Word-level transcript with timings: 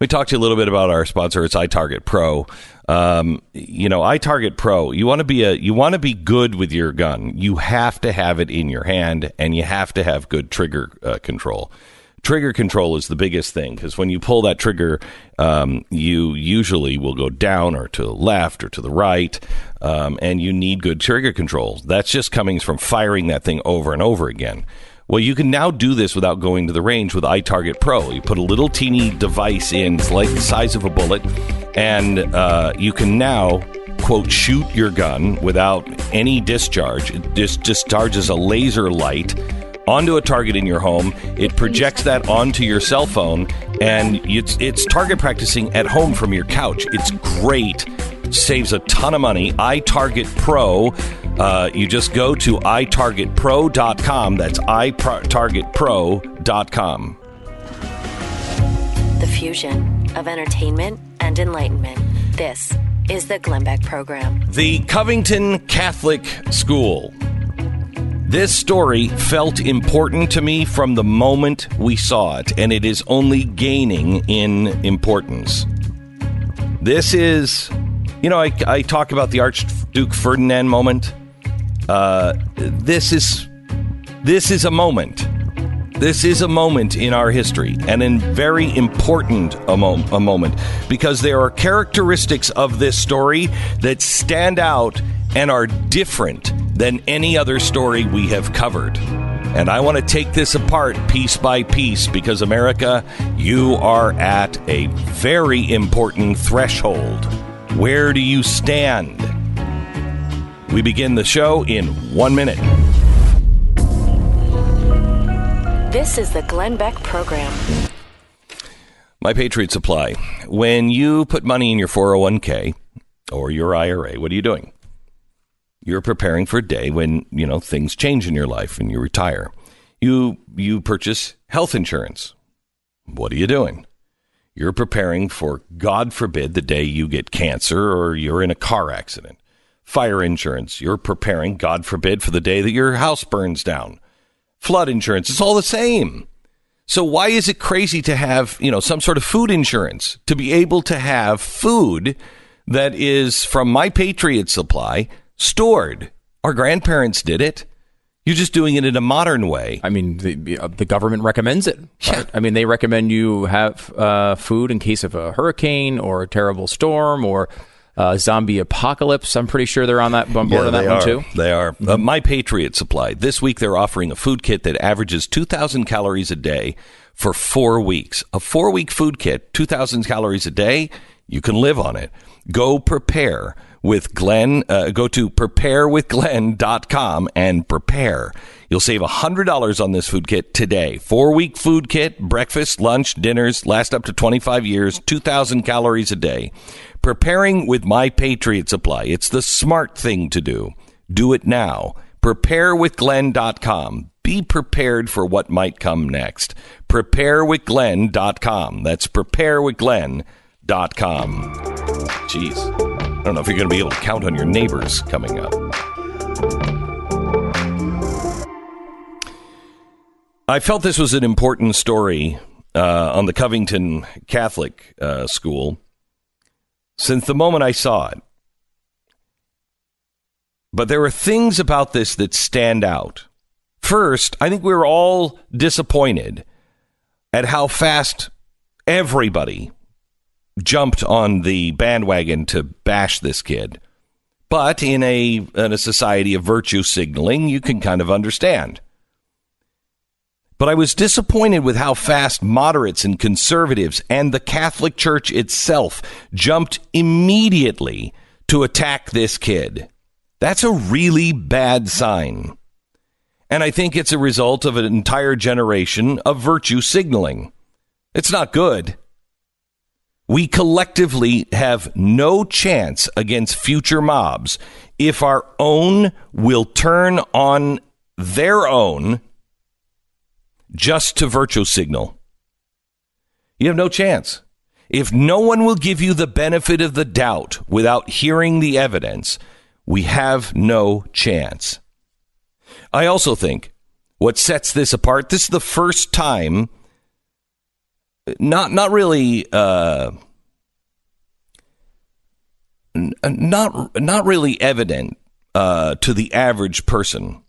We 0.00 0.06
talked 0.06 0.30
to 0.30 0.36
you 0.36 0.40
a 0.40 0.42
little 0.42 0.56
bit 0.56 0.68
about 0.68 0.90
our 0.90 1.04
sponsor. 1.04 1.44
It's 1.44 1.56
iTarget 1.56 2.04
Pro. 2.04 2.46
Um, 2.88 3.42
you 3.52 3.88
know, 3.88 4.00
iTarget 4.00 4.56
Pro. 4.56 4.92
You 4.92 5.06
want 5.06 5.18
to 5.18 5.24
be 5.24 5.42
a 5.42 5.52
you 5.52 5.74
want 5.74 5.94
to 5.94 5.98
be 5.98 6.14
good 6.14 6.54
with 6.54 6.72
your 6.72 6.92
gun. 6.92 7.36
You 7.36 7.56
have 7.56 8.00
to 8.02 8.12
have 8.12 8.38
it 8.38 8.50
in 8.50 8.68
your 8.68 8.84
hand, 8.84 9.32
and 9.38 9.56
you 9.56 9.64
have 9.64 9.92
to 9.94 10.04
have 10.04 10.28
good 10.28 10.50
trigger 10.50 10.92
uh, 11.02 11.18
control. 11.18 11.72
Trigger 12.22 12.52
control 12.52 12.96
is 12.96 13.08
the 13.08 13.16
biggest 13.16 13.54
thing 13.54 13.74
because 13.74 13.96
when 13.96 14.10
you 14.10 14.18
pull 14.18 14.42
that 14.42 14.58
trigger, 14.58 15.00
um, 15.38 15.84
you 15.90 16.34
usually 16.34 16.98
will 16.98 17.14
go 17.14 17.30
down 17.30 17.76
or 17.76 17.88
to 17.88 18.02
the 18.02 18.14
left 18.14 18.64
or 18.64 18.68
to 18.68 18.80
the 18.80 18.90
right, 18.90 19.38
um, 19.80 20.18
and 20.22 20.40
you 20.40 20.52
need 20.52 20.82
good 20.82 21.00
trigger 21.00 21.32
control. 21.32 21.80
That's 21.84 22.10
just 22.10 22.32
coming 22.32 22.60
from 22.60 22.78
firing 22.78 23.28
that 23.28 23.44
thing 23.44 23.60
over 23.64 23.92
and 23.92 24.02
over 24.02 24.28
again. 24.28 24.64
Well, 25.10 25.20
you 25.20 25.34
can 25.34 25.50
now 25.50 25.70
do 25.70 25.94
this 25.94 26.14
without 26.14 26.38
going 26.38 26.66
to 26.66 26.74
the 26.74 26.82
range 26.82 27.14
with 27.14 27.24
iTarget 27.24 27.80
Pro. 27.80 28.10
You 28.10 28.20
put 28.20 28.36
a 28.36 28.42
little 28.42 28.68
teeny 28.68 29.08
device 29.08 29.72
in, 29.72 29.94
it's 29.94 30.10
like 30.10 30.28
the 30.28 30.40
size 30.40 30.76
of 30.76 30.84
a 30.84 30.90
bullet, 30.90 31.22
and 31.74 32.18
uh, 32.34 32.74
you 32.78 32.92
can 32.92 33.16
now 33.16 33.62
quote 34.02 34.30
shoot 34.30 34.66
your 34.74 34.90
gun 34.90 35.36
without 35.36 35.88
any 36.12 36.42
discharge. 36.42 37.10
It 37.10 37.32
just 37.32 37.62
discharges 37.62 38.28
a 38.28 38.34
laser 38.34 38.90
light 38.90 39.34
onto 39.88 40.18
a 40.18 40.20
target 40.20 40.56
in 40.56 40.66
your 40.66 40.78
home. 40.78 41.14
It 41.38 41.56
projects 41.56 42.02
that 42.02 42.28
onto 42.28 42.62
your 42.62 42.78
cell 42.78 43.06
phone, 43.06 43.48
and 43.80 44.16
it's 44.26 44.58
it's 44.60 44.84
target 44.84 45.18
practicing 45.18 45.74
at 45.74 45.86
home 45.86 46.12
from 46.12 46.34
your 46.34 46.44
couch. 46.44 46.86
It's 46.92 47.12
great. 47.40 47.86
Saves 48.34 48.72
a 48.72 48.80
ton 48.80 49.14
of 49.14 49.20
money. 49.20 49.52
iTarget 49.52 50.26
Pro. 50.36 50.88
Uh, 51.38 51.70
you 51.72 51.86
just 51.86 52.12
go 52.14 52.34
to 52.34 52.56
itargetpro.com. 52.58 54.36
That's 54.36 54.58
itargetpro.com. 54.58 57.16
The 59.20 59.26
fusion 59.26 60.10
of 60.16 60.26
entertainment 60.28 61.00
and 61.20 61.38
enlightenment. 61.38 61.98
This 62.36 62.76
is 63.08 63.28
the 63.28 63.38
Glenn 63.38 63.64
Beck 63.64 63.82
Program. 63.82 64.42
The 64.48 64.80
Covington 64.80 65.60
Catholic 65.66 66.24
School. 66.50 67.12
This 68.28 68.54
story 68.54 69.08
felt 69.08 69.58
important 69.58 70.30
to 70.32 70.42
me 70.42 70.66
from 70.66 70.94
the 70.94 71.02
moment 71.02 71.66
we 71.78 71.96
saw 71.96 72.36
it, 72.38 72.52
and 72.58 72.74
it 72.74 72.84
is 72.84 73.02
only 73.06 73.44
gaining 73.44 74.22
in 74.28 74.66
importance. 74.84 75.64
This 76.82 77.14
is, 77.14 77.70
you 78.22 78.30
know, 78.30 78.40
I, 78.40 78.52
I 78.66 78.82
talk 78.82 79.12
about 79.12 79.30
the 79.30 79.40
Archduke 79.40 80.12
Ferdinand 80.12 80.68
moment. 80.68 81.14
Uh, 81.88 82.34
this 82.56 83.12
is 83.12 83.48
this 84.24 84.50
is 84.50 84.64
a 84.64 84.70
moment. 84.70 85.26
This 85.98 86.24
is 86.24 86.42
a 86.42 86.48
moment 86.48 86.96
in 86.96 87.12
our 87.12 87.30
history, 87.30 87.76
and 87.88 88.02
a 88.02 88.18
very 88.32 88.76
important 88.76 89.54
a, 89.68 89.76
mo- 89.76 90.04
a 90.12 90.20
moment 90.20 90.60
because 90.88 91.20
there 91.22 91.40
are 91.40 91.50
characteristics 91.50 92.50
of 92.50 92.78
this 92.78 92.96
story 92.96 93.48
that 93.80 94.00
stand 94.00 94.58
out 94.58 95.00
and 95.34 95.50
are 95.50 95.66
different 95.66 96.52
than 96.76 97.00
any 97.08 97.36
other 97.36 97.58
story 97.58 98.04
we 98.04 98.28
have 98.28 98.52
covered. 98.52 98.96
And 98.98 99.68
I 99.68 99.80
want 99.80 99.96
to 99.96 100.02
take 100.02 100.32
this 100.34 100.54
apart 100.54 100.96
piece 101.08 101.36
by 101.36 101.62
piece 101.62 102.06
because, 102.06 102.42
America, 102.42 103.04
you 103.36 103.74
are 103.76 104.12
at 104.12 104.56
a 104.68 104.86
very 104.86 105.72
important 105.72 106.38
threshold. 106.38 107.26
Where 107.76 108.12
do 108.12 108.20
you 108.20 108.42
stand? 108.42 109.16
We 110.72 110.82
begin 110.82 111.14
the 111.14 111.24
show 111.24 111.64
in 111.64 111.88
one 112.14 112.34
minute. 112.34 112.58
This 115.92 116.18
is 116.18 116.32
the 116.32 116.42
Glenn 116.48 116.76
Beck 116.76 116.94
Program. 117.02 117.52
My 119.20 119.32
Patriot 119.32 119.70
Supply. 119.70 120.14
When 120.46 120.90
you 120.90 121.24
put 121.26 121.44
money 121.44 121.72
in 121.72 121.78
your 121.78 121.88
401k 121.88 122.74
or 123.32 123.50
your 123.50 123.74
IRA, 123.74 124.18
what 124.18 124.32
are 124.32 124.34
you 124.34 124.42
doing? 124.42 124.72
You're 125.84 126.00
preparing 126.00 126.46
for 126.46 126.58
a 126.58 126.66
day 126.66 126.90
when, 126.90 127.26
you 127.30 127.46
know, 127.46 127.60
things 127.60 127.96
change 127.96 128.26
in 128.26 128.34
your 128.34 128.46
life 128.46 128.78
and 128.78 128.90
you 128.90 129.00
retire. 129.00 129.52
You 130.00 130.38
you 130.56 130.80
purchase 130.80 131.34
health 131.48 131.74
insurance. 131.74 132.34
What 133.06 133.32
are 133.32 133.36
you 133.36 133.46
doing? 133.46 133.86
You're 134.58 134.72
preparing 134.72 135.28
for 135.28 135.62
God 135.76 136.12
forbid 136.12 136.54
the 136.54 136.60
day 136.60 136.82
you 136.82 137.06
get 137.06 137.30
cancer 137.30 137.92
or 137.92 138.16
you're 138.16 138.42
in 138.42 138.50
a 138.50 138.56
car 138.56 138.90
accident. 138.90 139.38
Fire 139.84 140.20
insurance. 140.20 140.80
You're 140.80 140.96
preparing, 140.96 141.56
God 141.56 141.86
forbid, 141.86 142.24
for 142.24 142.32
the 142.32 142.40
day 142.40 142.60
that 142.60 142.72
your 142.72 142.94
house 142.94 143.22
burns 143.22 143.62
down. 143.62 144.00
Flood 144.58 144.88
insurance. 144.88 145.30
It's 145.30 145.40
all 145.40 145.54
the 145.54 145.62
same. 145.62 146.26
So 146.86 147.04
why 147.04 147.28
is 147.28 147.48
it 147.48 147.60
crazy 147.60 148.02
to 148.02 148.16
have, 148.16 148.58
you 148.60 148.72
know, 148.72 148.80
some 148.80 149.00
sort 149.00 149.16
of 149.16 149.22
food 149.22 149.52
insurance 149.52 150.18
to 150.26 150.34
be 150.34 150.52
able 150.52 150.82
to 150.82 150.98
have 150.98 151.40
food 151.40 152.16
that 152.66 152.96
is 152.96 153.44
from 153.44 153.70
my 153.70 153.88
Patriot 153.88 154.50
supply 154.50 155.08
stored? 155.36 156.10
Our 156.42 156.52
grandparents 156.52 157.22
did 157.22 157.40
it. 157.40 157.64
You're 158.28 158.34
just 158.36 158.52
doing 158.52 158.74
it 158.74 158.84
in 158.84 158.94
a 158.94 159.00
modern 159.00 159.48
way. 159.48 159.80
I 159.82 159.88
mean, 159.88 160.18
the, 160.18 160.58
uh, 160.58 160.68
the 160.68 160.84
government 160.84 161.22
recommends 161.22 161.66
it. 161.66 161.78
Yeah. 162.02 162.24
I 162.34 162.40
mean, 162.40 162.52
they 162.52 162.66
recommend 162.66 163.10
you 163.10 163.46
have 163.46 163.90
uh, 163.96 164.34
food 164.34 164.70
in 164.70 164.80
case 164.80 165.02
of 165.02 165.14
a 165.14 165.32
hurricane 165.32 165.98
or 165.98 166.20
a 166.20 166.28
terrible 166.28 166.66
storm 166.66 167.24
or 167.24 167.48
uh, 167.96 168.18
zombie 168.18 168.58
apocalypse. 168.58 169.34
I'm 169.34 169.46
pretty 169.46 169.64
sure 169.64 169.86
they're 169.86 170.02
on 170.02 170.12
that 170.12 170.26
on 170.36 170.46
board 170.50 170.66
on 170.66 170.72
that 170.74 170.82
they 170.82 170.88
one 170.88 170.96
are. 170.98 171.02
too. 171.02 171.24
They 171.36 171.52
are. 171.52 171.74
Uh, 171.86 171.96
My 171.96 172.20
Patriot 172.20 172.76
Supply. 172.76 173.14
This 173.14 173.40
week 173.40 173.60
they're 173.60 173.78
offering 173.78 174.12
a 174.12 174.14
food 174.14 174.42
kit 174.42 174.62
that 174.64 174.76
averages 174.84 175.26
2,000 175.26 175.86
calories 175.86 176.30
a 176.30 176.36
day 176.36 176.76
for 177.14 177.32
four 177.32 177.80
weeks. 177.80 178.24
A 178.34 178.40
four 178.40 178.70
week 178.70 178.90
food 178.90 179.18
kit, 179.18 179.54
2,000 179.54 180.04
calories 180.04 180.44
a 180.44 180.50
day. 180.50 180.90
You 181.28 181.40
can 181.40 181.54
live 181.54 181.78
on 181.78 181.96
it. 181.96 182.10
Go 182.52 182.78
prepare 182.78 183.56
with 183.82 184.14
Glenn. 184.14 184.64
Uh, 184.68 184.90
go 184.90 185.08
to 185.08 185.30
preparewithglenn.com 185.30 187.28
and 187.34 187.68
prepare. 187.68 188.32
You'll 188.68 188.80
save 188.80 189.00
$100 189.00 189.82
on 189.82 189.92
this 189.92 190.08
food 190.08 190.28
kit 190.28 190.52
today. 190.52 190.98
Four 190.98 191.34
week 191.34 191.56
food 191.56 191.88
kit, 191.88 192.18
breakfast, 192.18 192.80
lunch, 192.80 193.14
dinners, 193.14 193.64
last 193.64 193.94
up 193.94 194.04
to 194.04 194.12
25 194.12 194.66
years, 194.66 194.98
2,000 195.00 195.62
calories 195.62 196.12
a 196.12 196.16
day. 196.16 196.52
Preparing 197.00 197.66
with 197.66 197.84
My 197.84 198.10
Patriot 198.10 198.68
Supply. 198.68 199.04
It's 199.04 199.28
the 199.28 199.42
smart 199.42 199.96
thing 199.96 200.28
to 200.30 200.40
do. 200.40 200.72
Do 201.10 201.32
it 201.32 201.46
now. 201.46 201.94
Preparewithglenn.com. 202.22 204.10
Be 204.22 204.42
prepared 204.42 205.08
for 205.08 205.24
what 205.24 205.48
might 205.48 205.80
come 205.80 206.06
next. 206.06 206.54
Preparewithglenn.com. 206.88 208.82
That's 208.82 209.06
preparewithglenn.com. 209.06 211.42
Jeez. 212.28 212.87
I 213.18 213.22
don't 213.22 213.34
know 213.34 213.40
if 213.40 213.48
you're 213.48 213.56
going 213.56 213.68
to 213.68 213.74
be 213.74 213.80
able 213.80 213.90
to 213.90 213.96
count 213.96 214.24
on 214.24 214.34
your 214.36 214.44
neighbors 214.44 215.02
coming 215.02 215.40
up. 215.40 215.52
I 220.46 220.60
felt 220.60 220.82
this 220.82 220.98
was 220.98 221.12
an 221.14 221.24
important 221.24 221.74
story 221.74 222.38
uh, 222.74 223.12
on 223.12 223.26
the 223.26 223.32
Covington 223.32 224.06
Catholic 224.28 224.94
uh, 225.00 225.26
School 225.26 225.78
since 226.96 227.26
the 227.26 227.34
moment 227.34 227.64
I 227.64 227.72
saw 227.72 228.08
it. 228.08 228.22
But 230.72 230.88
there 230.88 231.02
are 231.02 231.10
things 231.10 231.58
about 231.58 231.92
this 231.92 232.14
that 232.14 232.34
stand 232.34 232.84
out. 232.84 233.26
First, 233.82 234.36
I 234.40 234.48
think 234.48 234.62
we 234.62 234.72
were 234.72 234.86
all 234.86 235.40
disappointed 235.50 236.44
at 237.32 237.46
how 237.46 237.66
fast 237.66 238.30
everybody 238.86 239.72
jumped 240.64 241.02
on 241.04 241.42
the 241.42 241.72
bandwagon 241.72 242.46
to 242.46 242.62
bash 242.62 243.20
this 243.20 243.42
kid. 243.42 243.80
But 244.48 244.82
in 244.82 245.02
a 245.02 245.46
in 245.54 245.72
a 245.72 245.78
society 245.78 246.34
of 246.34 246.42
virtue 246.42 246.82
signaling, 246.82 247.48
you 247.48 247.60
can 247.60 247.80
kind 247.80 248.00
of 248.00 248.10
understand. 248.10 248.80
But 250.58 250.68
I 250.68 250.74
was 250.74 250.94
disappointed 250.94 251.60
with 251.60 251.76
how 251.76 251.94
fast 251.94 252.42
moderates 252.42 253.04
and 253.04 253.18
conservatives 253.18 254.02
and 254.10 254.34
the 254.34 254.40
Catholic 254.40 254.96
Church 254.96 255.30
itself 255.30 256.02
jumped 256.34 256.80
immediately 256.92 258.12
to 258.48 258.64
attack 258.64 259.10
this 259.10 259.38
kid. 259.38 259.88
That's 260.40 260.64
a 260.64 260.72
really 260.72 261.32
bad 261.32 261.88
sign. 261.88 262.58
And 263.50 263.62
I 263.62 263.70
think 263.70 263.94
it's 263.94 264.12
a 264.12 264.18
result 264.18 264.64
of 264.64 264.76
an 264.76 264.84
entire 264.84 265.36
generation 265.36 266.18
of 266.20 266.40
virtue 266.40 266.80
signaling. 266.80 267.52
It's 268.14 268.32
not 268.32 268.52
good. 268.52 268.96
We 270.28 270.46
collectively 270.46 271.46
have 271.52 271.94
no 271.96 272.44
chance 272.44 273.08
against 273.16 273.56
future 273.56 274.02
mobs 274.02 274.58
if 274.98 275.22
our 275.22 275.46
own 275.58 276.12
will 276.32 276.66
turn 276.66 277.20
on 277.32 277.80
their 278.18 278.68
own 278.68 279.22
just 280.74 281.16
to 281.16 281.26
virtue 281.26 281.64
signal. 281.64 282.18
You 283.58 283.68
have 283.68 283.76
no 283.76 283.88
chance. 283.88 284.42
If 284.90 285.12
no 285.12 285.40
one 285.40 285.64
will 285.64 285.74
give 285.74 286.00
you 286.00 286.12
the 286.12 286.26
benefit 286.26 286.82
of 286.82 286.94
the 286.94 287.04
doubt 287.04 287.60
without 287.68 288.10
hearing 288.10 288.60
the 288.60 288.76
evidence, 288.76 289.38
we 289.86 290.02
have 290.02 290.54
no 290.54 291.04
chance. 291.12 291.80
I 292.92 293.06
also 293.06 293.34
think 293.34 293.72
what 294.18 294.36
sets 294.36 294.72
this 294.72 294.92
apart, 294.92 295.30
this 295.30 295.44
is 295.44 295.48
the 295.48 295.60
first 295.60 296.12
time 296.12 296.68
not 298.38 298.72
not 298.72 298.90
really 298.90 299.46
uh, 299.52 300.10
n- 302.94 303.12
not 303.24 304.00
not 304.00 304.24
really 304.24 304.60
evident 304.60 305.16
uh, 305.54 305.94
to 305.96 306.14
the 306.14 306.32
average 306.32 306.86
person. 306.86 307.42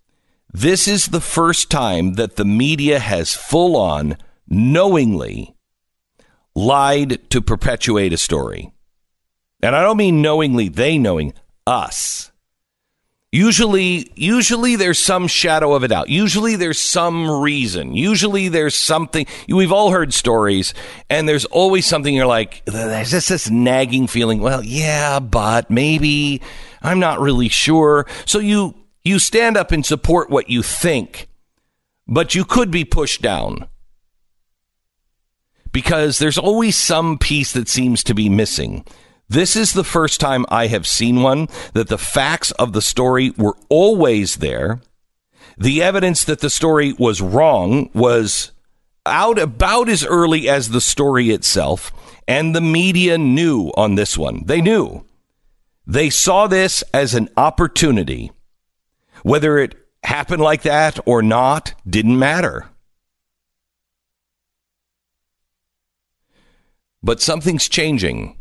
This 0.52 0.88
is 0.88 1.08
the 1.08 1.22
first 1.22 1.70
time 1.70 2.14
that 2.14 2.36
the 2.36 2.46
media 2.46 3.00
has 3.00 3.36
full 3.36 3.76
on 3.76 4.18
knowingly 4.48 5.56
lied 6.56 7.30
to 7.30 7.42
perpetuate 7.42 8.14
a 8.14 8.18
story. 8.18 8.72
And 9.62 9.76
I 9.76 9.82
don't 9.82 9.98
mean 9.98 10.22
knowingly 10.22 10.70
they 10.70 10.98
knowing 10.98 11.34
us. 11.68 12.29
Usually, 13.32 14.12
usually 14.16 14.76
there's 14.76 14.98
some 14.98 15.28
shadow 15.28 15.76
of 15.76 15.84
a 15.84 15.88
doubt. 15.88 16.10
Usually 16.10 16.56
there's 16.56 16.80
some 16.80 17.30
reason. 17.30 17.94
Usually 17.94 18.50
there's 18.50 18.74
something. 18.74 19.28
We've 19.48 19.72
all 19.72 19.92
heard 19.92 20.16
stories, 20.16 20.74
and 21.12 21.30
there's 21.30 21.46
always 21.46 21.86
something 21.86 22.16
you're 22.16 22.26
like, 22.26 22.66
there's 22.66 23.12
just 23.12 23.30
this 23.30 23.48
nagging 23.48 24.08
feeling. 24.08 24.40
Well, 24.40 24.64
yeah, 24.64 25.20
but 25.20 25.70
maybe 25.70 26.42
I'm 26.82 27.00
not 27.00 27.20
really 27.20 27.50
sure. 27.50 28.08
So 28.26 28.40
you 28.40 28.74
you 29.04 29.20
stand 29.20 29.58
up 29.58 29.72
and 29.72 29.86
support 29.86 30.32
what 30.32 30.50
you 30.50 30.64
think, 30.64 31.28
but 32.08 32.34
you 32.34 32.44
could 32.44 32.72
be 32.72 32.84
pushed 32.84 33.22
down 33.22 33.68
because 35.72 36.18
there's 36.18 36.40
always 36.40 36.76
some 36.76 37.20
piece 37.20 37.52
that 37.54 37.70
seems 37.70 38.04
to 38.06 38.16
be 38.16 38.28
missing. 38.28 38.86
This 39.30 39.56
is 39.56 39.74
the 39.74 39.84
first 39.84 40.20
time 40.20 40.44
I 40.50 40.68
have 40.68 40.88
seen 40.88 41.22
one 41.22 41.50
that 41.74 41.88
the 41.88 42.00
facts 42.00 42.50
of 42.52 42.74
the 42.74 42.82
story 42.82 43.30
were 43.38 43.56
always 43.70 44.38
there. 44.38 44.82
The 45.56 45.84
evidence 45.84 46.24
that 46.24 46.40
the 46.40 46.50
story 46.50 46.94
was 46.94 47.22
wrong 47.22 47.92
was 47.94 48.52
out 49.06 49.38
about 49.38 49.88
as 49.88 50.04
early 50.04 50.50
as 50.50 50.70
the 50.70 50.82
story 50.82 51.30
itself, 51.30 51.92
and 52.28 52.56
the 52.56 52.62
media 52.62 53.20
knew 53.20 53.72
on 53.78 53.96
this 53.96 54.18
one. 54.18 54.44
They 54.46 54.62
knew. 54.62 55.06
They 55.86 56.10
saw 56.10 56.48
this 56.48 56.84
as 56.92 57.14
an 57.14 57.30
opportunity. 57.38 58.32
Whether 59.22 59.60
it 59.60 59.76
happened 60.04 60.42
like 60.42 60.64
that 60.64 61.00
or 61.06 61.22
not 61.22 61.76
didn't 61.88 62.18
matter. 62.18 62.70
But 67.04 67.22
something's 67.22 67.70
changing. 67.70 68.39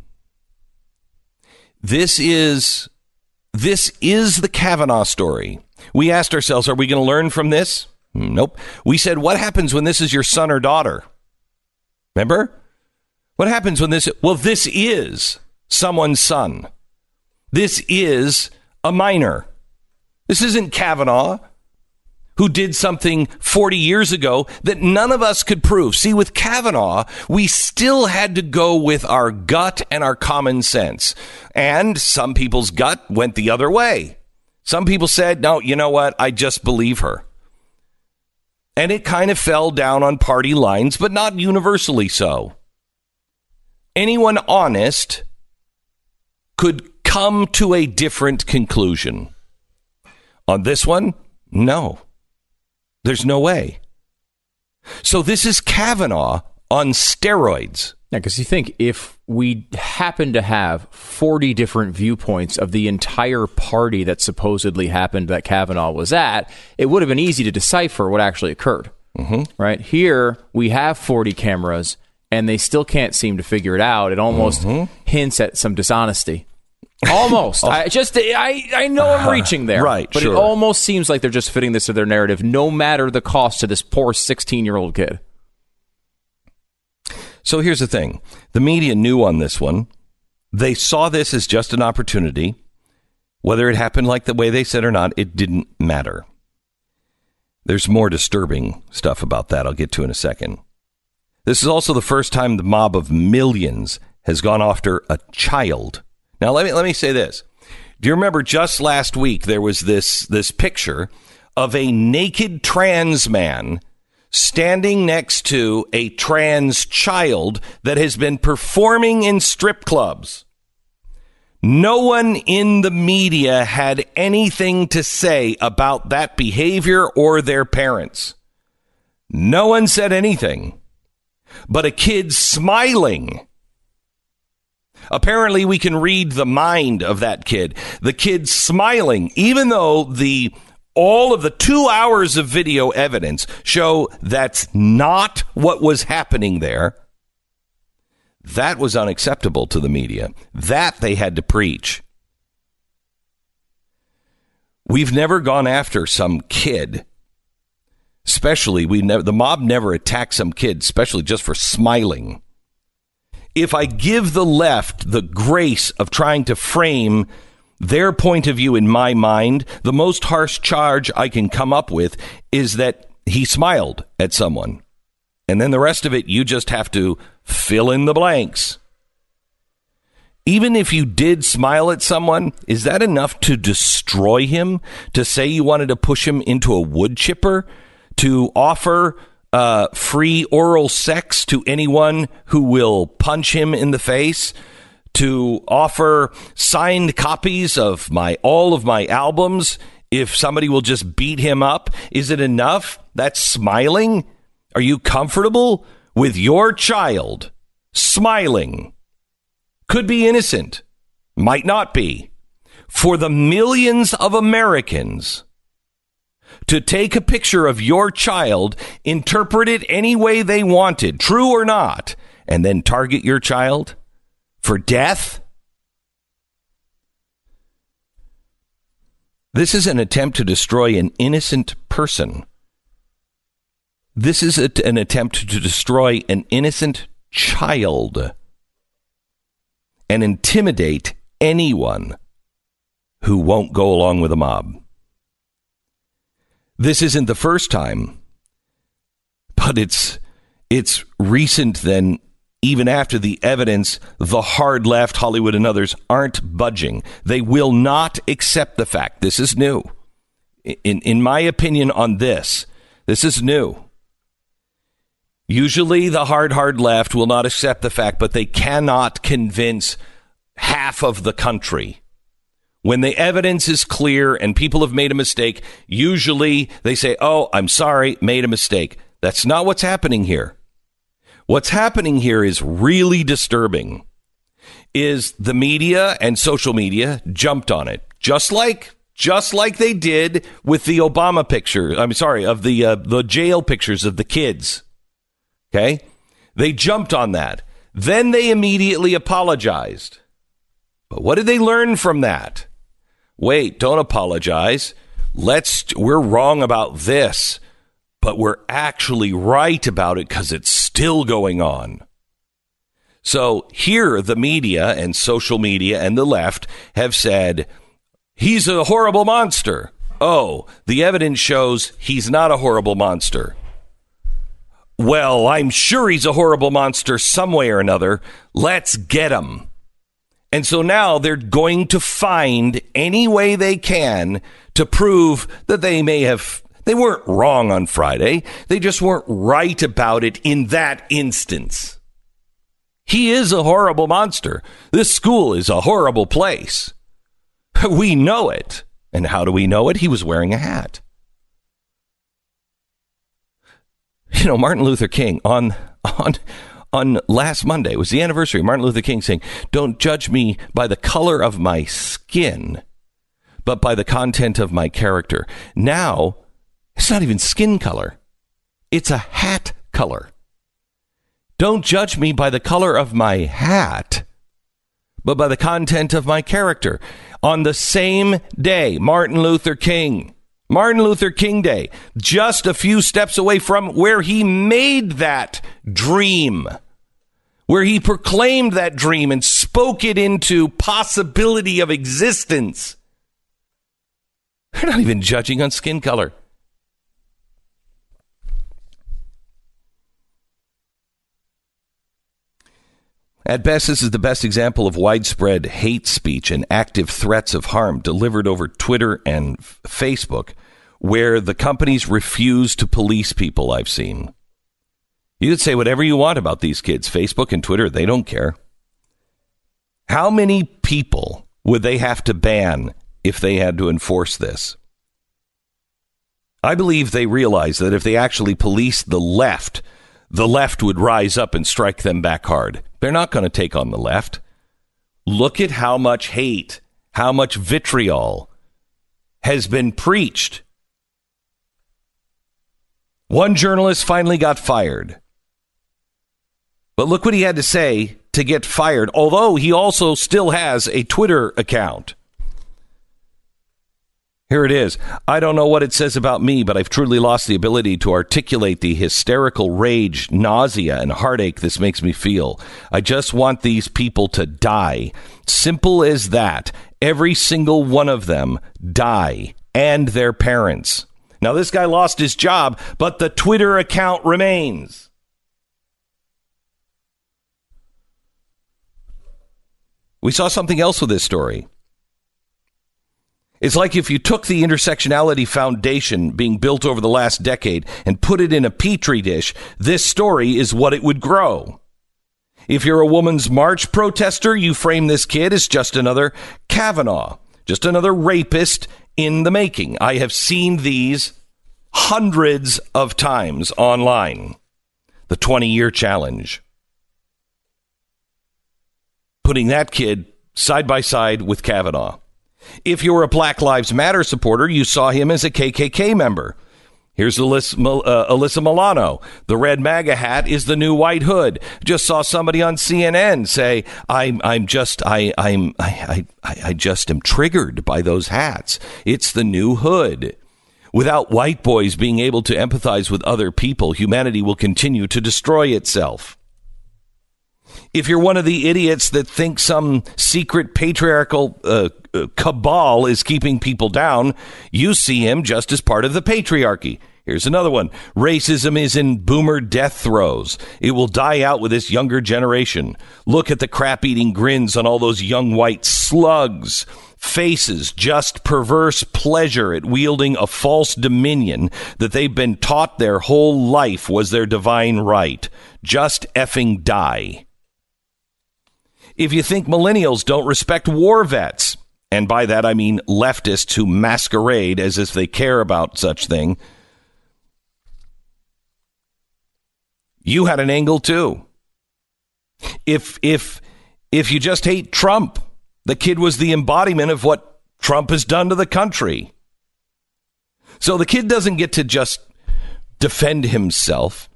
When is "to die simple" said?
464.29-466.03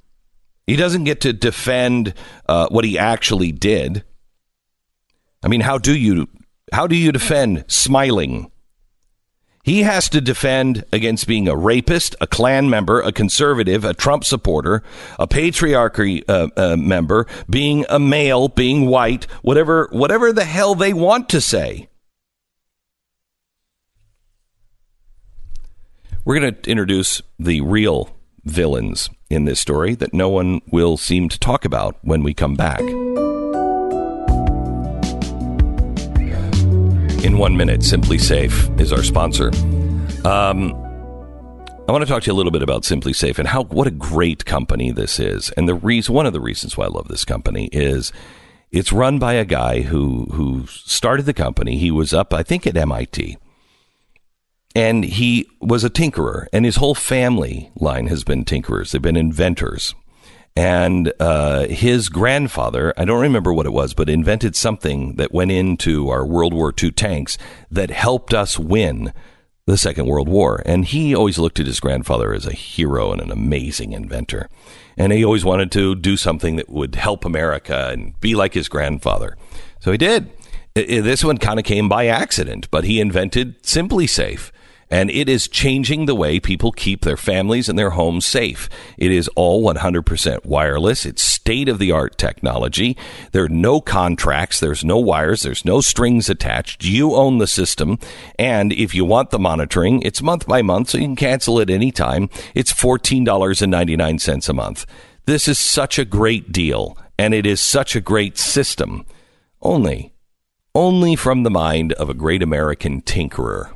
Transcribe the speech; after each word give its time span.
He 0.67 0.75
doesn't 0.75 1.05
get 1.05 1.21
to 1.21 1.33
defend 1.33 2.15
uh, 2.49 2.69
what 2.69 2.85
he 2.85 2.99
actually 2.99 3.53
did. 3.53 4.05
I 5.43 5.49
mean, 5.49 5.63
how 5.63 5.79
do 5.79 5.97
you 5.97 6.29
how 6.73 6.87
do 6.87 6.97
you 6.97 7.13
defend 7.13 7.65
smiling? 7.69 8.51
He 9.65 9.83
has 9.83 10.09
to 10.09 10.21
defend 10.21 10.85
against 10.93 11.29
being 11.29 11.47
a 11.47 11.57
rapist, 11.57 12.17
a 12.21 12.27
Klan 12.27 12.69
member, 12.69 13.01
a 13.01 13.13
conservative, 13.13 13.85
a 13.85 13.95
Trump 13.95 14.25
supporter, 14.25 14.83
a 15.21 15.29
patriarchy 15.29 16.25
uh, 16.29 16.49
uh, 16.57 16.77
member, 16.77 17.29
being 17.49 17.85
a 17.89 18.01
male, 18.01 18.49
being 18.49 18.87
white, 18.87 19.25
whatever, 19.43 19.89
whatever 19.93 20.33
the 20.33 20.45
hell 20.45 20.75
they 20.75 20.93
want 20.93 21.29
to 21.29 21.41
say. 21.41 21.89
We're 26.25 26.41
going 26.41 26.55
to 26.55 26.71
introduce 26.71 27.23
the 27.39 27.61
real 27.61 28.17
villains 28.45 29.11
in 29.31 29.45
this 29.45 29.61
story 29.61 29.95
that 29.95 30.13
no 30.13 30.29
one 30.29 30.61
will 30.73 30.97
seem 30.97 31.29
to 31.29 31.39
talk 31.39 31.65
about 31.65 31.97
when 32.03 32.25
we 32.25 32.35
come 32.35 32.57
back. 32.57 32.81
In 37.23 37.39
one 37.39 37.57
minute. 37.57 37.81
SimpliSafe 37.81 38.81
is 38.81 38.93
our 38.93 39.03
sponsor. 39.03 39.49
Um, 40.27 40.75
I 41.89 41.93
want 41.93 42.03
to 42.03 42.09
talk 42.09 42.23
to 42.23 42.27
you 42.29 42.33
a 42.33 42.37
little 42.37 42.53
bit 42.53 42.63
about 42.63 42.83
SimpliSafe 42.83 43.39
and 43.39 43.49
how 43.49 43.65
what 43.65 43.87
a 43.87 43.91
great 43.91 44.45
company 44.45 44.93
this 44.93 45.19
is. 45.19 45.51
And 45.57 45.69
the 45.69 45.75
reason, 45.75 46.15
one 46.15 46.27
of 46.27 46.33
the 46.33 46.41
reasons 46.41 46.77
why 46.77 46.85
I 46.85 46.89
love 46.89 47.09
this 47.09 47.25
company 47.25 47.69
is 47.73 48.13
it's 48.71 48.93
run 48.93 49.19
by 49.19 49.35
a 49.35 49.45
guy 49.45 49.83
who 49.83 50.27
who 50.33 50.67
started 50.69 51.27
the 51.27 51.35
company. 51.35 51.79
He 51.79 51.91
was 51.91 52.15
up, 52.15 52.33
I 52.33 52.43
think, 52.43 52.67
at 52.67 52.77
MIT, 52.77 53.37
and 54.75 55.05
he 55.05 55.49
was 55.61 55.85
a 55.85 55.91
tinkerer. 55.91 56.47
And 56.53 56.65
his 56.65 56.77
whole 56.77 56.95
family 56.95 57.71
line 57.77 58.07
has 58.07 58.25
been 58.25 58.45
tinkerers. 58.45 58.93
They've 58.93 59.03
been 59.03 59.17
inventors. 59.17 59.95
And 60.55 61.13
uh, 61.19 61.67
his 61.69 62.09
grandfather, 62.09 62.93
I 62.97 63.05
don't 63.05 63.23
remember 63.23 63.55
what 63.55 63.67
it 63.67 63.73
was, 63.73 63.95
but 63.95 64.11
invented 64.11 64.55
something 64.55 65.17
that 65.17 65.33
went 65.33 65.51
into 65.51 66.11
our 66.11 66.27
World 66.27 66.53
War 66.53 66.75
II 66.81 66.91
tanks 66.93 67.39
that 67.71 67.91
helped 67.91 68.35
us 68.35 68.59
win 68.59 69.13
the 69.67 69.79
Second 69.79 70.07
World 70.07 70.29
War. 70.29 70.63
And 70.67 70.85
he 70.85 71.15
always 71.15 71.39
looked 71.39 71.59
at 71.59 71.67
his 71.67 71.81
grandfather 71.81 72.35
as 72.35 72.47
a 72.47 72.53
hero 72.53 73.13
and 73.13 73.21
an 73.23 73.31
amazing 73.31 73.93
inventor. 73.93 74.51
And 74.99 75.13
he 75.13 75.25
always 75.25 75.45
wanted 75.45 75.73
to 75.73 75.95
do 75.95 76.19
something 76.19 76.57
that 76.57 76.69
would 76.69 76.97
help 76.97 77.25
America 77.25 77.89
and 77.91 78.19
be 78.21 78.35
like 78.35 78.53
his 78.53 78.69
grandfather. 78.69 79.39
So 79.81 79.91
he 79.91 79.99
did. 79.99 80.31
This 80.75 81.25
one 81.25 81.39
kind 81.39 81.59
of 81.59 81.65
came 81.65 81.89
by 81.89 82.07
accident, 82.07 82.71
but 82.71 82.85
he 82.85 83.01
invented 83.01 83.63
SimpliSafe 83.63 84.51
and 84.93 85.11
it 85.11 85.27
is 85.27 85.49
changing 85.49 86.05
the 86.05 86.15
way 86.15 86.39
people 86.39 86.71
keep 86.71 87.01
their 87.01 87.17
families 87.17 87.71
and 87.71 87.79
their 87.79 87.91
homes 87.91 88.27
safe. 88.27 88.69
It 88.99 89.11
is 89.11 89.27
all 89.29 89.65
100% 89.65 90.45
wireless. 90.45 91.07
It's 91.07 91.23
state 91.23 91.71
of 91.71 91.79
the 91.79 91.91
art 91.91 92.19
technology. 92.19 92.99
There 93.33 93.45
are 93.45 93.49
no 93.49 93.81
contracts. 93.81 94.61
There's 94.61 94.85
no 94.85 94.99
wires. 94.99 95.43
There's 95.43 95.65
no 95.65 95.81
strings 95.81 96.29
attached. 96.29 96.85
You 96.85 97.15
own 97.15 97.39
the 97.39 97.47
system. 97.47 97.99
And 98.39 98.71
if 98.71 98.95
you 98.95 99.07
want 99.07 99.31
the 99.31 99.39
monitoring, 99.39 100.03
it's 100.03 100.21
month 100.21 100.47
by 100.47 100.61
month, 100.61 100.91
so 100.91 100.99
you 100.99 101.05
can 101.05 101.17
cancel 101.17 101.59
it 101.59 101.71
anytime. 101.71 102.29
It's 102.55 102.71
$14.99 102.71 104.49
a 104.49 104.53
month. 104.53 104.85
This 105.25 105.49
is 105.49 105.59
such 105.59 105.99
a 105.99 106.05
great 106.05 106.53
deal, 106.53 106.99
and 107.19 107.33
it 107.33 107.47
is 107.47 107.63
such 107.63 107.97
a 107.97 108.03
great 108.03 108.37
system. 108.37 109.07
Only, 109.63 110.13
only 110.75 111.17
from 111.17 111.45
the 111.45 111.51
mind 111.51 111.95
of 111.95 112.11
a 112.11 112.15
great 112.15 112.43
American 112.43 113.01
tinkerer 113.01 113.73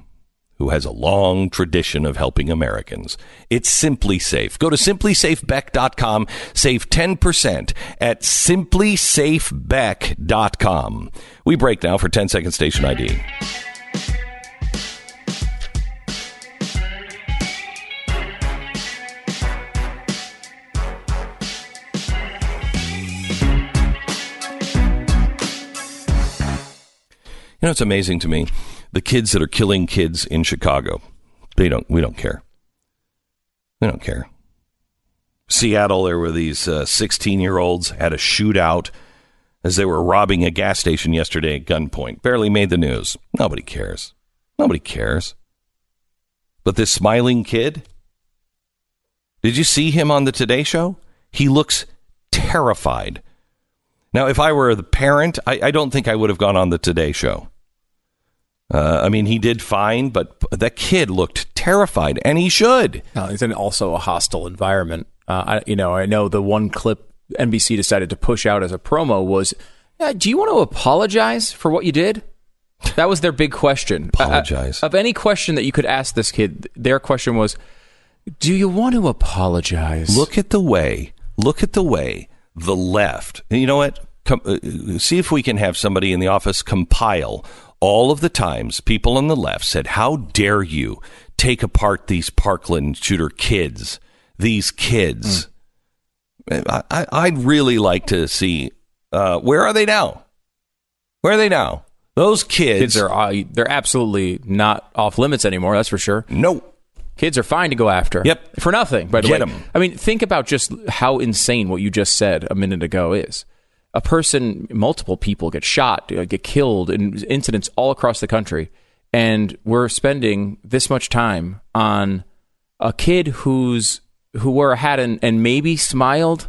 who 0.59 0.71
has 0.71 0.85
a 0.85 0.91
long 0.91 1.49
tradition 1.51 2.05
of 2.07 2.17
helping 2.17 2.51
Americans. 2.51 3.17
It's 3.51 3.83
SimpliSafe. 3.83 4.59
Go 4.59 4.71
to 4.71 4.77
simplisafebeck.com, 4.77 6.27
save 6.55 6.89
10% 6.91 7.73
at 8.01 8.23
simplisafebeck.com. 8.23 11.11
We 11.45 11.57
break 11.57 11.83
now 11.83 11.99
for 11.99 12.09
10 12.09 12.29
second 12.29 12.53
station 12.53 12.85
ID. 12.85 13.21
You 27.59 27.69
know, 27.69 27.71
it's 27.71 27.81
amazing 27.81 28.19
to 28.21 28.29
me 28.29 28.47
the 28.97 29.03
kids 29.03 29.33
that 29.33 29.43
are 29.43 29.47
killing 29.47 29.87
kids 29.87 30.25
in 30.25 30.43
Chicago. 30.43 31.03
They 31.57 31.69
don't. 31.69 31.85
We 31.91 32.01
don't 32.01 32.17
care. 32.17 32.43
We 33.79 33.89
don't 33.89 34.01
care. 34.01 34.31
Seattle, 35.51 36.05
there 36.05 36.19
were 36.19 36.33
these 36.33 36.61
16 36.61 37.39
uh, 37.39 37.43
year 37.43 37.59
olds 37.59 37.91
had 37.91 38.15
a 38.15 38.17
shootout 38.17 38.89
as 39.63 39.77
they 39.77 39.85
were 39.85 40.03
robbing 40.03 40.47
a 40.47 40.51
gas 40.51 40.81
station 40.81 41.13
yesterday 41.13 41.57
at 41.57 41.67
gunpoint. 41.67 42.23
Barely 42.23 42.49
made 42.49 42.71
the 42.71 42.79
news. 42.79 43.19
Nobody 43.39 43.61
cares. 43.61 44.15
Nobody 44.59 44.81
cares. 44.81 45.35
But 46.65 46.77
this 46.77 46.91
smiling 46.91 47.45
kid, 47.45 47.83
did 49.43 49.59
you 49.59 49.65
see 49.65 49.91
him 49.91 50.11
on 50.11 50.25
the 50.25 50.33
Today 50.33 50.63
Show? 50.63 50.97
He 51.31 51.51
looks 51.51 51.85
terrified. 52.33 53.23
Now, 54.15 54.27
if 54.27 54.41
I 54.41 54.53
were 54.53 54.75
the 54.75 54.83
parent, 54.83 55.39
I, 55.47 55.61
I 55.65 55.71
don't 55.71 55.91
think 55.91 56.09
I 56.09 56.17
would 56.17 56.31
have 56.31 56.39
gone 56.39 56.57
on 56.57 56.71
the 56.71 56.79
Today 56.79 57.13
Show. 57.13 57.51
Uh, 58.73 59.01
I 59.05 59.09
mean, 59.09 59.27
he 59.27 59.39
did 59.39 59.63
fine, 59.63 60.11
but 60.11 60.41
that 60.51 60.77
kid 60.77 61.09
looked 61.09 61.55
terrified, 61.55 62.19
and 62.25 62.37
he 62.37 62.49
should. 62.49 63.03
Uh, 63.15 63.29
it's 63.31 63.43
in 63.43 63.53
also 63.53 63.95
a 63.95 63.99
hostile 63.99 64.47
environment. 64.47 65.07
Uh, 65.29 65.45
I, 65.47 65.63
you 65.67 65.77
know, 65.77 65.95
I 65.95 66.07
know 66.07 66.29
the 66.29 66.43
one 66.43 66.71
clip 66.71 67.13
NBC 67.39 67.77
decided 67.77 68.11
to 68.11 68.17
push 68.17 68.45
out 68.47 68.63
as 68.63 68.73
a 68.73 68.79
promo 68.79 69.25
was, 69.25 69.55
"Do 70.17 70.29
you 70.29 70.39
want 70.39 70.51
to 70.51 70.59
apologize 70.59 71.53
for 71.53 71.71
what 71.71 71.85
you 71.85 71.93
did?" 71.93 72.23
That 72.97 73.09
was 73.09 73.21
their 73.21 73.33
big 73.33 73.53
question. 73.53 74.11
Uh, 74.19 74.23
uh, 74.23 74.27
apologize 74.27 74.83
of 74.83 74.95
any 74.95 75.13
question 75.13 75.55
that 75.55 75.65
you 75.65 75.73
could 75.73 75.87
ask 75.87 76.15
this 76.15 76.33
kid. 76.33 76.69
Their 76.77 76.99
question 76.99 77.37
was, 77.37 77.57
"Do 78.41 78.53
you 78.53 78.69
want 78.69 78.95
to 78.95 79.09
apologize?" 79.09 80.17
Look 80.17 80.37
at 80.37 80.51
the 80.51 80.61
way. 80.61 81.13
Look 81.37 81.63
at 81.63 81.73
the 81.73 81.83
way 81.83 82.29
the 82.55 82.77
left. 82.77 83.43
You 83.51 83.67
know 83.67 83.77
what? 83.77 84.01
Com- 84.25 84.41
uh, 84.45 84.99
see 84.99 85.19
if 85.19 85.31
we 85.31 85.43
can 85.43 85.57
have 85.57 85.77
somebody 85.77 86.13
in 86.13 86.19
the 86.21 86.27
office 86.27 86.63
compile 86.63 87.45
all 87.81 88.11
of 88.11 88.21
the 88.21 88.29
times 88.29 88.81
people 88.81 89.17
on 89.17 89.29
the 89.29 89.37
left 89.37 89.65
said, 89.65 89.89
How 89.89 90.17
dare 90.17 90.63
you 90.63 91.01
take 91.37 91.63
apart 91.63 92.07
these 92.07 92.31
Parkland 92.31 92.97
shooter 92.97 93.29
kids, 93.29 94.01
these 94.39 94.71
kids? 94.71 95.49
Mm. 96.51 96.87
I, 97.11 97.31
would 97.31 97.39
really 97.39 97.79
like 97.79 98.07
to 98.07 98.29
see 98.29 98.71
uh, 99.13 99.41
where 99.41 99.63
are 99.63 99.73
they 99.73 99.85
now? 99.85 100.25
Where 101.23 101.33
are 101.33 101.37
they 101.37 101.49
now? 101.49 101.85
Those 102.15 102.45
kids, 102.45 102.81
kids 102.81 102.97
are 102.97 103.11
uh, 103.13 103.43
they're 103.51 103.71
absolutely 103.71 104.41
not 104.45 104.91
off 104.95 105.19
limits 105.19 105.45
anymore. 105.45 105.75
That's 105.75 105.89
for 105.89 105.99
sure. 105.99 106.25
No, 106.29 106.63
Kids 107.17 107.39
are 107.39 107.43
fine 107.43 107.71
to 107.71 107.77
go 107.77 107.89
after. 107.89 108.23
Yep. 108.25 108.61
For 108.61 108.71
nothing, 108.71 109.09
by 109.09 109.23
the 109.23 109.29
Get 109.29 109.41
way. 109.41 109.51
'em. 109.51 109.65
I 109.75 109.79
mean, 109.79 109.97
think 109.97 110.23
about 110.23 110.47
just 110.47 110.73
how 110.89 111.19
insane 111.19 111.69
what 111.69 111.81
you 111.81 111.91
just 111.91 112.17
said 112.17 112.47
a 112.51 112.55
minute 112.55 112.83
ago 112.83 113.15
is. 113.15 113.45
A 113.95 114.01
person, 114.01 114.67
multiple 114.71 115.17
people 115.17 115.51
get 115.51 115.65
shot, 115.65 116.13
uh, 116.13 116.25
get 116.25 116.43
killed 116.43 116.91
in 116.91 117.23
incidents 117.25 117.71
all 117.77 117.91
across 117.91 118.21
the 118.21 118.27
country. 118.27 118.71
And 119.13 119.57
we're 119.65 119.89
spending 119.89 120.59
this 120.63 120.91
much 120.91 121.09
time 121.09 121.61
on 121.75 122.25
a 122.79 122.93
kid 122.93 123.29
who's 123.29 124.01
who 124.39 124.51
wore 124.51 124.73
a 124.73 124.77
hat 124.77 125.01
and, 125.01 125.19
and 125.23 125.43
maybe 125.43 125.77
smiled. 125.77 126.49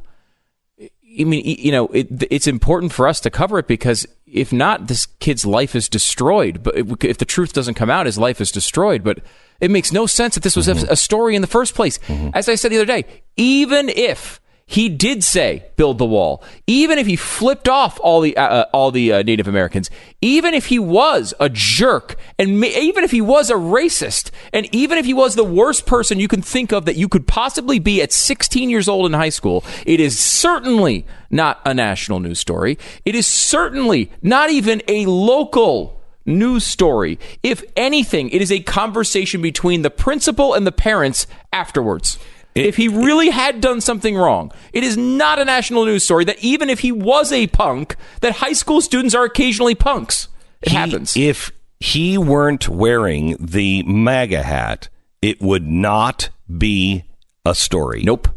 I 0.79 1.23
mean, 1.23 1.43
you 1.45 1.71
know, 1.71 1.87
it, 1.87 2.07
it's 2.29 2.47
important 2.47 2.91
for 2.91 3.07
us 3.07 3.21
to 3.21 3.29
cover 3.29 3.59
it 3.59 3.67
because 3.67 4.05
if 4.25 4.51
not, 4.51 4.87
this 4.87 5.05
kid's 5.05 5.45
life 5.45 5.75
is 5.75 5.87
destroyed. 5.87 6.61
But 6.63 6.75
if, 6.77 7.17
the 7.17 7.25
truth 7.25 7.53
doesn't 7.53 7.75
come 7.75 7.89
out, 7.89 8.05
his 8.05 8.17
life 8.17 8.41
is 8.41 8.51
destroyed. 8.51 9.03
But 9.03 9.19
it 9.61 9.71
makes 9.71 9.91
no 9.91 10.05
sense 10.05 10.35
that 10.35 10.43
this 10.43 10.55
was 10.55 10.67
a, 10.67 10.75
a 10.91 10.95
story 10.95 11.35
in 11.35 11.41
the 11.41 11.47
first 11.47 11.73
place. 11.75 11.99
As 12.33 12.49
I 12.49 12.55
said 12.55 12.71
the 12.71 12.77
other 12.77 12.85
day, 12.85 13.05
even 13.37 13.89
if 13.89 14.41
he 14.69 14.89
did 14.89 15.23
say 15.23 15.63
build 15.77 15.97
the 15.97 16.05
wall, 16.05 16.43
even 16.67 16.99
if 16.99 17.07
he 17.07 17.15
flipped 17.15 17.69
off 17.69 17.97
all 18.01 18.19
the 18.19 18.35
uh, 18.35 18.47
uh, 18.47 18.65
all 18.73 18.91
the 18.91 19.13
uh, 19.13 19.23
Native 19.23 19.47
Americans, 19.47 19.89
even 20.21 20.53
if 20.53 20.65
he 20.65 20.77
was 20.77 21.33
a 21.39 21.47
jerk, 21.47 22.17
and 22.37 22.59
ma- 22.59 22.67
even 22.67 23.05
if 23.05 23.11
he 23.11 23.21
was 23.21 23.49
a 23.49 23.53
racist, 23.53 24.29
and 24.51 24.67
even 24.75 24.97
if 24.97 25.05
he 25.05 25.13
was 25.13 25.35
the 25.35 25.43
worst 25.43 25.85
person 25.85 26.19
you 26.19 26.27
can 26.27 26.41
think 26.41 26.73
of 26.73 26.83
that 26.83 26.97
you 26.97 27.07
could 27.07 27.25
possibly 27.25 27.79
be 27.79 28.01
at 28.01 28.11
16 28.11 28.69
years 28.69 28.89
old 28.89 29.05
in 29.05 29.13
high 29.13 29.29
school, 29.29 29.63
it 29.85 30.01
is 30.01 30.19
certainly 30.19 31.05
not 31.31 31.61
a 31.63 31.73
national 31.73 32.19
news 32.19 32.39
story. 32.39 32.77
It 33.05 33.15
is 33.15 33.25
certainly 33.25 34.11
not 34.21 34.49
even 34.49 34.81
a 34.89 35.05
local 35.05 36.03
news 36.25 36.65
story. 36.65 37.17
If 37.41 37.63
anything, 37.77 38.29
it 38.31 38.41
is 38.41 38.51
a 38.51 38.59
conversation 38.59 39.41
between 39.41 39.81
the 39.81 39.89
principal 39.89 40.53
and 40.53 40.67
the 40.67 40.73
parents 40.73 41.25
afterwards. 41.53 42.19
If 42.65 42.75
he 42.77 42.87
really 42.87 43.29
had 43.29 43.61
done 43.61 43.81
something 43.81 44.15
wrong, 44.17 44.51
it 44.73 44.83
is 44.83 44.97
not 44.97 45.39
a 45.39 45.45
national 45.45 45.85
news 45.85 46.03
story 46.03 46.25
that 46.25 46.39
even 46.43 46.69
if 46.69 46.79
he 46.79 46.91
was 46.91 47.31
a 47.31 47.47
punk, 47.47 47.95
that 48.21 48.33
high 48.37 48.53
school 48.53 48.81
students 48.81 49.13
are 49.15 49.23
occasionally 49.25 49.75
punks. 49.75 50.27
It 50.61 50.69
He- 50.69 50.75
happens. 50.75 51.15
If 51.17 51.51
he 51.79 52.17
weren't 52.17 52.67
wearing 52.67 53.35
the 53.39 53.83
MAGA 53.83 54.43
hat, 54.43 54.89
it 55.21 55.41
would 55.41 55.67
not 55.67 56.29
be 56.57 57.03
a 57.45 57.53
story. 57.55 58.01
nope. 58.03 58.29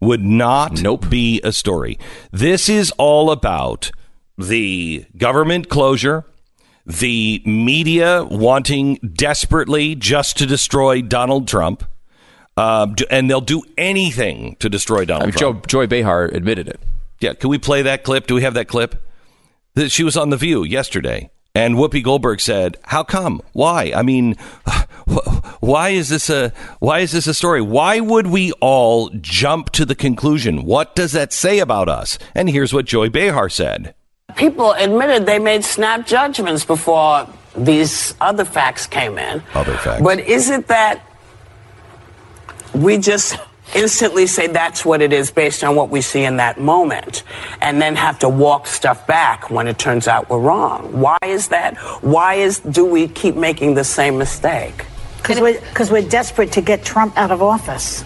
Would 0.00 0.24
not 0.24 0.80
Nope. 0.80 1.10
be 1.10 1.40
a 1.42 1.50
story. 1.50 1.98
This 2.30 2.68
is 2.68 2.92
all 2.98 3.32
about 3.32 3.90
the 4.38 5.04
government 5.16 5.68
closure, 5.68 6.24
the 6.86 7.42
media 7.44 8.22
wanting 8.30 8.94
desperately 9.12 9.96
just 9.96 10.38
to 10.38 10.46
destroy 10.46 11.02
Donald 11.02 11.48
Trump. 11.48 11.82
Uh, 12.58 12.86
d- 12.86 13.06
and 13.08 13.30
they'll 13.30 13.40
do 13.40 13.62
anything 13.76 14.56
to 14.58 14.68
destroy 14.68 15.04
Donald 15.04 15.22
I 15.22 15.26
mean, 15.26 15.32
Trump. 15.34 15.68
Joe, 15.68 15.82
Joy 15.82 15.86
Behar 15.86 16.24
admitted 16.24 16.66
it. 16.66 16.80
Yeah, 17.20 17.34
can 17.34 17.50
we 17.50 17.58
play 17.58 17.82
that 17.82 18.02
clip? 18.02 18.26
Do 18.26 18.34
we 18.34 18.42
have 18.42 18.54
that 18.54 18.66
clip? 18.66 19.00
That 19.74 19.92
she 19.92 20.02
was 20.02 20.16
on 20.16 20.30
The 20.30 20.36
View 20.36 20.64
yesterday, 20.64 21.30
and 21.54 21.76
Whoopi 21.76 22.02
Goldberg 22.02 22.40
said, 22.40 22.76
"How 22.82 23.04
come? 23.04 23.42
Why? 23.52 23.92
I 23.94 24.02
mean, 24.02 24.34
why 25.60 25.90
is 25.90 26.08
this 26.08 26.28
a 26.28 26.52
why 26.80 26.98
is 26.98 27.12
this 27.12 27.28
a 27.28 27.34
story? 27.34 27.62
Why 27.62 28.00
would 28.00 28.26
we 28.26 28.50
all 28.60 29.10
jump 29.20 29.70
to 29.72 29.84
the 29.84 29.94
conclusion? 29.94 30.64
What 30.64 30.96
does 30.96 31.12
that 31.12 31.32
say 31.32 31.60
about 31.60 31.88
us?" 31.88 32.18
And 32.34 32.50
here's 32.50 32.72
what 32.74 32.86
Joy 32.86 33.08
Behar 33.08 33.48
said. 33.48 33.94
People 34.34 34.72
admitted 34.72 35.26
they 35.26 35.38
made 35.38 35.64
snap 35.64 36.08
judgments 36.08 36.64
before 36.64 37.28
these 37.56 38.14
other 38.20 38.44
facts 38.44 38.88
came 38.88 39.16
in. 39.16 39.42
Other 39.54 39.76
facts. 39.76 40.02
But 40.02 40.20
is 40.20 40.50
it 40.50 40.66
that 40.68 41.07
we 42.74 42.98
just 42.98 43.36
instantly 43.74 44.26
say 44.26 44.46
that's 44.46 44.84
what 44.84 45.02
it 45.02 45.12
is 45.12 45.30
based 45.30 45.62
on 45.62 45.76
what 45.76 45.90
we 45.90 46.00
see 46.00 46.24
in 46.24 46.38
that 46.38 46.58
moment 46.58 47.22
and 47.60 47.80
then 47.82 47.94
have 47.96 48.18
to 48.18 48.28
walk 48.28 48.66
stuff 48.66 49.06
back 49.06 49.50
when 49.50 49.66
it 49.68 49.78
turns 49.78 50.08
out 50.08 50.28
we're 50.30 50.38
wrong? 50.38 51.00
Why 51.00 51.18
is 51.24 51.48
that? 51.48 51.76
Why 52.02 52.34
is 52.34 52.60
do 52.60 52.84
we 52.86 53.08
keep 53.08 53.34
making 53.36 53.74
the 53.74 53.84
same 53.84 54.16
mistake? 54.18 54.84
Because 55.18 55.40
we're, 55.40 55.60
'cause 55.74 55.90
we're 55.90 56.08
desperate 56.08 56.52
to 56.52 56.62
get 56.62 56.82
Trump 56.84 57.14
out 57.18 57.30
of 57.30 57.42
office. 57.42 58.02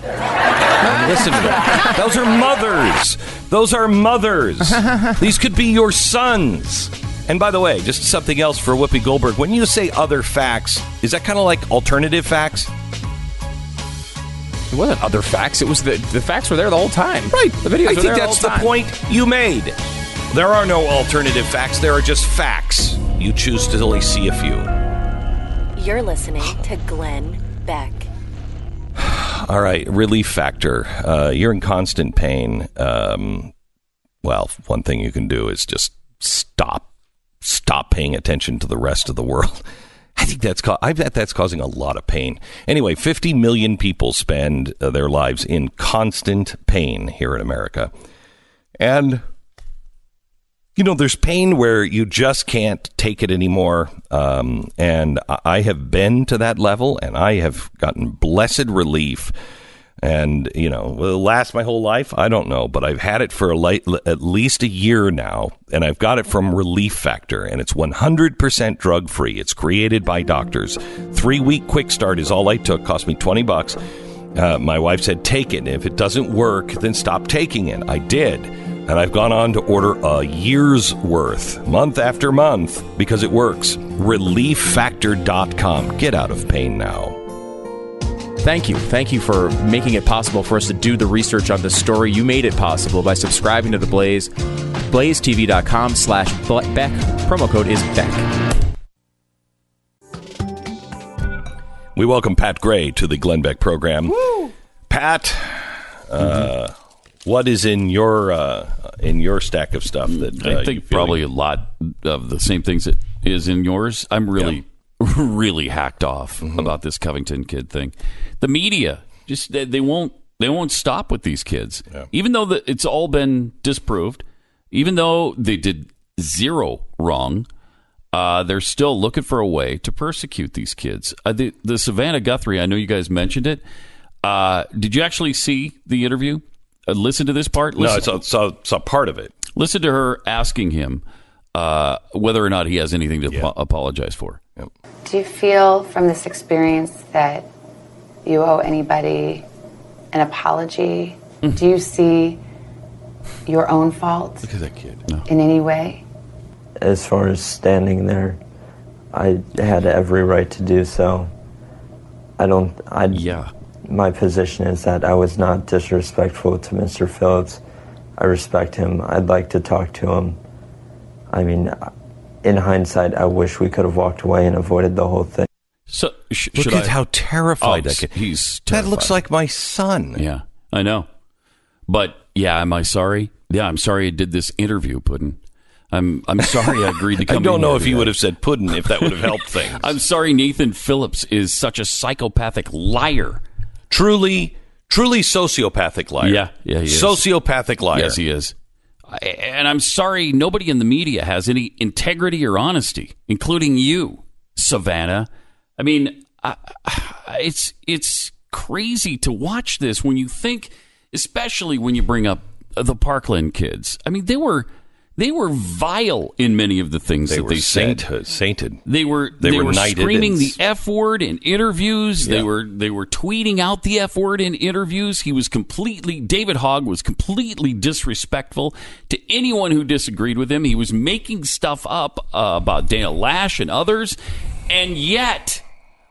Listen 1.09 1.33
to 1.33 1.41
them. 1.41 1.95
Those 1.97 2.17
are 2.17 2.25
mothers. 2.25 3.17
Those 3.51 3.73
are 3.75 3.87
mothers. 3.87 4.59
These 5.21 5.39
could 5.39 5.55
be 5.55 5.67
your 5.67 5.93
sons. 5.93 6.91
And 7.29 7.39
by 7.39 7.51
the 7.53 7.61
way, 7.61 7.81
just 7.81 8.03
something 8.05 8.41
else 8.41 8.59
for 8.59 8.73
Whoopi 8.75 9.03
Goldberg. 9.05 9.37
When 9.39 9.53
you 9.53 9.67
say 9.67 9.91
other 9.91 10.23
facts, 10.25 10.83
is 11.03 11.13
that 11.13 11.23
kind 11.23 11.39
of 11.39 11.45
like 11.45 11.71
alternative 11.71 12.27
facts? 12.27 12.69
It 14.73 14.77
wasn't 14.77 15.05
other 15.05 15.21
facts. 15.23 15.61
It 15.61 15.69
was 15.69 15.83
the 15.83 15.99
the 16.13 16.21
facts 16.21 16.49
were 16.51 16.57
there 16.57 16.71
the 16.71 16.77
whole 16.79 16.89
time. 16.89 17.29
Right. 17.29 17.53
The 17.63 17.69
videos 17.69 17.89
I 17.89 17.95
were 17.95 17.95
think 17.95 18.03
there 18.03 18.17
that's 18.17 18.39
the, 18.41 18.49
the 18.49 18.51
whole 18.51 18.75
time. 18.75 18.87
point 18.87 19.05
you 19.11 19.27
made. 19.27 19.65
There 20.35 20.49
are 20.49 20.65
no 20.65 20.87
alternative 20.87 21.47
facts. 21.47 21.79
There 21.79 21.93
are 21.93 22.01
just 22.01 22.25
facts. 22.25 22.97
You 23.19 23.35
choose 23.35 23.69
to 23.69 23.79
only 23.81 24.01
see 24.01 24.29
a 24.29 24.33
few. 24.33 24.57
You're 25.85 26.03
listening 26.03 26.43
to 26.63 26.77
Glenn 26.87 27.39
Beck. 27.67 27.93
All 29.49 29.61
right, 29.61 29.87
relief 29.89 30.27
factor. 30.27 30.87
Uh, 30.87 31.31
you're 31.35 31.53
in 31.53 31.61
constant 31.61 32.17
pain. 32.17 32.69
Um, 32.77 33.53
well, 34.23 34.51
one 34.69 34.83
thing 34.83 35.01
you 35.01 35.13
can 35.13 35.29
do 35.29 35.49
is 35.49 35.67
just 35.67 35.93
stop, 36.21 36.95
stop 37.41 37.91
paying 37.91 38.15
attention 38.15 38.59
to 38.61 38.67
the 38.67 38.79
rest 38.79 39.09
of 39.09 39.17
the 39.17 39.23
world. 39.23 39.63
I 40.17 40.25
think 40.25 40.41
that's 40.43 40.61
ca- 40.61 40.79
I 40.83 40.93
bet 40.93 41.15
that's 41.15 41.33
causing 41.33 41.61
a 41.61 41.67
lot 41.67 41.97
of 41.97 42.07
pain. 42.07 42.39
Anyway, 42.69 42.95
50 42.95 43.35
million 43.35 43.77
people 43.77 44.13
spend 44.13 44.73
uh, 44.81 44.91
their 44.91 45.09
lives 45.09 45.45
in 45.45 45.69
constant 45.71 46.55
pain 46.67 47.09
here 47.09 47.35
in 47.35 47.41
America, 47.41 47.91
and 48.79 49.23
you 50.75 50.85
know, 50.85 50.95
there's 50.95 51.17
pain 51.17 51.59
where 51.59 51.85
you 51.85 52.07
just 52.07 52.47
can't 52.47 52.89
take 52.97 53.23
it 53.23 53.31
anymore. 53.31 53.91
Um, 54.11 54.69
and 54.79 55.21
I- 55.29 55.39
I 55.45 55.61
have 55.63 55.91
been 55.91 56.25
to 56.27 56.39
that 56.39 56.59
level 56.59 56.99
and 57.03 57.15
I 57.15 57.35
have 57.41 57.71
gotten 57.77 58.09
blessed 58.13 58.67
relief. 58.69 59.33
And, 60.03 60.51
you 60.57 60.69
know, 60.69 60.97
will 60.99 61.23
last 61.23 61.55
my 61.55 61.63
whole 61.63 61.81
life? 61.81 62.13
I 62.19 62.29
don't 62.29 62.49
know, 62.49 62.67
but 62.67 62.83
I've 62.83 63.01
had 63.01 63.23
it 63.23 63.31
for 63.31 63.51
a 63.51 63.57
light, 63.57 63.85
at 64.05 64.21
least 64.21 64.65
a 64.65 64.69
year 64.69 65.13
now. 65.13 65.51
And 65.73 65.85
I've 65.85 66.01
got 66.01 66.19
it 66.19 66.27
from 66.27 66.53
Relief 66.53 66.93
Factor 66.93 67.45
and 67.45 67.61
it's 67.61 67.73
100% 67.73 68.79
drug 68.79 69.09
free. 69.09 69.39
It's 69.39 69.55
created 69.55 70.05
by 70.05 70.23
doctors. 70.23 70.77
Three 71.13 71.39
week 71.39 71.69
quick 71.69 71.93
start 71.93 72.19
is 72.19 72.33
all 72.33 72.49
I 72.49 72.57
took, 72.57 72.85
cost 72.85 73.07
me 73.07 73.15
20 73.15 73.45
bucks. 73.45 73.77
Uh, 74.37 74.59
my 74.59 74.79
wife 74.79 75.01
said, 75.03 75.25
take 75.25 75.55
it. 75.55 75.69
If 75.69 75.87
it 75.87 75.95
doesn't 75.97 76.33
work, 76.33 76.73
then 76.73 76.95
stop 76.95 77.29
taking 77.29 77.69
it. 77.69 77.89
I 77.89 77.99
did. 77.99 78.45
And 78.45 78.91
I've 78.93 79.13
gone 79.13 79.31
on 79.31 79.53
to 79.53 79.61
order 79.61 79.93
a 80.01 80.25
year's 80.25 80.93
worth, 80.97 81.65
month 81.69 81.99
after 81.99 82.33
month, 82.33 82.83
because 82.99 83.23
it 83.23 83.31
works. 83.31 83.77
ReliefFactor.com. 83.77 85.99
Get 85.99 86.15
out 86.15 86.33
of 86.33 86.49
pain 86.49 86.79
now. 86.79 87.22
Thank 88.41 88.69
you. 88.69 88.77
Thank 88.77 89.13
you 89.13 89.21
for 89.21 89.51
making 89.65 89.95
it 89.95 90.05
possible 90.05 90.43
for 90.43 90.57
us 90.57 90.67
to 90.67 90.73
do 90.75 90.97
the 90.97 91.07
research 91.07 91.51
on 91.51 91.63
this 91.63 91.79
story. 91.79 92.11
You 92.11 92.25
made 92.25 92.45
it 92.45 92.57
possible 92.57 93.03
by 93.03 93.15
subscribing 93.15 93.73
to 93.73 93.79
The 93.79 93.87
Blaze. 93.87 94.29
BlazeTV.com 94.29 95.95
slash 95.95 96.31
Beck. 96.75 96.91
Promo 97.29 97.49
code 97.49 97.69
is 97.69 97.81
Beck. 97.95 98.43
We 101.97 102.07
welcome 102.07 102.35
Pat 102.35 102.61
Gray 102.61 102.91
to 102.93 103.07
the 103.07 103.17
Glenn 103.17 103.43
Beck 103.43 103.61
program. 103.61 104.11
Pat, 104.89 105.35
uh, 106.11 106.73
what 107.25 107.47
is 107.47 107.65
in 107.65 107.91
your 107.91 108.33
uh, 108.33 108.71
in 108.99 109.21
your 109.21 109.41
stack 109.41 109.75
of 109.75 109.85
stuff 109.85 110.11
that 110.11 110.45
uh, 110.45 110.61
I 110.61 110.65
think 110.65 110.91
probably 110.91 111.23
a 111.23 111.29
lot 111.29 111.73
of 112.03 112.29
the 112.29 112.41
same 112.41 112.63
things 112.63 112.85
that 112.85 112.97
is 113.23 113.47
in 113.47 113.65
yours. 113.65 114.07
I'm 114.11 114.29
really, 114.29 114.65
really 115.17 115.69
hacked 115.69 116.05
off 116.05 116.41
Mm-hmm. 116.41 116.59
about 116.59 116.83
this 116.83 116.99
Covington 116.99 117.45
kid 117.45 117.69
thing. 117.71 117.93
The 118.41 118.49
media 118.49 119.03
just 119.27 119.53
they, 119.53 119.65
they 119.65 119.81
won't 119.81 120.13
they 120.39 120.49
won't 120.49 120.73
stop 120.73 121.11
with 121.13 121.23
these 121.23 121.45
kids, 121.45 121.83
even 122.11 122.33
though 122.33 122.45
the, 122.45 122.69
it's 122.71 122.85
all 122.85 123.09
been 123.09 123.53
disproved. 123.63 124.25
Even 124.71 124.95
though 124.97 125.35
they 125.39 125.57
did 125.57 125.91
zero 126.21 126.87
wrong, 126.99 127.47
uh, 128.13 128.43
they're 128.43 128.61
still 128.61 128.99
looking 129.01 129.23
for 129.23 129.39
a 129.39 129.47
way 129.47 129.77
to 129.79 129.93
persecute 129.93 130.55
these 130.55 130.75
kids. 130.75 131.15
Uh, 131.27 131.33
the, 131.33 131.55
the 131.63 131.77
Savannah 131.79 132.21
Guthrie, 132.21 132.59
I 132.59 132.67
know 132.67 132.77
you 132.77 132.87
guys 132.87 133.11
mentioned 133.11 133.47
it. 133.47 133.63
Uh, 134.25 134.65
did 134.79 134.95
you 134.95 135.03
actually 135.03 135.33
see 135.35 135.73
the 135.87 136.05
interview? 136.07 136.41
Uh, 136.89 136.93
listen 136.93 137.27
to 137.27 137.33
this 137.35 137.49
part. 137.49 137.75
no, 137.75 137.81
Listen, 137.83 137.99
it's 137.99 138.09
a, 138.09 138.15
it's, 138.15 138.35
a, 138.35 138.47
it's 138.61 138.73
a 138.73 138.81
part 138.81 139.09
of 139.11 139.19
it. 139.19 139.33
Listen 139.55 139.83
to 139.83 139.93
her 139.93 140.21
asking 140.27 140.71
him 140.73 141.03
uh, 141.55 141.99
whether 142.13 142.45
or 142.45 142.51
not 142.51 142.67
he 142.67 142.77
has 142.77 142.95
anything 142.95 143.21
to 143.23 143.29
apo- 143.39 143.53
apologize 143.61 144.15
for. 144.15 144.41
Do 145.05 145.19
you 145.19 145.25
feel 145.25 145.83
from 145.85 146.07
this 146.07 146.25
experience 146.27 146.93
that 147.13 147.45
you 148.25 148.43
owe 148.43 148.59
anybody 148.59 149.45
an 150.13 150.21
apology? 150.21 151.17
Do 151.43 151.69
you 151.69 151.79
see 151.79 152.39
your 153.47 153.69
own 153.69 153.91
fault 153.91 154.41
Look 154.43 154.55
at 154.55 154.61
that 154.61 154.77
kid. 154.77 155.03
in 155.29 155.41
any 155.41 155.61
way? 155.61 156.05
as 156.81 157.07
far 157.07 157.29
as 157.29 157.41
standing 157.41 158.07
there, 158.07 158.37
I 159.15 159.41
had 159.59 159.85
every 159.87 160.25
right 160.25 160.51
to 160.51 160.63
do 160.63 160.85
so. 160.85 161.29
I 162.39 162.47
don't. 162.47 162.73
I 162.89 163.05
Yeah. 163.07 163.51
My 163.89 164.11
position 164.11 164.67
is 164.67 164.83
that 164.85 165.05
I 165.05 165.15
was 165.15 165.37
not 165.39 165.67
disrespectful 165.67 166.59
to 166.59 166.75
Mr. 166.75 167.09
Phillips. 167.09 167.61
I 168.19 168.25
respect 168.25 168.75
him. 168.75 169.01
I'd 169.03 169.27
like 169.27 169.51
to 169.51 169.61
talk 169.61 169.93
to 169.95 170.11
him. 170.13 170.37
I 171.33 171.45
mean, 171.45 171.71
in 172.45 172.57
hindsight, 172.57 173.15
I 173.15 173.25
wish 173.25 173.61
we 173.61 173.69
could 173.71 173.85
have 173.85 173.97
walked 173.97 174.23
away 174.23 174.47
and 174.47 174.57
avoided 174.57 174.97
the 174.97 175.07
whole 175.09 175.25
thing. 175.25 175.47
So 175.87 176.11
sh- 176.31 176.49
Look 176.55 176.65
should 176.65 176.75
at 176.75 176.85
I- 176.85 176.89
how 176.89 177.07
terrified 177.13 177.87
Oh, 177.87 177.91
that 177.91 177.97
kid. 177.99 178.13
he's 178.13 178.61
That 178.67 178.87
looks 178.87 179.11
like 179.11 179.31
my 179.31 179.47
son. 179.47 180.17
Yeah, 180.19 180.43
I 180.73 180.83
know. 180.83 181.07
But 181.89 182.17
yeah, 182.35 182.61
am 182.61 182.73
I 182.73 182.83
sorry? 182.83 183.31
Yeah, 183.51 183.67
I'm 183.67 183.77
sorry 183.77 184.07
I 184.07 184.11
did 184.11 184.33
this 184.33 184.51
interview, 184.57 185.01
Puddin. 185.01 185.39
I'm 185.91 186.23
I'm 186.27 186.41
sorry 186.41 186.85
I 186.85 186.89
agreed 186.91 187.17
to 187.19 187.25
come. 187.27 187.39
I 187.39 187.43
don't 187.43 187.61
know 187.61 187.77
if 187.77 187.85
he 187.85 187.95
would 187.95 188.07
have 188.07 188.17
said 188.17 188.41
puddin' 188.41 188.71
if 188.71 188.87
that 188.87 189.03
would 189.03 189.13
have 189.13 189.21
helped 189.21 189.49
things. 189.51 189.79
I'm 189.85 189.99
sorry 189.99 190.33
Nathan 190.33 190.73
Phillips 190.73 191.25
is 191.25 191.53
such 191.53 191.79
a 191.79 191.85
psychopathic 191.85 192.69
liar. 192.73 193.43
truly, 193.91 194.57
truly 194.89 195.21
sociopathic 195.21 196.11
liar. 196.11 196.29
Yeah, 196.29 196.49
yeah, 196.65 196.79
he 196.79 196.85
is. 196.87 197.03
Sociopathic 197.03 197.83
liar. 197.83 197.99
Yes, 198.01 198.17
he 198.17 198.31
is. 198.31 198.55
And 199.21 199.69
I'm 199.69 199.81
sorry 199.81 200.33
nobody 200.33 200.71
in 200.71 200.79
the 200.79 200.85
media 200.85 201.25
has 201.25 201.49
any 201.49 201.75
integrity 201.79 202.47
or 202.47 202.59
honesty, 202.59 203.13
including 203.29 203.77
you, 203.77 204.25
Savannah. 204.57 205.29
I 205.79 205.83
mean, 205.83 206.25
I- 206.43 206.57
it's 207.41 207.75
it's 207.87 208.31
crazy 208.51 209.17
to 209.19 209.33
watch 209.33 209.79
this 209.79 210.05
when 210.05 210.17
you 210.17 210.29
think, 210.29 210.71
especially 211.13 211.79
when 211.79 211.95
you 211.95 212.03
bring 212.03 212.27
up 212.27 212.41
the 212.77 212.95
Parkland 212.95 213.55
kids. 213.55 213.99
I 214.07 214.11
mean, 214.11 214.27
they 214.27 214.37
were 214.37 214.67
they 215.17 215.31
were 215.31 215.51
vile 215.51 216.35
in 216.39 216.57
many 216.57 216.81
of 216.81 216.91
the 216.91 216.99
things 216.99 217.31
They 217.31 217.37
that 217.37 217.43
were 217.43 217.51
they 217.51 217.57
said. 217.61 218.01
saint, 218.01 218.27
sainted. 218.27 218.79
They 218.87 219.05
were 219.05 219.31
They 219.41 219.51
they, 219.51 219.57
were 219.59 219.65
were, 219.67 219.75
screaming 219.75 220.33
and- 220.33 220.41
the 220.41 220.53
f 220.59 220.87
word 220.87 221.23
in 221.23 221.39
interviews. 221.39 222.27
Yeah. 222.27 222.37
They 222.39 222.43
were 222.43 222.65
they 222.67 222.91
were 222.91 223.07
tweeting 223.07 223.59
out 223.59 223.83
the 223.83 224.01
f 224.01 224.17
word 224.17 224.41
in 224.41 224.55
interviews. 224.55 225.21
He 225.23 225.33
was 225.33 225.49
completely 225.49 226.21
David 226.21 226.57
Hogg 226.57 226.87
was 226.87 227.03
completely 227.03 227.73
disrespectful 227.75 228.75
to 229.11 229.19
anyone 229.33 229.71
who 229.71 229.85
disagreed 229.85 230.39
with 230.39 230.51
him. 230.51 230.65
He 230.65 230.75
was 230.75 230.93
making 230.93 231.45
stuff 231.45 231.87
up 231.89 232.19
uh, 232.33 232.55
about 232.57 232.87
Dana 232.89 233.09
Loesch 233.11 233.61
and 233.61 233.71
others, 233.71 234.17
and 234.71 234.97
yet 234.97 235.63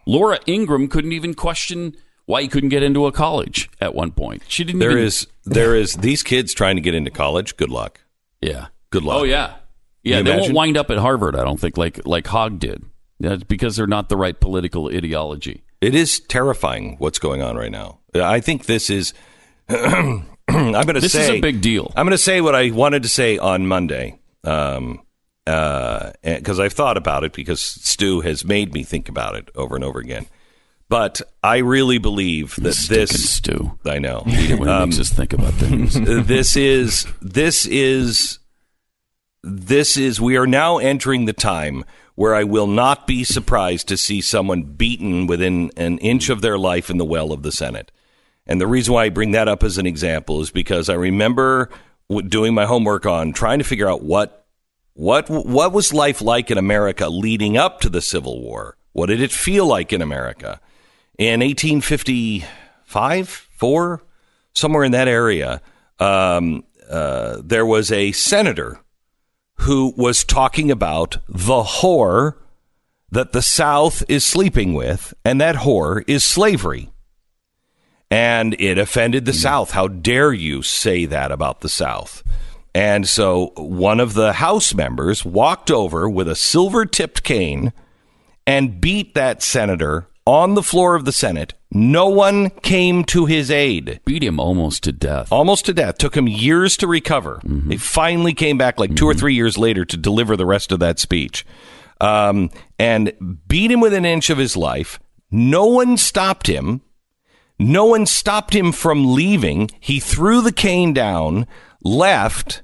Laura 0.05 0.39
Ingraham 0.47 0.87
couldn't 0.87 1.11
even 1.11 1.33
question 1.33 1.95
why 2.25 2.43
he 2.43 2.47
couldn't 2.47 2.69
get 2.69 2.83
into 2.83 3.07
a 3.07 3.11
college 3.11 3.69
at 3.81 3.93
one 3.95 4.11
point. 4.11 4.43
She 4.47 4.63
didn't. 4.63 4.79
There 4.79 4.91
even, 4.91 5.03
is, 5.05 5.27
there 5.43 5.75
is 5.75 5.95
these 5.95 6.21
kids 6.23 6.53
trying 6.53 6.75
to 6.75 6.81
get 6.81 6.93
into 6.93 7.11
college. 7.11 7.57
Good 7.57 7.69
luck. 7.71 8.01
yeah. 8.41 8.67
Good 8.91 9.03
luck. 9.03 9.21
Oh 9.21 9.23
yeah, 9.23 9.55
yeah. 10.03 10.21
They 10.21 10.37
won't 10.37 10.53
wind 10.53 10.77
up 10.77 10.91
at 10.91 10.97
Harvard. 10.97 11.35
I 11.35 11.43
don't 11.43 11.59
think 11.59 11.77
like 11.77 12.05
like 12.05 12.27
Hogg 12.27 12.59
did. 12.59 12.83
That's 13.19 13.43
because 13.43 13.75
they're 13.75 13.87
not 13.87 14.09
the 14.09 14.17
right 14.17 14.39
political 14.39 14.87
ideology. 14.87 15.63
It 15.79 15.95
is 15.95 16.19
terrifying 16.19 16.95
what's 16.99 17.19
going 17.19 17.41
on 17.41 17.55
right 17.55 17.71
now. 17.71 17.99
I 18.15 18.39
think 18.39 18.65
this 18.65 18.89
is. 18.89 19.13
I'm 19.69 20.25
going 20.47 20.95
to 20.95 21.01
say 21.01 21.01
This 21.01 21.15
is 21.15 21.29
a 21.29 21.39
big 21.41 21.61
deal. 21.61 21.93
I'm 21.95 22.05
going 22.05 22.11
to 22.11 22.17
say 22.17 22.41
what 22.41 22.55
I 22.55 22.71
wanted 22.71 23.03
to 23.03 23.09
say 23.09 23.37
on 23.37 23.67
Monday, 23.67 24.19
um, 24.43 25.01
because 25.45 26.59
I've 26.59 26.73
thought 26.73 26.97
about 26.97 27.23
it 27.23 27.31
because 27.31 27.61
Stu 27.61 28.19
has 28.21 28.43
made 28.43 28.73
me 28.73 28.83
think 28.83 29.07
about 29.07 29.35
it 29.35 29.49
over 29.55 29.75
and 29.75 29.83
over 29.83 29.99
again. 29.99 30.25
But 30.89 31.21
I 31.41 31.57
really 31.59 31.99
believe 31.99 32.55
that 32.57 32.75
this. 32.89 33.11
Stu. 33.33 33.79
I 33.85 33.99
know. 33.99 34.23
When 34.25 34.67
Um, 34.67 34.89
makes 34.89 34.99
us 34.99 35.09
think 35.09 35.31
about 35.31 35.53
things. 35.53 35.93
this 36.27 36.57
is 36.57 37.07
this 37.21 37.65
is 37.65 38.39
this 39.43 39.97
is 39.97 40.21
we 40.21 40.37
are 40.37 40.47
now 40.47 40.77
entering 40.77 41.25
the 41.25 41.33
time 41.33 41.83
where 42.15 42.35
I 42.35 42.43
will 42.43 42.67
not 42.67 43.07
be 43.07 43.23
surprised 43.23 43.87
to 43.87 43.97
see 43.97 44.21
someone 44.21 44.63
beaten 44.63 45.25
within 45.27 45.71
an 45.77 45.97
inch 45.99 46.29
of 46.29 46.41
their 46.41 46.57
life 46.57 46.89
in 46.89 46.97
the 46.97 47.05
well 47.05 47.31
of 47.31 47.41
the 47.41 47.51
Senate. 47.51 47.91
And 48.45 48.59
the 48.61 48.67
reason 48.67 48.93
why 48.93 49.05
I 49.05 49.09
bring 49.09 49.31
that 49.31 49.47
up 49.47 49.63
as 49.63 49.77
an 49.77 49.85
example 49.85 50.41
is 50.41 50.51
because 50.51 50.89
I 50.89 50.93
remember 50.93 51.69
doing 52.27 52.53
my 52.53 52.65
homework 52.65 53.05
on 53.05 53.31
trying 53.33 53.59
to 53.59 53.65
figure 53.65 53.89
out 53.89 54.03
what 54.03 54.45
what 54.93 55.29
what 55.29 55.71
was 55.71 55.93
life 55.93 56.21
like 56.21 56.51
in 56.51 56.57
America 56.57 57.07
leading 57.07 57.55
up 57.57 57.79
to 57.81 57.89
the 57.89 58.01
Civil 58.01 58.41
War? 58.41 58.75
What 58.91 59.05
did 59.07 59.21
it 59.21 59.31
feel 59.31 59.65
like 59.65 59.93
in 59.93 60.01
America? 60.01 60.59
In 61.17 61.39
1855, 61.39 63.27
four, 63.27 64.03
somewhere 64.53 64.83
in 64.83 64.91
that 64.91 65.07
area, 65.07 65.61
um, 65.99 66.65
uh, 66.89 67.37
there 67.43 67.65
was 67.65 67.89
a 67.91 68.11
senator 68.11 68.81
who 69.61 69.93
was 69.95 70.23
talking 70.23 70.71
about 70.71 71.17
the 71.27 71.63
whore 71.63 72.35
that 73.11 73.31
the 73.31 73.41
South 73.41 74.03
is 74.07 74.25
sleeping 74.25 74.73
with, 74.73 75.13
and 75.25 75.39
that 75.41 75.57
whore 75.57 76.03
is 76.07 76.23
slavery. 76.23 76.89
And 78.09 78.55
it 78.59 78.77
offended 78.77 79.25
the 79.25 79.31
hmm. 79.31 79.37
South. 79.37 79.71
How 79.71 79.87
dare 79.87 80.33
you 80.33 80.61
say 80.63 81.05
that 81.05 81.31
about 81.31 81.61
the 81.61 81.69
South? 81.69 82.23
And 82.73 83.07
so 83.07 83.51
one 83.57 83.99
of 83.99 84.13
the 84.13 84.33
House 84.33 84.73
members 84.73 85.25
walked 85.25 85.69
over 85.69 86.09
with 86.09 86.27
a 86.27 86.35
silver 86.35 86.85
tipped 86.85 87.23
cane 87.23 87.73
and 88.47 88.81
beat 88.81 89.13
that 89.13 89.43
senator 89.43 90.07
on 90.25 90.53
the 90.53 90.63
floor 90.63 90.95
of 90.95 91.05
the 91.05 91.11
Senate. 91.11 91.53
No 91.71 92.07
one 92.09 92.49
came 92.49 93.03
to 93.05 93.25
his 93.25 93.49
aid. 93.49 94.01
Beat 94.05 94.23
him 94.23 94.39
almost 94.39 94.83
to 94.83 94.91
death. 94.91 95.31
Almost 95.31 95.65
to 95.65 95.73
death. 95.73 95.97
Took 95.97 96.15
him 96.15 96.27
years 96.27 96.75
to 96.77 96.87
recover. 96.87 97.39
They 97.43 97.77
finally 97.77 98.33
came 98.33 98.57
back 98.57 98.79
like 98.79 98.95
2 98.95 99.07
or 99.07 99.13
three 99.13 99.33
years 99.35 99.57
later 99.57 99.85
to 99.85 99.97
deliver 99.97 100.35
the 100.35 100.45
rest 100.45 100.71
of 100.71 100.79
that 100.79 100.99
speech. 100.99 101.45
Um, 102.01 102.49
and 102.77 103.13
beat 103.47 103.71
him 103.71 103.79
within 103.79 104.05
an 104.05 104.11
inch 104.11 104.29
of 104.29 104.37
his 104.37 104.57
life. 104.57 104.99
No 105.29 105.65
one 105.65 105.97
stopped 105.97 106.47
him. 106.47 106.81
No 107.57 107.85
one 107.85 108.05
stopped 108.05 108.55
him 108.55 108.71
from 108.71 109.13
leaving. 109.13 109.69
He 109.79 109.99
threw 109.99 110.41
the 110.41 110.51
cane 110.51 110.93
down, 110.93 111.45
left. 111.83 112.63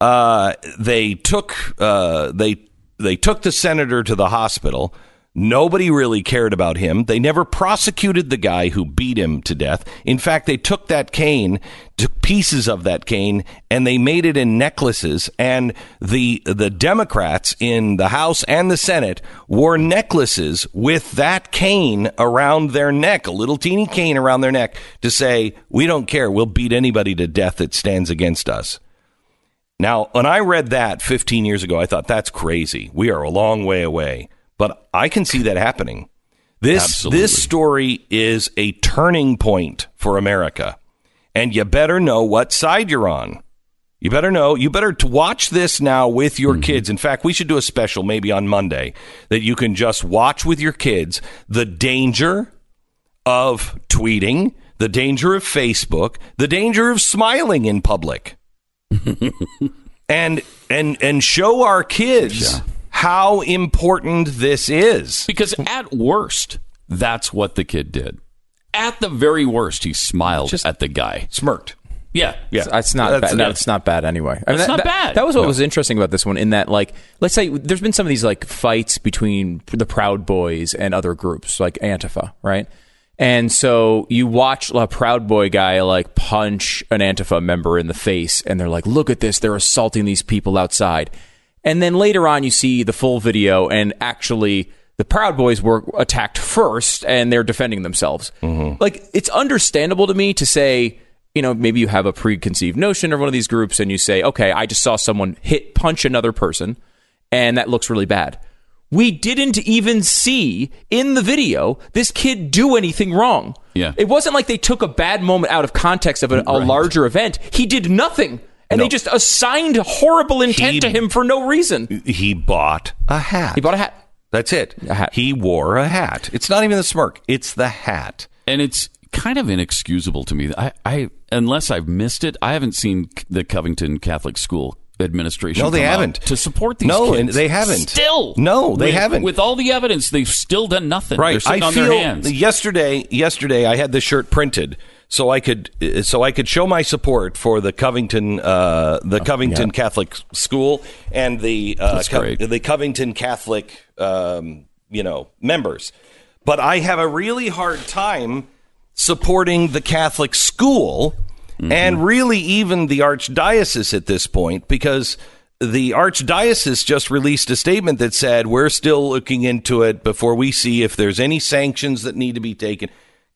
Uh, 0.00 0.54
they 0.78 1.14
took 1.14 1.54
uh, 1.78 2.32
they 2.32 2.56
they 2.98 3.16
took 3.16 3.42
the 3.42 3.52
senator 3.52 4.02
to 4.02 4.14
the 4.14 4.30
hospital. 4.30 4.94
Nobody 5.32 5.92
really 5.92 6.24
cared 6.24 6.52
about 6.52 6.76
him. 6.76 7.04
They 7.04 7.20
never 7.20 7.44
prosecuted 7.44 8.30
the 8.30 8.36
guy 8.36 8.70
who 8.70 8.84
beat 8.84 9.16
him 9.16 9.42
to 9.42 9.54
death. 9.54 9.84
In 10.04 10.18
fact, 10.18 10.46
they 10.46 10.56
took 10.56 10.88
that 10.88 11.12
cane, 11.12 11.60
took 11.96 12.20
pieces 12.20 12.68
of 12.68 12.82
that 12.82 13.06
cane, 13.06 13.44
and 13.70 13.86
they 13.86 13.96
made 13.96 14.26
it 14.26 14.36
in 14.36 14.58
necklaces. 14.58 15.30
And 15.38 15.72
the 16.00 16.42
the 16.46 16.68
Democrats 16.68 17.54
in 17.60 17.96
the 17.96 18.08
House 18.08 18.42
and 18.44 18.72
the 18.72 18.76
Senate 18.76 19.22
wore 19.46 19.78
necklaces 19.78 20.66
with 20.72 21.12
that 21.12 21.52
cane 21.52 22.10
around 22.18 22.72
their 22.72 22.90
neck, 22.90 23.28
a 23.28 23.32
little 23.32 23.56
teeny 23.56 23.86
cane 23.86 24.18
around 24.18 24.40
their 24.40 24.50
neck, 24.50 24.76
to 25.00 25.12
say, 25.12 25.54
"We 25.68 25.86
don't 25.86 26.08
care. 26.08 26.28
We'll 26.28 26.46
beat 26.46 26.72
anybody 26.72 27.14
to 27.14 27.28
death 27.28 27.56
that 27.56 27.72
stands 27.72 28.10
against 28.10 28.48
us." 28.48 28.80
Now, 29.78 30.08
when 30.10 30.26
I 30.26 30.40
read 30.40 30.70
that 30.70 31.02
15 31.02 31.44
years 31.44 31.62
ago, 31.62 31.80
I 31.80 31.86
thought 31.86 32.08
that's 32.08 32.30
crazy. 32.30 32.90
We 32.92 33.10
are 33.10 33.22
a 33.22 33.30
long 33.30 33.64
way 33.64 33.82
away, 33.82 34.28
but 34.60 34.90
I 34.92 35.08
can 35.08 35.24
see 35.24 35.44
that 35.44 35.56
happening. 35.56 36.10
This 36.60 36.84
Absolutely. 36.84 37.18
this 37.18 37.42
story 37.42 38.06
is 38.10 38.50
a 38.58 38.72
turning 38.72 39.38
point 39.38 39.86
for 39.96 40.18
America, 40.18 40.78
and 41.34 41.56
you 41.56 41.64
better 41.64 41.98
know 41.98 42.22
what 42.24 42.52
side 42.52 42.90
you're 42.90 43.08
on. 43.08 43.42
You 44.00 44.10
better 44.10 44.30
know. 44.30 44.56
You 44.56 44.68
better 44.68 44.92
to 44.92 45.06
watch 45.06 45.48
this 45.48 45.80
now 45.80 46.08
with 46.08 46.38
your 46.38 46.52
mm-hmm. 46.52 46.60
kids. 46.60 46.90
In 46.90 46.98
fact, 46.98 47.24
we 47.24 47.32
should 47.32 47.48
do 47.48 47.56
a 47.56 47.62
special 47.62 48.02
maybe 48.02 48.30
on 48.30 48.48
Monday 48.48 48.92
that 49.30 49.40
you 49.40 49.56
can 49.56 49.74
just 49.74 50.04
watch 50.04 50.44
with 50.44 50.60
your 50.60 50.72
kids 50.72 51.22
the 51.48 51.64
danger 51.64 52.52
of 53.24 53.78
tweeting, 53.88 54.52
the 54.76 54.90
danger 54.90 55.34
of 55.34 55.42
Facebook, 55.42 56.16
the 56.36 56.48
danger 56.48 56.90
of 56.90 57.00
smiling 57.00 57.64
in 57.64 57.80
public 57.80 58.36
and 60.10 60.42
and 60.68 61.02
and 61.02 61.24
show 61.24 61.62
our 61.62 61.82
kids 61.82 62.60
how 63.00 63.40
important 63.42 64.28
this 64.28 64.68
is. 64.68 65.24
Because 65.26 65.54
at 65.66 65.92
worst, 65.92 66.58
that's 66.88 67.32
what 67.32 67.54
the 67.54 67.64
kid 67.64 67.92
did. 67.92 68.18
At 68.74 69.00
the 69.00 69.08
very 69.08 69.44
worst, 69.46 69.84
he 69.84 69.92
smiled 69.92 70.50
Just- 70.50 70.66
at 70.66 70.78
the 70.80 70.88
guy. 70.88 71.26
Smirked. 71.30 71.76
Yeah. 72.12 72.34
Yeah, 72.50 72.64
It's 72.76 72.94
not 72.94 73.10
That's- 73.10 73.30
bad. 73.32 73.38
No, 73.38 73.44
yeah. 73.44 73.50
it's 73.50 73.66
not 73.66 73.84
bad 73.84 74.04
anyway. 74.04 74.42
I 74.46 74.52
It's 74.52 74.62
that, 74.62 74.68
not 74.68 74.76
that- 74.78 74.84
bad. 74.86 75.14
That 75.14 75.24
was 75.26 75.36
what 75.36 75.42
No. 75.42 75.48
was 75.48 75.60
interesting 75.60 75.96
about 75.96 76.10
this 76.10 76.26
one. 76.26 76.36
In 76.36 76.50
that, 76.50 76.68
like, 76.68 76.92
let's 77.20 77.34
say 77.34 77.48
there's 77.48 77.80
been 77.80 77.92
some 77.92 78.04
of 78.04 78.08
these 78.08 78.24
like 78.24 78.44
fights 78.44 78.98
between 78.98 79.62
the 79.66 79.86
Proud 79.86 80.26
Boys 80.26 80.74
and 80.74 80.92
other 80.94 81.14
groups, 81.14 81.60
like 81.60 81.78
Antifa, 81.82 82.32
right? 82.42 82.66
And 83.18 83.52
so 83.52 84.06
you 84.10 84.26
watch 84.26 84.70
a 84.74 84.86
Proud 84.88 85.28
Boy 85.28 85.50
guy 85.50 85.80
like 85.82 86.14
punch 86.16 86.82
an 86.90 87.00
Antifa 87.00 87.40
member 87.42 87.78
in 87.78 87.86
the 87.86 87.94
face, 87.94 88.42
and 88.46 88.58
they're 88.58 88.68
like, 88.68 88.86
"Look 88.86 89.08
at 89.10 89.20
this! 89.20 89.38
They're 89.38 89.54
assaulting 89.54 90.04
these 90.04 90.22
people 90.22 90.58
outside." 90.58 91.10
And 91.64 91.82
then 91.82 91.94
later 91.94 92.26
on, 92.26 92.42
you 92.42 92.50
see 92.50 92.82
the 92.82 92.92
full 92.92 93.20
video, 93.20 93.68
and 93.68 93.92
actually, 94.00 94.70
the 94.96 95.04
Proud 95.04 95.36
Boys 95.36 95.60
were 95.60 95.84
attacked 95.96 96.38
first, 96.38 97.04
and 97.04 97.32
they're 97.32 97.44
defending 97.44 97.82
themselves. 97.82 98.32
Mm-hmm. 98.42 98.82
Like, 98.82 99.04
it's 99.12 99.28
understandable 99.28 100.06
to 100.06 100.14
me 100.14 100.32
to 100.34 100.46
say, 100.46 100.98
you 101.34 101.42
know, 101.42 101.52
maybe 101.54 101.80
you 101.80 101.88
have 101.88 102.06
a 102.06 102.12
preconceived 102.12 102.76
notion 102.76 103.12
of 103.12 103.20
one 103.20 103.26
of 103.28 103.32
these 103.32 103.46
groups, 103.46 103.78
and 103.78 103.90
you 103.90 103.98
say, 103.98 104.22
okay, 104.22 104.52
I 104.52 104.66
just 104.66 104.82
saw 104.82 104.96
someone 104.96 105.36
hit 105.42 105.74
punch 105.74 106.04
another 106.04 106.32
person, 106.32 106.76
and 107.30 107.58
that 107.58 107.68
looks 107.68 107.90
really 107.90 108.06
bad. 108.06 108.38
We 108.90 109.12
didn't 109.12 109.56
even 109.58 110.02
see 110.02 110.70
in 110.90 111.14
the 111.14 111.22
video 111.22 111.78
this 111.92 112.10
kid 112.10 112.50
do 112.50 112.74
anything 112.74 113.12
wrong. 113.14 113.54
Yeah. 113.74 113.92
It 113.96 114.08
wasn't 114.08 114.34
like 114.34 114.48
they 114.48 114.58
took 114.58 114.82
a 114.82 114.88
bad 114.88 115.22
moment 115.22 115.52
out 115.52 115.62
of 115.62 115.72
context 115.72 116.24
of 116.24 116.32
a, 116.32 116.40
a 116.40 116.58
Right. 116.58 116.66
larger 116.66 117.06
event. 117.06 117.38
He 117.52 117.66
did 117.66 117.88
nothing. 117.88 118.40
And 118.70 118.78
No. 118.78 118.84
they 118.84 118.88
just 118.88 119.08
assigned 119.10 119.76
horrible 119.76 120.42
intent 120.42 120.74
He- 120.74 120.80
to 120.80 120.88
him 120.88 121.08
for 121.08 121.24
no 121.24 121.46
reason. 121.46 122.02
He 122.06 122.34
bought 122.34 122.92
a 123.08 123.18
hat. 123.18 123.54
He 123.56 123.60
bought 123.60 123.74
a 123.74 123.78
hat. 123.78 123.94
That's 124.30 124.52
it. 124.52 124.76
A 124.88 124.94
hat. 124.94 125.10
He 125.12 125.32
wore 125.32 125.76
a 125.76 125.88
hat. 125.88 126.30
It's 126.32 126.48
not 126.48 126.62
even 126.62 126.76
the 126.76 126.84
smirk. 126.84 127.20
It's 127.26 127.52
the 127.52 127.68
hat. 127.68 128.26
and 128.46 128.60
it's 128.62 128.88
kind 129.12 129.38
of 129.38 129.48
inexcusable 129.50 130.24
to 130.24 130.34
me. 130.36 130.52
I, 130.56 130.72
I 130.84 131.10
unless 131.32 131.70
I've 131.70 131.88
missed 131.88 132.22
it, 132.24 132.36
I 132.42 132.52
haven't 132.52 132.74
seen 132.76 133.10
the 133.28 133.42
Covington 133.44 133.98
Catholic 133.98 134.38
School 134.38 134.76
administration. 135.00 135.62
No, 135.64 135.70
they 135.70 135.80
come 135.80 135.88
haven't. 135.88 136.14
to 136.22 136.36
support 136.36 136.78
these. 136.78 136.88
No, 136.88 137.06
kids. 137.12 137.18
and 137.20 137.28
they 137.30 137.48
haven't. 137.48 137.88
Still, 137.88 138.34
No, 138.36 138.76
they 138.76 138.86
With- 138.86 138.94
haven't. 138.94 139.22
With 139.22 139.38
all 139.40 139.56
the 139.56 139.72
evidence, 139.72 140.10
they've 140.10 140.28
still 140.28 140.66
done 140.68 140.88
nothing. 140.88 141.16
They're 141.16 141.22
Right. 141.22 141.42
sitting 141.42 141.62
I 141.62 141.66
on 141.66 141.72
feel 141.72 141.86
their 141.88 141.98
hands. 141.98 142.30
yesterday. 142.32 143.06
Yesterday, 143.10 143.66
I 143.66 143.76
had 143.76 143.92
the 143.92 144.00
shirt 144.00 144.30
printed 144.30 144.76
so 145.10 145.28
I 145.28 145.40
could 145.40 145.70
so 146.02 146.22
I 146.22 146.30
could 146.30 146.48
show 146.48 146.66
my 146.66 146.82
support 146.82 147.36
for 147.36 147.60
the 147.60 147.72
Covington 147.72 148.40
uh, 148.40 149.00
the 149.04 149.20
Covington 149.20 149.72
Catholic 149.72 150.14
School 150.32 150.82
and 151.10 151.40
the 151.40 151.76
uh, 151.78 152.02
great. 152.08 152.38
the 152.38 152.60
Covington 152.60 153.12
Catholic 153.12 153.84
um, 153.98 154.66
you 154.88 155.02
know 155.02 155.28
members. 155.40 155.92
But 156.44 156.60
I 156.60 156.78
have 156.78 156.98
a 156.98 157.08
really 157.08 157.48
hard 157.48 157.80
time 157.86 158.46
supporting 158.94 159.68
the 159.68 159.80
Catholic 159.80 160.34
school 160.34 161.14
and 161.62 162.02
really 162.02 162.38
even 162.38 162.86
the 162.86 163.00
archdiocese 163.00 163.92
at 163.92 164.06
this 164.06 164.26
point 164.26 164.66
because 164.66 165.18
the 165.60 165.90
archdiocese 165.90 166.84
just 166.86 167.10
released 167.10 167.50
a 167.50 167.56
statement 167.56 167.98
that 167.98 168.14
said 168.14 168.46
we're 168.46 168.70
still 168.70 169.10
looking 169.10 169.42
into 169.42 169.82
it 169.82 170.02
before 170.02 170.34
we 170.34 170.50
see 170.52 170.82
if 170.82 170.96
there's 170.96 171.20
any 171.20 171.38
sanctions 171.38 172.02
that 172.02 172.16
need 172.16 172.34
to 172.34 172.40
be 172.40 172.54
taken. 172.54 172.88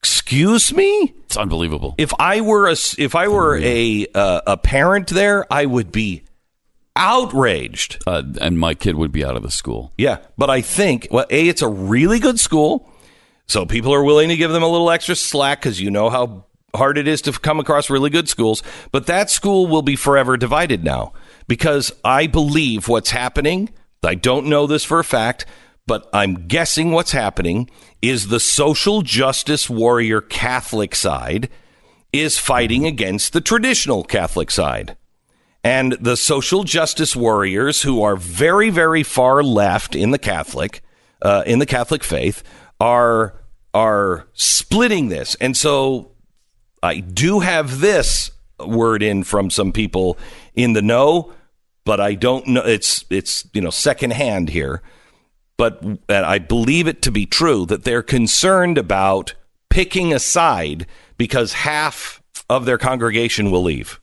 Excuse 0.05 0.71
me? 0.75 1.15
it's 1.25 1.37
unbelievable. 1.39 1.95
If 1.97 2.13
I 2.19 2.43
were 2.43 2.69
a 2.69 2.77
if 2.99 3.15
I 3.15 3.29
were 3.29 3.57
a 3.57 4.07
uh, 4.15 4.43
a 4.47 4.57
parent 4.59 5.09
there, 5.09 5.51
I 5.51 5.65
would 5.65 5.91
be 5.91 6.25
outraged. 6.95 8.03
Uh, 8.07 8.23
and 8.39 8.59
my 8.59 8.75
kid 8.75 8.97
would 8.97 9.13
be 9.13 9.25
out 9.25 9.35
of 9.35 9.43
the 9.43 9.51
school. 9.51 9.93
Yeah, 9.97 10.19
but 10.37 10.51
I 10.51 10.61
think 10.61 11.09
well, 11.11 11.25
a 11.31 11.49
it's 11.49 11.63
a 11.63 11.69
really 11.69 12.19
good 12.19 12.39
school, 12.39 12.87
so 13.47 13.65
people 13.65 13.95
are 13.95 14.05
willing 14.05 14.29
to 14.29 14.37
give 14.37 14.51
them 14.51 14.63
a 14.63 14.69
little 14.69 14.91
extra 14.91 15.17
slack 15.17 15.63
because 15.63 15.81
you 15.81 15.91
know 15.91 16.11
how 16.11 16.45
hard 16.77 16.99
it 16.99 17.09
is 17.09 17.23
to 17.23 17.33
come 17.33 17.59
across 17.59 17.89
really 17.89 18.11
good 18.11 18.29
schools. 18.29 18.63
But 18.93 19.07
that 19.07 19.31
school 19.31 19.67
will 19.67 19.81
be 19.81 19.97
forever 19.97 20.37
divided 20.37 20.85
now 20.85 21.15
because 21.49 21.93
I 22.05 22.27
believe 22.27 22.89
what's 22.89 23.11
happening. 23.11 23.71
I 24.05 24.17
don't 24.17 24.49
know 24.49 24.67
this 24.67 24.85
for 24.85 24.99
a 24.99 25.05
fact, 25.05 25.47
but 25.87 26.09
I'm 26.13 26.47
guessing 26.49 26.93
what's 26.93 27.13
happening 27.13 27.69
is 28.01 28.29
the 28.29 28.41
social 28.41 29.03
justice 29.03 29.69
warrior 29.69 30.21
Catholic 30.21 30.95
side 30.95 31.49
is 32.13 32.39
fighting 32.39 32.87
against 32.87 33.33
the 33.33 33.41
traditional 33.41 34.05
Catholic 34.05 34.51
side. 34.51 34.97
And 35.63 35.93
the 36.01 36.17
social 36.17 36.65
justice 36.65 37.17
warriors 37.17 37.83
who 37.83 38.03
are 38.03 38.17
very 38.17 38.71
very 38.71 39.03
far 39.03 39.43
left 39.43 39.97
in 39.97 40.11
the 40.11 40.19
catholic 40.19 40.83
uh, 41.23 41.43
in 41.47 41.59
the 41.59 41.67
catholic 41.67 42.05
faith 42.05 42.43
are 42.81 43.43
are 43.73 44.29
splitting 44.35 45.09
this. 45.09 45.35
And 45.37 45.57
so 45.57 46.13
i 46.83 47.01
do 47.01 47.41
have 47.41 47.81
this 47.81 48.31
word 48.61 49.03
in 49.03 49.25
from 49.25 49.51
some 49.51 49.73
people 49.73 50.19
in 50.55 50.75
the 50.75 50.83
know 50.83 51.33
but 51.85 52.01
i 52.01 52.15
don't 52.15 52.47
know. 52.47 52.63
It's 52.63 53.05
it's 53.11 53.49
you 53.55 53.63
know 53.63 53.71
secondhand 53.71 54.51
here 54.51 54.83
but 55.57 55.83
i 56.09 56.39
believe 56.39 56.87
it 56.87 57.03
to 57.03 57.11
be 57.11 57.27
true 57.27 57.67
that 57.67 57.85
they're 57.85 58.03
concerned 58.03 58.79
about 58.79 59.35
picking 59.71 60.13
a 60.13 60.19
side 60.19 60.87
because 61.17 61.53
half 61.53 62.23
of 62.49 62.65
their 62.65 62.79
congregation 62.79 63.51
will 63.51 63.63
leave 63.63 64.01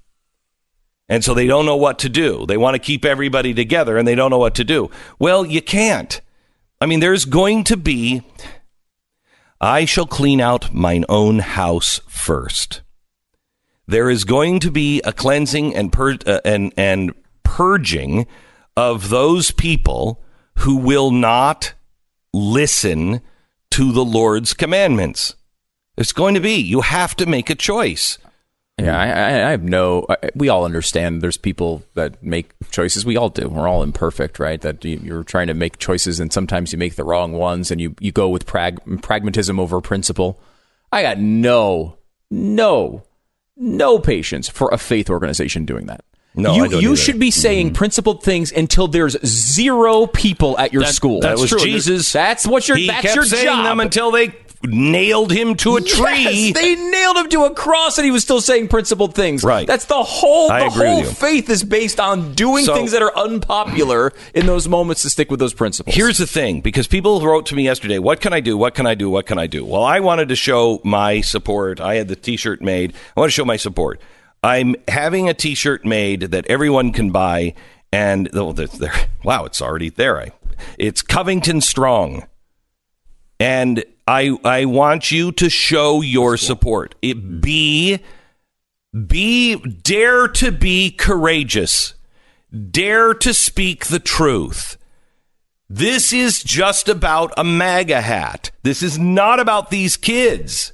and 1.12 1.26
so 1.26 1.34
they 1.34 1.46
don't 1.46 1.66
know 1.66 1.76
what 1.76 2.00
to 2.00 2.10
do. 2.10 2.46
They 2.46 2.56
want 2.56 2.76
to 2.76 2.80
keep 2.80 3.04
everybody 3.04 3.54
together 3.54 3.98
and 3.98 4.08
they 4.08 4.16
don't 4.16 4.32
know 4.32 4.38
what 4.38 4.56
to 4.56 4.64
do. 4.64 4.90
Well, 5.20 5.46
you 5.46 5.62
can't. 5.62 6.22
I 6.80 6.86
mean, 6.86 7.02
there's 7.02 7.26
going 7.26 7.66
to 7.66 7.76
be. 7.76 8.24
I 9.60 9.84
shall 9.84 10.06
clean 10.06 10.40
out 10.40 10.74
mine 10.74 11.04
own 11.10 11.40
house 11.40 12.00
first. 12.08 12.82
There 13.88 14.10
is 14.10 14.24
going 14.24 14.62
to 14.62 14.72
be 14.72 15.02
a 15.04 15.12
cleansing 15.12 15.76
and 15.76 15.92
pur- 15.92 16.18
uh, 16.26 16.40
and 16.46 16.72
and 16.78 17.12
purging 17.44 18.26
of 18.78 19.10
those 19.10 19.52
people 19.52 20.24
who 20.60 20.76
will 20.78 21.12
not 21.12 21.74
listen 22.34 23.22
to 23.72 23.92
the 23.92 24.06
Lord's 24.06 24.54
commandments. 24.54 25.36
It's 25.98 26.14
going 26.14 26.34
to 26.36 26.40
be. 26.40 26.56
You 26.56 26.82
have 26.82 27.16
to 27.18 27.26
make 27.26 27.50
a 27.50 27.56
choice. 27.56 28.18
Yeah, 28.80 28.98
I, 28.98 29.48
I, 29.48 29.52
have 29.52 29.64
no. 29.64 30.06
I- 30.10 30.30
We 30.36 30.50
all 30.50 30.66
understand. 30.66 31.22
There's 31.22 31.38
people 31.38 31.84
that 31.94 32.22
make 32.24 32.52
choices. 32.72 33.06
We 33.06 33.18
all 33.18 33.30
do. 33.30 33.48
We're 33.50 33.68
all 33.68 33.84
imperfect, 33.84 34.40
right? 34.40 34.60
That 34.62 34.84
you- 34.84 35.02
you're 35.04 35.24
trying 35.24 35.48
to 35.48 35.54
make 35.54 35.78
choices, 35.78 36.20
and 36.20 36.32
sometimes 36.34 36.72
you 36.72 36.80
make 36.80 36.96
the 36.96 37.04
wrong 37.04 37.34
ones, 37.34 37.70
and 37.70 37.80
you 37.80 37.96
you 38.00 38.12
go 38.12 38.30
with 38.30 38.46
prag- 38.46 39.02
pragmatism 39.02 39.60
over 39.60 39.80
principle. 39.82 40.40
I 40.92 41.04
got 41.04 41.20
no, 41.20 41.98
no, 42.32 43.04
no 43.56 44.00
patience 44.00 44.50
for 44.50 44.70
a 44.72 44.78
faith 44.78 45.10
organization 45.10 45.66
doing 45.66 45.86
that. 45.88 46.04
No, 46.34 46.56
you 46.56 46.64
I 46.64 46.68
don't 46.70 46.82
you 46.82 46.96
should 46.96 47.20
be 47.20 47.30
saying 47.30 47.68
mm-hmm. 47.68 47.76
principled 47.76 48.24
things 48.24 48.52
until 48.54 48.88
there's 48.88 49.18
zero 49.26 50.08
people 50.08 50.58
at 50.58 50.72
your 50.72 50.84
That- 50.84 50.94
school. 50.96 51.20
that's 51.20 51.36
That 51.36 51.42
was 51.42 51.50
true. 51.50 51.60
Jesus. 51.60 52.12
That's 52.12 52.48
what 52.48 52.68
your 52.68 52.78
he 52.78 52.88
that's 52.88 53.02
kept 53.02 53.16
your 53.16 53.26
saying 53.26 53.46
job. 53.46 53.66
them 53.66 53.80
until 53.82 54.12
they 54.12 54.34
nailed 54.64 55.32
him 55.32 55.56
to 55.56 55.76
a 55.76 55.82
tree. 55.82 56.52
Yes, 56.52 56.54
they 56.54 56.76
nailed 56.76 57.18
him 57.18 57.28
to 57.30 57.46
a 57.46 57.54
cross, 57.54 57.98
and 57.98 58.06
he 58.06 58.12
was 58.12 58.22
still 58.22 58.40
saying 58.40 58.68
principled 58.68 59.16
things. 59.16 59.44
Right. 59.44 59.66
That's 59.68 59.86
the 59.86 60.02
whole. 60.04 60.52
I 60.52 60.60
The 60.60 60.66
agree 60.68 60.80
with 60.82 60.88
whole 60.90 61.00
you. 61.00 61.10
faith 61.10 61.50
is 61.50 61.64
based 61.64 62.00
on 62.00 62.34
doing 62.36 62.64
So- 62.66 62.76
things 62.76 62.92
that 62.92 63.02
are 63.02 63.12
unpopular 63.18 64.14
in 64.34 64.46
those 64.46 64.68
moments 64.70 65.02
to 65.02 65.10
stick 65.10 65.32
with 65.32 65.40
those 65.40 65.54
principles. 65.56 65.96
Here's 65.96 66.18
the 66.20 66.28
thing, 66.28 66.62
because 66.62 66.88
people 66.88 67.20
wrote 67.22 67.48
to 67.48 67.56
me 67.56 67.64
yesterday, 67.64 67.98
what 68.00 68.22
can 68.22 68.34
I 68.34 68.40
do? 68.40 68.56
What 68.56 68.76
can 68.76 68.86
I 68.86 68.94
do? 68.94 69.10
What 69.10 69.26
can 69.26 69.38
I 69.40 69.48
do? 69.48 69.66
Well, 69.66 69.84
I 69.84 70.00
wanted 70.00 70.30
to 70.30 70.36
show 70.36 70.80
my 70.84 71.22
support. 71.22 71.82
I 71.82 71.96
had 71.96 72.08
the 72.08 72.16
t-shirt 72.16 72.62
made. 72.62 72.94
I 73.18 73.20
want 73.20 73.30
to 73.32 73.34
show 73.36 73.44
my 73.46 73.58
support. 73.58 74.00
I'm 74.44 74.76
having 74.88 75.30
a 75.30 75.34
t-shirt 75.34 75.86
made 75.86 76.22
that 76.22 76.48
everyone 76.48 76.92
can 76.92 77.12
buy 77.12 77.54
and 77.92 78.30
oh, 78.34 78.54
there, 78.54 78.94
wow, 79.24 79.46
it's 79.46 79.62
already 79.62 79.90
there. 79.90 80.20
I, 80.20 80.32
it's 80.78 81.02
Covington 81.02 81.62
Strong. 81.62 82.28
And 83.40 83.84
I 84.08 84.38
I 84.44 84.66
want 84.66 85.12
you 85.12 85.32
to 85.34 85.50
show 85.50 86.02
your 86.02 86.38
support. 86.38 86.96
It 87.02 87.42
be 87.42 88.00
be 89.08 89.56
dare 89.56 90.28
to 90.28 90.52
be 90.52 90.92
courageous. 90.92 91.96
Dare 92.70 93.14
to 93.16 93.34
speak 93.34 93.86
the 93.86 94.00
truth. 94.00 94.78
This 95.70 96.12
is 96.12 96.44
just 96.44 96.90
about 96.90 97.34
a 97.38 97.44
MAGA 97.44 98.02
hat. 98.02 98.52
This 98.62 98.84
is 98.84 99.00
not 99.00 99.40
about 99.40 99.70
these 99.70 99.96
kids. 99.96 100.74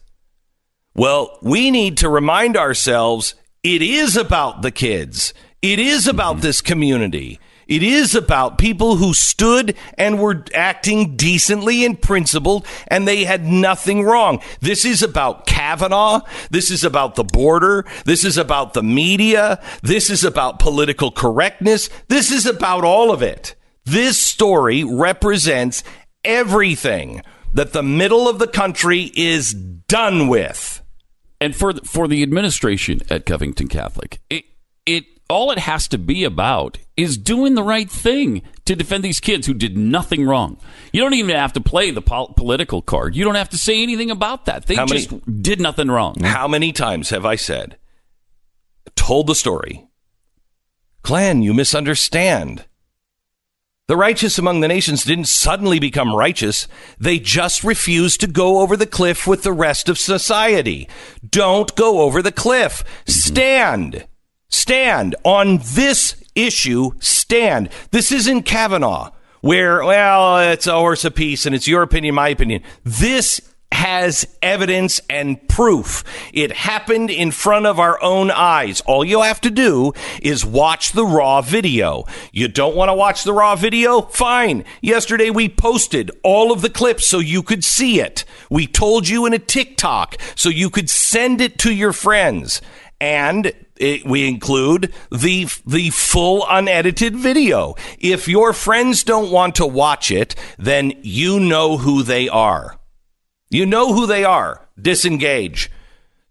Well, 0.95 1.38
we 1.43 1.69
need 1.69 1.97
to 1.97 2.10
remind 2.10 2.58
ourselves 2.58 3.36
it 3.75 3.82
is 3.82 4.15
about 4.15 4.62
the 4.62 4.71
kids. 4.71 5.34
It 5.62 5.77
is 5.77 6.08
about 6.08 6.36
mm-hmm. 6.36 6.43
this 6.43 6.62
community. 6.62 7.39
It 7.67 7.84
is 7.84 8.15
about 8.15 8.58
people 8.58 8.95
who 8.95 9.13
stood 9.13 9.75
and 9.97 10.21
were 10.21 10.45
acting 10.53 11.17
decently 11.17 11.84
and 11.84 12.01
principled, 12.01 12.65
and 12.88 13.06
they 13.06 13.25
had 13.25 13.43
nothing 13.43 14.03
wrong. 14.03 14.41
This 14.62 14.86
is 14.86 15.03
about 15.03 15.45
Kavanaugh. 15.47 16.21
This 16.49 16.71
is 16.71 16.86
about 16.86 17.15
the 17.15 17.25
border. 17.25 17.86
This 18.06 18.23
is 18.23 18.38
about 18.38 18.73
the 18.73 18.84
media. 18.84 19.62
This 19.82 20.10
is 20.10 20.23
about 20.23 20.60
political 20.60 21.12
correctness. 21.12 21.89
This 22.08 22.32
is 22.32 22.45
about 22.45 22.86
all 22.86 23.12
of 23.12 23.21
it. 23.21 23.56
This 23.84 24.17
story 24.17 24.86
represents 24.86 25.84
everything 26.23 27.21
that 27.53 27.73
the 27.73 27.84
middle 27.84 28.30
of 28.30 28.39
the 28.39 28.47
country 28.47 29.12
is 29.13 29.53
done 29.53 30.30
with. 30.30 30.82
And 31.39 31.56
for 31.56 31.73
the, 31.73 31.82
for 31.82 32.08
the 32.08 32.23
administration 32.23 33.02
at 33.10 33.25
Covington 33.25 33.67
Catholic, 33.67 34.19
it 34.29 34.46
it 34.85 35.06
all 35.29 35.52
it 35.52 35.60
has 35.60 35.88
to 35.90 35.98
be 35.98 36.23
about 36.23 36.77
is 36.96 37.17
doing 37.17 37.56
the 37.56 37.63
right 37.63 37.90
thing 37.92 38.42
to 38.65 38.75
defend 38.75 39.04
these 39.04 39.19
kids 39.19 39.46
who 39.46 39.54
did 39.54 39.77
nothing 39.77 40.25
wrong. 40.25 40.58
You 40.94 41.02
don't 41.02 41.13
even 41.13 41.35
have 41.35 41.54
to 41.54 41.62
play 41.62 41.92
the 41.92 42.02
pol- 42.02 42.33
political 42.35 42.81
card. 42.81 43.15
You 43.15 43.25
don't 43.25 43.35
have 43.35 43.50
to 43.50 43.58
say 43.58 43.83
anything 43.83 44.10
about 44.10 44.46
that. 44.46 44.65
They 44.67 44.75
How 44.75 44.85
many- 44.85 45.06
just 45.06 45.42
did 45.44 45.60
nothing 45.60 45.90
wrong. 45.90 46.15
Mm-hmm. 46.15 46.25
How 46.25 46.48
many 46.48 46.71
times 46.71 47.10
have 47.10 47.25
I 47.25 47.35
said, 47.35 47.77
told 48.96 49.27
the 49.27 49.35
story? 49.35 49.85
Glenn, 51.04 51.42
you 51.42 51.54
misunderstand. 51.54 52.65
The 53.88 53.96
righteous 53.96 54.38
among 54.38 54.60
the 54.60 54.67
nations 54.67 55.06
didn't 55.06 55.29
suddenly 55.29 55.79
become 55.79 56.13
righteous. 56.13 56.67
They 57.00 57.19
just 57.19 57.63
refused 57.63 58.19
to 58.19 58.27
go 58.27 58.60
over 58.60 58.75
the 58.75 58.85
cliff 58.85 59.25
with 59.25 59.44
the 59.44 59.54
rest 59.54 59.88
of 59.88 59.98
society. 59.98 60.90
Don't 61.27 61.73
go 61.75 62.02
over 62.02 62.21
the 62.21 62.33
cliff. 62.33 62.83
Stand. 63.06 64.06
Stand 64.50 65.15
on 65.23 65.60
this 65.63 66.21
issue. 66.35 66.92
Stand. 67.00 67.69
This 67.92 68.12
isn't 68.12 68.44
Kavanaugh. 68.44 69.12
where, 69.42 69.83
well, 69.83 70.40
it's 70.52 70.67
a 70.67 70.73
horse 70.73 71.06
apiece 71.06 71.46
and 71.46 71.56
it's 71.56 71.67
your 71.67 71.81
opinion, 71.81 72.15
my 72.15 72.29
opinion. 72.29 72.63
This 72.83 73.46
has 73.72 74.28
evidence 74.42 75.02
and 75.10 75.48
proof. 75.48 76.04
It 76.34 76.52
happened 76.52 77.10
in 77.10 77.32
front 77.32 77.65
of 77.65 77.80
our 77.80 78.02
own 78.02 78.32
eyes. 78.32 78.82
All 78.82 79.06
you 79.06 79.22
have 79.22 79.40
to 79.42 79.52
do 79.52 79.94
is 80.22 80.46
watch 80.46 80.94
the 80.94 81.06
raw 81.06 81.42
video. 81.42 82.06
You 82.32 82.48
don't 82.48 82.76
want 82.76 82.90
to 82.90 82.96
watch 82.96 83.24
the 83.24 83.34
raw 83.34 83.56
video? 83.56 84.02
Fine. 84.02 84.65
Yesterday 84.82 85.30
we 85.30 85.48
posted 85.48 86.12
all 86.24 86.52
of 86.52 86.62
the 86.62 86.70
clips 86.70 87.08
so 87.08 87.20
you 87.20 87.44
could 87.44 87.63
see 87.63 88.00
it. 88.00 88.26
We 88.50 88.68
told 88.68 89.08
you 89.08 89.26
in 89.26 89.34
a 89.34 89.40
TikTok 89.40 90.15
so 90.36 90.50
you 90.50 90.70
could 90.70 90.90
send 90.90 91.40
it 91.40 91.60
to 91.60 91.74
your 91.74 91.94
friends. 91.94 92.62
And 93.00 93.54
it, 93.76 94.06
we 94.06 94.28
include 94.28 94.92
the 95.12 95.48
the 95.65 95.92
full 95.92 96.46
unedited 96.50 97.15
video. 97.15 97.76
If 98.00 98.28
your 98.28 98.54
friends 98.54 99.04
don't 99.04 99.32
want 99.32 99.56
to 99.56 99.68
watch 99.68 100.10
it, 100.10 100.36
then 100.58 100.94
you 101.04 101.40
know 101.40 101.78
who 101.78 102.02
they 102.02 102.28
are. 102.28 102.77
You 103.50 103.65
know 103.65 103.93
who 103.93 104.06
they 104.06 104.23
are. 104.23 104.67
Disengage. 104.79 105.71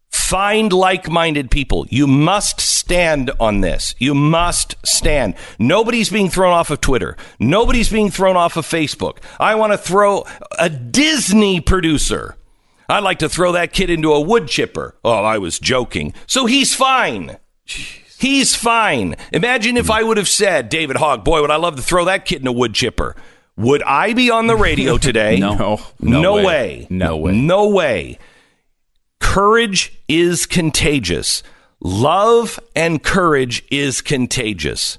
Find 0.09 0.73
like 0.73 1.11
minded 1.11 1.51
people. 1.51 1.87
You 1.89 2.07
must 2.07 2.61
stand 2.61 3.31
on 3.39 3.61
this. 3.61 3.95
You 3.99 4.15
must 4.15 4.75
stand. 4.85 5.35
Nobody's 5.59 6.11
being 6.11 6.31
thrown 6.31 6.53
off 6.53 6.71
of 6.71 6.81
Twitter. 6.81 7.17
Nobody's 7.39 7.91
being 7.91 8.11
thrown 8.11 8.37
off 8.37 8.57
of 8.57 8.67
Facebook. 8.67 9.19
I 9.39 9.55
want 9.55 9.73
to 9.73 9.79
throw 9.79 10.25
a 10.59 10.69
Disney 10.69 11.61
producer. 11.61 12.37
I'd 12.89 13.03
like 13.03 13.19
to 13.21 13.29
throw 13.29 13.53
that 13.53 13.73
kid 13.73 13.91
into 13.91 14.13
a 14.13 14.21
wood 14.21 14.49
chipper. 14.49 14.97
Oh, 15.05 15.25
I 15.25 15.39
was 15.39 15.59
joking. 15.59 16.15
So 16.27 16.47
he's 16.47 16.75
fine. 16.75 17.37
He's 18.19 18.55
fine. 18.55 19.17
Imagine 19.33 19.77
if 19.77 19.91
I 19.91 20.03
would 20.03 20.17
have 20.17 20.29
said, 20.29 20.69
David 20.69 20.97
Hogg, 20.97 21.25
boy, 21.25 21.41
would 21.41 21.51
I 21.51 21.57
love 21.57 21.77
to 21.77 21.83
throw 21.83 22.05
that 22.07 22.25
kid 22.25 22.41
in 22.41 22.47
a 22.47 22.53
wood 22.53 22.75
chipper. 22.75 23.17
Would 23.57 23.83
I 23.85 24.13
be 24.13 24.31
on 24.31 24.47
the 24.47 24.57
radio 24.57 24.99
today? 24.99 25.39
No. 25.39 25.81
no, 26.01 26.21
No 26.21 26.35
way. 26.35 26.45
way. 26.45 26.87
No 26.91 27.17
way. 27.17 27.33
No 27.37 27.69
way. 27.69 28.19
Courage 29.21 29.99
is 30.09 30.47
contagious. 30.47 31.43
Love 31.81 32.59
and 32.75 33.03
courage 33.03 33.65
is 33.71 34.01
contagious. 34.01 34.99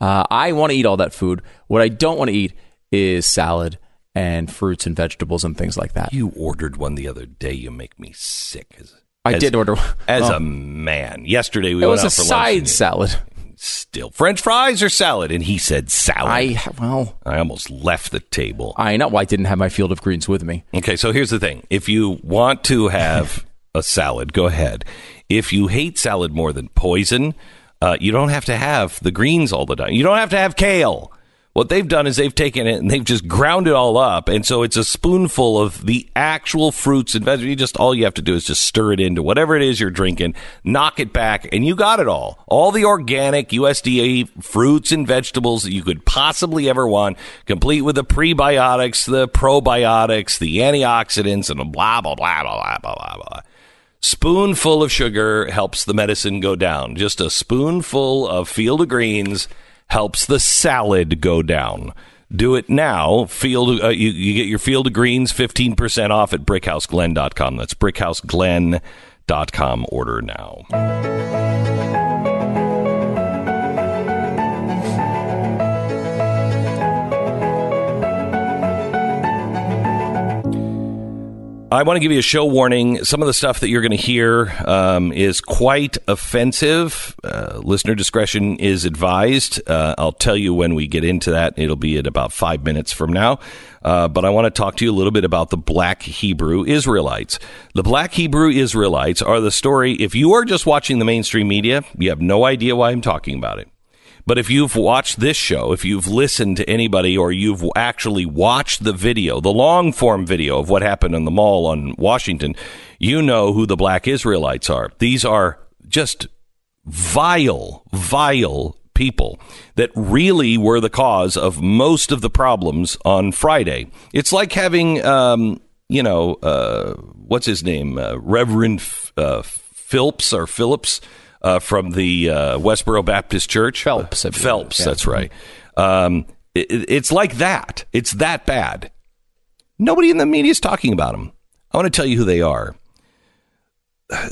Uh, 0.00 0.24
I 0.30 0.52
want 0.52 0.72
to 0.72 0.76
eat 0.76 0.84
all 0.86 0.96
that 0.98 1.14
food. 1.14 1.40
What 1.68 1.80
I 1.80 1.88
don't 1.88 2.18
want 2.18 2.28
to 2.30 2.36
eat 2.36 2.52
is 2.92 3.26
salad 3.26 3.78
and 4.14 4.52
fruits 4.52 4.86
and 4.86 4.94
vegetables 4.94 5.44
and 5.44 5.56
things 5.56 5.76
like 5.76 5.94
that. 5.94 6.12
You 6.12 6.32
ordered 6.36 6.76
one 6.76 6.94
the 6.94 7.08
other 7.08 7.26
day. 7.26 7.52
You 7.52 7.70
make 7.70 7.98
me 7.98 8.12
sick. 8.14 8.76
As, 8.78 8.94
I 9.24 9.34
as- 9.34 9.40
did 9.40 9.54
order 9.54 9.74
one. 9.76 9.84
as 10.06 10.28
Oh. 10.30 10.34
a 10.36 10.40
man. 10.40 11.24
Yesterday 11.24 11.74
we 11.74 11.82
It 11.82 11.86
went 11.86 11.90
was 11.92 12.00
out 12.04 12.06
a 12.06 12.10
for 12.10 12.22
side 12.22 12.58
and 12.58 12.68
salad. 12.68 13.16
Still, 13.64 14.10
French 14.10 14.42
fries 14.42 14.82
or 14.82 14.90
salad, 14.90 15.32
and 15.32 15.42
he 15.42 15.56
said 15.56 15.90
salad. 15.90 16.30
I 16.30 16.60
well, 16.78 17.16
I 17.24 17.38
almost 17.38 17.70
left 17.70 18.12
the 18.12 18.20
table. 18.20 18.74
I 18.76 18.98
know 18.98 19.08
why 19.08 19.22
I 19.22 19.24
didn't 19.24 19.46
have 19.46 19.56
my 19.56 19.70
Field 19.70 19.90
of 19.90 20.02
Greens 20.02 20.28
with 20.28 20.44
me. 20.44 20.64
Okay, 20.74 20.96
so 20.96 21.12
here's 21.12 21.30
the 21.30 21.40
thing: 21.40 21.66
if 21.70 21.88
you 21.88 22.20
want 22.22 22.62
to 22.64 22.88
have 22.88 23.46
a 23.74 23.82
salad, 23.82 24.34
go 24.34 24.44
ahead. 24.44 24.84
If 25.30 25.50
you 25.50 25.68
hate 25.68 25.98
salad 25.98 26.30
more 26.30 26.52
than 26.52 26.68
poison, 26.68 27.34
uh, 27.80 27.96
you 27.98 28.12
don't 28.12 28.28
have 28.28 28.44
to 28.44 28.56
have 28.58 29.00
the 29.00 29.10
greens 29.10 29.50
all 29.50 29.64
the 29.64 29.76
time. 29.76 29.92
You 29.92 30.02
don't 30.02 30.18
have 30.18 30.30
to 30.30 30.38
have 30.38 30.56
kale. 30.56 31.10
What 31.54 31.68
they've 31.68 31.86
done 31.86 32.08
is 32.08 32.16
they've 32.16 32.34
taken 32.34 32.66
it 32.66 32.80
and 32.80 32.90
they've 32.90 33.04
just 33.04 33.28
ground 33.28 33.68
it 33.68 33.74
all 33.74 33.96
up, 33.96 34.28
and 34.28 34.44
so 34.44 34.64
it's 34.64 34.76
a 34.76 34.82
spoonful 34.82 35.56
of 35.60 35.86
the 35.86 36.10
actual 36.16 36.72
fruits 36.72 37.14
and 37.14 37.24
vegetables. 37.24 37.48
You 37.48 37.54
just 37.54 37.76
all 37.76 37.94
you 37.94 38.02
have 38.06 38.14
to 38.14 38.22
do 38.22 38.34
is 38.34 38.42
just 38.42 38.64
stir 38.64 38.94
it 38.94 38.98
into 38.98 39.22
whatever 39.22 39.54
it 39.54 39.62
is 39.62 39.78
you're 39.78 39.90
drinking, 39.90 40.34
knock 40.64 40.98
it 40.98 41.12
back, 41.12 41.48
and 41.52 41.64
you 41.64 41.76
got 41.76 42.00
it 42.00 42.08
all. 42.08 42.40
All 42.48 42.72
the 42.72 42.84
organic 42.84 43.50
USDA 43.50 44.42
fruits 44.42 44.90
and 44.90 45.06
vegetables 45.06 45.62
that 45.62 45.72
you 45.72 45.84
could 45.84 46.04
possibly 46.04 46.68
ever 46.68 46.88
want, 46.88 47.18
complete 47.46 47.82
with 47.82 47.94
the 47.94 48.04
prebiotics, 48.04 49.06
the 49.08 49.28
probiotics, 49.28 50.40
the 50.40 50.58
antioxidants, 50.58 51.50
and 51.50 51.72
blah 51.72 52.00
blah 52.00 52.16
blah 52.16 52.42
blah 52.42 52.78
blah 52.82 52.94
blah 52.96 53.16
blah. 53.16 53.40
Spoonful 54.00 54.82
of 54.82 54.90
sugar 54.90 55.48
helps 55.52 55.84
the 55.84 55.94
medicine 55.94 56.40
go 56.40 56.56
down. 56.56 56.96
Just 56.96 57.20
a 57.20 57.30
spoonful 57.30 58.26
of 58.26 58.48
field 58.48 58.80
of 58.80 58.88
greens 58.88 59.46
helps 59.88 60.26
the 60.26 60.40
salad 60.40 61.20
go 61.20 61.42
down. 61.42 61.92
Do 62.34 62.56
it 62.56 62.68
now. 62.68 63.26
Field, 63.26 63.80
uh, 63.82 63.88
you, 63.88 64.10
you 64.10 64.34
get 64.34 64.46
your 64.46 64.58
field 64.58 64.88
of 64.88 64.92
greens 64.92 65.32
15% 65.32 66.10
off 66.10 66.32
at 66.32 66.40
brickhouseglen.com. 66.40 67.56
That's 67.56 67.74
brickhouseglen.com. 67.74 69.86
Order 69.88 70.22
now. 70.22 71.73
I 81.74 81.82
want 81.82 81.96
to 81.96 82.00
give 82.00 82.12
you 82.12 82.20
a 82.20 82.22
show 82.22 82.44
warning. 82.44 83.02
Some 83.02 83.20
of 83.20 83.26
the 83.26 83.34
stuff 83.34 83.58
that 83.58 83.68
you're 83.68 83.80
going 83.80 83.90
to 83.90 83.96
hear 83.96 84.54
um, 84.64 85.10
is 85.10 85.40
quite 85.40 85.98
offensive. 86.06 87.16
Uh, 87.24 87.60
listener 87.64 87.96
discretion 87.96 88.58
is 88.58 88.84
advised. 88.84 89.60
Uh, 89.68 89.96
I'll 89.98 90.12
tell 90.12 90.36
you 90.36 90.54
when 90.54 90.76
we 90.76 90.86
get 90.86 91.02
into 91.02 91.32
that. 91.32 91.54
It'll 91.58 91.74
be 91.74 91.98
at 91.98 92.06
about 92.06 92.32
five 92.32 92.62
minutes 92.62 92.92
from 92.92 93.12
now. 93.12 93.40
Uh, 93.82 94.06
but 94.06 94.24
I 94.24 94.30
want 94.30 94.44
to 94.44 94.52
talk 94.52 94.76
to 94.76 94.84
you 94.84 94.92
a 94.92 94.94
little 94.94 95.10
bit 95.10 95.24
about 95.24 95.50
the 95.50 95.56
Black 95.56 96.02
Hebrew 96.02 96.64
Israelites. 96.64 97.40
The 97.74 97.82
Black 97.82 98.12
Hebrew 98.12 98.50
Israelites 98.50 99.20
are 99.20 99.40
the 99.40 99.50
story. 99.50 99.94
If 99.94 100.14
you 100.14 100.32
are 100.34 100.44
just 100.44 100.66
watching 100.66 101.00
the 101.00 101.04
mainstream 101.04 101.48
media, 101.48 101.82
you 101.98 102.10
have 102.10 102.20
no 102.20 102.44
idea 102.44 102.76
why 102.76 102.92
I'm 102.92 103.00
talking 103.00 103.36
about 103.36 103.58
it. 103.58 103.68
But 104.26 104.38
if 104.38 104.48
you've 104.48 104.76
watched 104.76 105.20
this 105.20 105.36
show, 105.36 105.72
if 105.72 105.84
you've 105.84 106.08
listened 106.08 106.56
to 106.56 106.68
anybody, 106.68 107.16
or 107.16 107.30
you've 107.30 107.64
actually 107.76 108.24
watched 108.24 108.84
the 108.84 108.92
video, 108.92 109.40
the 109.40 109.50
long 109.50 109.92
form 109.92 110.26
video 110.26 110.58
of 110.58 110.70
what 110.70 110.82
happened 110.82 111.14
in 111.14 111.24
the 111.24 111.30
mall 111.30 111.66
on 111.66 111.94
Washington, 111.98 112.54
you 112.98 113.20
know 113.20 113.52
who 113.52 113.66
the 113.66 113.76
black 113.76 114.08
Israelites 114.08 114.70
are. 114.70 114.90
These 114.98 115.24
are 115.24 115.58
just 115.88 116.26
vile, 116.86 117.84
vile 117.92 118.78
people 118.94 119.38
that 119.74 119.90
really 119.94 120.56
were 120.56 120.80
the 120.80 120.90
cause 120.90 121.36
of 121.36 121.60
most 121.60 122.12
of 122.12 122.20
the 122.20 122.30
problems 122.30 122.96
on 123.04 123.32
Friday. 123.32 123.90
It's 124.12 124.32
like 124.32 124.52
having, 124.52 125.04
um, 125.04 125.60
you 125.88 126.02
know, 126.02 126.34
uh, 126.36 126.94
what's 126.94 127.46
his 127.46 127.62
name? 127.62 127.98
Uh, 127.98 128.16
Reverend 128.18 128.80
F- 128.80 129.12
uh, 129.16 129.42
Phillips 129.42 130.32
or 130.32 130.46
Phillips 130.46 131.00
uh, 131.44 131.58
from 131.60 131.90
the 131.90 132.30
uh, 132.30 132.58
Westboro 132.58 133.04
Baptist 133.04 133.48
Church. 133.48 133.84
Phelps. 133.84 134.22
Phelps, 134.32 134.80
Yeah. 134.80 134.84
that's 134.86 135.06
right. 135.06 135.30
Um, 135.76 136.26
It, 136.54 136.66
it's 136.88 137.12
like 137.12 137.36
that. 137.36 137.84
It's 137.92 138.12
that 138.12 138.46
bad. 138.46 138.90
Nobody 139.78 140.10
in 140.10 140.18
the 140.18 140.26
media 140.26 140.50
is 140.52 140.60
talking 140.60 140.92
about 140.92 141.12
them. 141.12 141.32
I 141.72 141.76
want 141.76 141.92
to 141.92 141.96
tell 141.96 142.06
you 142.06 142.16
who 142.16 142.24
they 142.24 142.40
are. 142.40 142.74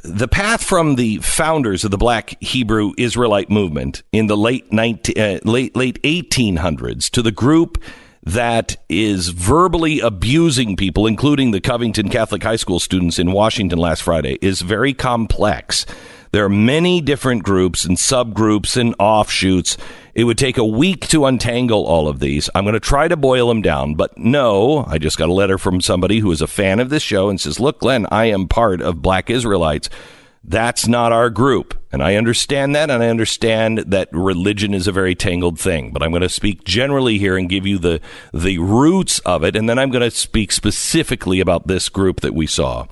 The 0.05 0.29
path 0.29 0.63
from 0.63 0.95
the 0.97 1.17
founders 1.19 1.83
of 1.85 1.91
the 1.91 1.99
Black 1.99 2.41
Hebrew 2.41 2.93
Israelite 2.99 3.51
movement 3.51 4.03
in 4.13 4.27
the 4.29 4.37
late 4.37 4.73
19, 4.73 5.19
uh, 5.19 5.39
late 5.45 5.75
late 5.75 6.01
1800s 6.03 7.11
to 7.11 7.23
the 7.23 7.33
group 7.33 7.83
that 8.23 8.77
is 8.89 9.31
verbally 9.31 9.99
abusing 9.99 10.77
people, 10.77 11.07
including 11.07 11.51
the 11.51 11.61
Covington 11.61 12.09
Catholic 12.11 12.43
High 12.45 12.57
School 12.57 12.79
students 12.79 13.19
in 13.19 13.33
Washington 13.33 13.79
last 13.79 14.03
Friday, 14.03 14.39
is 14.41 14.61
very 14.61 14.95
complex. 14.95 15.85
There 16.33 16.47
are 16.47 16.49
many 16.49 17.03
different 17.03 17.43
groups 17.43 17.85
and 17.85 17.99
subgroups 17.99 18.79
and 18.79 18.95
offshoots. 18.99 19.77
It 20.15 20.25
would 20.25 20.39
take 20.39 20.57
a 20.57 20.65
week 20.65 21.07
to 21.09 21.27
untangle 21.27 21.85
all 21.85 22.09
of 22.09 22.21
these. 22.21 22.49
I'm 22.55 22.65
going 22.65 22.73
to 22.73 22.81
try 22.81 23.07
to 23.07 23.19
boil 23.19 23.49
them 23.49 23.61
down, 23.61 23.97
but 23.97 24.17
no, 24.17 24.87
I 24.89 24.97
just 24.97 25.19
got 25.19 25.29
a 25.29 25.35
letter 25.35 25.59
from 25.59 25.83
somebody 25.83 26.21
who 26.21 26.33
is 26.33 26.41
a 26.41 26.47
fan 26.47 26.81
of 26.81 26.89
this 26.89 27.03
show 27.03 27.29
and 27.29 27.39
says, 27.39 27.61
Look, 27.61 27.81
Glenn, 27.81 28.07
I 28.11 28.27
am 28.27 28.49
part 28.49 28.81
of 28.81 29.03
Black 29.03 29.29
Israelites. 29.29 29.91
That's 30.43 30.89
not 30.89 31.13
our 31.13 31.29
group. 31.29 31.79
And 31.93 32.03
I 32.03 32.17
understand 32.17 32.75
that, 32.77 32.89
and 32.89 33.03
I 33.03 33.09
understand 33.09 33.79
that 33.79 34.09
religion 34.11 34.73
is 34.73 34.87
a 34.87 34.93
very 34.93 35.15
tangled 35.15 35.61
thing. 35.61 35.93
But 35.93 36.03
I'm 36.03 36.13
going 36.13 36.23
to 36.23 36.31
speak 36.31 36.65
generally 36.65 37.19
here 37.19 37.37
and 37.37 37.47
give 37.47 37.67
you 37.67 37.77
the, 37.77 38.01
the 38.33 38.57
roots 38.57 39.19
of 39.19 39.45
it, 39.45 39.55
and 39.55 39.69
then 39.69 39.79
I'm 39.79 39.91
going 39.91 40.01
to 40.01 40.11
speak 40.11 40.51
specifically 40.51 41.41
about 41.41 41.67
this 41.67 41.91
group 41.91 42.21
that 42.23 42.35
we 42.35 42.47
saw. 42.47 42.87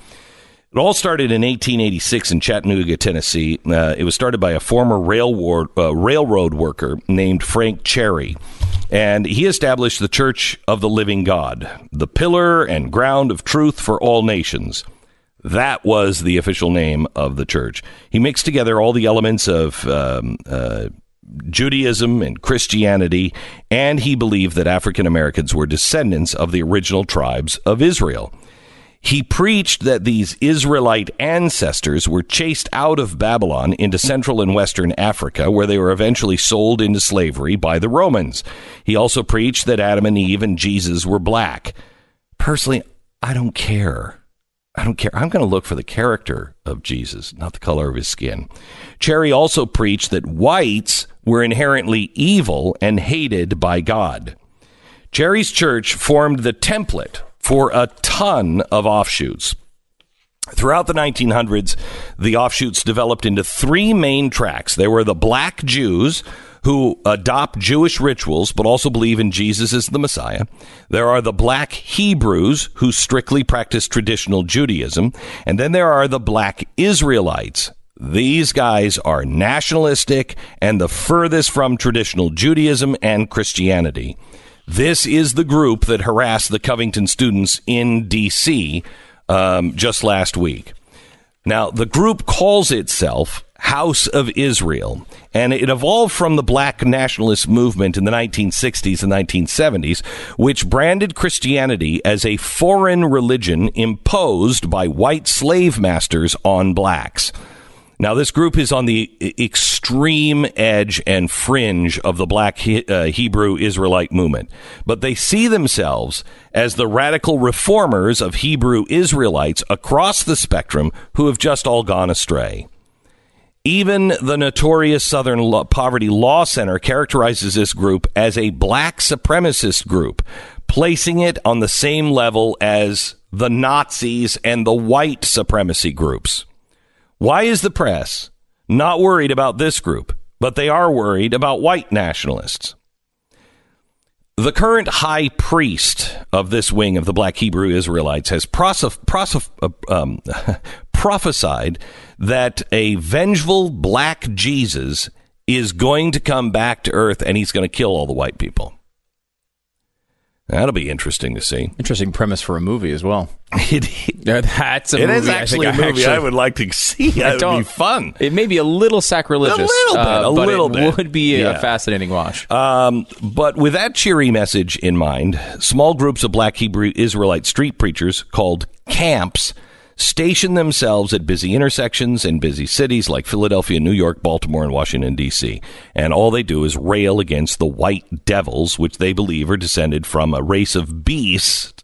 It 0.73 0.79
all 0.79 0.95
started 0.95 1.33
in 1.33 1.43
1886 1.43 2.31
in 2.31 2.39
Chattanooga, 2.39 2.97
Tennessee. 2.97 3.59
Uh, 3.67 3.97
it 3.99 4.05
was 4.05 4.15
started 4.15 4.39
by 4.39 4.53
a 4.53 4.61
former 4.61 5.01
railroad, 5.01 5.67
uh, 5.77 5.93
railroad 5.97 6.55
worker 6.55 6.97
named 7.09 7.43
Frank 7.43 7.83
Cherry. 7.83 8.37
And 8.89 9.27
he 9.27 9.47
established 9.47 9.99
the 9.99 10.07
Church 10.07 10.61
of 10.69 10.81
the 10.81 10.89
Living 10.89 11.25
God, 11.25 11.69
the 11.91 12.07
pillar 12.07 12.63
and 12.63 12.93
ground 12.93 13.33
of 13.33 13.43
truth 13.43 13.81
for 13.81 14.01
all 14.01 14.23
nations. 14.23 14.85
That 15.43 15.85
was 15.85 16.23
the 16.23 16.37
official 16.37 16.71
name 16.71 17.09
of 17.17 17.35
the 17.35 17.45
church. 17.45 17.83
He 18.09 18.21
mixed 18.21 18.45
together 18.45 18.81
all 18.81 18.93
the 18.93 19.07
elements 19.07 19.49
of 19.49 19.85
um, 19.89 20.37
uh, 20.47 20.91
Judaism 21.49 22.23
and 22.23 22.41
Christianity, 22.41 23.35
and 23.73 23.99
he 23.99 24.15
believed 24.15 24.55
that 24.55 24.69
African 24.69 25.09
Americans 25.09 25.53
were 25.53 25.67
descendants 25.67 26.33
of 26.33 26.53
the 26.53 26.63
original 26.63 27.03
tribes 27.03 27.57
of 27.67 27.83
Israel. 27.83 28.33
He 29.03 29.23
preached 29.23 29.85
that 29.85 30.05
these 30.05 30.37
Israelite 30.41 31.11
ancestors 31.19 32.07
were 32.07 32.23
chased 32.23 32.69
out 32.73 32.99
of 32.99 33.19
Babylon 33.19 33.73
into 33.75 33.99
Central 33.99 34.43
and 34.43 34.55
Western 34.55 34.93
Africa, 34.93 35.51
where 35.51 35.67
they 35.67 35.79
were 35.79 35.91
eventually 35.91 36.37
sold 36.37 36.83
into 36.83 37.01
slavery 37.01 37.57
by 37.57 37.79
the 37.79 37.89
Romans. 37.89 38.45
He 38.85 38.95
also 38.95 39.23
preached 39.23 39.65
that 39.67 39.81
Adam 39.81 40.05
and 40.05 40.19
Eve 40.19 40.43
and 40.43 40.59
Jesus 40.59 41.07
were 41.07 41.19
black. 41.19 41.75
Personally, 42.39 42.83
I 43.23 43.33
don't 43.33 43.55
care. 43.55 44.23
I 44.77 44.85
don't 44.85 44.97
care. 44.97 45.11
I'm 45.15 45.31
going 45.31 45.45
to 45.45 45.51
look 45.51 45.65
for 45.65 45.75
the 45.75 45.83
character 45.83 46.55
of 46.65 46.83
Jesus, 46.83 47.35
not 47.35 47.55
the 47.55 47.59
color 47.59 47.89
of 47.89 47.97
his 47.97 48.07
skin. 48.07 48.49
Cherry 48.99 49.33
also 49.33 49.67
preached 49.67 50.11
that 50.11 50.27
whites 50.27 51.07
were 51.25 51.43
inherently 51.43 52.11
evil 52.15 52.77
and 52.81 53.01
hated 53.01 53.59
by 53.59 53.81
God. 53.81 54.37
Cherry's 55.11 55.51
church 55.51 55.95
formed 55.95 56.41
the 56.41 56.53
template 56.53 57.23
for 57.41 57.71
a 57.73 57.89
ton 58.03 58.61
of 58.71 58.87
offshoots. 58.87 59.57
Throughout 60.51 60.87
the 60.87 60.93
1900s, 60.93 61.77
the 62.19 62.37
offshoots 62.37 62.83
developed 62.83 63.25
into 63.25 63.45
three 63.45 63.93
main 63.95 64.31
tracks. 64.31 64.75
There 64.75 64.91
were 64.91 65.05
the 65.05 65.15
black 65.15 65.65
Jews, 65.65 66.23
who 66.65 67.01
adopt 67.05 67.59
Jewish 67.59 68.01
rituals 68.01 68.53
but 68.53 68.67
also 68.67 68.91
believe 68.91 69.21
in 69.21 69.31
Jesus 69.31 69.73
as 69.73 69.87
the 69.87 69.99
Messiah. 69.99 70.45
There 70.89 71.09
are 71.09 71.21
the 71.21 71.33
black 71.33 71.73
Hebrews 71.73 72.71
who 72.75 72.93
strictly 72.93 73.45
practice 73.45 73.89
traditional 73.89 74.43
Judaism. 74.43 75.13
And 75.47 75.59
then 75.59 75.73
there 75.73 75.93
are 75.93 76.09
the 76.09 76.21
black 76.21 76.69
Israelites. 76.77 77.73
These 77.99 78.53
guys 78.53 78.99
are 78.99 79.25
nationalistic 79.25 80.37
and 80.61 80.81
the 80.81 80.89
furthest 80.89 81.51
from 81.51 81.77
traditional 81.77 82.31
Judaism 82.31 82.97
and 83.03 83.29
Christianity. 83.29 84.17
This 84.67 85.07
is 85.07 85.35
the 85.35 85.45
group 85.45 85.87
that 85.87 86.03
harassed 86.03 86.51
the 86.51 86.59
Covington 86.59 87.07
students 87.07 87.61
in 87.67 88.09
D.C. 88.09 88.83
Um, 89.29 89.75
just 89.77 90.05
last 90.05 90.37
week. 90.37 90.73
Now, 91.45 91.71
the 91.71 91.87
group 91.87 92.27
calls 92.27 92.71
itself 92.71 93.45
House 93.61 94.07
of 94.07 94.31
Israel, 94.31 95.07
and 95.35 95.53
it 95.53 95.69
evolved 95.69 96.13
from 96.13 96.37
the 96.37 96.43
black 96.43 96.85
nationalist 96.85 97.47
movement 97.47 97.97
in 97.97 98.05
the 98.05 98.11
1960s 98.11 99.03
and 99.03 99.13
1970s, 99.13 100.05
which 100.37 100.69
branded 100.69 101.15
Christianity 101.15 102.05
as 102.05 102.25
a 102.25 102.37
foreign 102.39 103.05
religion 103.05 103.69
imposed 103.75 104.71
by 104.71 104.87
white 104.89 105.29
slave 105.29 105.79
masters 105.79 106.35
on 106.45 106.75
blacks. 106.75 107.33
Now, 108.01 108.15
this 108.15 108.31
group 108.31 108.57
is 108.57 108.73
on 108.73 108.87
the 108.87 109.15
extreme 109.39 110.47
edge 110.57 111.03
and 111.07 111.31
fringe 111.31 111.99
of 111.99 112.17
the 112.17 112.25
black 112.25 112.57
he- 112.57 112.87
uh, 112.87 113.05
Hebrew 113.05 113.59
Israelite 113.59 114.11
movement, 114.11 114.49
but 114.87 115.03
they 115.03 115.15
see 115.15 115.49
themselves 115.49 116.25
as 116.55 116.77
the 116.77 116.87
radical 116.87 117.39
reformers 117.39 118.23
of 118.23 118.37
Hebrew 118.37 118.87
Israelites 118.89 119.63
across 119.69 120.23
the 120.23 120.35
spectrum 120.35 120.93
who 121.17 121.27
have 121.27 121.37
just 121.37 121.67
all 121.67 121.83
gone 121.83 122.09
astray. 122.09 122.69
Even 123.65 124.15
the 124.23 124.39
notorious 124.39 125.05
Southern 125.05 125.53
Poverty 125.67 126.09
Law 126.09 126.45
Center 126.45 126.79
characterizes 126.79 127.53
this 127.53 127.75
group 127.75 128.07
as 128.17 128.39
a 128.39 128.49
black 128.49 129.01
supremacist 129.01 129.87
group, 129.87 130.23
placing 130.69 131.19
it 131.19 131.39
on 131.45 131.61
the 131.61 131.69
same 131.69 132.11
level 132.11 132.57
as 132.63 133.17
the 133.31 133.51
Nazis 133.51 134.39
and 134.43 134.67
the 134.67 134.73
white 134.73 135.23
supremacy 135.23 135.93
groups. 135.93 136.47
Why 137.21 137.43
is 137.43 137.61
the 137.61 137.71
press 137.71 138.31
not 138.67 138.99
worried 138.99 139.31
about 139.31 139.59
this 139.59 139.79
group, 139.79 140.17
but 140.41 140.55
they 140.55 140.71
are 140.71 140.91
worried 140.91 141.35
about 141.35 141.61
white 141.61 141.93
nationalists? 141.93 142.77
The 144.39 144.53
current 144.53 144.89
high 144.89 145.29
priest 145.29 146.17
of 146.33 146.49
this 146.49 146.73
wing 146.73 146.97
of 146.97 147.05
the 147.05 147.13
black 147.13 147.37
Hebrew 147.37 147.69
Israelites 147.69 148.31
has 148.31 148.47
prosif- 148.47 149.05
prosif- 149.05 149.51
uh, 149.61 149.95
um, 149.95 150.23
prophesied 150.95 151.79
that 152.19 152.63
a 152.73 152.95
vengeful 152.95 153.69
black 153.69 154.33
Jesus 154.33 155.11
is 155.47 155.73
going 155.73 156.13
to 156.13 156.21
come 156.21 156.51
back 156.51 156.85
to 156.85 156.93
earth 156.93 157.21
and 157.21 157.37
he's 157.37 157.53
going 157.53 157.65
to 157.65 157.69
kill 157.69 157.91
all 157.91 158.07
the 158.07 158.15
white 158.15 158.39
people. 158.39 158.80
That'll 160.51 160.73
be 160.73 160.91
interesting 160.91 161.35
to 161.37 161.41
see. 161.41 161.71
Interesting 161.79 162.13
premise 162.13 162.43
for 162.43 162.57
a 162.57 162.61
movie 162.61 162.93
as 162.93 163.03
well. 163.05 163.29
It, 163.73 164.25
That's 164.25 164.93
a 164.93 164.99
it 165.03 165.07
movie. 165.07 165.19
is 165.19 165.29
I 165.29 165.35
actually 165.35 165.67
a 165.67 165.73
movie 165.73 165.85
actually- 165.89 166.05
I 166.07 166.19
would 166.19 166.35
like 166.35 166.57
to 166.57 166.71
see. 166.73 167.11
That 167.21 167.41
would 167.43 167.59
be 167.59 167.65
fun. 167.65 168.15
It 168.21 168.33
may 168.33 168.47
be 168.47 168.57
a 168.59 168.65
little 168.65 169.01
sacrilegious, 169.01 169.59
A 169.59 169.63
little 169.63 169.95
bit, 169.95 170.07
uh, 170.07 170.31
a 170.31 170.35
but 170.35 170.47
little 170.47 170.67
it 170.67 170.73
bit. 170.73 170.97
would 170.97 171.13
be 171.13 171.39
Yeah. 171.39 171.57
a 171.57 171.59
fascinating 171.61 172.11
watch. 172.11 172.49
Um, 172.51 173.07
but 173.23 173.57
with 173.57 173.73
that 173.73 173.95
cheery 173.95 174.31
message 174.31 174.77
in 174.77 174.97
mind, 174.97 175.41
small 175.61 175.95
groups 175.95 176.23
of 176.25 176.33
black 176.33 176.57
Hebrew 176.57 176.93
Israelite 176.95 177.47
street 177.47 177.79
preachers 177.79 178.23
called 178.25 178.67
camps 178.89 179.55
station 180.01 180.55
themselves 180.55 181.13
at 181.13 181.27
busy 181.27 181.55
intersections 181.55 182.25
in 182.25 182.41
busy 182.41 182.67
cities 182.67 183.09
like 183.09 183.27
Philadelphia, 183.27 183.81
New 183.81 183.93
York, 183.93 184.23
Baltimore, 184.23 184.65
and 184.65 184.73
Washington, 184.73 185.15
D.C. 185.15 185.61
And 185.95 186.13
all 186.13 186.31
they 186.31 186.43
do 186.43 186.65
is 186.65 186.77
rail 186.77 187.21
against 187.21 187.59
the 187.59 187.67
white 187.67 188.25
devils, 188.25 188.79
which 188.79 188.99
they 188.99 189.13
believe 189.13 189.51
are 189.51 189.57
descended 189.57 190.07
from 190.07 190.35
a 190.35 190.43
race 190.43 190.75
of 190.75 191.05
beasts 191.05 191.75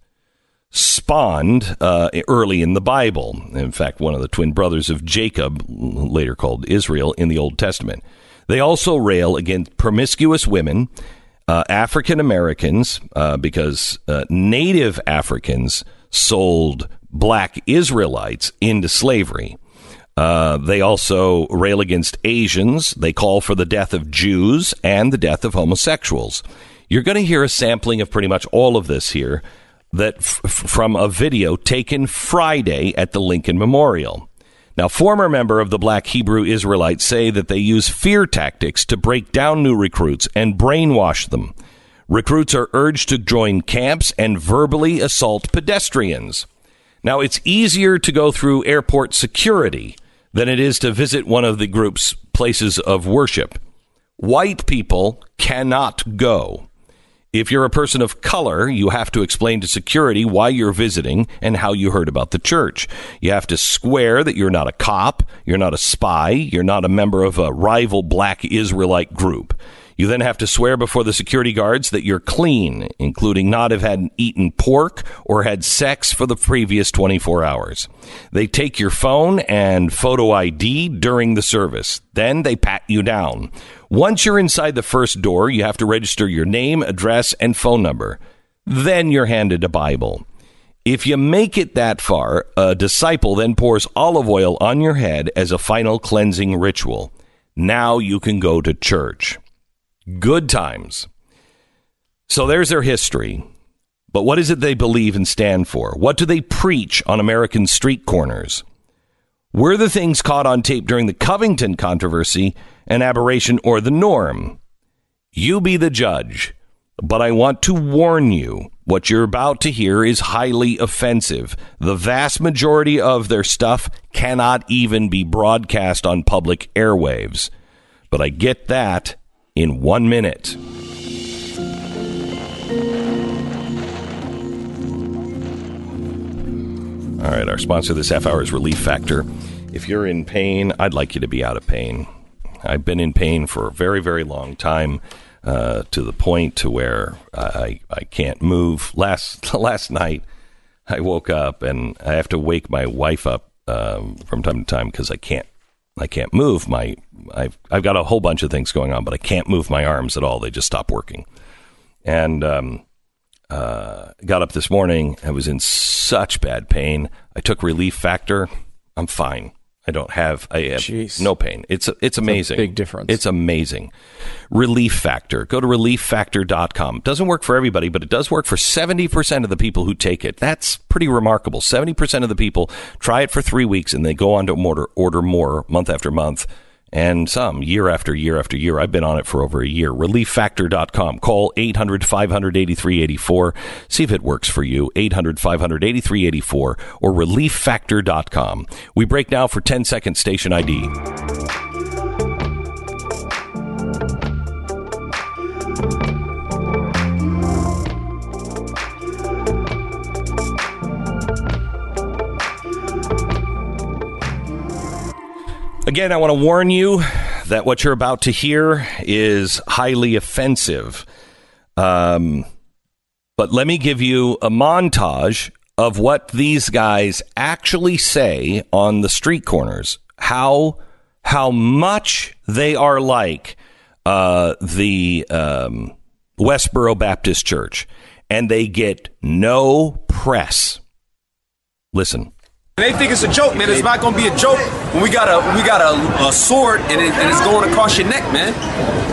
spawned 0.71 1.77
uh, 1.81 2.11
early 2.29 2.63
in 2.63 2.75
the 2.75 2.81
Bible. 2.81 3.41
In 3.55 3.73
fact, 3.73 4.01
one 4.01 4.15
of 4.15 4.21
the 4.21 4.29
twin 4.29 4.53
brothers 4.53 4.91
of 4.91 5.05
Jacob, 5.05 5.63
later 5.69 6.35
called 6.35 6.69
Israel 6.69 7.13
in 7.15 7.29
the 7.29 7.39
Old 7.39 7.59
Testament. 7.59 8.03
They 8.49 8.61
also 8.61 8.97
rail 8.97 9.37
against 9.37 9.77
promiscuous 9.77 10.47
women, 10.47 10.89
uh, 11.49 11.65
African 11.69 12.21
Americans, 12.21 13.01
uh, 13.15 13.37
because 13.37 13.99
uh, 14.07 14.25
native 14.29 15.01
Africans 15.07 15.85
sold 16.11 16.89
black 17.19 17.61
Israelites 17.67 18.53
into 18.61 18.89
slavery. 18.89 19.57
Uh, 20.17 20.57
they 20.57 20.81
also 20.81 21.47
rail 21.49 21.81
against 21.81 22.17
Asians. 22.25 22.93
They 22.93 23.13
call 23.13 23.41
for 23.41 23.55
the 23.55 23.67
death 23.67 23.93
of 23.93 24.11
Jews 24.11 24.75
and 24.83 25.13
the 25.13 25.19
death 25.19 25.45
of 25.45 25.55
homosexuals. 25.55 26.43
You're 26.89 27.03
going 27.03 27.17
to 27.17 27.25
hear 27.25 27.43
a 27.43 27.49
sampling 27.49 28.01
of 28.01 28.11
pretty 28.11 28.29
much 28.29 28.47
all 28.47 28.77
of 28.77 28.87
this 28.87 29.11
here 29.11 29.43
that 29.93 30.17
f- 30.19 30.41
from 30.47 30.97
a 30.97 31.09
video 31.09 31.57
taken 31.57 32.07
Friday 32.07 32.95
at 32.97 33.13
the 33.13 33.21
Lincoln 33.21 33.59
Memorial. 33.59 34.31
Now, 34.77 34.89
former 34.89 35.29
member 35.29 35.61
of 35.61 35.71
the 35.71 35.79
black 35.79 36.07
Hebrew 36.09 36.45
Israelites 36.45 37.05
say 37.05 37.31
that 37.31 37.49
they 37.49 37.57
use 37.57 37.89
fear 37.89 38.27
tactics 38.27 38.85
to 38.87 38.97
break 38.97 39.33
down 39.33 39.63
new 39.63 39.75
recruits 39.75 40.29
and 40.35 40.59
brainwash 40.59 41.29
them. 41.29 41.55
Recruits 42.09 42.55
are 42.55 42.69
urged 42.73 43.09
to 43.09 43.19
join 43.19 43.63
camps 43.63 44.13
and 44.19 44.39
verbally 44.39 45.01
assault 45.01 45.51
pedestrians. 45.51 46.47
Now, 47.07 47.21
it's 47.21 47.41
easier 47.45 48.01
to 48.01 48.11
go 48.11 48.33
through 48.33 48.65
airport 48.65 49.15
security 49.15 49.95
than 50.33 50.49
it 50.49 50.59
is 50.59 50.81
to 50.81 50.91
visit 50.91 51.25
one 51.25 51.45
of 51.45 51.59
the 51.59 51.69
group's 51.69 52.15
places 52.33 52.81
of 52.81 53.07
worship. 53.07 53.61
White 54.17 54.67
people 54.67 55.23
cannot 55.39 56.17
go. 56.17 56.69
If 57.33 57.53
you're 57.53 57.65
a 57.65 57.71
person 57.71 58.03
of 58.03 58.23
color, 58.23 58.69
you 58.69 58.89
have 58.89 59.13
to 59.13 59.23
explain 59.23 59.61
to 59.61 59.69
security 59.69 60.25
why 60.25 60.49
you're 60.49 60.73
visiting 60.73 61.29
and 61.41 61.59
how 61.59 61.75
you 61.75 61.93
heard 61.93 62.09
about 62.09 62.33
the 62.33 62.41
church. 62.41 62.89
You 63.21 63.31
have 63.31 63.47
to 63.47 63.57
square 63.57 64.25
that 64.25 64.37
you're 64.37 64.51
not 64.51 64.67
a 64.67 64.73
cop, 64.73 65.23
you're 65.45 65.59
not 65.59 65.75
a 65.75 65.79
spy, 65.79 66.31
you're 66.31 66.65
not 66.65 66.85
a 66.85 66.89
member 66.89 67.23
of 67.23 67.39
a 67.39 67.53
rival 67.53 68.03
black 68.03 68.45
Israelite 68.45 69.15
group. 69.15 69.55
You 69.97 70.07
then 70.07 70.21
have 70.21 70.37
to 70.39 70.47
swear 70.47 70.77
before 70.77 71.05
the 71.05 71.15
security 71.15 71.55
guards 71.55 71.89
that 71.91 72.05
you're 72.05 72.21
clean, 72.21 72.89
including 72.99 73.49
not 73.49 73.71
have 73.71 73.81
had 73.81 74.11
eaten 74.19 74.53
pork 74.53 75.03
or 75.25 75.43
had 75.43 75.65
sex 75.65 76.13
for 76.13 76.27
the 76.27 76.37
previous 76.37 76.91
24 76.91 77.43
hours. 77.43 77.89
They 78.31 78.47
take 78.47 78.79
your 78.79 78.91
phone 78.91 79.41
and 79.41 79.91
photo 79.93 80.33
ID 80.33 80.91
during 80.91 81.35
the 81.35 81.43
service. 81.43 82.03
Then 82.13 82.43
they 82.43 82.57
pat 82.57 82.83
you 82.89 83.03
down. 83.03 83.51
Once 83.89 84.27
you're 84.27 84.39
inside 84.39 84.75
the 84.75 84.83
first 84.83 85.23
door, 85.23 85.49
you 85.49 85.65
have 85.65 85.79
to 85.79 85.87
register 85.87 86.29
your 86.29 86.45
name, 86.45 86.83
address, 86.83 87.33
and 87.35 87.57
phone 87.57 87.83
number. 87.83 88.19
Then 88.67 89.11
you're 89.11 89.27
handed 89.27 89.65
a 89.65 89.69
Bible. 89.69 90.27
If 90.85 91.07
you 91.07 91.17
make 91.17 91.57
it 91.57 91.75
that 91.75 92.01
far, 92.01 92.47
a 92.57 92.75
disciple 92.75 93.35
then 93.35 93.55
pours 93.55 93.89
olive 93.97 94.29
oil 94.29 94.57
on 94.61 94.81
your 94.81 94.95
head 94.95 95.31
as 95.35 95.53
a 95.53 95.59
final 95.59 95.99
cleansing 95.99 96.55
ritual. 96.57 97.13
Now 97.57 97.99
you 97.99 98.21
can 98.21 98.41
go 98.41 98.61
to 98.61 98.75
church. 98.75 99.39
Good 100.21 100.49
times. 100.49 101.09
So 102.29 102.47
there's 102.47 102.69
their 102.69 102.83
history. 102.83 103.45
But 104.13 104.23
what 104.23 104.39
is 104.39 104.51
it 104.51 104.61
they 104.61 104.75
believe 104.75 105.17
and 105.17 105.27
stand 105.27 105.67
for? 105.67 105.95
What 105.97 106.17
do 106.17 106.25
they 106.25 106.41
preach 106.41 107.03
on 107.07 107.19
American 107.19 107.67
street 107.67 108.07
corners? 108.07 108.63
Were 109.53 109.77
the 109.77 109.91
things 109.91 110.23
caught 110.23 110.47
on 110.47 110.63
tape 110.63 110.87
during 110.87 111.07
the 111.07 111.13
Covington 111.13 111.77
controversy 111.77 112.55
an 112.87 113.03
aberration 113.03 113.59
or 113.65 113.81
the 113.81 113.91
norm? 113.91 114.61
You 115.33 115.61
be 115.61 115.77
the 115.77 115.91
judge. 115.91 116.55
But 117.03 117.21
I 117.21 117.33
want 117.33 117.61
to 117.63 117.75
warn 117.75 118.31
you 118.33 118.71
what 118.85 119.11
you're 119.11 119.25
about 119.25 119.61
to 119.63 119.71
hear 119.71 120.05
is 120.05 120.21
highly 120.21 120.79
offensive. 120.79 121.57
The 121.81 121.97
vast 121.97 122.41
majority 122.41 123.01
of 123.01 123.29
their 123.29 123.45
stuff 123.45 123.91
cannot 124.13 124.65
even 124.69 125.11
be 125.11 125.25
broadcast 125.25 126.07
on 126.07 126.23
public 126.23 126.73
airwaves. 126.75 127.51
But 128.09 128.23
I 128.23 128.29
get 128.29 128.69
that 128.69 129.17
in 129.57 129.81
one 129.81 130.09
minute. 130.09 130.57
All 137.25 137.33
right, 137.33 137.49
our 137.49 137.59
sponsor 137.59 137.95
this 137.95 138.11
half 138.11 138.27
hour 138.27 138.43
is 138.43 138.53
Relief 138.53 138.79
Factor. 138.79 139.25
If 139.73 139.89
you're 139.89 140.07
in 140.07 140.25
pain, 140.25 140.73
I'd 140.79 140.95
like 140.95 141.15
you 141.15 141.21
to 141.21 141.27
be 141.27 141.43
out 141.43 141.57
of 141.57 141.67
pain. 141.67 142.07
I've 142.63 142.85
been 142.85 143.01
in 143.01 143.13
pain 143.13 143.47
for 143.47 143.67
a 143.67 143.73
very, 143.73 144.01
very 144.01 144.23
long 144.23 144.55
time, 144.55 145.01
uh, 145.43 145.85
to 145.91 146.03
the 146.03 146.13
point 146.13 146.57
to 146.57 146.71
where 146.71 147.17
I, 147.33 147.81
I 147.91 148.05
can't 148.05 148.43
move. 148.43 148.93
Last 148.97 149.55
last 149.55 149.91
night, 149.91 150.23
I 150.89 151.01
woke 151.01 151.31
up 151.31 151.63
and 151.63 151.97
I 152.05 152.13
have 152.13 152.29
to 152.29 152.39
wake 152.39 152.69
my 152.69 152.87
wife 152.87 153.27
up 153.27 153.51
um, 153.67 154.17
from 154.27 154.43
time 154.43 154.61
to 154.61 154.65
time 154.65 154.91
because 154.91 155.11
I 155.11 155.17
can't 155.17 155.47
I 155.99 156.07
can't 156.07 156.33
move 156.35 156.69
my 156.69 156.97
I've 157.35 157.59
I've 157.71 157.83
got 157.83 157.97
a 157.97 158.05
whole 158.05 158.21
bunch 158.21 158.43
of 158.43 158.51
things 158.51 158.73
going 158.73 158.93
on, 158.93 159.05
but 159.05 159.15
I 159.15 159.19
can't 159.19 159.49
move 159.49 159.71
my 159.71 159.85
arms 159.85 160.17
at 160.17 160.23
all. 160.23 160.39
They 160.39 160.51
just 160.51 160.67
stop 160.67 160.91
working. 160.91 161.25
And 162.05 162.45
um, 162.45 162.87
uh, 163.51 164.13
got 164.25 164.43
up 164.43 164.53
this 164.53 164.71
morning. 164.71 165.17
I 165.25 165.31
was 165.31 165.49
in 165.49 165.61
such 165.61 166.41
bad 166.41 166.69
pain. 166.69 167.11
I 167.35 167.41
took 167.41 167.63
Relief 167.63 167.95
Factor. 167.95 168.49
I'm 168.97 169.07
fine. 169.07 169.53
I 169.89 169.93
don't 169.93 170.11
have 170.11 170.49
I 170.51 170.61
have 170.63 170.81
Jeez. 170.81 171.21
no 171.21 171.35
pain. 171.35 171.65
It's 171.69 171.89
it's 172.01 172.19
amazing. 172.19 172.57
big 172.57 172.75
difference. 172.75 173.07
It's 173.13 173.27
amazing. 173.27 173.93
Relief 174.51 174.93
Factor. 174.95 175.45
Go 175.45 175.61
to 175.61 175.67
relieffactor.com. 175.67 177.01
Doesn't 177.05 177.27
work 177.27 177.43
for 177.43 177.57
everybody, 177.57 177.89
but 177.89 178.03
it 178.03 178.09
does 178.09 178.31
work 178.31 178.47
for 178.47 178.57
70% 178.57 179.45
of 179.45 179.51
the 179.51 179.57
people 179.57 179.85
who 179.85 179.95
take 179.95 180.25
it. 180.25 180.37
That's 180.39 180.77
pretty 180.77 181.09
remarkable. 181.09 181.61
70% 181.61 182.23
of 182.23 182.29
the 182.29 182.37
people 182.37 182.71
try 182.99 183.23
it 183.23 183.31
for 183.31 183.43
3 183.43 183.65
weeks 183.65 183.95
and 183.95 184.05
they 184.05 184.15
go 184.15 184.35
on 184.35 184.47
to 184.47 184.55
order 184.55 184.89
order 184.95 185.23
more 185.23 185.65
month 185.69 185.89
after 185.89 186.11
month 186.11 186.47
and 186.97 187.29
some 187.29 187.63
year 187.63 187.91
after 187.91 188.15
year 188.15 188.39
after 188.39 188.57
year. 188.57 188.81
I've 188.81 188.91
been 188.91 189.05
on 189.05 189.19
it 189.19 189.27
for 189.27 189.43
over 189.43 189.61
a 189.61 189.69
year. 189.69 189.93
ReliefFactor.com. 189.93 191.19
Call 191.19 191.53
800 191.55 192.03
500 192.03 192.57
8384. 192.57 193.55
See 193.87 194.03
if 194.03 194.11
it 194.11 194.23
works 194.23 194.49
for 194.49 194.63
you. 194.63 194.91
800 194.97 195.39
500 195.39 195.85
8384 195.85 196.79
or 197.03 197.13
ReliefFactor.com. 197.13 198.67
We 198.95 199.05
break 199.05 199.31
now 199.31 199.47
for 199.47 199.61
10 199.61 199.85
second 199.85 200.15
station 200.15 200.55
ID. 200.55 201.36
Again, 215.89 216.11
I 216.11 216.17
want 216.17 216.33
to 216.33 216.45
warn 216.45 216.69
you 216.69 217.01
that 217.47 217.65
what 217.65 217.85
you're 217.85 217.93
about 217.93 218.23
to 218.23 218.33
hear 218.33 218.89
is 219.03 219.61
highly 219.69 220.17
offensive. 220.17 221.07
Um, 221.77 222.45
but 223.37 223.53
let 223.53 223.69
me 223.69 223.79
give 223.79 224.03
you 224.03 224.33
a 224.43 224.51
montage 224.51 225.53
of 225.79 226.01
what 226.01 226.27
these 226.33 226.71
guys 226.71 227.23
actually 227.37 227.99
say 227.99 228.65
on 228.73 229.03
the 229.03 229.09
street 229.09 229.45
corners. 229.45 230.01
How 230.19 230.79
how 231.25 231.53
much 231.53 232.37
they 232.49 232.75
are 232.75 233.01
like 233.01 233.57
uh, 234.05 234.57
the 234.61 235.25
um, 235.31 235.97
Westboro 236.37 236.99
Baptist 236.99 237.47
Church, 237.47 237.87
and 238.29 238.51
they 238.51 238.67
get 238.67 239.11
no 239.23 240.03
press. 240.09 240.81
Listen. 241.93 242.33
They 242.77 242.93
think 242.93 243.09
it's 243.09 243.25
a 243.25 243.33
joke, 243.33 243.57
man. 243.57 243.73
It's 243.73 243.81
not 243.81 244.05
gonna 244.05 244.13
be 244.13 244.29
a 244.29 244.37
joke 244.37 244.61
when 244.93 245.01
we 245.01 245.09
got 245.09 245.33
a 245.33 245.41
we 245.57 245.65
got 245.65 245.81
a, 245.81 245.97
a 246.29 246.31
sword 246.31 246.85
and, 246.93 247.01
it, 247.01 247.09
and 247.09 247.25
it's 247.33 247.41
going 247.41 247.65
across 247.73 247.97
your 247.97 248.05
neck, 248.05 248.21
man. 248.37 248.53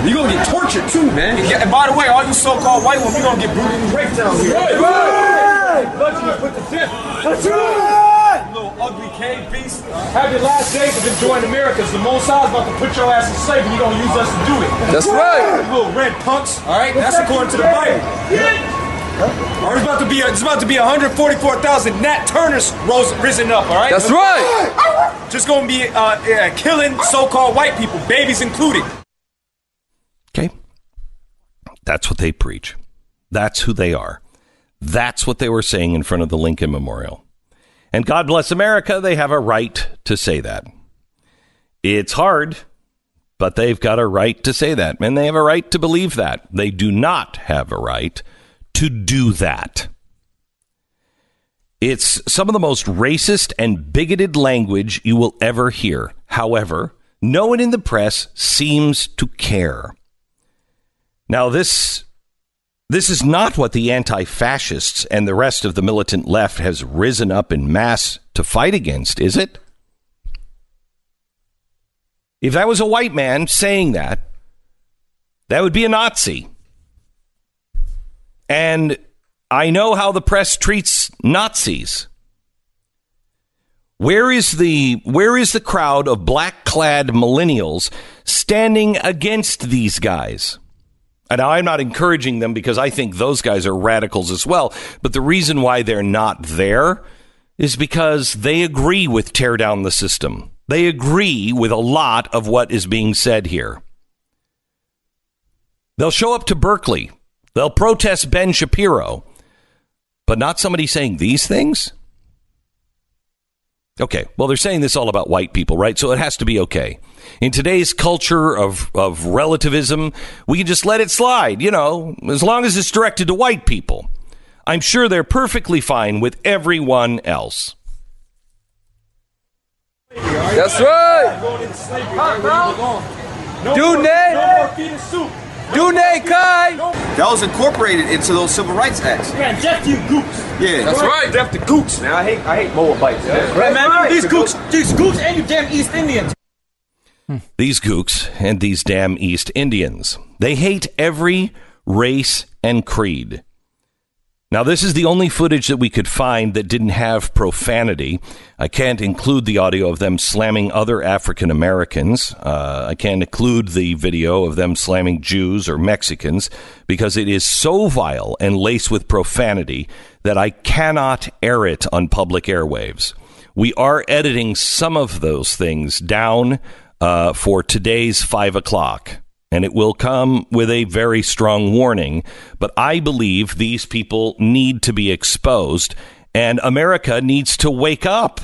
You're 0.04 0.20
gonna 0.20 0.36
get 0.36 0.44
tortured 0.52 0.84
too, 0.92 1.08
man. 1.16 1.40
And, 1.40 1.72
by 1.72 1.88
the 1.88 1.96
way, 1.96 2.12
all 2.12 2.28
you 2.28 2.36
so-called 2.36 2.84
white 2.84 3.00
women, 3.00 3.24
you're 3.24 3.32
gonna 3.32 3.40
get 3.40 3.56
brutally 3.56 3.88
raped 3.96 4.20
down 4.20 4.36
here. 4.44 4.52
Right, 4.52 4.76
right. 4.76 5.88
Let 5.96 6.12
you 6.12 6.36
put 6.44 6.52
the 6.60 6.64
tip. 6.68 6.92
That's 7.24 7.48
right. 7.48 8.52
Little 8.52 8.76
ugly 8.84 9.08
cave 9.16 9.48
beast. 9.48 9.88
Have 10.12 10.36
your 10.36 10.44
last 10.44 10.76
days 10.76 10.92
of 11.00 11.08
enjoying 11.08 11.48
America. 11.48 11.88
The 11.88 12.04
is 12.04 12.28
about 12.28 12.68
to 12.68 12.76
put 12.84 12.92
your 13.00 13.08
ass 13.16 13.32
in 13.32 13.40
slavery. 13.48 13.80
You're 13.80 13.88
gonna 13.88 13.96
use 13.96 14.12
us 14.12 14.28
to 14.28 14.40
do 14.44 14.56
it. 14.60 14.72
That's 14.92 15.08
right. 15.08 15.64
You 15.64 15.72
little 15.72 15.92
red 15.96 16.12
punks. 16.28 16.60
All 16.68 16.76
right, 16.76 16.92
that's 16.92 17.16
according 17.16 17.56
to 17.56 17.64
the 17.64 17.72
Bible. 17.72 18.73
Or 19.64 19.76
it's 19.76 19.84
about 19.84 20.00
to 20.00 20.10
be 20.10 20.18
it's 20.18 20.42
about 20.42 20.60
to 20.62 20.66
be 20.66 20.78
144,000 20.78 22.02
Nat 22.02 22.26
Turners 22.26 22.74
rose 22.90 23.14
risen 23.18 23.52
up. 23.52 23.66
All 23.70 23.76
right. 23.76 23.92
That's 23.92 24.10
right. 24.10 25.28
Just 25.30 25.48
gonna 25.48 25.68
be 25.68 25.84
uh, 25.88 26.22
yeah, 26.26 26.54
killing 26.56 26.98
so-called 27.00 27.56
white 27.56 27.78
people, 27.78 28.00
babies 28.08 28.42
included. 28.42 28.84
Okay. 30.36 30.50
That's 31.86 32.10
what 32.10 32.18
they 32.18 32.32
preach. 32.32 32.76
That's 33.30 33.62
who 33.62 33.74
they 33.74 33.94
are. 33.94 34.22
That's 34.82 35.26
what 35.28 35.40
they 35.40 35.50
were 35.50 35.62
saying 35.62 35.94
in 35.94 36.04
front 36.04 36.24
of 36.24 36.30
the 36.30 36.38
Lincoln 36.38 36.72
Memorial. 36.72 37.24
And 37.94 38.06
God 38.06 38.28
bless 38.28 38.52
America, 38.52 39.00
they 39.00 39.16
have 39.16 39.32
a 39.32 39.40
right 39.40 39.88
to 40.06 40.18
say 40.18 40.40
that. 40.42 40.66
It's 41.84 42.14
hard, 42.14 42.58
but 43.38 43.56
they've 43.56 43.80
got 43.80 44.00
a 44.00 44.08
right 44.08 44.44
to 44.44 44.54
say 44.54 44.74
that. 44.74 44.98
And 45.00 45.18
they 45.18 45.28
have 45.28 45.36
a 45.36 45.42
right 45.42 45.70
to 45.72 45.80
believe 45.80 46.16
that. 46.16 46.48
They 46.52 46.72
do 46.72 46.92
not 46.92 47.38
have 47.38 47.72
a 47.72 47.78
right 47.78 48.22
to 48.76 48.90
do 48.90 49.34
that. 49.34 49.88
It's 51.82 52.22
some 52.32 52.48
of 52.48 52.54
the 52.54 52.60
most 52.60 52.86
racist 52.86 53.52
and 53.60 53.92
bigoted 53.92 54.36
language 54.36 55.02
you 55.04 55.16
will 55.16 55.36
ever 55.42 55.70
hear. 55.70 56.14
However, 56.28 56.96
no 57.22 57.48
one 57.48 57.60
in 57.60 57.72
the 57.72 57.80
press 57.80 58.28
seems 58.34 59.08
to 59.08 59.28
care. 59.28 59.94
Now, 61.28 61.50
this 61.50 62.06
this 62.90 63.10
is 63.10 63.24
not 63.24 63.58
what 63.58 63.72
the 63.72 63.92
anti-fascists 63.92 65.06
and 65.06 65.28
the 65.28 65.34
rest 65.34 65.66
of 65.66 65.74
the 65.76 65.82
militant 65.82 66.28
left 66.28 66.60
has 66.60 66.84
risen 66.84 67.32
up 67.32 67.52
in 67.52 67.72
mass 67.72 68.20
to 68.34 68.44
fight 68.44 68.74
against, 68.74 69.20
is 69.20 69.36
it? 69.36 69.58
If 72.40 72.54
that 72.54 72.68
was 72.68 72.80
a 72.80 72.86
white 72.86 73.14
man 73.14 73.48
saying 73.48 73.94
that, 73.94 74.30
that 75.48 75.64
would 75.64 75.74
be 75.74 75.86
a 75.86 75.90
Nazi. 75.90 76.50
And 78.50 78.98
I 79.50 79.70
know 79.70 79.96
how 79.96 80.12
the 80.12 80.22
press 80.22 80.58
treats 80.58 81.12
Nazis. 81.24 82.08
Where 83.98 84.32
is 84.32 84.54
the 84.54 85.02
where 85.06 85.38
is 85.38 85.54
the 85.54 85.62
crowd 85.62 86.08
of 86.08 86.26
black-clad 86.26 87.08
millennials 87.10 87.90
standing 88.26 88.98
against 88.98 89.70
these 89.70 90.00
guys? 90.00 90.60
And 91.30 91.40
I'm 91.40 91.66
not 91.66 91.80
encouraging 91.80 92.40
them 92.40 92.54
because 92.54 92.78
I 92.78 92.90
think 92.90 93.16
those 93.16 93.42
guys 93.42 93.66
are 93.66 93.76
radicals 93.76 94.30
as 94.30 94.46
well. 94.46 94.74
But 95.02 95.14
the 95.14 95.22
reason 95.22 95.62
why 95.62 95.82
they're 95.82 96.04
not 96.04 96.44
there 96.44 97.04
is 97.58 97.76
because 97.76 98.34
they 98.34 98.64
agree 98.64 99.08
with 99.08 99.34
tear 99.34 99.56
down 99.56 99.84
the 99.84 99.92
system. 99.92 100.52
They 100.68 100.88
agree 100.88 101.54
with 101.54 101.72
a 101.72 101.78
lot 101.78 102.34
of 102.34 102.48
what 102.48 102.72
is 102.72 102.88
being 102.88 103.14
said 103.14 103.48
here. 103.48 103.82
They'll 105.98 106.12
show 106.12 106.34
up 106.36 106.46
to 106.48 106.56
Berkeley 106.56 107.12
They'll 107.56 107.70
protest 107.70 108.32
Ben 108.32 108.52
Shapiro, 108.52 109.24
but 110.26 110.40
not 110.40 110.60
somebody 110.60 110.88
saying 110.88 111.18
these 111.18 111.46
things? 111.46 111.94
Okay, 114.02 114.26
well, 114.38 114.48
they're 114.48 114.58
saying 114.58 114.82
this 114.82 114.96
all 114.96 115.08
about 115.08 115.30
white 115.30 115.54
people, 115.54 115.78
right? 115.78 115.98
So 115.98 116.12
it 116.12 116.18
has 116.18 116.36
to 116.38 116.46
be 116.46 116.60
okay. 116.62 117.00
In 117.40 117.52
today's 117.52 117.94
culture 117.94 118.58
of, 118.58 118.90
of 118.96 119.26
relativism, 119.26 120.14
we 120.48 120.58
can 120.58 120.66
just 120.66 120.84
let 120.84 121.00
it 121.00 121.12
slide, 121.12 121.62
you 121.62 121.70
know, 121.70 122.16
as 122.28 122.42
long 122.42 122.66
as 122.66 122.76
it's 122.76 122.90
directed 122.90 123.28
to 123.28 123.36
white 123.36 123.68
people. 123.68 124.10
I'm 124.66 124.80
sure 124.80 125.08
they're 125.08 125.24
perfectly 125.24 125.80
fine 125.80 126.22
with 126.22 126.38
everyone 126.44 127.20
else. 127.24 127.76
That's 130.10 130.80
right. 130.80 131.40
Do 133.76 134.02
Nate. 134.02 134.34
Do 135.74 135.92
Nate 135.92 136.26
Kai. 136.26 136.76
That 137.16 137.28
was 137.30 137.44
incorporated 137.44 138.10
into 138.10 138.34
those 138.34 138.54
civil 138.54 138.76
rights 138.76 139.02
acts. 139.02 139.34
Man, 139.34 139.62
death 139.62 139.84
to 139.84 139.90
you 139.90 139.98
gooks. 139.98 140.60
Yeah, 140.60 140.86
That's 140.86 141.02
right. 141.02 141.32
Death 141.32 141.52
to 141.52 141.60
gooks. 141.60 142.02
Man, 142.02 142.12
I 142.12 142.24
hate 142.24 142.40
I 142.40 142.64
hate 142.64 142.76
Moabites. 142.76 143.26
That's 143.26 143.54
Hey, 143.54 143.74
man, 143.74 144.10
these 144.10 144.26
gooks, 144.26 144.72
these 144.72 144.92
gooks 144.94 145.18
and 145.18 145.38
you 145.38 145.44
damn 145.44 145.72
East 145.72 145.94
Indians. 145.94 146.34
Hmm. 147.28 147.38
These 147.58 147.80
gooks 147.80 148.30
and 148.40 148.60
these 148.60 148.84
damn 148.84 149.18
East 149.18 149.52
Indians. 149.56 150.18
They 150.40 150.56
hate 150.56 150.88
every 150.98 151.54
race 151.86 152.46
and 152.64 152.86
creed. 152.86 153.44
Now, 154.54 154.62
this 154.62 154.84
is 154.84 154.94
the 154.94 155.06
only 155.06 155.30
footage 155.30 155.66
that 155.70 155.78
we 155.78 155.90
could 155.90 156.08
find 156.08 156.54
that 156.54 156.68
didn't 156.68 156.90
have 156.90 157.34
profanity. 157.34 158.20
I 158.60 158.68
can't 158.68 159.02
include 159.02 159.46
the 159.46 159.58
audio 159.58 159.90
of 159.90 159.98
them 159.98 160.20
slamming 160.20 160.72
other 160.72 161.02
African 161.02 161.50
Americans. 161.50 162.36
Uh, 162.36 162.86
I 162.88 162.94
can't 162.94 163.24
include 163.24 163.70
the 163.70 163.96
video 163.96 164.46
of 164.46 164.56
them 164.56 164.76
slamming 164.76 165.22
Jews 165.22 165.68
or 165.68 165.80
Mexicans 165.80 166.52
because 166.86 167.18
it 167.18 167.28
is 167.28 167.44
so 167.44 167.88
vile 167.88 168.38
and 168.40 168.56
laced 168.56 168.92
with 168.92 169.08
profanity 169.08 169.90
that 170.22 170.38
I 170.38 170.52
cannot 170.52 171.30
air 171.42 171.66
it 171.66 171.88
on 171.92 172.08
public 172.08 172.44
airwaves. 172.44 173.16
We 173.56 173.74
are 173.74 174.06
editing 174.08 174.54
some 174.54 174.96
of 174.96 175.20
those 175.20 175.56
things 175.56 175.98
down 175.98 176.60
uh, 177.02 177.34
for 177.34 177.64
today's 177.64 178.22
five 178.22 178.56
o'clock 178.56 179.23
and 179.54 179.64
it 179.64 179.72
will 179.72 179.94
come 179.94 180.48
with 180.50 180.72
a 180.72 180.86
very 180.86 181.22
strong 181.22 181.72
warning. 181.74 182.24
But 182.58 182.74
I 182.76 183.00
believe 183.00 183.56
these 183.56 183.86
people 183.86 184.36
need 184.40 184.82
to 184.82 184.94
be 184.94 185.12
exposed, 185.12 185.94
and 186.34 186.60
America 186.64 187.22
needs 187.22 187.56
to 187.58 187.70
wake 187.70 188.04
up. 188.04 188.42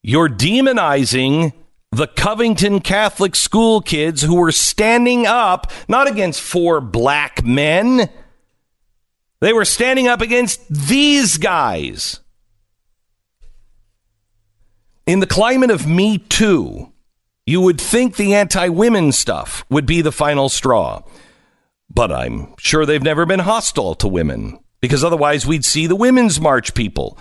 You're 0.00 0.28
demonizing 0.28 1.52
the 1.90 2.06
Covington 2.06 2.78
Catholic 2.78 3.34
school 3.34 3.80
kids 3.80 4.22
who 4.22 4.36
were 4.36 4.52
standing 4.52 5.26
up 5.26 5.72
not 5.88 6.06
against 6.06 6.40
four 6.40 6.80
black 6.80 7.44
men, 7.44 8.08
they 9.40 9.52
were 9.52 9.64
standing 9.64 10.06
up 10.06 10.20
against 10.20 10.60
these 10.68 11.36
guys. 11.36 12.20
In 15.04 15.18
the 15.18 15.26
climate 15.26 15.72
of 15.72 15.84
Me 15.84 16.18
Too, 16.18 16.91
you 17.46 17.60
would 17.60 17.80
think 17.80 18.16
the 18.16 18.34
anti 18.34 18.68
women 18.68 19.12
stuff 19.12 19.64
would 19.68 19.86
be 19.86 20.00
the 20.00 20.12
final 20.12 20.48
straw. 20.48 21.02
But 21.90 22.12
I'm 22.12 22.54
sure 22.58 22.86
they've 22.86 23.02
never 23.02 23.26
been 23.26 23.40
hostile 23.40 23.94
to 23.96 24.08
women, 24.08 24.58
because 24.80 25.04
otherwise 25.04 25.46
we'd 25.46 25.64
see 25.64 25.86
the 25.86 25.96
Women's 25.96 26.40
March 26.40 26.72
people, 26.74 27.18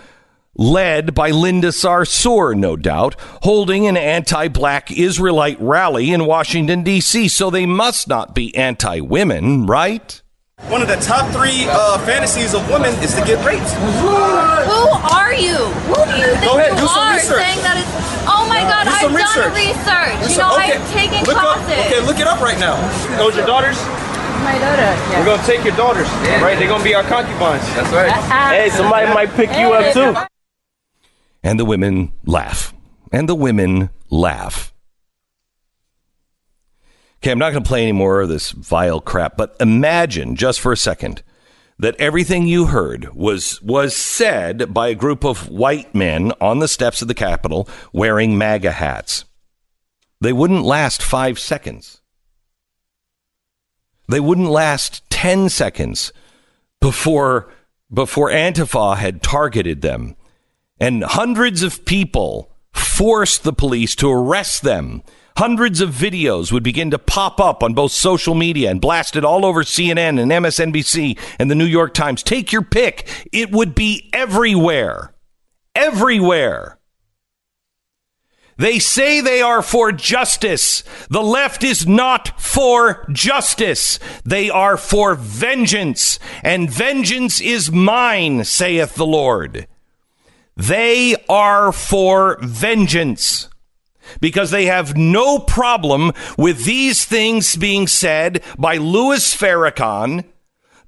led 0.56 1.14
by 1.14 1.32
Linda 1.32 1.70
Sarsour, 1.70 2.56
no 2.56 2.78
doubt, 2.78 3.16
holding 3.44 3.88
an 3.88 3.98
anti 3.98 4.48
black 4.48 4.92
Israelite 4.92 5.60
rally 5.60 6.12
in 6.12 6.26
Washington, 6.26 6.84
D.C., 6.84 7.28
so 7.28 7.50
they 7.50 7.66
must 7.66 8.08
not 8.08 8.34
be 8.34 8.56
anti 8.56 9.02
women, 9.02 9.66
right? 9.66 10.21
One 10.70 10.82
of 10.82 10.88
the 10.88 10.96
top 10.98 11.28
three 11.34 11.66
uh, 11.68 11.98
fantasies 12.06 12.54
of 12.54 12.64
women 12.70 12.94
is 13.04 13.14
to 13.16 13.22
get 13.26 13.44
raped. 13.46 13.68
Who 13.98 14.08
are 15.12 15.34
you? 15.34 15.58
Who 15.92 16.00
do 16.06 16.16
you 16.16 16.32
think 16.40 16.46
Go 16.48 16.58
ahead, 16.58 16.72
you 16.78 16.80
do 16.80 16.88
some 16.88 17.08
are 17.12 17.16
research. 17.16 17.44
saying 17.44 17.60
that 17.66 17.76
it's 17.82 17.92
Oh 18.24 18.46
my 18.48 18.62
god, 18.64 18.86
Do 18.86 18.94
I've 18.94 19.02
some 19.02 19.12
done 19.12 19.26
research. 19.26 19.52
research. 19.58 20.16
Do 20.22 20.30
You 20.30 20.36
some- 20.38 20.48
know, 20.48 20.56
okay, 20.62 20.78
I've 20.80 20.94
taken 20.94 21.20
look 21.28 21.36
classes. 21.36 21.76
Up, 21.76 21.86
okay, 21.92 22.00
look 22.06 22.20
it 22.20 22.28
up 22.28 22.40
right 22.40 22.60
now. 22.60 22.78
Those 23.18 23.36
your 23.36 23.46
daughters? 23.46 23.76
My 24.46 24.56
daughter. 24.62 24.90
We're 25.20 25.26
gonna 25.26 25.44
take 25.44 25.66
your 25.66 25.76
daughters, 25.76 26.08
right? 26.40 26.56
They're 26.58 26.70
gonna 26.70 26.84
be 26.84 26.96
our 26.96 27.04
concubines. 27.04 27.66
That's 27.76 27.92
right. 27.92 28.12
Hey, 28.56 28.70
somebody 28.70 29.08
might 29.14 29.32
pick 29.34 29.50
you 29.58 29.74
up, 29.74 29.92
too. 29.94 30.16
And 31.44 31.60
the 31.60 31.66
women 31.66 32.14
laugh. 32.26 32.74
And 33.12 33.28
the 33.28 33.36
women 33.36 33.90
laugh. 34.10 34.72
Okay, 37.22 37.32
I'm 37.32 37.38
not 37.38 37.52
going 37.52 37.64
to 37.64 37.68
play 37.68 37.84
any 37.84 37.92
more 37.92 38.22
of 38.22 38.30
this 38.30 38.50
vile 38.50 39.00
crap, 39.00 39.38
but 39.38 39.56
imagine 39.60 40.36
just 40.36 40.60
for 40.60 40.72
a 40.72 40.78
second 40.78 41.22
that 41.78 41.96
everything 42.00 42.48
you 42.48 42.68
heard 42.68 43.14
was 43.14 43.62
was 43.62 43.96
said 43.96 44.74
by 44.74 44.88
a 44.88 44.96
group 44.96 45.24
of 45.24 45.48
white 45.48 45.94
men 45.94 46.32
on 46.42 46.60
the 46.60 46.68
steps 46.68 47.02
of 47.02 47.08
the 47.08 47.14
Capitol 47.14 47.68
wearing 47.94 48.38
MAGA 48.38 48.72
hats. 48.72 49.26
They 50.20 50.34
wouldn't 50.34 50.64
last 50.64 51.02
5 51.04 51.38
seconds. 51.38 52.02
They 54.08 54.20
wouldn't 54.20 54.50
last 54.50 55.08
10 55.10 55.50
seconds 55.50 56.12
before 56.80 57.52
before 57.94 58.32
Antifa 58.32 58.98
had 58.98 59.22
targeted 59.22 59.82
them 59.82 60.16
and 60.80 61.04
hundreds 61.04 61.62
of 61.62 61.86
people 61.86 62.52
forced 62.74 63.44
the 63.44 63.54
police 63.54 63.96
to 63.96 64.10
arrest 64.10 64.64
them. 64.64 65.04
Hundreds 65.42 65.82
of 65.82 65.90
videos 65.90 66.52
would 66.52 66.62
begin 66.62 66.92
to 66.92 67.00
pop 67.00 67.40
up 67.40 67.64
on 67.64 67.74
both 67.74 67.92
social 67.92 68.36
media 68.36 68.70
and 68.70 68.80
blasted 68.80 69.26
all 69.26 69.44
over 69.44 69.64
CNN 69.64 70.22
and 70.22 70.32
MSNBC 70.32 71.18
and 71.40 71.50
the 71.50 71.56
New 71.56 71.66
York 71.66 71.96
Times. 71.96 72.22
Take 72.22 72.52
your 72.52 72.62
pick. 72.62 73.10
It 73.32 73.50
would 73.50 73.74
be 73.74 74.08
everywhere. 74.14 75.16
Everywhere. 75.74 76.78
They 78.58 78.78
say 78.78 79.20
they 79.20 79.42
are 79.42 79.64
for 79.64 79.92
justice. 79.92 80.84
The 81.10 81.24
left 81.24 81.64
is 81.64 81.88
not 81.88 82.40
for 82.40 83.04
justice. 83.12 83.98
They 84.24 84.52
are 84.52 84.78
for 84.78 85.16
vengeance. 85.16 86.20
And 86.44 86.70
vengeance 86.70 87.42
is 87.42 87.72
mine, 87.72 88.44
saith 88.44 88.94
the 88.94 89.08
Lord. 89.08 89.66
They 90.56 91.16
are 91.28 91.72
for 91.72 92.38
vengeance 92.44 93.50
because 94.20 94.52
they 94.52 94.66
have 94.66 94.98
no 94.98 95.40
problem 95.40 96.12
with 96.38 96.66
these 96.66 97.06
things 97.06 97.56
being 97.56 97.88
said 97.88 98.44
by 98.58 98.78
Louis 98.78 99.36
Farrakhan, 99.36 100.26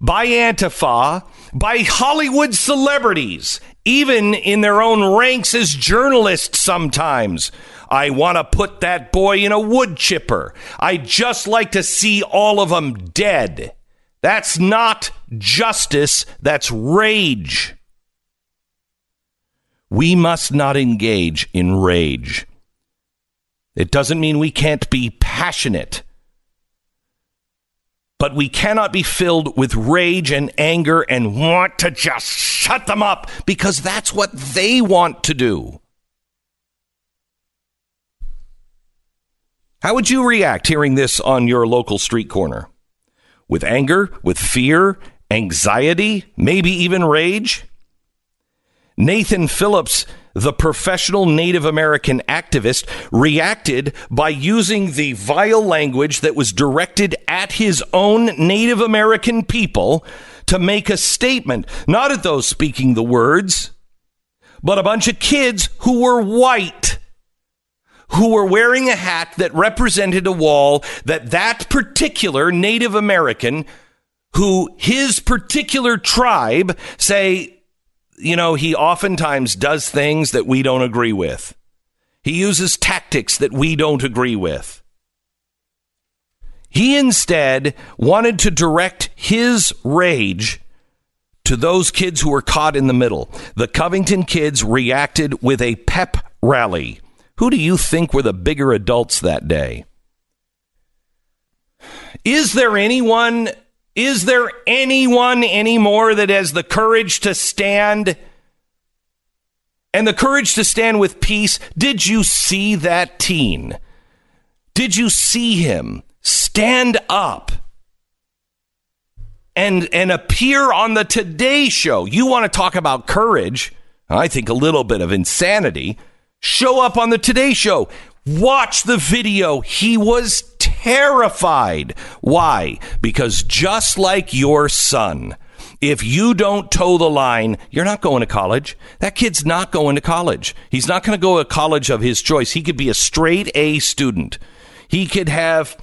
by 0.02 0.28
Antifa, 0.28 1.26
by 1.54 1.80
Hollywood 1.80 2.54
celebrities, 2.54 3.62
even 3.86 4.34
in 4.34 4.62
their 4.62 4.82
own 4.82 5.16
ranks 5.16 5.54
as 5.54 5.70
journalists 5.70 6.60
sometimes. 6.60 7.52
I 7.90 8.10
want 8.10 8.38
to 8.38 8.44
put 8.44 8.82
that 8.82 9.12
boy 9.12 9.38
in 9.38 9.52
a 9.52 9.60
wood 9.60 9.98
chipper. 9.98 10.54
I 10.80 10.98
just 10.98 11.48
like 11.48 11.72
to 11.74 11.84
see 11.84 12.24
all 12.24 12.60
of 12.60 12.70
them 12.70 13.06
dead. 13.12 13.74
That's 14.22 14.58
not 14.58 15.12
justice, 15.38 16.26
that's 16.42 16.72
rage. 16.72 17.76
We 19.90 20.16
must 20.16 20.52
not 20.52 20.76
engage 20.76 21.48
in 21.54 21.76
rage. 21.76 22.48
It 23.76 23.92
doesn't 23.92 24.20
mean 24.20 24.40
we 24.40 24.52
can't 24.52 24.88
be 24.90 25.10
passionate. 25.10 26.04
But 28.20 28.36
we 28.36 28.48
cannot 28.48 28.94
be 28.94 29.04
filled 29.04 29.58
with 29.58 29.76
rage 29.76 30.32
and 30.32 30.52
anger 30.58 31.02
and 31.02 31.36
want 31.36 31.80
to 31.80 31.92
just 31.92 32.28
shut 32.28 32.88
them 32.88 33.04
up 33.04 33.30
because 33.46 33.82
that's 33.82 34.14
what 34.14 34.32
they 34.32 34.80
want 34.80 35.24
to 35.24 35.34
do. 35.34 35.82
How 39.82 39.96
would 39.96 40.10
you 40.10 40.26
react 40.26 40.68
hearing 40.68 40.96
this 40.96 41.20
on 41.20 41.50
your 41.50 41.68
local 41.68 41.98
street 41.98 42.30
corner? 42.30 42.70
With 43.50 43.66
anger, 43.66 44.10
with 44.24 44.38
fear, 44.40 44.98
anxiety, 45.30 46.32
maybe 46.38 46.72
even 46.72 47.04
rage? 47.04 47.66
Nathan 48.96 49.50
Phillips, 49.50 50.06
the 50.34 50.54
professional 50.54 51.26
Native 51.26 51.66
American 51.66 52.22
activist, 52.28 52.88
reacted 53.12 53.94
by 54.10 54.30
using 54.30 54.94
the 54.94 55.14
vile 55.14 55.64
language 55.64 56.22
that 56.22 56.36
was 56.36 56.52
directed 56.52 57.16
at 57.28 57.54
his 57.54 57.84
own 57.94 58.26
Native 58.38 58.82
American 58.82 59.44
people 59.44 60.06
to 60.48 60.60
make 60.60 60.90
a 60.90 60.98
statement, 60.98 61.66
not 61.88 62.12
at 62.12 62.24
those 62.24 62.48
speaking 62.48 62.94
the 62.94 63.04
words, 63.04 63.72
but 64.62 64.78
a 64.78 64.84
bunch 64.84 65.08
of 65.08 65.20
kids 65.20 65.70
who 65.80 66.02
were 66.02 66.22
white 66.22 67.00
who 68.10 68.34
were 68.34 68.46
wearing 68.46 68.90
a 68.90 68.96
hat 68.96 69.34
that 69.38 69.54
represented 69.56 70.28
a 70.28 70.32
wall 70.32 70.84
that 71.06 71.32
that 71.32 71.68
particular 71.70 72.52
Native 72.52 72.94
American 72.94 73.66
who 74.36 74.70
his 74.78 75.20
particular 75.20 75.98
tribe 75.98 76.78
say 76.98 77.53
you 78.24 78.36
know, 78.36 78.56
he 78.56 78.76
oftentimes 78.76 79.56
does 79.56 79.90
things 79.90 80.32
that 80.32 80.46
we 80.46 80.64
don't 80.64 80.82
agree 80.82 81.14
with. 81.14 81.56
He 82.24 82.34
uses 82.34 82.78
tactics 82.78 83.38
that 83.38 83.52
we 83.52 83.76
don't 83.76 84.04
agree 84.04 84.36
with. 84.36 84.82
He 86.70 86.98
instead 86.98 87.76
wanted 87.98 88.40
to 88.40 88.52
direct 88.52 89.10
his 89.16 89.74
rage 89.84 90.62
to 91.46 91.56
those 91.56 91.92
kids 91.92 92.22
who 92.22 92.32
were 92.32 92.42
caught 92.42 92.76
in 92.76 92.88
the 92.88 92.94
middle. 92.94 93.30
The 93.56 93.68
Covington 93.68 94.24
kids 94.24 94.64
reacted 94.64 95.44
with 95.44 95.62
a 95.62 95.76
pep 95.76 96.18
rally. 96.42 97.00
Who 97.38 97.50
do 97.50 97.58
you 97.58 97.78
think 97.78 98.14
were 98.14 98.22
the 98.22 98.34
bigger 98.34 98.72
adults 98.72 99.20
that 99.20 99.48
day? 99.48 99.86
Is 102.24 102.54
there 102.54 102.78
anyone 102.78 103.50
is 103.96 104.26
there 104.26 104.50
anyone 104.66 105.44
anymore 105.44 106.16
that 106.16 106.30
has 106.30 106.54
the 106.54 106.64
courage 106.64 107.20
to 107.22 107.36
stand 107.36 108.18
and 109.94 110.08
the 110.08 110.14
courage 110.14 110.56
to 110.56 110.64
stand 110.64 111.00
with 111.00 111.20
peace? 111.20 111.60
Did 111.78 112.08
you 112.08 112.24
see 112.24 112.76
that 112.76 113.20
teen? 113.20 113.78
Did 114.74 114.96
you 114.96 115.10
see 115.10 115.58
him 115.58 116.02
stand 116.22 116.98
up 117.08 117.52
and 119.56 119.88
and 119.94 120.12
appear 120.12 120.74
on 120.74 120.96
the 120.96 121.04
Today 121.04 121.70
show? 121.70 122.06
You 122.06 122.26
want 122.26 122.52
to 122.52 122.56
talk 122.56 122.76
about 122.76 123.06
courage? 123.06 123.74
I 124.10 124.28
think 124.28 124.50
a 124.50 124.54
little 124.54 124.84
bit 124.84 125.02
of 125.02 125.12
insanity. 125.12 125.98
Show 126.40 126.84
up 126.84 126.98
on 126.98 127.12
the 127.12 127.20
Today 127.20 127.54
show. 127.54 127.88
Watch 128.26 128.84
the 128.84 128.98
video. 128.98 129.62
He 129.62 129.98
was 129.98 130.42
terrified. 130.84 131.96
Why? 132.22 132.78
Because 133.02 133.44
just 133.44 133.98
like 133.98 134.34
your 134.34 134.68
son, 134.68 135.38
if 135.80 136.04
you 136.04 136.34
don't 136.34 136.72
toe 136.72 136.98
the 136.98 137.10
line, 137.10 137.58
you're 137.72 137.86
not 137.86 138.02
going 138.02 138.20
to 138.20 138.26
college. 138.26 138.78
That 139.00 139.16
kid's 139.16 139.46
not 139.46 139.72
going 139.72 139.96
to 139.96 140.02
college. 140.02 140.56
He's 140.70 140.88
not 140.88 141.04
going 141.04 141.18
to 141.18 141.22
go 141.22 141.38
to 141.38 141.46
college 141.46 141.90
of 141.90 142.02
his 142.02 142.22
choice. 142.22 142.52
He 142.52 142.62
could 142.62 142.78
be 142.78 142.90
a 142.90 142.94
straight 142.94 143.50
A 143.56 143.80
student. 143.80 144.38
He 144.88 145.08
could 145.08 145.30
have 145.30 145.78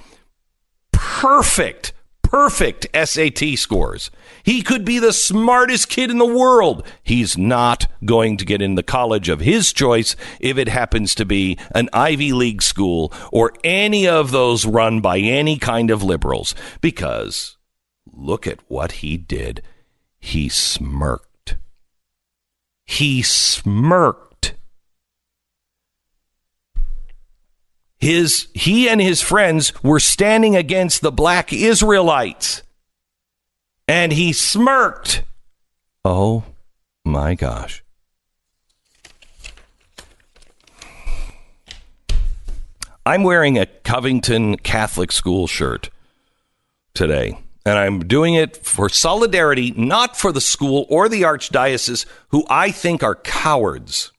perfect, 0.91 1.93
perfect 2.21 2.87
SAT 2.93 3.57
scores. 3.57 4.11
He 4.43 4.61
could 4.61 4.85
be 4.85 4.99
the 4.99 5.13
smartest 5.13 5.89
kid 5.89 6.09
in 6.09 6.17
the 6.17 6.25
world. 6.25 6.85
He's 7.03 7.37
not 7.37 7.87
going 8.05 8.37
to 8.37 8.45
get 8.45 8.61
in 8.61 8.75
the 8.75 8.83
college 8.83 9.29
of 9.29 9.39
his 9.39 9.73
choice 9.73 10.15
if 10.39 10.57
it 10.57 10.67
happens 10.67 11.15
to 11.15 11.25
be 11.25 11.57
an 11.75 11.89
Ivy 11.93 12.33
League 12.33 12.61
school 12.61 13.13
or 13.31 13.53
any 13.63 14.07
of 14.07 14.31
those 14.31 14.65
run 14.65 15.01
by 15.01 15.19
any 15.19 15.57
kind 15.57 15.91
of 15.91 16.03
liberals. 16.03 16.55
Because 16.81 17.57
look 18.11 18.47
at 18.47 18.59
what 18.67 18.93
he 18.93 19.17
did. 19.17 19.61
He 20.19 20.49
smirked. 20.49 21.57
He 22.85 23.21
smirked. 23.21 24.55
His 27.97 28.47
he 28.55 28.89
and 28.89 28.99
his 28.99 29.21
friends 29.21 29.71
were 29.83 29.99
standing 29.99 30.55
against 30.55 31.01
the 31.01 31.11
black 31.11 31.53
Israelites 31.53 32.63
and 33.91 34.13
he 34.13 34.31
smirked. 34.31 35.21
Oh 36.05 36.45
my 37.03 37.35
gosh. 37.35 37.83
I'm 43.05 43.23
wearing 43.23 43.57
a 43.57 43.65
Covington 43.65 44.55
Catholic 44.55 45.11
school 45.11 45.45
shirt 45.45 45.89
today, 46.93 47.37
and 47.65 47.77
I'm 47.77 48.07
doing 48.07 48.33
it 48.33 48.65
for 48.65 48.87
solidarity, 48.87 49.71
not 49.71 50.15
for 50.15 50.31
the 50.31 50.39
school 50.39 50.85
or 50.87 51.09
the 51.09 51.23
archdiocese, 51.23 52.05
who 52.29 52.45
I 52.49 52.71
think 52.71 53.03
are 53.03 53.15
cowards. 53.15 54.13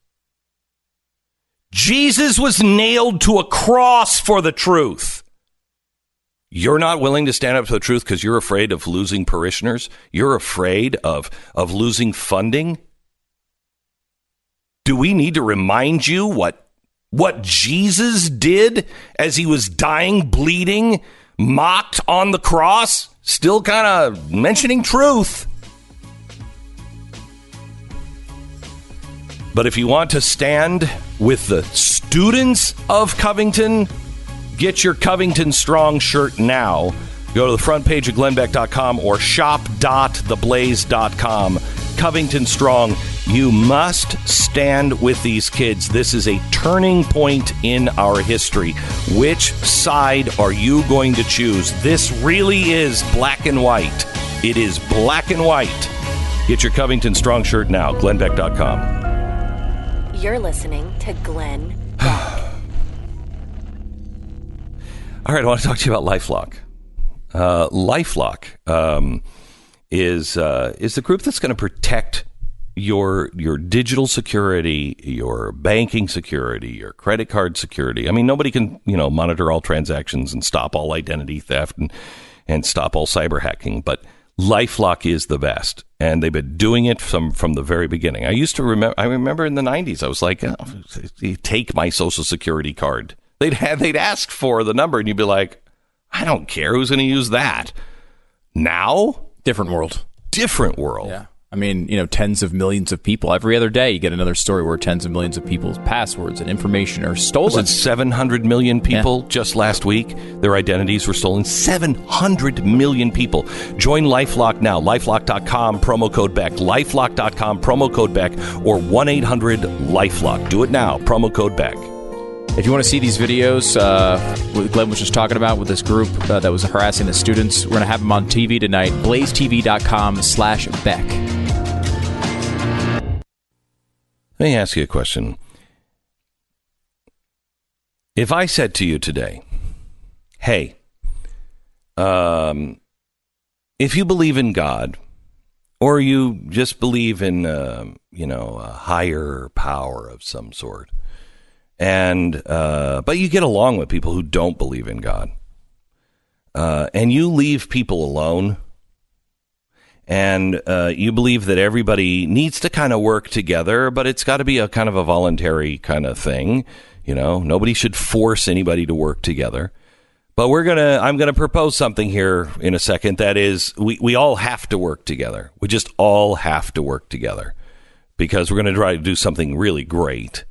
Jesus 1.73 2.39
was 2.39 2.63
nailed 2.63 3.23
to 3.23 3.39
a 3.39 3.47
cross 3.47 4.21
for 4.21 4.43
the 4.43 4.53
truth. 4.53 5.23
You're 6.55 6.79
not 6.79 7.01
willing 7.01 7.25
to 7.25 7.33
stand 7.33 7.57
up 7.57 7.65
to 7.65 7.73
the 7.73 7.81
truth 7.81 8.05
because 8.05 8.23
you're 8.23 8.37
afraid 8.37 8.73
of 8.73 8.87
losing 8.87 9.25
parishioners. 9.25 9.89
You're 10.13 10.35
afraid 10.35 10.97
of, 10.97 11.31
of 11.55 11.73
losing 11.73 12.13
funding. 12.13 12.77
Do 14.85 14.95
we 14.95 15.15
need 15.15 15.33
to 15.33 15.43
remind 15.43 16.07
you 16.07 16.27
what, 16.27 16.69
what 17.09 17.41
Jesus 17.41 18.29
did 18.29 18.87
as 19.19 19.37
he 19.37 19.47
was 19.47 19.71
dying, 19.71 20.29
bleeding, 20.29 21.01
mocked 21.39 22.03
on 22.07 22.33
the 22.33 22.39
cross? 22.39 23.09
Still 23.23 23.63
kind 23.63 23.87
of 23.87 24.31
mentioning 24.31 24.83
truth. 24.83 25.47
But 29.55 29.67
if 29.67 29.79
you 29.79 29.87
want 29.87 30.11
to 30.11 30.21
stand 30.21 30.91
with 31.19 31.47
the 31.47 31.63
students 31.65 32.75
of 32.91 33.17
Covington, 33.17 33.89
get 34.63 34.83
your 34.85 34.95
Covington 34.95 35.51
Strong 35.51 35.99
shirt 35.99 36.39
now. 36.39 36.93
Go 37.35 37.47
to 37.47 37.53
the 37.53 37.59
front 37.59 37.85
page 37.85 38.07
of 38.07 38.15
glennbeck.com 38.15 39.01
or 39.01 39.19
shop.theblaze.com. 39.19 41.59
Covington 41.97 42.47
Strong, 42.47 42.95
you 43.27 43.51
must 43.51 44.17
stand 44.29 45.03
with 45.03 45.21
these 45.25 45.51
kids. 45.51 45.89
This 45.89 46.15
is 46.15 46.29
a 46.29 46.39
turning 46.53 47.03
point 47.03 47.53
in 47.65 47.89
our 47.99 48.21
history. 48.21 48.75
Which 49.17 49.53
side 49.53 50.39
are 50.39 50.53
you 50.53 50.87
going 50.89 51.15
to 51.15 51.25
choose? 51.25 51.73
This 51.83 52.13
really 52.23 52.71
is 52.71 53.03
black 53.15 53.47
and 53.47 53.65
white. 53.65 54.07
It 54.45 54.57
is 54.57 54.79
black 54.79 55.33
and 55.33 55.45
white. 55.45 55.91
Get 56.47 56.63
your 56.63 56.71
Covington 56.71 57.17
Strong 57.17 57.43
shirt 57.43 57.69
now, 57.69 57.93
glennbeck.com. 57.95 60.15
You're 60.15 60.39
listening 60.39 60.95
to 61.01 61.15
Glenn 61.15 61.75
All 65.25 65.37
right, 65.37 65.45
I 65.45 65.47
want 65.47 65.61
to 65.61 65.69
talk 65.69 65.79
to 65.79 65.89
you 65.89 65.95
about 65.95 66.05
LifeLock. 66.05 66.55
Uh, 67.33 67.69
LifeLock 67.69 68.57
um, 68.69 69.23
is 69.89 70.37
uh, 70.37 70.75
is 70.81 70.97
the 70.97 71.01
group 71.01 71.23
that's 71.23 71.39
going 71.39 71.51
to 71.51 71.57
protect 71.57 72.25
your 72.75 73.31
your 73.33 73.57
digital 73.57 74.09
security, 74.09 74.97
your 75.05 75.53
banking 75.53 76.09
security, 76.09 76.73
your 76.73 76.93
credit 76.95 77.29
card 77.29 77.57
security. 77.57 78.09
I 78.09 78.13
mean, 78.13 78.27
nobody 78.27 78.51
can 78.51 78.81
you 78.85 78.97
know 78.97 79.11
monitor 79.11 79.53
all 79.53 79.61
transactions 79.61 80.33
and 80.33 80.45
stop 80.45 80.75
all 80.75 80.93
identity 80.93 81.39
theft 81.39 81.79
and 81.79 81.93
and 82.49 82.67
stop 82.67 82.97
all 82.97 83.07
cyber 83.07 83.43
hacking, 83.43 83.81
but 83.81 84.03
LifeLock 84.41 85.09
is 85.09 85.27
the 85.27 85.39
best, 85.39 85.85
and 86.01 86.21
they've 86.21 86.33
been 86.33 86.57
doing 86.57 86.87
it 86.87 87.01
from 87.01 87.31
from 87.31 87.53
the 87.53 87.63
very 87.63 87.87
beginning. 87.87 88.27
I 88.27 88.31
used 88.31 88.57
to 88.57 88.65
remember. 88.65 88.97
I 88.99 89.05
remember 89.05 89.47
in 89.47 89.55
the 89.55 89.63
'90s, 89.63 90.03
I 90.03 90.09
was 90.09 90.21
like, 90.21 90.43
oh, 90.43 90.57
"Take 91.45 91.77
my 91.77 91.91
social 91.91 92.25
security 92.25 92.75
card." 92.75 93.15
They'd 93.43 93.55
have, 93.55 93.81
they'd 93.81 93.97
ask 93.97 94.31
for 94.31 94.63
the 94.63 94.73
number, 94.73 95.01
and 95.01 95.09
you'd 95.09 95.17
be 95.17 95.25
like, 95.25 95.61
"I 96.13 96.25
don't 96.25 96.47
care 96.47 96.75
who's 96.75 96.91
going 96.91 97.01
to 97.01 97.05
use 97.05 97.31
that." 97.31 97.73
Now, 98.55 99.27
different 99.43 99.73
world, 99.73 100.05
different 100.31 100.79
world. 100.79 101.09
Yeah. 101.09 101.27
I 101.53 101.57
mean, 101.57 101.87
you 101.89 101.97
know, 101.99 102.07
tens 102.07 102.43
of 102.43 102.55
millions 102.55 102.93
of 102.93 103.03
people 103.03 103.35
every 103.35 103.57
other 103.57 103.69
day. 103.69 103.91
You 103.91 103.99
get 103.99 104.15
another 104.15 104.35
story 104.35 104.63
where 104.63 104.79
tens 104.79 105.05
of 105.05 105.11
millions 105.11 105.37
of 105.37 105.45
people's 105.45 105.77
passwords 105.79 106.41
and 106.41 106.49
information 106.49 107.05
are 107.05 107.15
stolen. 107.15 107.57
Was 107.57 107.71
it 107.71 107.75
700 107.75 108.47
million 108.47 108.81
people 108.81 109.21
yeah. 109.21 109.29
just 109.29 109.55
last 109.55 109.85
week? 109.85 110.17
Their 110.41 110.57
identities 110.57 111.07
were 111.07 111.13
stolen. 111.13 111.45
700 111.45 112.65
million 112.65 113.11
people. 113.11 113.43
Join 113.77 114.05
Lifelock 114.05 114.63
now. 114.63 114.81
Lifelock.com, 114.81 115.81
promo 115.81 116.11
code 116.11 116.33
Beck. 116.33 116.53
Lifelock.com, 116.53 117.61
promo 117.61 117.93
code 117.93 118.15
Beck 118.15 118.33
or 118.65 118.79
1 118.79 119.09
800 119.09 119.61
Lifelock. 119.61 120.49
Do 120.49 120.63
it 120.63 120.71
now, 120.71 120.97
promo 120.99 121.33
code 121.33 121.55
Beck. 121.55 121.77
If 122.55 122.67
you 122.67 122.73
want 122.73 122.85
to 122.85 122.89
see 122.89 122.99
these 122.99 123.17
videos, 123.17 123.81
uh, 123.81 124.69
Glenn 124.69 124.91
was 124.91 124.99
just 124.99 125.15
talking 125.15 125.39
about 125.39 125.57
with 125.57 125.69
this 125.69 125.81
group 125.81 126.11
uh, 126.29 126.39
that 126.41 126.53
was 126.53 126.63
harassing 126.63 127.07
the 127.07 127.15
students, 127.15 127.65
we're 127.65 127.71
going 127.71 127.81
to 127.81 127.87
have 127.87 128.01
them 128.01 128.13
on 128.13 128.27
TV 128.27 128.61
tonight. 128.61 128.91
BlazeTV.com 128.91 130.21
slash 130.21 130.67
Beck. 130.85 131.03
Let 134.39 134.49
me 134.49 134.55
ask 134.55 134.77
you 134.77 134.83
a 134.83 134.87
question. 134.87 135.39
If 138.15 138.31
I 138.31 138.45
said 138.45 138.75
to 138.75 138.85
you 138.85 138.99
today, 138.99 139.41
hey, 140.39 140.77
um, 141.97 142.83
if 143.79 143.97
you 143.97 144.05
believe 144.05 144.37
in 144.37 144.53
God, 144.53 144.99
or 145.81 146.01
you 146.01 146.41
just 146.51 146.81
believe 146.81 147.23
in, 147.23 147.47
uh, 147.47 147.87
you 148.11 148.27
know, 148.27 148.61
a 148.63 148.69
higher 148.73 149.49
power 149.55 150.07
of 150.07 150.23
some 150.23 150.53
sort, 150.53 150.91
and 151.83 152.41
uh, 152.47 153.03
but 153.05 153.19
you 153.19 153.29
get 153.29 153.43
along 153.43 153.77
with 153.77 153.89
people 153.89 154.13
who 154.13 154.23
don't 154.23 154.57
believe 154.57 154.87
in 154.87 154.99
God, 154.99 155.33
uh, 156.55 156.89
and 156.95 157.13
you 157.13 157.29
leave 157.29 157.69
people 157.69 158.05
alone, 158.05 158.57
and 160.07 160.63
uh, 160.65 160.93
you 160.95 161.11
believe 161.11 161.47
that 161.47 161.59
everybody 161.59 162.25
needs 162.25 162.61
to 162.61 162.71
kind 162.71 162.93
of 162.93 163.01
work 163.01 163.29
together, 163.31 163.91
but 163.91 164.07
it's 164.07 164.23
got 164.23 164.37
to 164.37 164.45
be 164.45 164.59
a 164.59 164.69
kind 164.69 164.89
of 164.89 164.95
a 164.95 165.03
voluntary 165.03 165.77
kind 165.79 166.07
of 166.07 166.17
thing. 166.17 166.65
You 167.05 167.17
know, 167.17 167.41
nobody 167.41 167.75
should 167.75 167.97
force 167.97 168.47
anybody 168.47 168.87
to 168.87 168.95
work 168.95 169.21
together. 169.21 169.73
But 170.37 170.51
we're 170.51 170.63
gonna, 170.63 171.01
I'm 171.03 171.17
gonna 171.17 171.33
propose 171.33 171.75
something 171.75 172.09
here 172.09 172.53
in 172.61 172.75
a 172.75 172.79
second. 172.79 173.19
That 173.19 173.37
is, 173.37 173.75
we 173.77 173.99
we 174.01 174.15
all 174.15 174.37
have 174.37 174.69
to 174.69 174.79
work 174.79 175.05
together. 175.05 175.51
We 175.61 175.67
just 175.67 175.89
all 175.97 176.37
have 176.37 176.73
to 176.75 176.83
work 176.83 177.09
together 177.09 177.55
because 178.17 178.53
we're 178.53 178.59
gonna 178.59 178.73
try 178.73 178.93
to 178.93 179.03
do 179.03 179.17
something 179.17 179.59
really 179.59 179.85
great. 179.85 180.45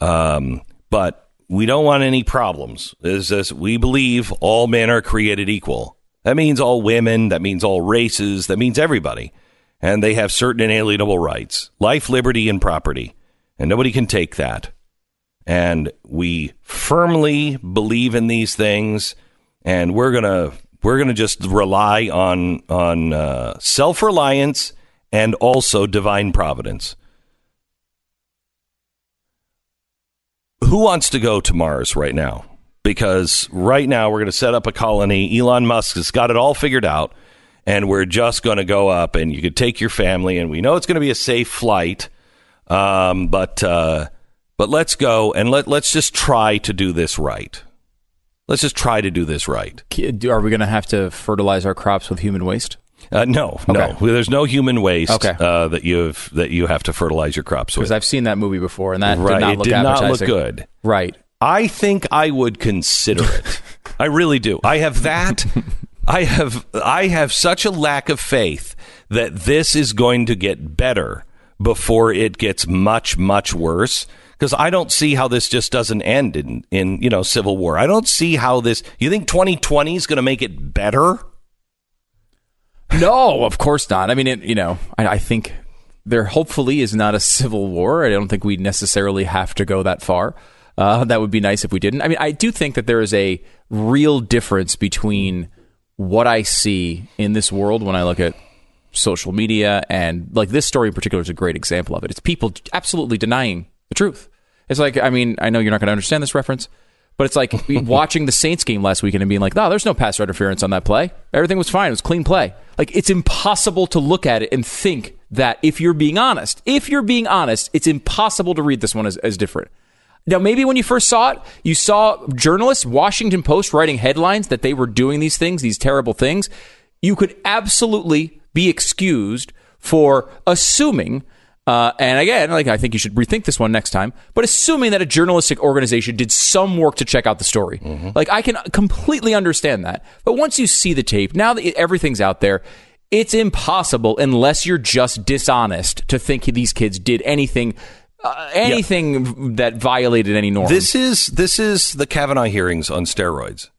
Um, 0.00 0.62
but 0.90 1.30
we 1.48 1.66
don't 1.66 1.84
want 1.84 2.02
any 2.02 2.22
problems. 2.22 2.94
Is 3.02 3.28
this 3.28 3.52
we 3.52 3.76
believe 3.76 4.32
all 4.40 4.66
men 4.66 4.90
are 4.90 5.02
created 5.02 5.48
equal. 5.48 5.96
That 6.22 6.36
means 6.36 6.60
all 6.60 6.82
women, 6.82 7.30
that 7.30 7.42
means 7.42 7.64
all 7.64 7.80
races, 7.80 8.46
that 8.48 8.58
means 8.58 8.78
everybody. 8.78 9.32
And 9.80 10.02
they 10.02 10.14
have 10.14 10.30
certain 10.30 10.60
inalienable 10.60 11.18
rights 11.18 11.70
life, 11.78 12.08
liberty, 12.08 12.48
and 12.48 12.60
property. 12.60 13.14
And 13.58 13.68
nobody 13.68 13.92
can 13.92 14.06
take 14.06 14.36
that. 14.36 14.70
And 15.46 15.90
we 16.04 16.52
firmly 16.60 17.56
believe 17.56 18.14
in 18.14 18.26
these 18.26 18.54
things. 18.54 19.14
And 19.62 19.94
we're 19.94 20.12
to. 20.22 20.52
We're 20.82 21.04
to 21.04 21.12
just 21.12 21.44
rely 21.44 22.08
on 22.08 22.62
on 22.70 23.12
uh, 23.12 23.58
self 23.58 24.02
reliance 24.02 24.72
and 25.12 25.34
also 25.34 25.86
divine 25.86 26.32
providence. 26.32 26.96
Who 30.64 30.78
wants 30.78 31.10
to 31.10 31.18
go 31.18 31.40
to 31.40 31.54
Mars 31.54 31.96
right 31.96 32.14
now? 32.14 32.44
Because 32.82 33.48
right 33.50 33.88
now 33.88 34.10
we're 34.10 34.18
going 34.18 34.26
to 34.26 34.32
set 34.32 34.54
up 34.54 34.66
a 34.66 34.72
colony. 34.72 35.38
Elon 35.38 35.66
Musk 35.66 35.96
has 35.96 36.10
got 36.10 36.30
it 36.30 36.36
all 36.36 36.54
figured 36.54 36.84
out, 36.84 37.12
and 37.66 37.88
we're 37.88 38.06
just 38.06 38.42
going 38.42 38.56
to 38.56 38.64
go 38.64 38.88
up, 38.88 39.16
and 39.16 39.34
you 39.34 39.42
could 39.42 39.56
take 39.56 39.80
your 39.80 39.90
family, 39.90 40.38
and 40.38 40.50
we 40.50 40.60
know 40.60 40.76
it's 40.76 40.86
going 40.86 40.94
to 40.94 41.00
be 41.00 41.10
a 41.10 41.14
safe 41.14 41.48
flight. 41.48 42.08
Um, 42.68 43.28
but 43.28 43.62
uh, 43.62 44.08
but 44.56 44.68
let's 44.68 44.94
go 44.94 45.32
and 45.32 45.50
let 45.50 45.66
let's 45.66 45.92
just 45.92 46.14
try 46.14 46.58
to 46.58 46.72
do 46.72 46.92
this 46.92 47.18
right. 47.18 47.62
Let's 48.46 48.62
just 48.62 48.76
try 48.76 49.00
to 49.00 49.10
do 49.10 49.24
this 49.24 49.46
right. 49.46 49.82
Are 50.28 50.40
we 50.40 50.50
going 50.50 50.60
to 50.60 50.66
have 50.66 50.86
to 50.86 51.10
fertilize 51.10 51.64
our 51.64 51.74
crops 51.74 52.10
with 52.10 52.20
human 52.20 52.44
waste? 52.44 52.76
Uh, 53.12 53.24
no, 53.26 53.58
Okay. 53.68 53.72
no. 53.72 53.96
There's 54.06 54.30
no 54.30 54.44
human 54.44 54.82
waste 54.82 55.12
Okay. 55.12 55.34
uh, 55.38 55.68
that 55.68 55.84
you've 55.84 56.30
that 56.32 56.50
you 56.50 56.66
have 56.66 56.82
to 56.84 56.92
fertilize 56.92 57.36
your 57.36 57.42
crops 57.44 57.76
with. 57.76 57.82
Because 57.84 57.92
I've 57.92 58.04
seen 58.04 58.24
that 58.24 58.38
movie 58.38 58.58
before, 58.58 58.94
and 58.94 59.02
that 59.02 59.18
right, 59.18 59.34
did 59.34 59.40
not 59.40 59.52
it 59.52 59.58
look 59.58 59.64
did 59.64 59.82
not 59.82 60.04
look 60.04 60.20
good. 60.20 60.66
Right. 60.82 61.16
I 61.40 61.66
think 61.68 62.06
I 62.10 62.30
would 62.30 62.58
consider 62.58 63.24
it. 63.24 63.60
I 63.98 64.06
really 64.06 64.38
do. 64.38 64.60
I 64.62 64.78
have 64.78 65.02
that. 65.02 65.44
I 66.06 66.24
have 66.24 66.66
I 66.74 67.06
have 67.06 67.32
such 67.32 67.64
a 67.64 67.70
lack 67.70 68.08
of 68.08 68.20
faith 68.20 68.74
that 69.08 69.34
this 69.34 69.74
is 69.74 69.92
going 69.92 70.26
to 70.26 70.34
get 70.34 70.76
better 70.76 71.24
before 71.60 72.12
it 72.12 72.38
gets 72.38 72.66
much 72.66 73.16
much 73.18 73.52
worse 73.54 74.06
because 74.32 74.54
I 74.54 74.70
don't 74.70 74.90
see 74.90 75.14
how 75.14 75.28
this 75.28 75.48
just 75.48 75.70
doesn't 75.72 76.02
end 76.02 76.36
in 76.36 76.64
in 76.70 77.00
you 77.02 77.10
know 77.10 77.22
civil 77.22 77.56
war. 77.56 77.76
I 77.78 77.86
don't 77.86 78.08
see 78.08 78.36
how 78.36 78.60
this. 78.60 78.82
You 78.98 79.10
think 79.10 79.26
2020 79.26 79.96
is 79.96 80.06
going 80.06 80.16
to 80.16 80.22
make 80.22 80.42
it 80.42 80.72
better? 80.74 81.18
No, 82.98 83.44
of 83.44 83.58
course 83.58 83.88
not. 83.88 84.10
I 84.10 84.14
mean, 84.14 84.26
it, 84.26 84.42
you 84.42 84.54
know, 84.54 84.78
I, 84.98 85.06
I 85.06 85.18
think 85.18 85.54
there 86.04 86.24
hopefully 86.24 86.80
is 86.80 86.94
not 86.94 87.14
a 87.14 87.20
civil 87.20 87.68
war. 87.68 88.04
I 88.04 88.10
don't 88.10 88.28
think 88.28 88.44
we 88.44 88.56
necessarily 88.56 89.24
have 89.24 89.54
to 89.56 89.64
go 89.64 89.82
that 89.82 90.02
far. 90.02 90.34
Uh, 90.76 91.04
that 91.04 91.20
would 91.20 91.30
be 91.30 91.40
nice 91.40 91.64
if 91.64 91.72
we 91.72 91.78
didn't. 91.78 92.02
I 92.02 92.08
mean, 92.08 92.18
I 92.18 92.32
do 92.32 92.50
think 92.50 92.74
that 92.74 92.86
there 92.86 93.00
is 93.00 93.12
a 93.12 93.42
real 93.68 94.20
difference 94.20 94.76
between 94.76 95.48
what 95.96 96.26
I 96.26 96.42
see 96.42 97.08
in 97.18 97.34
this 97.34 97.52
world 97.52 97.82
when 97.82 97.94
I 97.94 98.04
look 98.04 98.18
at 98.18 98.34
social 98.92 99.32
media 99.32 99.82
and 99.88 100.28
like 100.32 100.48
this 100.48 100.66
story 100.66 100.88
in 100.88 100.94
particular 100.94 101.20
is 101.20 101.28
a 101.28 101.34
great 101.34 101.56
example 101.56 101.94
of 101.94 102.02
it. 102.04 102.10
It's 102.10 102.20
people 102.20 102.52
absolutely 102.72 103.18
denying 103.18 103.66
the 103.88 103.94
truth. 103.94 104.28
It's 104.68 104.80
like, 104.80 104.96
I 104.96 105.10
mean, 105.10 105.36
I 105.38 105.50
know 105.50 105.58
you're 105.58 105.70
not 105.70 105.80
going 105.80 105.88
to 105.88 105.92
understand 105.92 106.22
this 106.22 106.34
reference, 106.34 106.68
but 107.20 107.26
it's 107.26 107.36
like 107.36 107.52
watching 107.68 108.24
the 108.24 108.32
Saints 108.32 108.64
game 108.64 108.82
last 108.82 109.02
weekend 109.02 109.20
and 109.20 109.28
being 109.28 109.42
like, 109.42 109.54
no, 109.54 109.68
there's 109.68 109.84
no 109.84 109.92
pass 109.92 110.18
interference 110.18 110.62
on 110.62 110.70
that 110.70 110.86
play. 110.86 111.12
Everything 111.34 111.58
was 111.58 111.68
fine. 111.68 111.88
It 111.88 111.90
was 111.90 112.00
clean 112.00 112.24
play. 112.24 112.54
Like, 112.78 112.96
it's 112.96 113.10
impossible 113.10 113.86
to 113.88 113.98
look 113.98 114.24
at 114.24 114.42
it 114.42 114.48
and 114.50 114.64
think 114.64 115.18
that 115.30 115.58
if 115.60 115.82
you're 115.82 115.92
being 115.92 116.16
honest, 116.16 116.62
if 116.64 116.88
you're 116.88 117.02
being 117.02 117.26
honest, 117.26 117.68
it's 117.74 117.86
impossible 117.86 118.54
to 118.54 118.62
read 118.62 118.80
this 118.80 118.94
one 118.94 119.04
as, 119.04 119.18
as 119.18 119.36
different. 119.36 119.70
Now, 120.26 120.38
maybe 120.38 120.64
when 120.64 120.78
you 120.78 120.82
first 120.82 121.08
saw 121.08 121.32
it, 121.32 121.40
you 121.62 121.74
saw 121.74 122.26
journalists, 122.28 122.86
Washington 122.86 123.42
Post, 123.42 123.74
writing 123.74 123.98
headlines 123.98 124.48
that 124.48 124.62
they 124.62 124.72
were 124.72 124.86
doing 124.86 125.20
these 125.20 125.36
things, 125.36 125.60
these 125.60 125.76
terrible 125.76 126.14
things. 126.14 126.48
You 127.02 127.16
could 127.16 127.36
absolutely 127.44 128.40
be 128.54 128.70
excused 128.70 129.52
for 129.78 130.30
assuming, 130.46 131.24
uh, 131.66 131.92
and 131.98 132.18
again, 132.18 132.50
like 132.50 132.66
I 132.66 132.76
think 132.76 132.94
you 132.94 132.98
should 132.98 133.14
rethink 133.14 133.44
this 133.44 133.60
one 133.60 133.70
next 133.70 133.90
time, 133.90 134.12
but 134.34 134.44
assuming 134.44 134.90
that 134.92 135.02
a 135.02 135.06
journalistic 135.06 135.60
organization 135.62 136.16
did 136.16 136.32
some 136.32 136.76
work 136.78 136.96
to 136.96 137.04
check 137.04 137.26
out 137.26 137.38
the 137.38 137.44
story. 137.44 137.80
Like 138.14 138.28
I 138.30 138.42
can 138.42 138.56
completely 138.72 139.34
understand 139.34 139.84
that. 139.84 140.04
But 140.24 140.34
once 140.34 140.58
you 140.58 140.66
see 140.66 140.94
the 140.94 141.02
tape, 141.02 141.34
now 141.34 141.52
that 141.54 141.74
everything's 141.76 142.20
out 142.20 142.40
there, 142.40 142.62
it's 143.10 143.34
impossible 143.34 144.16
unless 144.18 144.64
you're 144.66 144.78
just 144.78 145.24
dishonest 145.24 146.08
to 146.08 146.18
think 146.18 146.44
these 146.44 146.72
kids 146.72 146.98
did 146.98 147.22
anything. 147.22 147.74
Uh, 148.22 148.50
anything 148.52 149.56
that 149.56 149.76
violated 149.76 150.36
any 150.36 150.50
norm. 150.50 150.68
This 150.68 150.94
is 150.94 151.28
this 151.28 151.58
is 151.58 151.94
the 151.94 152.06
Kavanaugh 152.06 152.44
hearings 152.44 152.90
on 152.90 153.04
steroids. 153.06 153.70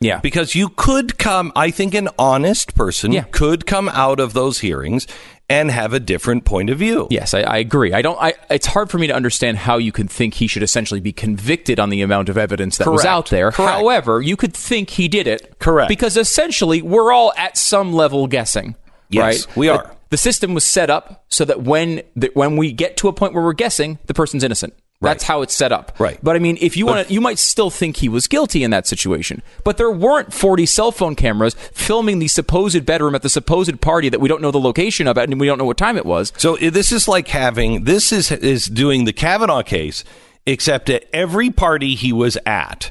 Yeah. 0.00 0.20
Because 0.20 0.54
you 0.54 0.68
could 0.68 1.18
come, 1.18 1.50
I 1.56 1.72
think 1.72 1.94
an 1.94 2.08
honest 2.16 2.76
person 2.76 3.10
Yeah. 3.10 3.24
could 3.32 3.66
come 3.66 3.88
out 3.88 4.20
of 4.20 4.34
those 4.34 4.60
hearings 4.60 5.08
and 5.48 5.70
have 5.70 5.92
a 5.92 6.00
different 6.00 6.44
point 6.44 6.70
of 6.70 6.78
view. 6.78 7.06
Yes, 7.10 7.32
I, 7.32 7.40
I 7.40 7.56
agree. 7.58 7.92
I 7.92 8.02
don't. 8.02 8.20
I, 8.20 8.34
it's 8.50 8.66
hard 8.66 8.90
for 8.90 8.98
me 8.98 9.06
to 9.06 9.14
understand 9.14 9.56
how 9.58 9.78
you 9.78 9.92
can 9.92 10.08
think 10.08 10.34
he 10.34 10.46
should 10.46 10.62
essentially 10.62 11.00
be 11.00 11.12
convicted 11.12 11.80
on 11.80 11.90
the 11.90 12.02
amount 12.02 12.28
of 12.28 12.36
evidence 12.36 12.78
that 12.78 12.90
was 12.90 13.04
out 13.04 13.30
there. 13.30 13.50
Correct. 13.50 13.72
However, 13.72 14.20
you 14.20 14.36
could 14.36 14.54
think 14.54 14.90
he 14.90 15.08
did 15.08 15.26
it. 15.26 15.58
Correct. 15.58 15.88
Because 15.88 16.16
essentially, 16.16 16.82
we're 16.82 17.12
all 17.12 17.32
at 17.36 17.56
some 17.56 17.92
level 17.92 18.26
guessing. 18.26 18.76
Yes, 19.08 19.46
right? 19.46 19.56
we 19.56 19.68
are. 19.68 19.94
The, 20.10 20.16
system 20.18 20.54
was 20.54 20.64
set 20.64 20.90
up 20.90 21.24
so 21.28 21.44
that 21.44 21.62
when 21.62 22.02
that 22.16 22.36
when 22.36 22.56
we 22.56 22.72
get 22.72 22.96
to 22.98 23.08
a 23.08 23.12
point 23.12 23.32
where 23.32 23.42
we're 23.42 23.52
guessing, 23.52 23.98
the 24.06 24.14
person's 24.14 24.44
innocent. 24.44 24.74
That's 25.00 25.24
how 25.24 25.42
it's 25.42 25.54
set 25.54 25.70
up. 25.70 25.98
Right. 26.00 26.18
But 26.22 26.34
I 26.34 26.40
mean, 26.40 26.58
if 26.60 26.76
you 26.76 26.84
want 26.84 27.06
to, 27.06 27.14
you 27.14 27.20
might 27.20 27.38
still 27.38 27.70
think 27.70 27.98
he 27.98 28.08
was 28.08 28.26
guilty 28.26 28.64
in 28.64 28.72
that 28.72 28.86
situation. 28.86 29.42
But 29.62 29.76
there 29.76 29.90
weren't 29.90 30.32
40 30.32 30.66
cell 30.66 30.90
phone 30.90 31.14
cameras 31.14 31.54
filming 31.72 32.18
the 32.18 32.26
supposed 32.26 32.84
bedroom 32.84 33.14
at 33.14 33.22
the 33.22 33.28
supposed 33.28 33.80
party 33.80 34.08
that 34.08 34.20
we 34.20 34.28
don't 34.28 34.42
know 34.42 34.50
the 34.50 34.58
location 34.58 35.06
of 35.06 35.16
it 35.16 35.30
and 35.30 35.38
we 35.38 35.46
don't 35.46 35.58
know 35.58 35.64
what 35.64 35.76
time 35.76 35.96
it 35.96 36.06
was. 36.06 36.32
So 36.36 36.56
this 36.56 36.90
is 36.90 37.06
like 37.06 37.28
having 37.28 37.84
this 37.84 38.10
is 38.12 38.32
is 38.32 38.66
doing 38.66 39.04
the 39.04 39.12
Kavanaugh 39.12 39.62
case, 39.62 40.02
except 40.46 40.90
at 40.90 41.04
every 41.12 41.50
party 41.50 41.94
he 41.94 42.12
was 42.12 42.36
at, 42.44 42.90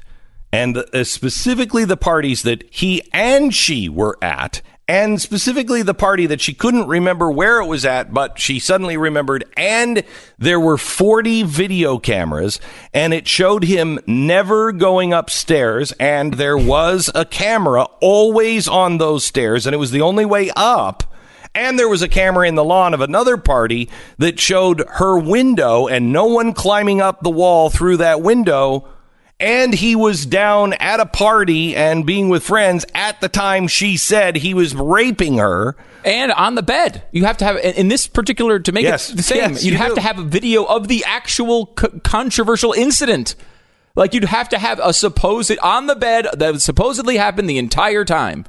and 0.53 0.78
uh, 0.78 1.03
specifically 1.03 1.84
the 1.84 1.97
parties 1.97 2.43
that 2.43 2.64
he 2.72 3.01
and 3.12 3.53
she 3.53 3.89
were 3.89 4.18
at, 4.22 4.62
and 4.88 5.22
specifically 5.22 5.82
the 5.82 5.94
party 5.94 6.26
that 6.28 6.40
she 6.40 6.54
couldn't 6.54 6.88
remember 6.88 7.30
where 7.30 7.60
it 7.60 7.68
was 7.68 7.84
at, 7.84 8.14
but 8.14 8.40
she 8.40 8.60
suddenly 8.60 8.96
remembered, 8.96 9.44
and 9.58 10.04
there 10.38 10.60
were 10.60 10.78
forty 10.78 11.44
video 11.44 11.98
cameras, 11.98 12.60
and 12.94 13.14
it 13.14 13.28
showed 13.28 13.64
him 13.66 14.00
never 14.08 14.72
going 14.72 15.12
upstairs, 15.14 15.92
and 15.94 16.36
there 16.36 16.58
was 16.58 17.10
a 17.14 17.26
camera 17.26 17.84
always 18.02 18.68
on 18.68 18.98
those 18.98 19.26
stairs, 19.26 19.66
and 19.66 19.74
it 19.74 19.78
was 19.78 19.92
the 19.92 20.02
only 20.02 20.26
way 20.26 20.52
up. 20.56 21.04
And 21.56 21.80
there 21.80 21.90
was 21.90 22.04
a 22.04 22.08
camera 22.08 22.48
in 22.48 22.54
the 22.54 22.64
lawn 22.64 22.94
of 22.94 23.02
another 23.02 23.36
party 23.36 23.90
that 24.20 24.40
showed 24.40 24.86
her 24.88 25.18
window 25.18 25.88
and 25.88 26.14
no 26.14 26.26
one 26.26 26.53
climbing 26.53 27.02
up 27.02 27.24
the 27.24 27.32
wall 27.32 27.72
through 27.72 27.98
that 27.98 28.22
window. 28.22 28.88
And 29.39 29.72
he 29.73 29.95
was 29.95 30.26
down 30.26 30.73
at 30.73 30.99
a 30.99 31.05
party 31.05 31.76
and 31.76 32.05
being 32.07 32.27
with 32.30 32.43
friends 32.43 32.85
at 32.95 33.22
the 33.22 33.30
time 33.30 33.68
she 33.68 33.95
said 33.95 34.38
he 34.38 34.53
was 34.55 34.73
raping 34.76 35.38
her. 35.38 35.76
and 36.03 36.31
on 36.31 36.55
the 36.55 36.64
bed. 36.64 37.03
You 37.11 37.26
have 37.26 37.38
to 37.38 37.45
have 37.45 37.57
in 37.57 37.88
this 37.89 38.07
particular 38.07 38.59
to 38.59 38.72
make 38.72 38.84
Yes. 38.84 39.09
it 39.11 39.18
the 39.18 39.23
same. 39.23 39.51
Yes, 39.51 39.64
you'd 39.65 39.73
you 39.73 39.77
have 39.77 39.89
do. 39.89 39.95
to 39.95 40.01
have 40.01 40.18
a 40.19 40.23
video 40.23 40.64
of 40.64 40.88
the 40.88 41.03
actual 41.05 41.73
c- 41.80 41.88
controversial 42.03 42.72
incident. 42.73 43.35
Like 43.95 44.14
you'd 44.14 44.23
have 44.26 44.47
to 44.49 44.57
have 44.57 44.80
a 44.81 44.93
supposed 44.93 45.57
on 45.59 45.88
the 45.88 45.95
bed 45.95 46.27
that 46.38 46.61
supposedly 46.61 47.18
happened 47.18 47.49
the 47.49 47.57
entire 47.57 48.05
time, 48.05 48.45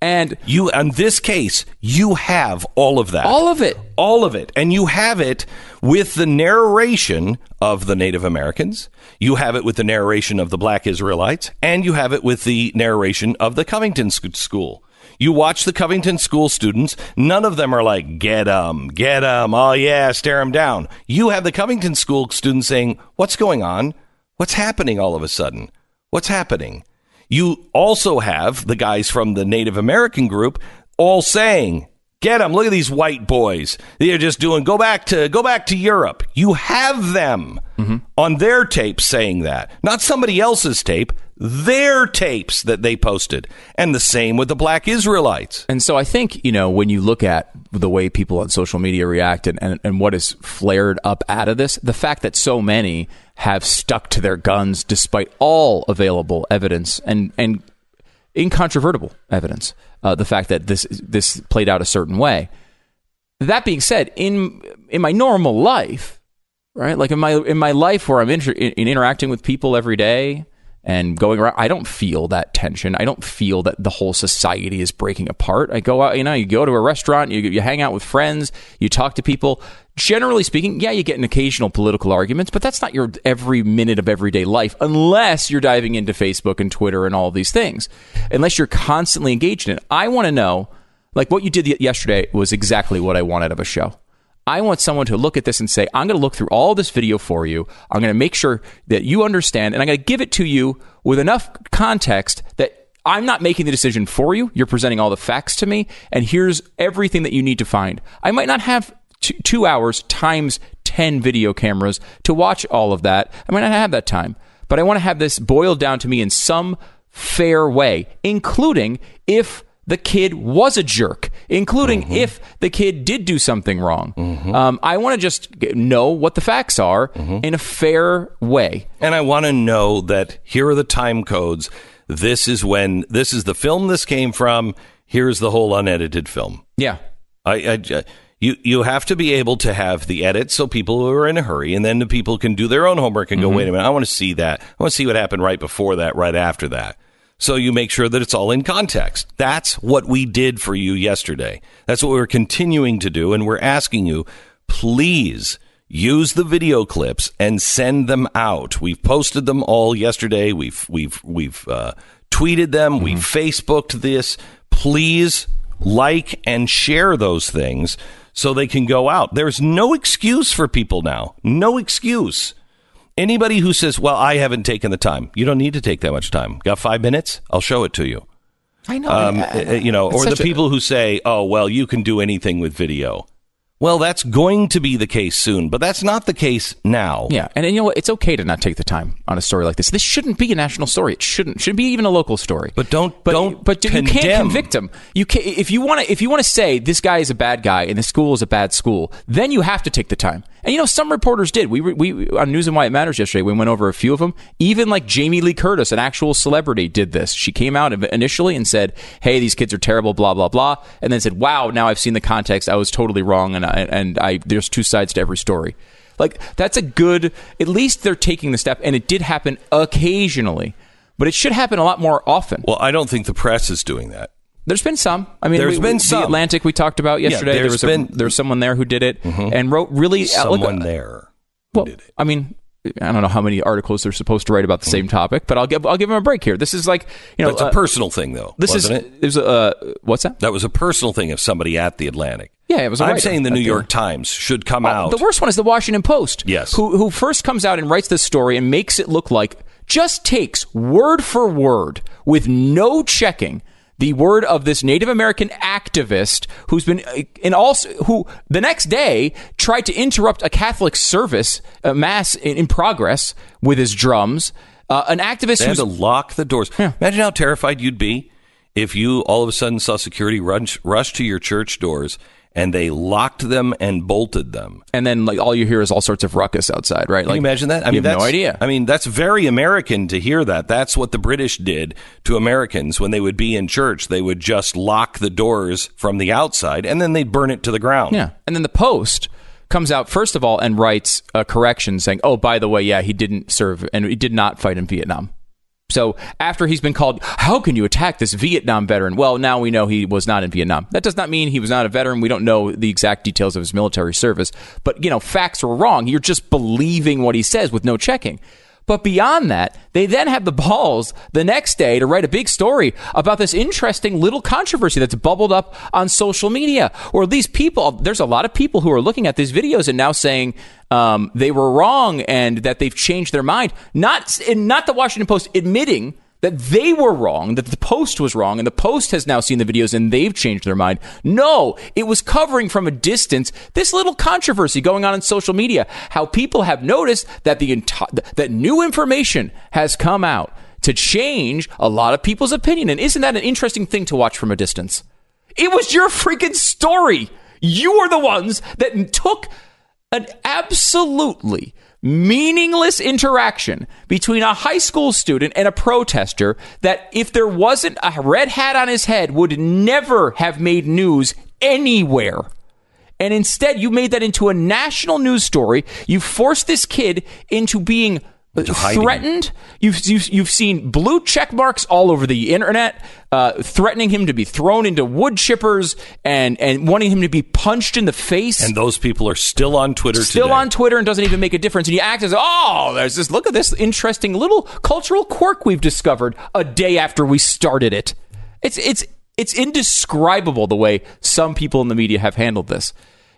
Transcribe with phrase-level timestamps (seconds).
[0.00, 3.24] and You, in this case, you have all of that.
[3.26, 3.76] all of it.
[3.96, 4.52] all of it.
[4.56, 5.44] And you have it
[5.80, 8.88] with the narration of the Native Americans,
[9.20, 12.42] you have it with the narration of the black Israelites, and you have it with
[12.42, 14.82] the narration of the Covington School.
[15.16, 19.54] You watch the Covington School students, none of them are like, get 'em, get 'em,
[19.54, 20.88] oh yeah, stare 'em down.
[21.06, 23.94] You have the Covington School students saying, what's going on?
[24.38, 25.70] What's happening all of a sudden?
[26.10, 26.82] What's happening?
[27.28, 30.58] You also have the guys from the Native American group
[30.98, 31.86] all saying,
[32.22, 32.54] "Get them!
[32.54, 33.76] Look at these white boys.
[33.98, 37.96] They're just doing go back to go back to Europe." You have them mm-hmm.
[38.16, 41.12] on their tape saying that, not somebody else's tape.
[41.42, 43.48] their tapes that they posted.
[43.74, 45.66] And the same with the black Israelites.
[45.68, 48.78] And so I think, you know, when you look at the way people on social
[48.78, 52.36] media react and, and, and what is flared up out of this, the fact that
[52.36, 57.60] so many have stuck to their guns despite all available evidence and, and
[58.36, 62.48] incontrovertible evidence, uh, the fact that this this played out a certain way.
[63.40, 66.20] That being said, in in my normal life,
[66.74, 69.96] right, like in my in my life where I'm inter- in interacting with people every
[69.96, 70.46] day
[70.84, 72.96] and going around, I don't feel that tension.
[72.96, 75.70] I don't feel that the whole society is breaking apart.
[75.72, 78.02] I go out, you know, you go to a restaurant, you you hang out with
[78.02, 79.62] friends, you talk to people.
[79.96, 83.98] Generally speaking, yeah, you get an occasional political arguments, but that's not your every minute
[83.98, 87.88] of everyday life unless you're diving into Facebook and Twitter and all these things.
[88.30, 89.84] Unless you're constantly engaged in it.
[89.90, 90.70] I want to know,
[91.14, 93.98] like what you did yesterday was exactly what I wanted of a show.
[94.46, 96.74] I want someone to look at this and say, I'm going to look through all
[96.74, 97.68] this video for you.
[97.90, 100.44] I'm going to make sure that you understand, and I'm going to give it to
[100.44, 104.50] you with enough context that I'm not making the decision for you.
[104.54, 108.00] You're presenting all the facts to me, and here's everything that you need to find.
[108.22, 113.02] I might not have two, two hours times 10 video cameras to watch all of
[113.02, 113.32] that.
[113.48, 114.36] I might not have that time,
[114.68, 116.76] but I want to have this boiled down to me in some
[117.08, 122.12] fair way, including if the kid was a jerk, including mm-hmm.
[122.12, 124.14] if the kid did do something wrong.
[124.16, 124.54] Mm-hmm.
[124.54, 127.40] Um, I want to just know what the facts are mm-hmm.
[127.42, 128.86] in a fair way.
[129.00, 131.68] And I want to know that here are the time codes.
[132.06, 134.74] This is when this is the film this came from.
[135.04, 136.64] Here's the whole unedited film.
[136.76, 136.98] Yeah.
[137.44, 138.04] I, I
[138.42, 141.38] you you have to be able to have the edits so people who are in
[141.38, 143.54] a hurry, and then the people can do their own homework and go, Mhm.
[143.54, 144.60] wait a minute, I want to see that.
[144.60, 146.96] I want to see what happened right before that, right after that.
[147.38, 149.26] So you make sure that it's all in context.
[149.36, 151.60] That's what we did for you yesterday.
[151.86, 154.26] That's what we're continuing to do, and we're asking you,
[154.66, 155.58] please
[155.88, 158.80] use the video clips and send them out.
[158.80, 160.52] We've posted them all yesterday.
[160.52, 161.92] We've we've we've uh,
[162.32, 163.00] tweeted them.
[163.00, 164.36] We've Facebooked this.
[164.70, 165.46] Please
[165.78, 167.96] like and share those things
[168.32, 169.34] so they can go out.
[169.34, 171.34] There's no excuse for people now.
[171.42, 172.54] No excuse.
[173.16, 176.12] Anybody who says, "Well, I haven't taken the time," you don't need to take that
[176.12, 176.60] much time.
[176.64, 177.40] Got five minutes?
[177.50, 178.26] I'll show it to you.
[178.88, 179.10] I know.
[179.10, 181.86] Um, Uh, uh, you know, or the such a- people who say, "Oh, well, you
[181.86, 183.26] can do anything with video."
[183.82, 187.26] Well, that's going to be the case soon, but that's not the case now.
[187.32, 187.98] Yeah, and, and you know what?
[187.98, 189.90] It's okay to not take the time on a story like this.
[189.90, 191.14] This shouldn't be a national story.
[191.14, 192.70] It shouldn't should be even a local story.
[192.76, 194.88] But don't but, don't but you can't convict him.
[195.16, 197.34] You can if you want to if you want to say this guy is a
[197.34, 200.16] bad guy and the school is a bad school, then you have to take the
[200.16, 200.44] time.
[200.64, 201.68] And you know, some reporters did.
[201.68, 203.42] We we on News and Why It Matters yesterday.
[203.42, 204.34] We went over a few of them.
[204.60, 207.32] Even like Jamie Lee Curtis, an actual celebrity, did this.
[207.32, 211.12] She came out initially and said, "Hey, these kids are terrible," blah blah blah, and
[211.12, 212.68] then said, "Wow, now I've seen the context.
[212.68, 215.74] I was totally wrong, and I, and I there's two sides to every story."
[216.18, 217.32] Like that's a good.
[217.58, 220.74] At least they're taking the step, and it did happen occasionally,
[221.18, 222.62] but it should happen a lot more often.
[222.68, 224.30] Well, I don't think the press is doing that.
[224.66, 225.26] There's been some.
[225.42, 226.20] I mean, There's we- been we- some.
[226.20, 227.52] The Atlantic we talked about Yeah, yesterday.
[227.54, 228.14] there there's was been- Mm-hmm.
[228.14, 231.30] a, there was someone there who did it and wrote really uh, Someone there.
[231.74, 232.54] Well, I mean,
[233.00, 235.56] I don't know how many articles they're supposed to write about the same topic, but
[235.58, 236.56] I'll give I'll give them a break here.
[236.56, 237.06] This is like
[237.38, 238.54] you know, That's a uh, personal thing, though.
[238.58, 239.20] This wasn't is it?
[239.20, 239.72] there's a uh,
[240.02, 240.40] what's that?
[240.40, 242.52] That was a personal thing of somebody at the Atlantic.
[242.68, 245.10] Yeah, it was a I'm saying the New the- York Times should come Oh, out.
[245.10, 246.44] The worst one is the Washington Post.
[246.46, 246.72] Yes.
[246.74, 250.24] Who, who first comes out and writes this story and makes it look like just
[250.24, 253.62] takes word for word with no checking
[254.02, 258.86] the word of this Native American activist who's been uh, in also who the next
[258.86, 264.52] day tried to interrupt a Catholic service, a mass in, in progress with his drums.
[264.90, 266.68] Uh, an activist They had who's to lock the doors.
[266.78, 268.32] Imagine how terrified you'd be
[268.74, 272.18] if you all of a sudden saw security rush, rush to your church doors
[272.54, 274.82] and they locked them and bolted them.
[274.92, 277.22] and then like all you hear is all sorts of ruckus outside, right?
[277.22, 277.84] Can like you imagine that?
[277.84, 278.58] I you mean, have no that's, idea.
[278.60, 280.68] I mean, that's very American to hear that.
[280.68, 284.08] That's what the British did to Americans when they would be in church.
[284.08, 287.70] They would just lock the doors from the outside and then they'd burn it to
[287.70, 288.14] the ground.
[288.14, 288.30] Yeah.
[288.46, 289.28] And then the Post
[289.68, 293.00] comes out first of all and writes a correction saying, "Oh, by the way, yeah,
[293.00, 295.30] he didn't serve and he did not fight in Vietnam."
[295.92, 299.16] So after he's been called, how can you attack this Vietnam veteran?
[299.16, 300.86] Well, now we know he was not in Vietnam.
[300.90, 302.20] That does not mean he was not a veteran.
[302.20, 304.52] We don't know the exact details of his military service,
[304.84, 306.06] but you know, facts are wrong.
[306.06, 308.40] You're just believing what he says with no checking.
[308.86, 312.48] But beyond that, they then have the balls the next day to write a big
[312.48, 316.92] story about this interesting little controversy that's bubbled up on social media.
[317.12, 319.96] Or these people, there's a lot of people who are looking at these videos and
[319.96, 320.54] now saying
[320.90, 323.72] um, they were wrong and that they've changed their mind.
[323.94, 328.58] Not, not the Washington Post admitting that they were wrong, that the Post was wrong,
[328.58, 330.98] and the Post has now seen the videos and they've changed their mind.
[331.24, 335.86] No, it was covering from a distance this little controversy going on in social media.
[336.10, 340.52] How people have noticed that the enti- that new information has come out
[340.82, 342.90] to change a lot of people's opinion.
[342.90, 345.04] And isn't that an interesting thing to watch from a distance?
[345.56, 347.30] It was your freaking story.
[347.60, 349.46] You are the ones that took
[350.10, 351.72] an absolutely
[352.02, 358.20] meaningless interaction between a high school student and a protester that if there wasn't a
[358.20, 362.40] red hat on his head would never have made news anywhere.
[363.20, 365.84] And instead, you made that into a national news story.
[366.08, 368.20] You forced this kid into being.
[368.54, 369.50] Threatened.
[369.80, 374.34] You've, you've you've seen blue check marks all over the internet, uh, threatening him to
[374.34, 378.62] be thrown into wood chippers and and wanting him to be punched in the face.
[378.62, 380.54] And those people are still on Twitter Still today.
[380.54, 381.88] on Twitter and doesn't even make a difference.
[381.88, 385.80] And you act as, oh, there's this, look at this interesting little cultural quirk we've
[385.80, 388.14] discovered a day after we started it.
[388.60, 389.04] It's, it's,
[389.36, 392.92] it's indescribable the way some people in the media have handled this.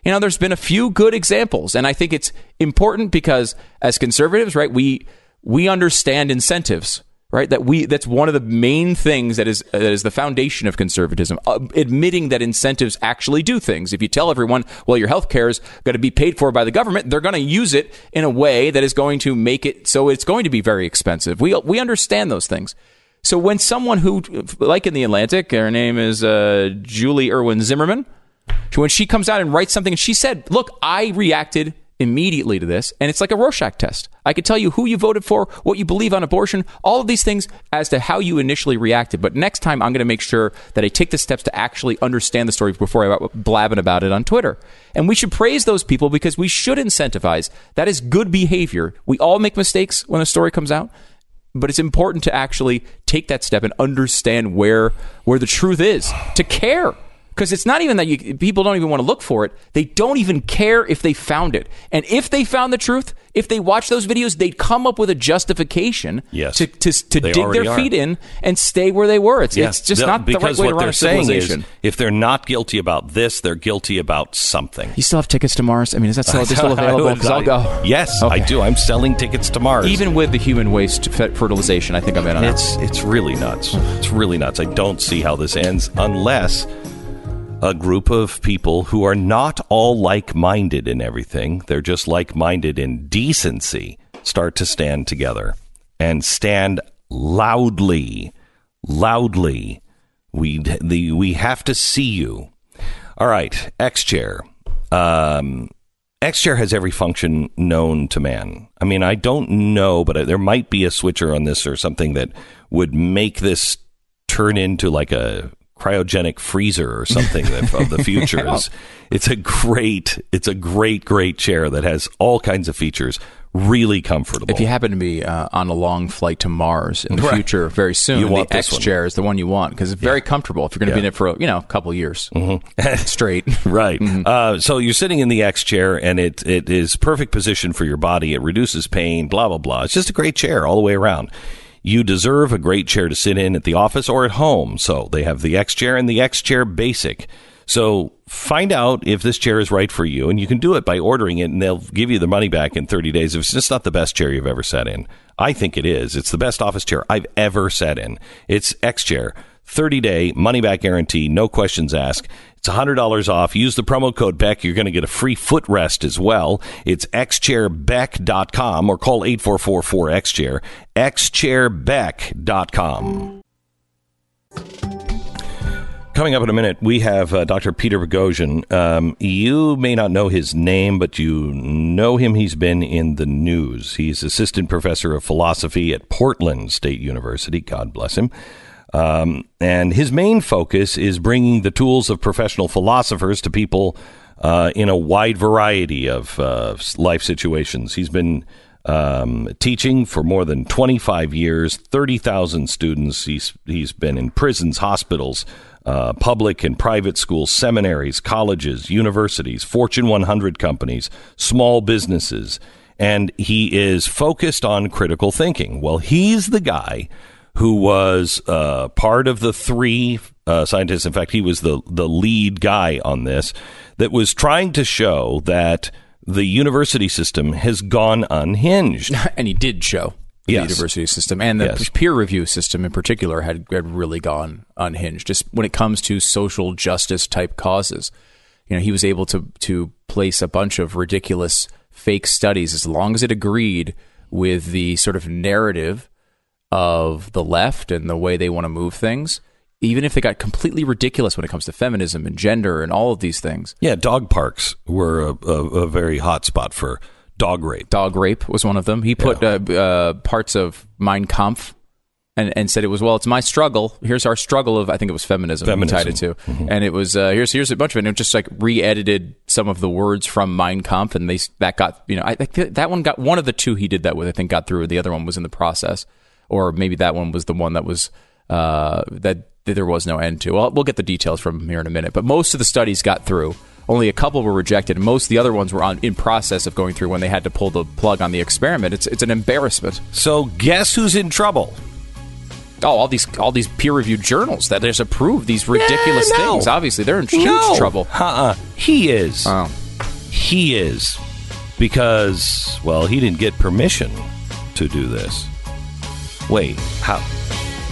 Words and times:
You 0.05 0.11
know, 0.11 0.19
there's 0.19 0.37
been 0.37 0.51
a 0.51 0.57
few 0.57 0.91
good 0.91 1.15
examples, 1.15 1.73
and 1.73 1.87
I 1.87 1.93
think 1.93 2.13
it's 2.13 2.31
important 2.59 3.11
because 3.11 3.55
as 3.81 3.97
conservatives, 3.97 4.55
right, 4.55 4.71
we, 4.71 5.07
we 5.41 5.67
understand 5.67 6.31
incentives 6.31 7.03
right 7.31 7.49
that 7.49 7.65
we 7.65 7.85
that's 7.85 8.05
one 8.05 8.29
of 8.29 8.33
the 8.33 8.39
main 8.39 8.93
things 8.95 9.37
that 9.37 9.47
is 9.47 9.63
that 9.71 9.81
is 9.81 10.03
the 10.03 10.11
foundation 10.11 10.67
of 10.67 10.77
conservatism 10.77 11.39
uh, 11.47 11.59
admitting 11.75 12.29
that 12.29 12.41
incentives 12.41 12.97
actually 13.01 13.43
do 13.43 13.59
things. 13.59 13.93
If 13.93 14.01
you 14.01 14.07
tell 14.07 14.31
everyone 14.31 14.63
well 14.87 14.97
your 14.97 15.07
health 15.07 15.27
care 15.27 15.49
is 15.49 15.59
going 15.83 15.93
to 15.93 15.99
be 15.99 16.11
paid 16.11 16.37
for 16.37 16.51
by 16.51 16.63
the 16.63 16.71
government 16.71 17.09
they're 17.09 17.21
going 17.21 17.33
to 17.33 17.39
use 17.39 17.73
it 17.73 17.93
in 18.13 18.23
a 18.23 18.29
way 18.29 18.71
that 18.71 18.83
is 18.83 18.93
going 18.93 19.19
to 19.19 19.35
make 19.35 19.65
it 19.65 19.87
so 19.87 20.07
it's 20.09 20.23
going 20.23 20.43
to 20.43 20.49
be 20.49 20.61
very 20.61 20.85
expensive. 20.85 21.41
We 21.41 21.55
we 21.55 21.79
understand 21.79 22.31
those 22.31 22.47
things. 22.47 22.75
So 23.23 23.37
when 23.39 23.57
someone 23.57 23.97
who 23.97 24.21
like 24.59 24.85
in 24.85 24.93
the 24.93 25.03
atlantic 25.03 25.51
her 25.51 25.71
name 25.71 25.97
is 25.97 26.23
uh, 26.23 26.69
julie 26.83 27.31
irwin 27.31 27.61
zimmerman 27.61 28.05
when 28.75 28.89
she 28.89 29.05
comes 29.05 29.29
out 29.29 29.41
and 29.41 29.53
writes 29.53 29.71
something 29.71 29.93
and 29.93 29.99
she 29.99 30.13
said 30.13 30.49
look 30.51 30.77
i 30.81 31.07
reacted 31.15 31.73
immediately 31.99 32.59
to 32.59 32.65
this, 32.65 32.91
and 32.99 33.09
it's 33.09 33.21
like 33.21 33.31
a 33.31 33.35
Rorschach 33.35 33.77
test. 33.77 34.09
I 34.25 34.33
could 34.33 34.45
tell 34.45 34.57
you 34.57 34.71
who 34.71 34.85
you 34.85 34.97
voted 34.97 35.23
for, 35.23 35.47
what 35.63 35.77
you 35.77 35.85
believe 35.85 36.13
on 36.13 36.23
abortion, 36.23 36.65
all 36.83 36.99
of 36.99 37.07
these 37.07 37.23
things 37.23 37.47
as 37.71 37.89
to 37.89 37.99
how 37.99 38.19
you 38.19 38.37
initially 38.37 38.77
reacted. 38.77 39.21
But 39.21 39.35
next 39.35 39.59
time, 39.59 39.81
I'm 39.81 39.93
going 39.93 39.99
to 39.99 40.05
make 40.05 40.21
sure 40.21 40.51
that 40.73 40.83
I 40.83 40.89
take 40.89 41.11
the 41.11 41.17
steps 41.17 41.43
to 41.43 41.55
actually 41.55 41.97
understand 42.01 42.49
the 42.49 42.53
story 42.53 42.73
before 42.73 43.13
I 43.13 43.27
blabbing 43.33 43.79
about 43.79 44.03
it 44.03 44.11
on 44.11 44.23
Twitter. 44.23 44.57
And 44.93 45.07
we 45.07 45.15
should 45.15 45.31
praise 45.31 45.65
those 45.65 45.83
people 45.83 46.09
because 46.09 46.37
we 46.37 46.47
should 46.47 46.77
incentivize. 46.77 47.49
That 47.75 47.87
is 47.87 48.01
good 48.01 48.31
behavior. 48.31 48.93
We 49.05 49.17
all 49.19 49.39
make 49.39 49.55
mistakes 49.55 50.07
when 50.07 50.21
a 50.21 50.25
story 50.25 50.51
comes 50.51 50.71
out. 50.71 50.89
But 51.57 51.69
it's 51.69 51.79
important 51.79 52.25
to 52.25 52.35
actually 52.35 52.83
take 53.05 53.29
that 53.29 53.41
step 53.41 53.63
and 53.63 53.71
understand 53.79 54.55
where 54.55 54.91
where 55.23 55.39
the 55.39 55.45
truth 55.45 55.79
is, 55.79 56.11
to 56.35 56.43
care 56.43 56.93
because 57.35 57.51
it's 57.51 57.65
not 57.65 57.81
even 57.81 57.97
that 57.97 58.07
you, 58.07 58.35
people 58.37 58.63
don't 58.63 58.77
even 58.77 58.89
want 58.89 59.01
to 59.01 59.05
look 59.05 59.21
for 59.21 59.43
it. 59.45 59.51
They 59.73 59.83
don't 59.83 60.17
even 60.17 60.39
care 60.41 60.85
if 60.85 61.01
they 61.01 61.11
found 61.13 61.53
it. 61.55 61.67
And 61.91 62.05
if 62.05 62.29
they 62.29 62.45
found 62.45 62.71
the 62.71 62.77
truth, 62.77 63.13
if 63.33 63.49
they 63.49 63.59
watch 63.59 63.89
those 63.89 64.07
videos, 64.07 64.37
they'd 64.37 64.57
come 64.57 64.87
up 64.87 64.97
with 64.97 65.09
a 65.09 65.15
justification 65.15 66.21
Yes. 66.31 66.55
to, 66.57 66.67
to, 66.67 66.91
to 66.93 67.19
dig 67.19 67.33
their 67.51 67.69
are. 67.69 67.75
feet 67.75 67.93
in 67.93 68.17
and 68.41 68.57
stay 68.57 68.89
where 68.91 69.07
they 69.07 69.19
were. 69.19 69.43
It's, 69.43 69.57
Yeah. 69.57 69.67
it's 69.67 69.81
just 69.81 70.01
not 70.05 70.25
the 70.25 70.33
right 70.33 70.39
because 70.41 70.59
way 70.59 70.67
what 70.67 70.71
to 70.71 70.75
run 70.75 70.83
they're 70.85 70.89
a 70.89 70.93
civilization. 70.93 71.59
is 71.61 71.65
if 71.83 71.97
they're 71.97 72.09
not 72.11 72.45
guilty 72.45 72.77
about 72.77 73.09
this, 73.09 73.41
they're 73.41 73.55
guilty 73.55 73.97
about 73.97 74.33
something. 74.35 74.89
you 74.95 75.03
still 75.03 75.17
have 75.19 75.27
tickets 75.27 75.55
to 75.55 75.63
Mars? 75.63 75.93
I 75.93 75.97
mean, 75.97 76.09
is 76.11 76.15
that 76.15 76.25
still, 76.25 76.45
still 76.45 76.71
available? 76.71 77.13
Because 77.13 77.29
I'll 77.29 77.41
go. 77.43 77.81
Yes, 77.83 78.23
I 78.23 78.39
do. 78.39 78.61
I'm 78.61 78.77
selling 78.77 79.15
tickets 79.17 79.49
to 79.51 79.59
Mars. 79.59 79.87
Even 79.87 80.13
with 80.13 80.31
the 80.31 80.37
human 80.37 80.71
waste 80.71 81.11
fertilization, 81.11 81.95
I 81.95 81.99
think 81.99 82.15
I'm 82.17 82.25
in 82.27 82.37
on 82.37 82.43
it. 82.45 82.51
It's 82.51 82.77
it's 82.77 83.03
really 83.03 83.35
nuts. 83.35 83.73
It's 83.97 84.09
really 84.09 84.37
nuts. 84.37 84.61
I 84.61 84.65
don't 84.65 85.01
see 85.01 85.19
how 85.21 85.35
this 85.35 85.57
ends 85.57 85.89
unless 85.97 86.65
a 87.61 87.73
group 87.73 88.09
of 88.09 88.41
people 88.41 88.83
who 88.83 89.03
are 89.03 89.15
not 89.15 89.59
all 89.69 89.99
like-minded 89.99 90.87
in 90.87 91.01
everything, 91.01 91.59
they're 91.67 91.81
just 91.81 92.07
like-minded 92.07 92.77
in 92.77 93.07
decency, 93.07 93.97
start 94.23 94.55
to 94.55 94.65
stand 94.65 95.07
together 95.07 95.55
and 95.99 96.23
stand 96.23 96.81
loudly, 97.09 98.33
loudly. 98.87 99.81
We 100.31 100.59
the 100.59 101.13
we 101.13 101.33
have 101.33 101.63
to 101.63 101.73
see 101.73 102.03
you. 102.03 102.49
All 103.17 103.27
right, 103.27 103.71
X 103.79 104.03
chair. 104.03 104.41
Um, 104.91 105.69
X 106.21 106.41
chair 106.41 106.57
has 106.57 106.73
every 106.73 106.91
function 106.91 107.49
known 107.55 108.07
to 108.09 108.19
man. 108.19 108.67
I 108.81 108.85
mean, 108.85 109.03
I 109.03 109.15
don't 109.15 109.49
know, 109.49 110.03
but 110.03 110.27
there 110.27 110.37
might 110.37 110.69
be 110.69 110.83
a 110.83 110.91
switcher 110.91 111.33
on 111.33 111.45
this 111.45 111.65
or 111.65 111.75
something 111.77 112.13
that 112.13 112.31
would 112.69 112.93
make 112.93 113.39
this 113.39 113.77
turn 114.27 114.57
into 114.57 114.89
like 114.89 115.11
a 115.11 115.51
cryogenic 115.79 116.39
freezer 116.39 116.99
or 116.99 117.05
something 117.05 117.45
of 117.53 117.89
the 117.89 117.97
future. 118.03 118.43
It's, 118.47 118.69
it's 119.11 119.27
a 119.27 119.35
great, 119.35 120.19
it's 120.31 120.47
a 120.47 120.53
great, 120.55 121.05
great 121.05 121.37
chair 121.37 121.69
that 121.69 121.83
has 121.83 122.07
all 122.19 122.39
kinds 122.39 122.67
of 122.69 122.75
features. 122.75 123.19
Really 123.53 124.01
comfortable. 124.01 124.53
If 124.53 124.59
you 124.59 124.67
happen 124.67 124.91
to 124.91 124.97
be 124.97 125.23
uh, 125.23 125.47
on 125.53 125.69
a 125.69 125.73
long 125.73 126.09
flight 126.09 126.39
to 126.39 126.49
Mars 126.49 127.05
in 127.05 127.15
the 127.15 127.21
Right. 127.21 127.35
future, 127.35 127.69
very 127.69 127.95
soon, 127.95 128.19
You 128.19 128.27
want 128.27 128.49
the 128.49 128.57
X 128.57 128.69
one. 128.73 128.81
chair 128.81 129.05
is 129.05 129.13
the 129.13 129.21
one 129.21 129.37
you 129.37 129.47
want 129.47 129.71
because 129.71 129.93
it's 129.93 130.01
very 130.01 130.19
comfortable. 130.19 130.65
If 130.65 130.75
you're 130.75 130.79
going 130.81 130.89
to 130.89 130.95
be 130.95 130.99
in 130.99 131.05
it 131.05 131.15
for 131.15 131.29
you 131.39 131.47
know 131.47 131.59
a 131.59 131.63
couple 131.63 131.93
years 131.93 132.29
straight, 133.05 133.45
right. 133.65 134.01
Uh, 134.01 134.59
so 134.59 134.77
you're 134.77 134.93
sitting 134.93 135.19
in 135.19 135.29
the 135.29 135.41
X 135.41 135.63
chair, 135.63 135.95
and 135.95 136.19
it 136.19 136.45
it 136.45 136.69
is 136.69 136.97
perfect 136.97 137.31
position 137.31 137.71
for 137.71 137.85
your 137.85 137.95
body. 137.95 138.33
It 138.33 138.41
reduces 138.41 138.87
pain. 138.87 139.29
Blah 139.29 139.47
blah 139.47 139.57
blah. 139.57 139.83
It's 139.83 139.93
just 139.93 140.09
a 140.09 140.13
great 140.13 140.35
chair 140.35 140.67
all 140.67 140.75
the 140.75 140.81
way 140.81 140.95
around. 140.95 141.31
You 141.85 142.03
deserve 142.03 142.51
a 142.51 142.57
great 142.57 142.87
chair 142.87 143.09
to 143.09 143.15
sit 143.15 143.37
in 143.37 143.55
at 143.55 143.63
the 143.63 143.75
office 143.75 144.09
or 144.09 144.25
at 144.25 144.31
home. 144.31 144.79
So 144.79 145.07
they 145.11 145.21
have 145.21 145.43
the 145.43 145.55
X 145.55 145.75
chair 145.75 145.95
and 145.95 146.09
the 146.09 146.19
X 146.19 146.41
chair 146.41 146.65
Basic. 146.65 147.27
So 147.67 148.11
find 148.27 148.71
out 148.71 149.05
if 149.07 149.21
this 149.21 149.37
chair 149.37 149.59
is 149.59 149.69
right 149.69 149.91
for 149.91 150.03
you, 150.03 150.27
and 150.27 150.39
you 150.39 150.47
can 150.47 150.57
do 150.57 150.73
it 150.73 150.83
by 150.83 150.97
ordering 150.97 151.37
it, 151.37 151.51
and 151.51 151.61
they'll 151.61 151.77
give 151.77 152.09
you 152.09 152.17
the 152.17 152.27
money 152.27 152.47
back 152.47 152.75
in 152.75 152.87
30 152.87 153.11
days. 153.11 153.35
If 153.35 153.41
it's 153.41 153.51
just 153.51 153.69
not 153.69 153.83
the 153.83 153.91
best 153.91 154.15
chair 154.15 154.33
you've 154.33 154.47
ever 154.47 154.63
sat 154.63 154.87
in, 154.87 155.07
I 155.37 155.53
think 155.53 155.77
it 155.77 155.85
is. 155.85 156.15
It's 156.15 156.31
the 156.31 156.39
best 156.39 156.59
office 156.59 156.85
chair 156.85 157.03
I've 157.07 157.27
ever 157.37 157.69
sat 157.69 157.99
in. 157.99 158.17
It's 158.47 158.73
X 158.81 159.03
chair. 159.03 159.35
30 159.67 159.99
day 159.99 160.31
money 160.35 160.61
back 160.61 160.81
guarantee, 160.81 161.27
no 161.27 161.47
questions 161.47 161.93
asked. 161.93 162.27
It's 162.65 162.75
$100 162.75 163.29
off. 163.29 163.55
Use 163.55 163.75
the 163.75 163.83
promo 163.83 164.15
code 164.15 164.39
Beck. 164.39 164.63
You're 164.63 164.73
going 164.73 164.85
to 164.85 164.91
get 164.91 165.03
a 165.03 165.07
free 165.07 165.35
footrest 165.35 166.03
as 166.03 166.19
well. 166.19 166.59
It's 166.83 167.05
xchairbeck.com 167.07 168.89
or 168.89 168.97
call 168.97 169.21
8444-XChair. 169.21 170.63
xchairbeck.com. 170.95 173.41
Coming 176.15 176.33
up 176.33 176.41
in 176.41 176.49
a 176.49 176.53
minute, 176.53 176.77
we 176.81 177.01
have 177.01 177.35
uh, 177.35 177.45
Dr. 177.45 177.71
Peter 177.71 177.99
Boghossian. 177.99 178.73
Um, 178.73 179.15
you 179.19 179.75
may 179.75 179.93
not 179.93 180.09
know 180.09 180.29
his 180.29 180.55
name, 180.55 180.97
but 180.97 181.19
you 181.19 181.53
know 181.53 182.17
him. 182.17 182.33
He's 182.33 182.55
been 182.55 182.81
in 182.81 183.17
the 183.17 183.27
news. 183.27 183.97
He's 183.97 184.23
assistant 184.23 184.69
professor 184.69 185.13
of 185.13 185.23
philosophy 185.23 185.93
at 185.93 186.09
Portland 186.09 186.71
State 186.71 186.99
University. 186.99 187.61
God 187.61 187.93
bless 187.93 188.17
him. 188.17 188.31
Um, 188.93 189.45
and 189.59 189.93
his 189.93 190.11
main 190.11 190.41
focus 190.41 190.97
is 190.97 191.19
bringing 191.19 191.61
the 191.61 191.71
tools 191.71 192.09
of 192.09 192.21
professional 192.21 192.67
philosophers 192.67 193.41
to 193.41 193.49
people 193.49 193.97
uh, 194.37 194.71
in 194.75 194.89
a 194.89 194.97
wide 194.97 195.37
variety 195.37 196.09
of 196.09 196.39
uh, 196.39 196.77
life 196.97 197.23
situations. 197.23 197.95
He's 197.95 198.09
been 198.09 198.45
um, 198.85 199.49
teaching 199.59 200.05
for 200.05 200.23
more 200.23 200.45
than 200.45 200.65
25 200.65 201.33
years, 201.33 201.77
30,000 201.77 202.69
students. 202.69 203.25
He's, 203.25 203.53
he's 203.65 203.91
been 203.91 204.17
in 204.17 204.29
prisons, 204.29 204.77
hospitals, 204.77 205.45
uh, 205.85 206.13
public 206.13 206.63
and 206.63 206.77
private 206.77 207.17
schools, 207.17 207.51
seminaries, 207.51 208.19
colleges, 208.19 208.89
universities, 208.89 209.63
Fortune 209.63 210.07
100 210.07 210.59
companies, 210.59 211.09
small 211.35 211.81
businesses. 211.81 212.59
And 212.97 213.31
he 213.37 213.75
is 213.77 214.07
focused 214.07 214.63
on 214.63 214.89
critical 214.89 215.31
thinking. 215.31 215.81
Well, 215.81 215.97
he's 215.97 216.47
the 216.47 216.61
guy 216.61 217.09
who 217.57 217.75
was 217.75 218.41
uh, 218.47 218.89
part 218.89 219.27
of 219.27 219.39
the 219.39 219.53
three 219.53 220.19
uh, 220.47 220.65
scientists. 220.65 221.05
In 221.05 221.13
fact, 221.13 221.31
he 221.31 221.41
was 221.41 221.61
the 221.61 221.81
the 221.89 222.07
lead 222.09 222.61
guy 222.61 222.99
on 223.03 223.23
this 223.23 223.53
that 223.97 224.11
was 224.11 224.33
trying 224.33 224.71
to 224.73 224.83
show 224.83 225.41
that 225.45 225.91
the 226.27 226.45
university 226.45 227.07
system 227.07 227.53
has 227.53 227.81
gone 227.81 228.25
unhinged. 228.29 229.13
and 229.37 229.47
he 229.47 229.53
did 229.53 229.83
show 229.83 230.13
the 230.47 230.53
Yes. 230.53 230.69
university 230.69 231.05
system 231.05 231.41
and 231.41 231.59
the 231.61 231.65
Yes. 231.65 231.89
peer 231.89 232.13
review 232.13 232.45
system 232.45 232.83
in 232.85 232.91
particular 232.91 233.41
had, 233.41 233.65
had 233.71 233.95
really 233.95 234.19
gone 234.19 234.65
unhinged. 234.77 235.25
Just 235.27 235.45
when 235.51 235.65
it 235.65 235.73
comes 235.73 236.01
to 236.01 236.19
social 236.19 236.73
justice 236.73 237.25
type 237.27 237.55
causes, 237.57 238.11
you 238.67 238.75
know, 238.75 238.81
he 238.81 238.91
was 238.91 239.03
able 239.03 239.25
to 239.27 239.51
to 239.59 239.91
place 240.07 240.41
a 240.41 240.47
bunch 240.47 240.77
of 240.79 240.95
ridiculous 240.95 241.67
fake 241.91 242.27
studies 242.27 242.73
as 242.73 242.85
long 242.85 243.15
as 243.15 243.23
it 243.23 243.31
agreed 243.31 243.95
with 244.29 244.65
the 244.67 244.95
sort 244.97 245.15
of 245.15 245.27
narrative 245.27 246.09
of 246.71 247.31
the 247.31 247.43
left 247.43 247.91
and 247.91 248.09
the 248.09 248.17
way 248.17 248.37
they 248.37 248.49
want 248.49 248.65
to 248.65 248.69
move 248.69 248.93
things, 248.93 249.41
even 249.81 250.03
if 250.03 250.13
they 250.13 250.21
got 250.21 250.39
completely 250.39 250.83
ridiculous 250.83 251.37
when 251.37 251.43
it 251.43 251.49
comes 251.49 251.65
to 251.65 251.71
feminism 251.71 252.25
and 252.25 252.37
gender 252.37 252.81
and 252.81 252.91
all 252.91 253.11
of 253.11 253.19
these 253.19 253.39
things. 253.39 253.75
Yeah, 253.79 253.95
dog 253.95 254.29
parks 254.29 254.75
were 254.87 255.21
a, 255.21 255.47
a, 255.47 255.65
a 255.81 255.87
very 255.87 256.17
hot 256.17 256.45
spot 256.45 256.73
for 256.73 256.99
dog 257.37 257.63
rape. 257.63 257.89
Dog 257.89 258.15
rape 258.15 258.47
was 258.49 258.65
one 258.65 258.77
of 258.77 258.85
them. 258.85 259.03
He 259.03 259.15
put 259.15 259.43
uh, 259.43 259.59
uh, 259.73 260.13
parts 260.13 260.55
of 260.55 260.87
Mein 260.97 261.25
Kampf 261.25 261.75
and, 262.37 262.55
and 262.57 262.69
said 262.69 262.83
it 262.83 262.87
was 262.87 263.01
well, 263.01 263.15
it's 263.15 263.27
my 263.27 263.39
struggle. 263.39 263.97
Here's 264.01 264.25
our 264.25 264.35
struggle 264.35 264.77
of 264.77 264.89
I 264.89 264.97
think 264.97 265.09
it 265.09 265.13
was 265.13 265.23
feminism. 265.23 265.65
Feminism. 265.65 265.97
Tied 265.97 266.07
it 266.07 266.15
to, 266.17 266.35
and 266.67 266.83
it 266.83 266.91
was 266.91 267.15
uh, 267.15 267.29
here's 267.29 267.51
here's 267.51 267.71
a 267.71 267.75
bunch 267.75 267.93
of 267.93 267.97
it. 267.97 267.99
And 267.99 268.07
it 268.09 268.15
just 268.15 268.33
like 268.33 268.47
re-edited 268.59 269.35
some 269.47 269.67
of 269.67 269.79
the 269.79 269.89
words 269.89 270.25
from 270.25 270.55
Mein 270.55 270.81
Kampf, 270.81 271.15
and 271.15 271.29
they 271.29 271.39
that 271.59 271.77
got 271.77 272.03
you 272.07 272.17
know 272.17 272.23
I 272.25 272.35
think 272.35 272.75
that 272.75 272.89
one 272.89 273.03
got 273.03 273.19
one 273.19 273.39
of 273.39 273.45
the 273.45 273.53
two 273.53 273.75
he 273.75 273.87
did 273.87 274.03
that 274.03 274.15
with. 274.15 274.27
I 274.27 274.31
think 274.31 274.51
got 274.51 274.67
through. 274.67 274.87
The 274.87 274.99
other 274.99 275.11
one 275.11 275.25
was 275.25 275.37
in 275.37 275.43
the 275.43 275.49
process, 275.49 276.05
or 276.49 276.71
maybe 276.71 276.95
that 276.97 277.15
one 277.15 277.31
was 277.31 277.45
the 277.45 277.53
one 277.53 277.73
that 277.73 277.85
was 277.85 278.09
uh, 278.49 279.03
that, 279.11 279.49
that 279.65 279.73
there 279.73 279.85
was 279.85 280.05
no 280.05 280.17
end 280.17 280.41
to. 280.41 280.51
Well, 280.51 280.71
we'll 280.71 280.83
get 280.83 280.95
the 280.97 281.03
details 281.03 281.39
from 281.41 281.59
him 281.61 281.69
here 281.69 281.79
in 281.81 281.87
a 281.87 281.91
minute. 281.91 282.13
But 282.13 282.23
most 282.25 282.53
of 282.53 282.59
the 282.59 282.65
studies 282.65 283.01
got 283.01 283.25
through. 283.25 283.55
Only 283.87 284.09
a 284.09 284.13
couple 284.13 284.41
were 284.41 284.51
rejected, 284.53 284.97
most 284.97 285.25
of 285.25 285.29
the 285.29 285.37
other 285.37 285.53
ones 285.53 285.71
were 285.71 285.83
on 285.83 285.99
in 286.01 286.15
process 286.15 286.65
of 286.65 286.73
going 286.73 286.95
through 286.95 287.09
when 287.09 287.21
they 287.21 287.29
had 287.29 287.43
to 287.43 287.51
pull 287.51 287.69
the 287.69 287.85
plug 287.85 288.19
on 288.19 288.31
the 288.31 288.41
experiment. 288.41 288.95
It's 288.95 289.05
it's 289.05 289.21
an 289.21 289.29
embarrassment. 289.29 290.01
So 290.11 290.45
guess 290.45 290.95
who's 290.95 291.15
in 291.15 291.29
trouble? 291.29 291.71
Oh, 292.83 292.89
all 292.89 293.07
these 293.07 293.27
all 293.37 293.51
these 293.51 293.67
peer 293.67 293.93
reviewed 293.93 294.21
journals 294.21 294.69
that 294.69 294.81
just 294.81 294.99
approve 294.99 295.45
these 295.45 295.67
ridiculous 295.67 296.29
Yeah, 296.31 296.45
no. 296.45 296.51
things. 296.53 296.67
Obviously, 296.67 297.03
they're 297.03 297.19
in 297.19 297.27
huge 297.27 297.45
No. 297.45 297.75
trouble. 297.77 298.07
Uh-uh. 298.11 298.55
He 298.75 299.11
is. 299.11 299.45
Oh. 299.47 299.65
He 300.31 300.75
is. 300.77 301.17
Because, 301.77 302.79
well, 302.83 303.05
he 303.05 303.19
didn't 303.19 303.37
get 303.39 303.53
permission 303.59 304.11
to 304.75 304.87
do 304.87 305.07
this. 305.07 305.45
Wait, 306.49 306.77
how? 307.01 307.17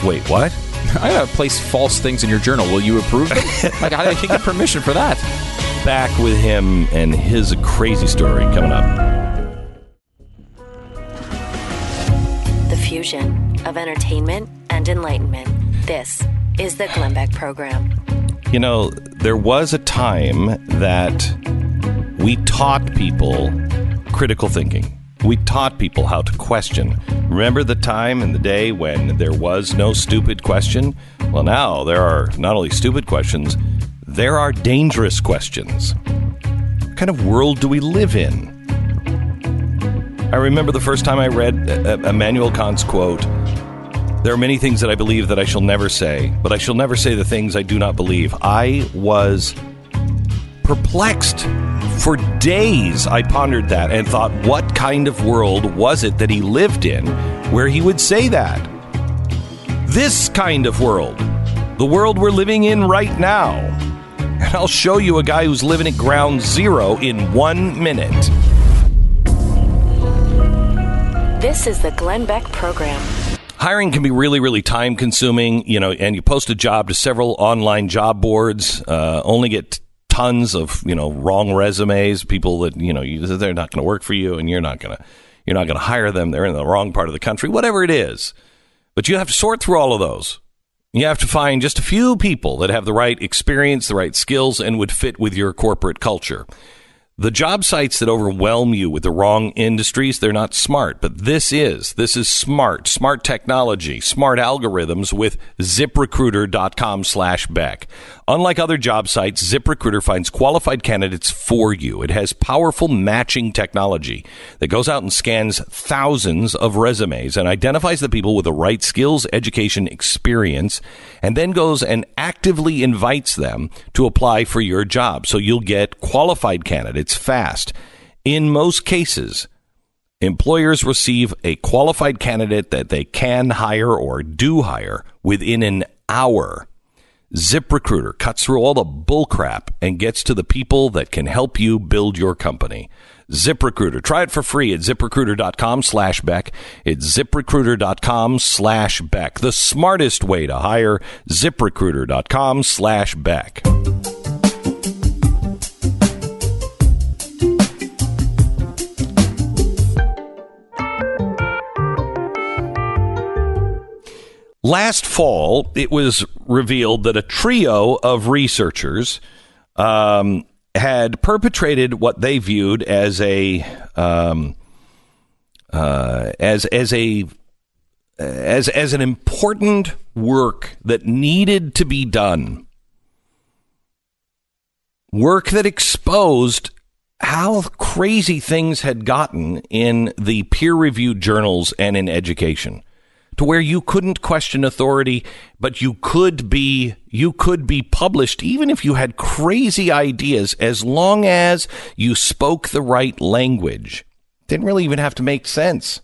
Wait, 0.05 0.21
what? 0.30 0.51
I 1.01 1.09
gotta 1.09 1.27
place 1.27 1.59
false 1.59 1.99
things 1.99 2.23
in 2.23 2.30
your 2.30 2.39
journal. 2.39 2.65
Will 2.67 2.81
you 2.81 2.99
approve 2.99 3.30
them? 3.30 3.38
like, 3.81 3.93
how 3.93 4.03
did 4.03 4.17
I 4.17 4.21
get 4.21 4.41
permission 4.41 4.81
for 4.81 4.93
that? 4.93 5.17
Back 5.84 6.15
with 6.19 6.38
him 6.38 6.88
and 6.91 7.15
his 7.15 7.55
crazy 7.63 8.05
story 8.05 8.43
coming 8.53 8.71
up. 8.71 8.84
The 12.69 12.77
fusion 12.77 13.55
of 13.65 13.75
entertainment 13.75 14.49
and 14.69 14.88
enlightenment. 14.88 15.49
This 15.88 16.23
is 16.59 16.77
the 16.77 16.88
Glenn 16.93 17.13
Beck 17.13 17.31
Program. 17.31 17.91
You 18.51 18.59
know, 18.59 18.91
there 18.91 19.38
was 19.38 19.73
a 19.73 19.80
time 19.80 20.63
that 20.80 21.35
we 22.19 22.35
taught 22.45 22.93
people 22.93 23.51
critical 24.11 24.47
thinking. 24.47 24.97
We 25.24 25.38
taught 25.38 25.80
people 25.80 26.06
how 26.06 26.22
to 26.22 26.38
question. 26.38 27.00
Remember 27.30 27.64
the 27.64 27.76
time 27.76 28.22
and 28.22 28.36
the 28.36 28.40
day 28.40 28.74
when 28.74 29.18
there 29.18 29.32
was 29.32 29.74
no 29.74 29.94
stupid 29.94 30.44
question? 30.44 30.95
Well, 31.32 31.44
now 31.44 31.86
there 31.86 32.02
are 32.02 32.28
not 32.38 32.58
only 32.58 32.70
stupid 32.70 33.06
questions, 33.06 33.56
there 34.06 34.38
are 34.38 34.52
dangerous 34.52 35.22
questions. 35.22 35.95
What 35.95 36.98
kind 36.98 37.10
of 37.10 37.26
world 37.26 37.62
do 37.62 37.70
we 37.70 37.80
live 37.80 38.18
in? 38.18 38.52
I 40.34 40.36
remember 40.36 40.72
the 40.72 40.82
first 40.82 41.06
time 41.06 41.20
I 41.20 41.28
read 41.28 41.70
Immanuel 42.06 42.52
Kant's 42.52 42.84
quote 42.84 43.22
There 44.24 44.34
are 44.34 44.38
many 44.38 44.58
things 44.58 44.82
that 44.82 44.90
I 44.90 44.95
believe 44.95 45.30
that 45.30 45.40
I 45.40 45.45
shall 45.45 45.62
never 45.62 45.88
say, 45.88 46.36
but 46.44 46.52
I 46.52 46.58
shall 46.58 46.76
never 46.76 46.98
say 46.98 47.16
the 47.16 47.24
things 47.24 47.56
I 47.56 47.62
do 47.62 47.80
not 47.80 47.95
believe. 47.95 48.36
I 48.41 48.90
was 48.94 49.56
perplexed. 50.64 51.48
For 51.99 52.18
days, 52.40 53.07
I 53.07 53.22
pondered 53.22 53.69
that 53.69 53.91
and 53.91 54.07
thought, 54.07 54.31
what 54.45 54.76
kind 54.76 55.07
of 55.07 55.26
world 55.26 55.65
was 55.76 56.03
it 56.03 56.18
that 56.18 56.30
he 56.30 56.41
lived 56.41 56.85
in 56.85 57.06
where 57.52 57.68
he 57.68 57.81
would 57.81 57.99
say 58.02 58.27
that? 58.30 58.69
This 59.88 60.30
kind 60.30 60.65
of 60.65 60.81
world. 60.81 61.18
The 61.77 61.85
world 61.85 62.18
we're 62.18 62.31
living 62.31 62.64
in 62.64 62.84
right 62.85 63.19
now. 63.19 63.53
And 64.18 64.56
I'll 64.56 64.68
show 64.68 64.98
you 64.98 65.19
a 65.19 65.23
guy 65.23 65.45
who's 65.45 65.64
living 65.64 65.88
at 65.88 65.98
ground 65.98 66.41
zero 66.41 66.98
in 66.98 67.34
one 67.34 67.81
minute. 67.81 68.30
This 71.41 71.68
is 71.68 71.80
the 71.80 71.91
Glenn 71.91 72.26
Beck 72.26 72.44
Program. 72.52 73.02
Hiring 73.57 73.91
can 73.91 74.03
be 74.03 74.11
really, 74.11 74.40
really 74.40 74.61
time 74.61 74.95
consuming, 74.95 75.68
you 75.68 75.80
know, 75.80 75.91
and 75.91 76.15
you 76.15 76.22
post 76.22 76.49
a 76.49 76.56
job 76.56 76.88
to 76.88 76.94
several 76.94 77.35
online 77.40 77.88
job 77.88 78.22
boards, 78.22 78.81
uh, 78.88 79.22
only 79.23 79.48
get 79.49 79.80
tons 80.14 80.53
of, 80.53 80.84
you 80.85 80.94
know, 80.94 81.11
wrong 81.11 81.53
resumes, 81.53 82.23
people 82.23 82.60
that, 82.60 82.77
you 82.80 82.94
know, 82.94 83.02
you, 83.02 83.26
they're 83.26 83.52
not 83.52 83.72
going 83.72 83.84
to 83.84 83.88
work 83.88 84.03
for 84.03 84.14
you 84.14 84.35
and 84.35 84.48
you're 84.48 84.61
not 84.61 84.80
going 84.80 84.95
to, 84.95 85.03
you're 85.44 85.56
not 85.56 85.65
going 85.65 85.80
to 85.80 85.85
hire 85.85 86.11
them. 86.11 86.30
They're 86.30 86.45
in 86.45 86.53
the 86.53 86.65
wrong 86.65 86.94
part 86.94 87.10
of 87.10 87.14
the 87.14 87.19
country, 87.19 87.49
whatever 87.49 87.84
it 87.84 87.90
is. 87.90 88.35
But 88.94 89.10
you 89.10 89.18
have 89.18 89.27
to 89.27 89.34
sort 89.34 89.64
through 89.64 89.80
all 89.80 89.91
of 89.91 89.99
those. 89.99 90.40
You 90.94 91.07
have 91.07 91.18
to 91.18 91.27
find 91.27 91.64
just 91.64 91.80
a 91.80 91.84
few 91.84 92.15
people 92.15 92.57
that 92.57 92.69
have 92.69 92.85
the 92.85 92.94
right 92.94 93.19
experience, 93.19 93.88
the 93.88 93.95
right 93.95 94.15
skills, 94.15 94.60
and 94.60 94.77
would 94.77 94.91
fit 94.91 95.19
with 95.19 95.34
your 95.34 95.52
corporate 95.52 95.99
culture. 95.99 96.45
The 97.15 97.30
job 97.30 97.64
sites 97.64 97.99
that 97.99 98.10
overwhelm 98.10 98.73
you 98.73 98.90
with 98.90 99.03
the 99.03 99.11
wrong 99.11 99.52
industries, 99.52 100.19
they're 100.19 100.34
not 100.34 100.56
smart, 100.56 100.99
but 100.99 101.19
this 101.19 101.53
is. 101.53 101.94
This 101.94 102.18
is 102.18 102.27
smart, 102.27 102.88
smart 102.88 103.23
technology, 103.23 103.99
smart 104.02 104.40
algorithms 104.40 105.14
with 105.14 105.38
ziprecruiter.com 105.60 107.03
slash 107.03 107.45
Beck. 107.45 107.88
Unlike 108.26 108.60
other 108.60 108.78
job 108.78 109.10
sites, 109.10 109.44
ZipRecruiter 109.44 110.02
finds 110.02 110.30
qualified 110.30 110.82
candidates 110.82 111.30
for 111.30 111.74
you. 111.74 112.02
It 112.02 112.10
has 112.12 112.32
powerful 112.32 112.88
matching 112.88 113.52
technology 113.52 114.26
that 114.60 114.70
goes 114.70 114.88
out 114.88 115.04
and 115.04 115.12
scans 115.12 115.60
thousands 115.66 116.56
of 116.56 116.78
resumes 116.78 117.36
and 117.36 117.50
identifies 117.50 118.00
the 118.00 118.08
people 118.08 118.36
with 118.36 118.45
the 118.45 118.54
right 118.54 118.82
skills, 118.82 119.28
education, 119.34 119.88
experience, 119.88 120.80
and 121.22 121.36
then 121.36 121.52
goes 121.52 121.84
and 121.84 122.06
actively 122.18 122.82
invites 122.82 123.36
them 123.36 123.70
to 123.94 124.06
apply 124.06 124.45
for 124.45 124.62
your 124.62 124.86
job. 124.86 125.28
So 125.28 125.38
you'll 125.38 125.60
get 125.60 126.00
qualified 126.00 126.64
candidates 126.64 127.16
fast. 127.16 127.74
In 128.24 128.50
most 128.50 128.86
cases, 128.86 129.50
employers 130.22 130.86
receive 130.86 131.34
a 131.44 131.58
qualified 131.58 132.22
candidate 132.22 132.72
that 132.72 132.88
they 132.88 133.04
can 133.04 133.50
hire 133.50 133.94
or 133.94 134.24
do 134.24 134.62
hire 134.62 135.04
within 135.24 135.62
an 135.62 135.84
hour. 136.08 136.70
ZipRecruiter 137.35 138.18
cuts 138.18 138.43
through 138.43 138.61
all 138.61 138.76
the 138.76 138.85
bullcrap 138.85 139.69
and 139.81 139.97
gets 139.97 140.23
to 140.23 140.35
the 140.35 140.43
people 140.43 140.91
that 140.91 141.10
can 141.10 141.26
help 141.26 141.60
you 141.60 141.80
build 141.80 142.18
your 142.18 142.35
company. 142.35 142.89
ZipRecruiter. 143.31 144.03
Try 144.03 144.23
it 144.23 144.31
for 144.31 144.43
free 144.43 144.72
at 144.73 144.81
ziprecruiter.com 144.81 145.81
slash 145.81 146.22
Beck. 146.22 146.51
It's 146.85 147.18
ziprecruiter.com 147.18 148.38
slash 148.38 149.01
Beck. 149.01 149.39
The 149.39 149.51
smartest 149.51 150.23
way 150.23 150.45
to 150.45 150.57
hire. 150.57 150.99
ziprecruiter.com 151.30 152.64
slash 152.64 153.15
Beck. 153.15 153.64
Last 164.65 165.06
fall, 165.06 165.73
it 165.76 165.91
was 165.91 166.26
revealed 166.45 167.03
that 167.03 167.18
a 167.18 167.22
trio 167.22 167.95
of 168.02 168.30
researchers 168.30 169.19
um, 169.76 170.45
had 170.73 171.22
perpetrated 171.22 171.95
what 171.95 172.22
they 172.22 172.38
viewed 172.38 172.81
as 172.81 173.19
a 173.19 173.61
um, 173.98 174.56
uh, 175.73 176.31
as 176.40 176.64
as 176.65 176.94
a 176.94 177.26
as 178.18 178.69
as 178.69 178.94
an 178.94 179.02
important 179.02 179.95
work 180.15 180.77
that 180.85 181.06
needed 181.06 181.76
to 181.76 181.84
be 181.84 182.06
done. 182.06 182.65
Work 185.11 185.49
that 185.49 185.65
exposed 185.65 186.69
how 187.19 187.64
crazy 187.64 188.40
things 188.40 188.80
had 188.81 189.06
gotten 189.06 189.57
in 189.69 190.14
the 190.18 190.44
peer 190.44 190.73
reviewed 190.73 191.19
journals 191.19 191.73
and 191.73 191.98
in 191.98 192.07
education 192.07 192.81
to 193.38 193.43
where 193.43 193.60
you 193.60 193.81
couldn't 193.81 194.22
question 194.22 194.64
authority, 194.64 195.26
but 195.60 195.81
you 195.81 195.95
could 195.95 196.49
be 196.49 196.95
you 197.07 197.31
could 197.34 197.68
be 197.68 197.81
published 197.81 198.43
even 198.43 198.69
if 198.69 198.84
you 198.84 198.95
had 198.95 199.18
crazy 199.18 199.91
ideas 199.91 200.53
as 200.55 200.84
long 200.84 201.26
as 201.26 201.68
you 201.95 202.15
spoke 202.15 202.69
the 202.69 202.81
right 202.81 203.19
language. 203.22 204.05
Didn't 204.47 204.65
really 204.65 204.84
even 204.84 204.99
have 204.99 205.15
to 205.15 205.23
make 205.23 205.47
sense. 205.47 206.01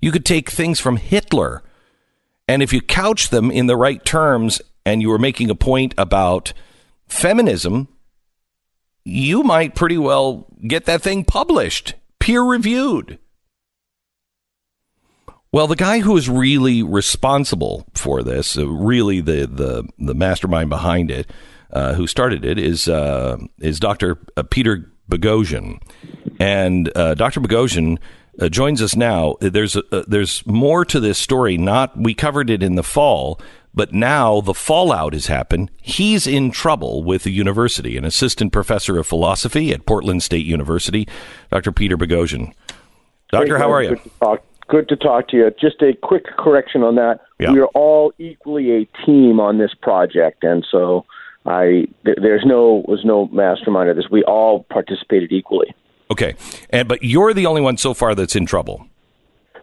You 0.00 0.12
could 0.12 0.24
take 0.24 0.50
things 0.50 0.80
from 0.80 0.96
Hitler 0.96 1.62
and 2.50 2.64
if 2.64 2.72
you 2.72 2.80
couch 2.80 3.28
them 3.28 3.52
in 3.52 3.66
the 3.66 3.76
right 3.76 4.04
terms 4.04 4.60
and 4.84 5.00
you 5.00 5.08
were 5.08 5.20
making 5.20 5.50
a 5.50 5.54
point 5.54 5.94
about 5.96 6.52
feminism, 7.06 7.86
you 9.04 9.44
might 9.44 9.76
pretty 9.76 9.96
well 9.96 10.48
get 10.66 10.84
that 10.86 11.00
thing 11.00 11.24
published, 11.24 11.94
peer 12.18 12.42
reviewed. 12.42 13.20
Well, 15.52 15.66
the 15.66 15.76
guy 15.76 15.98
who 15.98 16.16
is 16.16 16.28
really 16.28 16.82
responsible 16.82 17.84
for 17.94 18.22
this, 18.22 18.56
uh, 18.56 18.68
really 18.68 19.20
the, 19.20 19.46
the, 19.46 19.88
the 19.98 20.14
mastermind 20.14 20.70
behind 20.70 21.10
it, 21.10 21.28
uh, 21.72 21.94
who 21.94 22.06
started 22.06 22.44
it, 22.44 22.58
is 22.58 22.88
uh, 22.88 23.36
is 23.58 23.80
Dr. 23.80 24.16
Peter 24.50 24.90
Boghossian, 25.08 25.80
and 26.38 26.96
uh, 26.96 27.14
Dr. 27.14 27.40
Boghossian 27.40 27.98
uh, 28.40 28.48
joins 28.48 28.80
us 28.80 28.94
now. 28.96 29.36
There's 29.40 29.76
a, 29.76 29.82
uh, 29.92 30.04
there's 30.06 30.46
more 30.46 30.84
to 30.84 31.00
this 31.00 31.18
story. 31.18 31.56
Not 31.56 31.96
we 31.96 32.14
covered 32.14 32.48
it 32.48 32.62
in 32.62 32.76
the 32.76 32.82
fall, 32.82 33.40
but 33.74 33.92
now 33.92 34.40
the 34.40 34.54
fallout 34.54 35.12
has 35.12 35.26
happened. 35.26 35.70
He's 35.80 36.26
in 36.26 36.50
trouble 36.50 37.02
with 37.02 37.24
the 37.24 37.32
university. 37.32 37.96
An 37.96 38.04
assistant 38.04 38.52
professor 38.52 38.98
of 38.98 39.06
philosophy 39.06 39.72
at 39.72 39.86
Portland 39.86 40.22
State 40.22 40.46
University, 40.46 41.08
Dr. 41.50 41.72
Peter 41.72 41.96
Boghossian. 41.96 42.52
Doctor, 43.30 43.58
how 43.58 43.72
are 43.72 43.82
you? 43.82 43.90
Good 43.90 44.02
to 44.02 44.10
talk, 44.20 44.44
good 44.70 44.88
to, 44.88 44.96
talk 44.96 45.28
to 45.28 45.36
you. 45.36 45.50
Just 45.60 45.82
a 45.82 45.92
quick 45.94 46.24
correction 46.38 46.82
on 46.82 46.94
that. 46.94 47.20
Yeah. 47.38 47.52
We 47.52 47.60
are 47.60 47.66
all 47.74 48.12
equally 48.18 48.70
a 48.70 49.04
team 49.04 49.40
on 49.40 49.58
this 49.58 49.74
project, 49.74 50.44
and 50.44 50.64
so 50.70 51.04
I 51.44 51.86
th- 52.04 52.18
there's 52.22 52.44
no 52.46 52.84
was 52.86 53.04
no 53.04 53.26
mastermind 53.26 53.90
of 53.90 53.96
this. 53.96 54.06
We 54.10 54.22
all 54.24 54.64
participated 54.70 55.32
equally. 55.32 55.74
Okay, 56.10 56.34
and 56.70 56.88
but 56.88 57.02
you're 57.02 57.34
the 57.34 57.46
only 57.46 57.60
one 57.60 57.76
so 57.76 57.94
far 57.94 58.14
that's 58.14 58.36
in 58.36 58.46
trouble. 58.46 58.86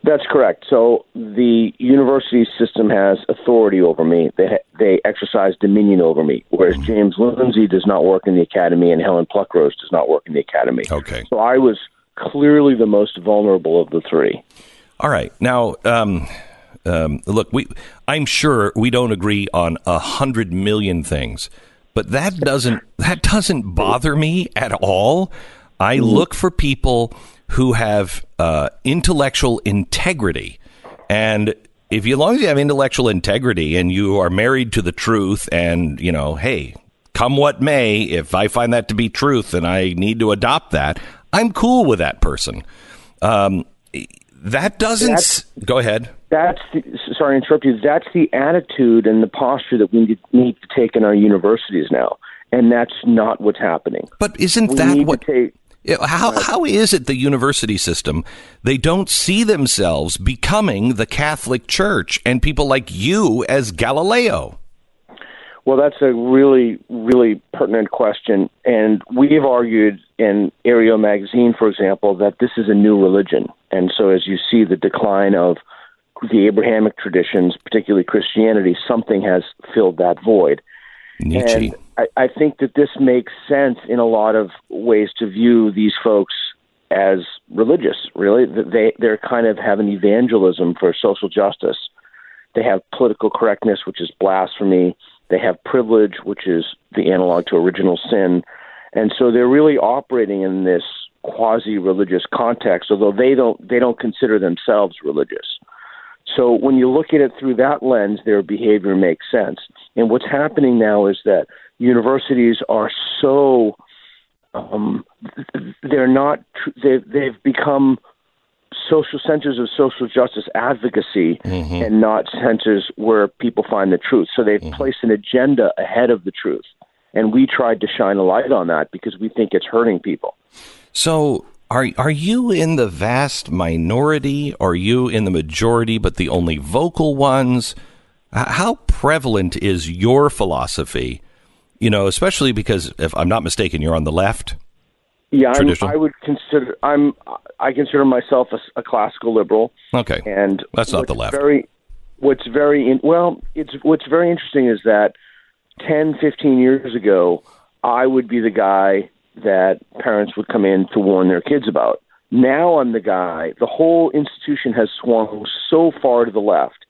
That's 0.03 0.23
correct. 0.29 0.65
So 0.69 1.05
the 1.15 1.73
university 1.79 2.47
system 2.57 2.89
has 2.89 3.17
authority 3.29 3.81
over 3.81 4.03
me. 4.03 4.31
They 4.37 4.59
they 4.79 4.99
exercise 5.05 5.53
dominion 5.59 6.01
over 6.01 6.23
me. 6.23 6.45
Whereas 6.49 6.75
mm-hmm. 6.75 6.85
James 6.85 7.15
Lindsay 7.17 7.67
does 7.67 7.85
not 7.85 8.05
work 8.05 8.27
in 8.27 8.35
the 8.35 8.41
academy, 8.41 8.91
and 8.91 9.01
Helen 9.01 9.25
Pluckrose 9.25 9.77
does 9.81 9.91
not 9.91 10.07
work 10.07 10.23
in 10.25 10.33
the 10.33 10.39
academy. 10.39 10.83
Okay. 10.91 11.23
So 11.29 11.39
I 11.39 11.57
was 11.57 11.77
clearly 12.15 12.75
the 12.75 12.85
most 12.85 13.17
vulnerable 13.19 13.81
of 13.81 13.89
the 13.89 14.01
three. 14.09 14.43
All 14.99 15.09
right. 15.09 15.31
Now, 15.39 15.75
um, 15.85 16.27
um, 16.85 17.21
look, 17.25 17.51
we 17.51 17.67
I'm 18.07 18.25
sure 18.25 18.71
we 18.75 18.89
don't 18.89 19.11
agree 19.11 19.47
on 19.53 19.77
a 19.85 19.99
hundred 19.99 20.51
million 20.51 21.03
things, 21.03 21.49
but 21.93 22.11
that 22.11 22.37
doesn't 22.37 22.83
that 22.97 23.21
doesn't 23.21 23.75
bother 23.75 24.15
me 24.15 24.49
at 24.55 24.73
all. 24.73 25.31
I 25.79 25.97
look 25.97 26.33
for 26.33 26.49
people 26.49 27.13
who 27.51 27.73
have 27.73 28.25
uh, 28.39 28.69
intellectual 28.83 29.59
integrity, 29.59 30.59
and 31.09 31.53
if 31.91 32.05
you, 32.05 32.15
as 32.15 32.19
long 32.19 32.35
as 32.35 32.41
you 32.41 32.47
have 32.47 32.57
intellectual 32.57 33.09
integrity 33.09 33.77
and 33.77 33.91
you 33.91 34.17
are 34.17 34.31
married 34.31 34.73
to 34.73 34.81
the 34.81 34.91
truth, 34.91 35.47
and 35.51 35.99
you 35.99 36.11
know, 36.11 36.35
hey, 36.35 36.73
come 37.13 37.37
what 37.37 37.61
may, 37.61 38.01
if 38.01 38.33
I 38.33 38.47
find 38.47 38.73
that 38.73 38.87
to 38.87 38.95
be 38.95 39.09
truth 39.09 39.53
and 39.53 39.65
I 39.67 39.93
need 39.93 40.19
to 40.19 40.31
adopt 40.31 40.71
that, 40.71 40.99
I'm 41.31 41.51
cool 41.51 41.85
with 41.85 41.99
that 41.99 42.21
person. 42.21 42.63
Um, 43.21 43.65
that 44.43 44.79
doesn't. 44.79 45.07
That's- 45.07 45.45
go 45.65 45.77
ahead. 45.79 46.09
That's 46.29 46.61
the, 46.73 46.83
sorry 47.17 47.39
to 47.39 47.45
interrupt 47.45 47.63
you. 47.65 47.79
That's 47.81 48.07
the 48.13 48.31
attitude 48.33 49.07
and 49.07 49.23
the 49.23 49.27
posture 49.27 49.77
that 49.77 49.93
we 49.93 50.17
need, 50.33 50.55
to 50.61 50.67
take 50.75 50.95
in 50.95 51.03
our 51.05 51.15
universities 51.15 51.87
now, 51.89 52.17
and 52.51 52.69
that's 52.71 52.93
not 53.05 53.39
what's 53.39 53.59
happening. 53.59 54.09
But 54.19 54.37
isn't 54.39 54.67
We 54.69 54.75
that 54.75 54.97
what? 55.05 55.21
take- 55.21 55.53
How 56.01 56.37
how 56.41 56.65
is 56.65 56.93
it 56.93 57.05
the 57.07 57.15
university 57.15 57.77
system 57.77 58.25
they 58.61 58.77
don't 58.77 59.09
see 59.09 59.45
themselves 59.45 60.17
becoming 60.17 60.95
the 60.95 61.05
Catholic 61.05 61.67
Church 61.67 62.19
and 62.25 62.41
people 62.41 62.67
like 62.67 62.93
you 62.93 63.45
as 63.47 63.71
Galileo? 63.71 64.59
Well, 65.67 65.75
that's 65.75 66.01
a 66.01 66.13
really, 66.13 66.79
really 66.87 67.41
pertinent 67.53 67.91
question. 67.91 68.49
And 68.63 69.01
we 69.13 69.33
have 69.33 69.43
argued 69.43 69.99
in 70.17 70.49
Areo 70.63 70.97
magazine, 70.97 71.53
for 71.59 71.67
example, 71.67 72.15
that 72.19 72.35
this 72.39 72.51
is 72.55 72.69
a 72.69 72.73
new 72.73 72.97
religion. 72.97 73.47
And 73.69 73.91
so 73.95 74.07
as 74.07 74.25
you 74.25 74.37
see 74.49 74.63
the 74.63 74.77
decline 74.77 75.35
of 75.35 75.57
the 76.31 76.47
Abrahamic 76.47 76.97
traditions, 76.97 77.57
particularly 77.65 78.05
Christianity, 78.05 78.77
something 78.87 79.21
has 79.23 79.43
filled 79.73 79.97
that 79.97 80.23
void. 80.23 80.61
Nietzsche. 81.19 81.67
And 81.67 81.75
I, 81.97 82.23
I 82.23 82.27
think 82.29 82.59
that 82.59 82.75
this 82.75 82.91
makes 82.97 83.33
sense 83.49 83.79
in 83.89 83.99
a 83.99 84.05
lot 84.05 84.35
of 84.35 84.51
ways 84.69 85.09
to 85.19 85.29
view 85.29 85.73
these 85.73 85.93
folks 86.01 86.33
as 86.91 87.19
religious, 87.51 87.97
really. 88.15 88.45
They, 88.45 88.93
they're 88.99 89.17
kind 89.17 89.45
of 89.45 89.57
have 89.57 89.81
an 89.81 89.89
evangelism 89.89 90.75
for 90.79 90.95
social 90.97 91.27
justice. 91.27 91.89
They 92.55 92.63
have 92.63 92.79
political 92.95 93.29
correctness, 93.29 93.79
which 93.85 93.99
is 93.99 94.09
blasphemy. 94.17 94.95
They 95.29 95.39
have 95.39 95.61
privilege, 95.63 96.15
which 96.23 96.47
is 96.47 96.65
the 96.95 97.11
analog 97.11 97.45
to 97.47 97.55
original 97.55 97.99
sin. 98.09 98.43
And 98.93 99.13
so 99.17 99.31
they're 99.31 99.47
really 99.47 99.77
operating 99.77 100.41
in 100.41 100.63
this 100.63 100.83
quasi 101.23 101.77
religious 101.77 102.23
context, 102.33 102.89
although 102.89 103.11
they 103.11 103.35
don't 103.35 103.67
they 103.67 103.79
don't 103.79 103.99
consider 103.99 104.39
themselves 104.39 104.97
religious. 105.03 105.59
So 106.35 106.51
when 106.51 106.75
you 106.75 106.89
look 106.89 107.07
at 107.13 107.21
it 107.21 107.31
through 107.39 107.55
that 107.55 107.83
lens, 107.83 108.19
their 108.25 108.41
behavior 108.41 108.95
makes 108.95 109.25
sense. 109.31 109.59
And 109.95 110.09
what's 110.09 110.29
happening 110.29 110.77
now 110.77 111.07
is 111.07 111.17
that 111.25 111.47
universities 111.79 112.57
are 112.69 112.91
so 113.21 113.75
um, 114.53 115.05
they're 115.83 116.07
not 116.07 116.39
they've 116.81 117.05
they've 117.07 117.41
become 117.43 117.97
social 118.89 119.19
centers 119.25 119.59
of 119.59 119.69
social 119.75 120.07
justice 120.07 120.45
advocacy 120.55 121.39
mm-hmm. 121.43 121.83
and 121.83 122.01
not 122.01 122.25
centers 122.31 122.91
where 122.95 123.27
people 123.27 123.65
find 123.69 123.91
the 123.91 123.97
truth. 123.97 124.27
So 124.35 124.43
they've 124.43 124.61
mm-hmm. 124.61 124.75
placed 124.75 124.97
an 125.03 125.11
agenda 125.11 125.71
ahead 125.77 126.09
of 126.09 126.23
the 126.23 126.31
truth. 126.31 126.65
And 127.13 127.33
we 127.33 127.47
tried 127.47 127.81
to 127.81 127.87
shine 127.87 128.17
a 128.17 128.23
light 128.23 128.51
on 128.51 128.67
that 128.67 128.91
because 128.91 129.17
we 129.19 129.29
think 129.29 129.49
it's 129.53 129.65
hurting 129.65 129.99
people. 129.99 130.35
So 130.93 131.45
are 131.69 131.87
are 131.97 132.11
you 132.11 132.51
in 132.51 132.75
the 132.75 132.87
vast 132.87 133.51
minority? 133.51 134.53
Are 134.59 134.75
you 134.75 135.07
in 135.07 135.25
the 135.25 135.31
majority, 135.31 135.97
but 135.97 136.15
the 136.15 136.29
only 136.29 136.57
vocal 136.57 137.15
ones? 137.15 137.75
How 138.31 138.75
prevalent 138.87 139.55
is 139.57 139.89
your 139.89 140.29
philosophy? 140.29 141.21
You 141.79 141.89
know, 141.89 142.07
especially 142.07 142.51
because 142.51 142.93
if 142.97 143.15
I'm 143.15 143.29
not 143.29 143.43
mistaken, 143.43 143.81
you're 143.81 143.95
on 143.95 144.03
the 144.03 144.11
left. 144.11 144.55
Yeah, 145.31 145.51
I'm, 145.55 145.73
I 145.81 145.95
would 145.95 146.13
consider 146.23 146.77
I'm 146.83 147.13
I 147.59 147.73
consider 147.73 148.05
myself 148.05 148.47
a, 148.51 148.59
a 148.79 148.83
classical 148.83 149.33
liberal. 149.33 149.73
Okay, 149.93 150.21
and 150.25 150.63
That's 150.73 150.91
not 150.91 151.07
the 151.07 151.15
left. 151.15 151.33
Very, 151.33 151.67
what's 152.17 152.47
very 152.47 152.89
in, 152.89 152.99
well, 153.03 153.41
it's 153.53 153.73
what's 153.81 154.07
very 154.07 154.31
interesting 154.31 154.67
is 154.67 154.79
that 154.85 155.13
10, 155.85 156.17
15 156.21 156.59
years 156.59 156.95
ago, 156.95 157.43
I 157.83 158.07
would 158.07 158.27
be 158.27 158.39
the 158.39 158.49
guy 158.49 159.09
that 159.43 159.79
parents 159.99 160.35
would 160.37 160.47
come 160.47 160.65
in 160.65 160.87
to 160.93 160.99
warn 160.99 161.27
their 161.27 161.41
kids 161.41 161.67
about. 161.67 162.01
Now 162.31 162.79
I'm 162.79 162.93
the 162.93 162.99
guy. 162.99 163.53
The 163.59 163.67
whole 163.67 164.11
institution 164.11 164.73
has 164.73 164.89
swung 165.01 165.45
so 165.69 165.91
far 166.01 166.25
to 166.25 166.31
the 166.31 166.39
left 166.39 166.85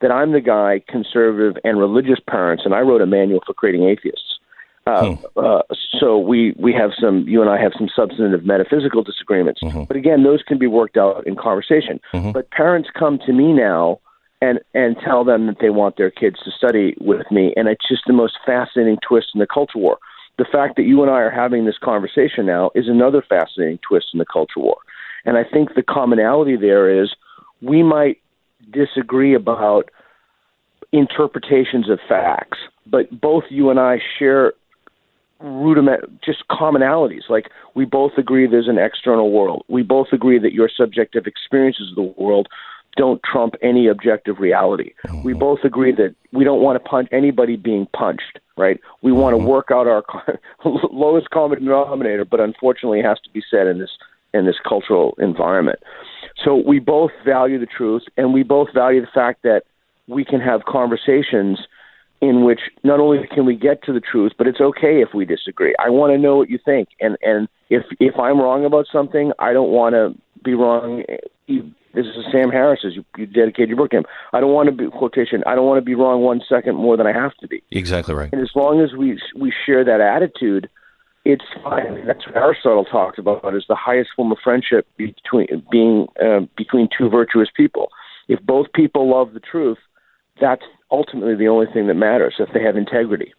that 0.00 0.10
I'm 0.10 0.32
the 0.32 0.40
guy, 0.40 0.82
conservative 0.88 1.60
and 1.62 1.78
religious 1.78 2.18
parents, 2.26 2.64
and 2.64 2.74
I 2.74 2.80
wrote 2.80 3.02
a 3.02 3.06
manual 3.06 3.40
for 3.46 3.52
creating 3.52 3.84
atheists. 3.84 4.38
Uh, 4.86 5.16
uh, 5.36 5.62
so 6.00 6.18
we 6.18 6.54
we 6.58 6.72
have 6.72 6.90
some. 7.00 7.28
You 7.28 7.42
and 7.42 7.50
I 7.50 7.60
have 7.60 7.72
some 7.76 7.88
substantive 7.94 8.44
metaphysical 8.44 9.02
disagreements, 9.02 9.60
but 9.86 9.96
again, 9.96 10.22
those 10.22 10.42
can 10.42 10.58
be 10.58 10.66
worked 10.66 10.96
out 10.96 11.26
in 11.26 11.36
conversation. 11.36 12.00
But 12.32 12.50
parents 12.50 12.88
come 12.98 13.18
to 13.26 13.32
me 13.32 13.52
now 13.52 14.00
and 14.40 14.60
and 14.74 14.96
tell 15.04 15.24
them 15.24 15.46
that 15.46 15.56
they 15.60 15.70
want 15.70 15.96
their 15.96 16.10
kids 16.10 16.36
to 16.44 16.50
study 16.50 16.96
with 17.00 17.30
me, 17.30 17.52
and 17.56 17.68
it's 17.68 17.86
just 17.88 18.02
the 18.06 18.12
most 18.12 18.38
fascinating 18.44 18.98
twist 19.06 19.28
in 19.34 19.40
the 19.40 19.46
culture 19.46 19.78
war. 19.78 19.98
The 20.38 20.46
fact 20.50 20.76
that 20.76 20.84
you 20.84 21.02
and 21.02 21.10
I 21.10 21.20
are 21.20 21.30
having 21.30 21.66
this 21.66 21.76
conversation 21.78 22.46
now 22.46 22.70
is 22.74 22.88
another 22.88 23.22
fascinating 23.28 23.78
twist 23.86 24.06
in 24.14 24.18
the 24.18 24.26
culture 24.26 24.60
war, 24.60 24.78
and 25.24 25.36
I 25.36 25.44
think 25.44 25.74
the 25.74 25.82
commonality 25.82 26.56
there 26.56 27.02
is 27.02 27.10
we 27.60 27.82
might 27.82 28.18
disagree 28.72 29.34
about 29.34 29.90
interpretations 30.92 31.90
of 31.90 31.98
facts, 32.08 32.58
but 32.86 33.20
both 33.20 33.44
you 33.50 33.70
and 33.70 33.78
I 33.78 33.98
share 34.18 34.54
rudiment 35.40 36.22
just 36.22 36.44
commonalities. 36.50 37.28
Like 37.28 37.50
we 37.74 37.84
both 37.84 38.12
agree 38.16 38.46
there's 38.46 38.68
an 38.68 38.78
external 38.78 39.30
world. 39.30 39.64
We 39.68 39.82
both 39.82 40.08
agree 40.12 40.38
that 40.38 40.52
your 40.52 40.70
subjective 40.74 41.26
experiences 41.26 41.90
of 41.90 41.96
the 41.96 42.22
world 42.22 42.48
don't 42.96 43.22
trump 43.22 43.54
any 43.62 43.86
objective 43.86 44.40
reality. 44.40 44.92
Oh. 45.08 45.22
We 45.22 45.32
both 45.32 45.60
agree 45.62 45.92
that 45.92 46.14
we 46.32 46.44
don't 46.44 46.60
want 46.60 46.82
to 46.82 46.88
punch 46.88 47.08
anybody 47.12 47.56
being 47.56 47.86
punched 47.96 48.38
right? 48.60 48.78
We 49.00 49.10
want 49.10 49.32
to 49.32 49.38
mm-hmm. 49.38 49.46
work 49.46 49.68
out 49.72 49.86
our 49.86 50.04
lowest 50.92 51.30
common 51.30 51.64
denominator 51.64 52.24
but 52.24 52.40
unfortunately 52.40 53.00
it 53.00 53.04
has 53.06 53.18
to 53.20 53.30
be 53.30 53.42
said 53.50 53.66
in 53.66 53.78
this 53.78 53.90
in 54.32 54.46
this 54.46 54.56
cultural 54.68 55.16
environment. 55.18 55.80
So 56.44 56.54
we 56.54 56.78
both 56.78 57.10
value 57.24 57.58
the 57.58 57.66
truth 57.66 58.02
and 58.16 58.32
we 58.32 58.42
both 58.44 58.68
value 58.72 59.00
the 59.00 59.08
fact 59.12 59.42
that 59.42 59.62
we 60.06 60.24
can 60.24 60.40
have 60.40 60.64
conversations 60.66 61.58
in 62.20 62.44
which 62.44 62.60
not 62.84 63.00
only 63.00 63.26
can 63.26 63.46
we 63.46 63.56
get 63.56 63.82
to 63.84 63.92
the 63.92 64.00
truth, 64.00 64.32
but 64.36 64.46
it's 64.46 64.60
okay 64.60 65.00
if 65.00 65.14
we 65.14 65.24
disagree. 65.24 65.74
I 65.78 65.88
want 65.88 66.12
to 66.12 66.18
know 66.18 66.36
what 66.36 66.50
you 66.50 66.58
think, 66.64 66.88
and 67.00 67.16
and 67.22 67.48
if 67.70 67.84
if 67.98 68.18
I'm 68.18 68.38
wrong 68.38 68.64
about 68.64 68.86
something, 68.92 69.32
I 69.38 69.52
don't 69.52 69.70
want 69.70 69.94
to 69.94 70.14
be 70.44 70.54
wrong. 70.54 71.04
This 71.92 72.06
is 72.06 72.24
Sam 72.30 72.50
Harris, 72.50 72.80
as 72.86 72.94
you, 72.94 73.04
you 73.16 73.26
dedicated 73.26 73.70
your 73.70 73.76
book 73.76 73.90
to 73.90 73.98
him. 73.98 74.04
I 74.32 74.40
don't 74.40 74.52
want 74.52 74.68
to 74.68 74.72
be 74.72 74.88
quotation. 74.90 75.42
I 75.44 75.56
don't 75.56 75.66
want 75.66 75.78
to 75.78 75.84
be 75.84 75.96
wrong 75.96 76.20
one 76.20 76.40
second 76.48 76.76
more 76.76 76.96
than 76.96 77.06
I 77.06 77.12
have 77.12 77.34
to 77.38 77.48
be. 77.48 77.62
Exactly 77.72 78.14
right. 78.14 78.32
And 78.32 78.40
as 78.40 78.50
long 78.54 78.80
as 78.80 78.92
we 78.92 79.20
we 79.34 79.52
share 79.66 79.84
that 79.84 80.00
attitude, 80.00 80.68
it's 81.24 81.44
fine. 81.62 82.06
That's 82.06 82.26
what 82.26 82.36
Aristotle 82.36 82.84
talked 82.84 83.18
about 83.18 83.54
is 83.54 83.64
the 83.68 83.74
highest 83.74 84.10
form 84.14 84.30
of 84.30 84.38
friendship 84.42 84.86
between 84.96 85.46
being 85.70 86.06
uh, 86.22 86.40
between 86.56 86.88
two 86.96 87.08
virtuous 87.08 87.48
people. 87.56 87.90
If 88.28 88.40
both 88.42 88.72
people 88.72 89.10
love 89.10 89.32
the 89.32 89.40
truth, 89.40 89.78
that's 90.40 90.62
ultimately 90.90 91.34
the 91.34 91.48
only 91.48 91.66
thing 91.66 91.86
that 91.86 91.94
matters. 91.94 92.34
If 92.38 92.52
they 92.52 92.62
have 92.62 92.76
integrity. 92.76 93.32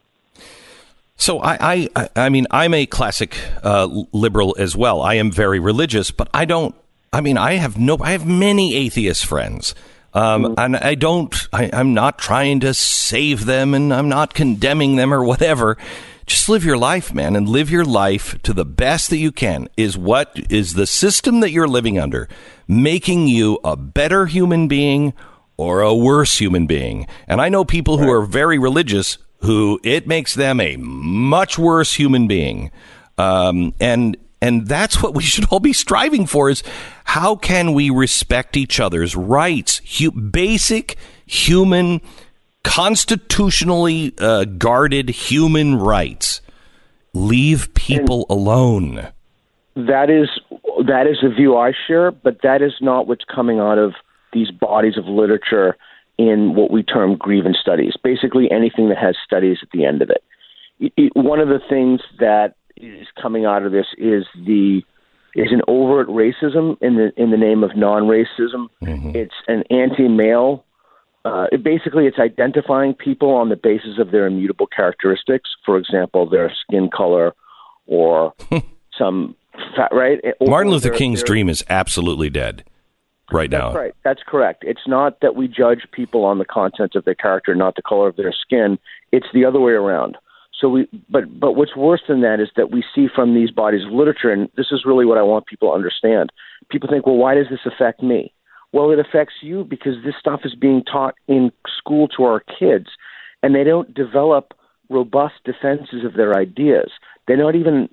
So 1.16 1.40
I, 1.40 1.88
I, 1.96 2.10
I 2.16 2.30
mean, 2.30 2.48
I'm 2.50 2.74
a 2.74 2.88
classic 2.88 3.38
uh, 3.64 3.88
liberal 4.12 4.56
as 4.58 4.76
well. 4.76 5.04
I 5.04 5.16
am 5.16 5.32
very 5.32 5.60
religious, 5.60 6.10
but 6.10 6.28
I 6.34 6.46
don't, 6.46 6.74
I 7.14 7.22
mean, 7.22 7.38
I 7.38 7.54
have 7.54 7.78
no, 7.78 7.98
I 8.02 8.14
have 8.14 8.26
many 8.26 8.74
atheist 8.76 9.26
friends. 9.28 9.76
Um, 10.16 10.56
and 10.58 10.76
I 10.76 10.96
don't, 10.96 11.34
I, 11.54 11.70
I'm 11.72 11.94
not 11.94 12.18
trying 12.18 12.62
to 12.62 12.74
save 12.74 13.46
them 13.46 13.76
and 13.76 13.94
I'm 13.94 14.10
not 14.10 14.34
condemning 14.34 14.96
them 14.96 15.14
or 15.14 15.24
whatever. 15.24 15.78
Just 16.26 16.50
live 16.50 16.66
your 16.66 16.78
life, 16.78 17.14
man, 17.14 17.36
and 17.36 17.48
live 17.48 17.70
your 17.70 17.86
life 17.86 18.42
to 18.42 18.52
the 18.52 18.66
best 18.66 19.10
that 19.12 19.18
you 19.18 19.32
can. 19.32 19.70
Is 19.78 19.98
what 19.98 20.40
is 20.50 20.74
the 20.74 20.88
system 20.88 21.42
that 21.42 21.52
you're 21.52 21.68
living 21.68 22.00
under 22.00 22.30
making 22.68 23.28
you 23.28 23.60
a 23.64 23.76
better 23.76 24.26
human 24.26 24.68
being 24.68 25.14
or 25.62 25.82
a 25.82 25.94
worse 25.94 26.40
human 26.40 26.66
being? 26.66 27.08
And 27.28 27.42
I 27.42 27.50
know 27.50 27.64
people 27.64 27.98
who 27.98 28.10
are 28.12 28.24
very 28.24 28.58
religious 28.58 29.18
who 29.42 29.80
it 29.84 30.08
makes 30.08 30.36
them 30.36 30.60
a 30.60 30.78
much 30.78 31.58
worse 31.58 31.94
human 31.94 32.28
being. 32.28 32.72
Um, 33.18 33.74
and 33.80 34.18
and 34.42 34.68
that's 34.68 35.04
what 35.04 35.14
we 35.14 35.24
should 35.32 35.46
all 35.46 35.60
be 35.60 35.74
striving 35.74 36.26
for 36.26 36.50
is 36.50 36.64
how 37.06 37.36
can 37.36 37.74
we 37.74 37.90
respect 37.90 38.58
each 38.58 38.80
other's 38.80 39.16
rights 39.16 39.82
hu- 39.98 40.12
basic 40.12 40.98
human 41.26 42.02
constitutionally 42.64 44.14
uh, 44.20 44.46
guarded 44.46 45.10
human 45.10 45.76
rights 45.76 46.42
leave 47.14 47.74
people 47.74 48.26
alone 48.30 49.08
That 49.76 50.10
is 50.10 50.30
that 50.86 51.08
is 51.08 51.18
a 51.24 51.30
view 51.30 51.58
I 51.58 51.72
share, 51.88 52.12
but 52.12 52.42
that 52.44 52.62
is 52.62 52.74
not 52.82 53.08
what's 53.08 53.24
coming 53.24 53.60
out 53.60 53.78
of 53.78 53.94
these 54.34 54.52
bodies 54.52 54.98
of 54.98 55.06
literature 55.06 55.76
in 56.18 56.54
what 56.56 56.72
we 56.72 56.84
term 56.84 57.16
grievance 57.16 57.58
studies. 57.60 57.94
Basically, 58.04 58.50
anything 58.52 58.90
that 58.90 58.98
has 58.98 59.16
studies 59.26 59.58
at 59.62 59.70
the 59.72 59.86
end 59.86 60.02
of 60.02 60.10
it. 60.10 60.24
It- 60.80 60.94
it- 60.98 61.16
one 61.16 61.40
of 61.40 61.48
the 61.50 61.60
things 61.70 62.02
that 62.20 62.56
is 62.78 63.08
coming 63.22 63.46
out 63.46 63.64
of 63.64 63.72
this 63.72 63.88
is 63.98 64.26
the 64.46 64.84
is 65.34 65.52
an 65.54 65.62
overt 65.70 66.08
racism 66.10 66.78
in 66.82 66.96
the 66.96 67.14
in 67.16 67.32
the 67.32 67.38
name 67.38 67.64
of 67.64 67.76
non-racism. 67.76 68.68
It's 69.16 69.34
an 69.48 69.64
anti-male. 69.70 70.66
Uh, 71.24 71.48
it 71.52 71.64
basically, 71.64 72.06
it's 72.08 72.18
identifying 72.20 72.94
people 72.96 73.30
on 73.30 73.50
the 73.50 73.56
basis 73.56 73.98
of 74.00 74.12
their 74.12 74.26
immutable 74.28 74.66
characteristics. 74.68 75.50
For 75.66 75.78
example, 75.78 76.26
their 76.28 76.52
skin 76.66 76.90
color 76.90 77.34
or 77.88 78.34
some 78.98 79.36
fat, 79.76 79.90
right? 79.94 80.20
Martin 80.42 80.72
luther 80.72 80.90
their- 80.90 80.98
king's 80.98 81.20
their- 81.22 81.28
dream 81.28 81.48
is 81.50 81.64
absolutely 81.70 82.30
dead 82.30 82.64
right 83.32 83.50
now 83.50 83.68
That's 83.68 83.76
right. 83.76 83.96
That's 84.04 84.22
correct. 84.26 84.64
It's 84.66 84.88
not 84.88 85.20
that 85.22 85.36
we 85.36 85.48
judge 85.48 85.88
people 85.92 86.26
on 86.26 86.40
the 86.40 86.46
content 86.46 86.96
of 86.96 87.06
their 87.06 87.16
character, 87.16 87.56
not 87.56 87.76
the 87.76 87.82
color 87.82 88.08
of 88.08 88.16
their 88.16 88.34
skin. 88.34 88.78
It's 89.12 89.28
the 89.34 89.46
other 89.46 89.60
way 89.60 89.74
around. 89.74 90.18
So 90.60 90.70
we, 90.70 90.88
but 91.10 91.40
but 91.40 91.54
what's 91.54 91.76
worse 91.76 92.02
than 92.08 92.22
that 92.22 92.40
is 92.40 92.50
that 92.56 92.72
we 92.72 92.84
see 92.94 93.08
from 93.14 93.34
these 93.34 93.50
bodies 93.50 93.86
of 93.86 93.92
literature, 93.92 94.32
and 94.32 94.50
this 94.56 94.68
is 94.72 94.86
really 94.86 95.06
what 95.06 95.18
I 95.18 95.24
want 95.24 95.48
people 95.48 95.70
to 95.70 95.76
understand. 95.76 96.32
People 96.70 96.88
think, 96.90 97.06
well, 97.08 97.16
why 97.16 97.34
does 97.34 97.48
this 97.50 97.66
affect 97.66 98.04
me? 98.04 98.32
Well, 98.72 98.92
it 98.92 99.00
affects 99.00 99.36
you 99.42 99.64
because 99.64 99.96
this 100.06 100.16
stuff 100.20 100.42
is 100.44 100.56
being 100.56 100.84
taught 100.84 101.16
in 101.28 101.52
school 101.78 102.08
to 102.10 102.24
our 102.24 102.42
kids, 102.42 102.88
and 103.42 103.56
they 103.56 103.64
don't 103.64 103.94
develop 103.94 104.54
robust 104.90 105.36
defenses 105.44 106.06
of 106.06 106.14
their 106.14 106.38
ideas. 106.38 106.92
They're 107.28 107.38
not 107.38 107.56
even 107.56 107.90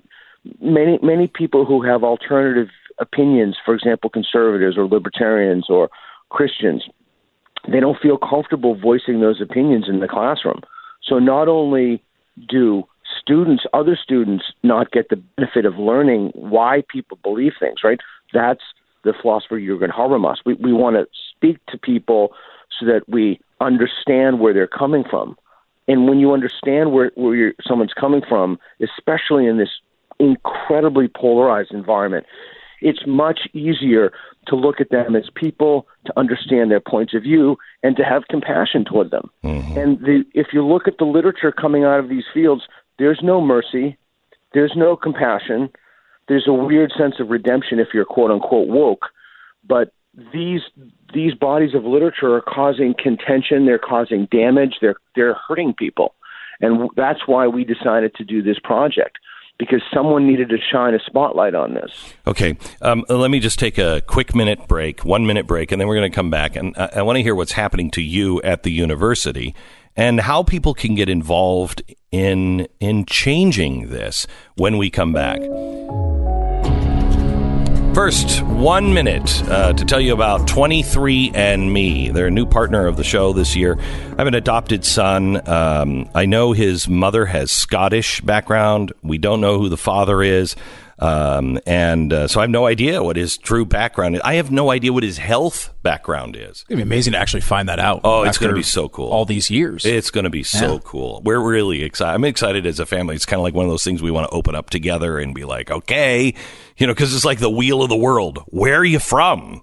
many 0.61 0.99
many 1.01 1.27
people 1.27 1.65
who 1.65 1.81
have 1.81 2.03
alternative 2.03 2.69
opinions, 2.99 3.57
for 3.63 3.73
example, 3.73 4.09
conservatives 4.09 4.77
or 4.77 4.85
libertarians 4.87 5.69
or 5.69 5.89
Christians, 6.29 6.83
they 7.71 7.79
don't 7.79 7.99
feel 7.99 8.17
comfortable 8.17 8.75
voicing 8.75 9.19
those 9.19 9.41
opinions 9.41 9.85
in 9.87 9.99
the 9.99 10.07
classroom. 10.07 10.61
So 11.03 11.19
not 11.19 11.47
only 11.47 12.01
do 12.47 12.83
students, 13.19 13.63
other 13.73 13.97
students, 14.01 14.45
not 14.63 14.91
get 14.91 15.09
the 15.09 15.17
benefit 15.37 15.65
of 15.65 15.77
learning 15.77 16.31
why 16.33 16.83
people 16.87 17.17
believe 17.23 17.53
things, 17.59 17.79
right? 17.83 17.99
That's 18.33 18.61
the 19.03 19.13
philosopher 19.19 19.59
Jürgen 19.59 19.91
Habermas. 19.91 20.37
We, 20.45 20.53
we 20.55 20.73
want 20.73 20.95
to 20.95 21.07
speak 21.35 21.57
to 21.67 21.77
people 21.77 22.33
so 22.79 22.85
that 22.85 23.07
we 23.07 23.39
understand 23.59 24.39
where 24.39 24.53
they're 24.53 24.67
coming 24.67 25.03
from. 25.09 25.37
And 25.87 26.07
when 26.07 26.19
you 26.19 26.33
understand 26.33 26.91
where, 26.91 27.11
where 27.15 27.53
someone's 27.61 27.93
coming 27.93 28.21
from, 28.27 28.59
especially 28.79 29.47
in 29.47 29.57
this 29.57 29.69
incredibly 30.19 31.07
polarized 31.07 31.71
environment, 31.71 32.25
it's 32.81 33.05
much 33.05 33.41
easier 33.53 34.11
to 34.47 34.55
look 34.55 34.81
at 34.81 34.89
them 34.89 35.15
as 35.15 35.29
people, 35.35 35.87
to 36.05 36.13
understand 36.17 36.71
their 36.71 36.79
points 36.79 37.13
of 37.13 37.23
view, 37.23 37.57
and 37.83 37.95
to 37.95 38.03
have 38.03 38.23
compassion 38.29 38.85
toward 38.85 39.11
them. 39.11 39.29
Mm-hmm. 39.43 39.77
And 39.77 39.99
the, 39.99 40.23
if 40.33 40.47
you 40.53 40.65
look 40.65 40.87
at 40.87 40.97
the 40.97 41.05
literature 41.05 41.51
coming 41.51 41.83
out 41.83 41.99
of 41.99 42.09
these 42.09 42.25
fields, 42.33 42.63
there's 42.97 43.19
no 43.21 43.41
mercy, 43.41 43.97
there's 44.53 44.73
no 44.75 44.95
compassion, 44.95 45.69
there's 46.27 46.47
a 46.47 46.53
weird 46.53 46.91
sense 46.97 47.15
of 47.19 47.29
redemption 47.29 47.79
if 47.79 47.89
you're 47.93 48.05
quote 48.05 48.31
unquote 48.31 48.67
woke, 48.67 49.05
but 49.67 49.91
these 50.33 50.61
these 51.13 51.33
bodies 51.33 51.73
of 51.73 51.85
literature 51.85 52.35
are 52.35 52.41
causing 52.41 52.93
contention, 53.01 53.65
they're 53.65 53.79
causing 53.79 54.27
damage, 54.31 54.75
they're 54.81 54.95
they're 55.15 55.35
hurting 55.47 55.73
people. 55.73 56.15
And 56.61 56.89
that's 56.95 57.21
why 57.25 57.47
we 57.47 57.63
decided 57.63 58.13
to 58.15 58.23
do 58.23 58.41
this 58.43 58.59
project 58.61 59.17
because 59.59 59.81
someone 59.93 60.25
needed 60.25 60.49
to 60.49 60.57
shine 60.57 60.95
a 60.95 60.99
spotlight 61.05 61.53
on 61.53 61.73
this. 61.73 61.91
Okay, 62.25 62.57
um, 62.81 63.05
let 63.09 63.29
me 63.29 63.39
just 63.39 63.59
take 63.59 63.77
a 63.77 64.01
quick 64.07 64.33
minute 64.33 64.67
break, 64.67 65.05
one 65.05 65.27
minute 65.27 65.45
break, 65.45 65.71
and 65.71 65.79
then 65.79 65.87
we're 65.87 65.97
going 65.97 66.09
to 66.09 66.15
come 66.15 66.31
back. 66.31 66.55
And 66.55 66.75
I, 66.77 66.89
I 66.95 67.01
want 67.03 67.17
to 67.17 67.21
hear 67.21 67.35
what's 67.35 67.51
happening 67.51 67.91
to 67.91 68.01
you 68.01 68.41
at 68.41 68.63
the 68.63 68.71
university 68.71 69.53
and 69.95 70.21
how 70.21 70.43
people 70.43 70.73
can 70.73 70.95
get 70.95 71.09
involved 71.09 71.83
in 72.11 72.67
in 72.79 73.05
changing 73.05 73.89
this 73.89 74.25
when 74.55 74.77
we 74.77 74.89
come 74.89 75.13
back. 75.13 75.39
First, 77.93 78.43
one 78.43 78.93
minute 78.93 79.43
uh, 79.49 79.73
to 79.73 79.83
tell 79.83 79.99
you 79.99 80.13
about 80.13 80.47
23andMe. 80.47 82.13
They're 82.13 82.27
a 82.27 82.31
new 82.31 82.45
partner 82.45 82.85
of 82.87 82.97
the 82.97 83.03
show 83.03 83.33
this 83.33 83.55
year. 83.55 83.77
I 83.79 84.15
have 84.17 84.27
an 84.27 84.35
adopted 84.35 84.85
son. 84.85 85.47
Um, 85.49 86.09
I 86.13 86.25
know 86.25 86.53
his 86.53 86.87
mother 86.87 87.25
has 87.25 87.51
Scottish 87.51 88.21
background. 88.21 88.93
We 89.01 89.17
don't 89.17 89.41
know 89.41 89.57
who 89.57 89.69
the 89.69 89.77
father 89.77 90.21
is. 90.21 90.55
Um, 91.01 91.59
and 91.65 92.11
uh, 92.11 92.27
so 92.27 92.41
I 92.41 92.43
have 92.43 92.49
no 92.49 92.65
idea 92.65 93.01
what 93.01 93.15
his 93.15 93.37
true 93.37 93.65
background 93.65 94.15
is. 94.15 94.21
I 94.23 94.33
have 94.35 94.51
no 94.51 94.69
idea 94.69 94.91
what 94.91 95.03
his 95.03 95.17
health 95.17 95.73
background 95.81 96.35
is. 96.35 96.49
It's 96.49 96.63
gonna 96.63 96.77
be 96.77 96.83
amazing 96.83 97.13
to 97.13 97.19
actually 97.19 97.39
find 97.41 97.69
that 97.69 97.79
out. 97.79 98.01
Oh, 98.03 98.23
it's 98.23 98.37
going 98.37 98.49
to 98.49 98.55
be 98.55 98.63
so 98.63 98.89
cool. 98.89 99.07
All 99.07 99.23
these 99.23 99.49
years. 99.49 99.85
It's 99.85 100.11
going 100.11 100.25
to 100.25 100.29
be 100.29 100.43
so 100.43 100.73
Yeah. 100.73 100.79
cool. 100.83 101.21
We're 101.23 101.39
really 101.39 101.83
excited. 101.83 102.13
I'm 102.15 102.25
excited 102.25 102.65
as 102.65 102.79
a 102.81 102.85
family. 102.85 103.15
It's 103.15 103.25
kind 103.25 103.39
of 103.39 103.43
like 103.45 103.53
one 103.53 103.65
of 103.65 103.71
those 103.71 103.83
things 103.85 104.01
we 104.01 104.11
want 104.11 104.29
to 104.29 104.35
open 104.35 104.55
up 104.55 104.69
together 104.69 105.17
and 105.19 105.33
be 105.33 105.45
like, 105.45 105.71
okay, 105.71 106.33
you 106.77 106.85
know, 106.85 106.93
because 106.93 107.15
it's 107.15 107.23
like 107.25 107.39
the 107.39 107.49
wheel 107.49 107.81
of 107.81 107.87
the 107.89 107.95
world. 107.95 108.43
Where 108.47 108.75
are 108.75 108.85
you 108.85 108.99
from? 108.99 109.61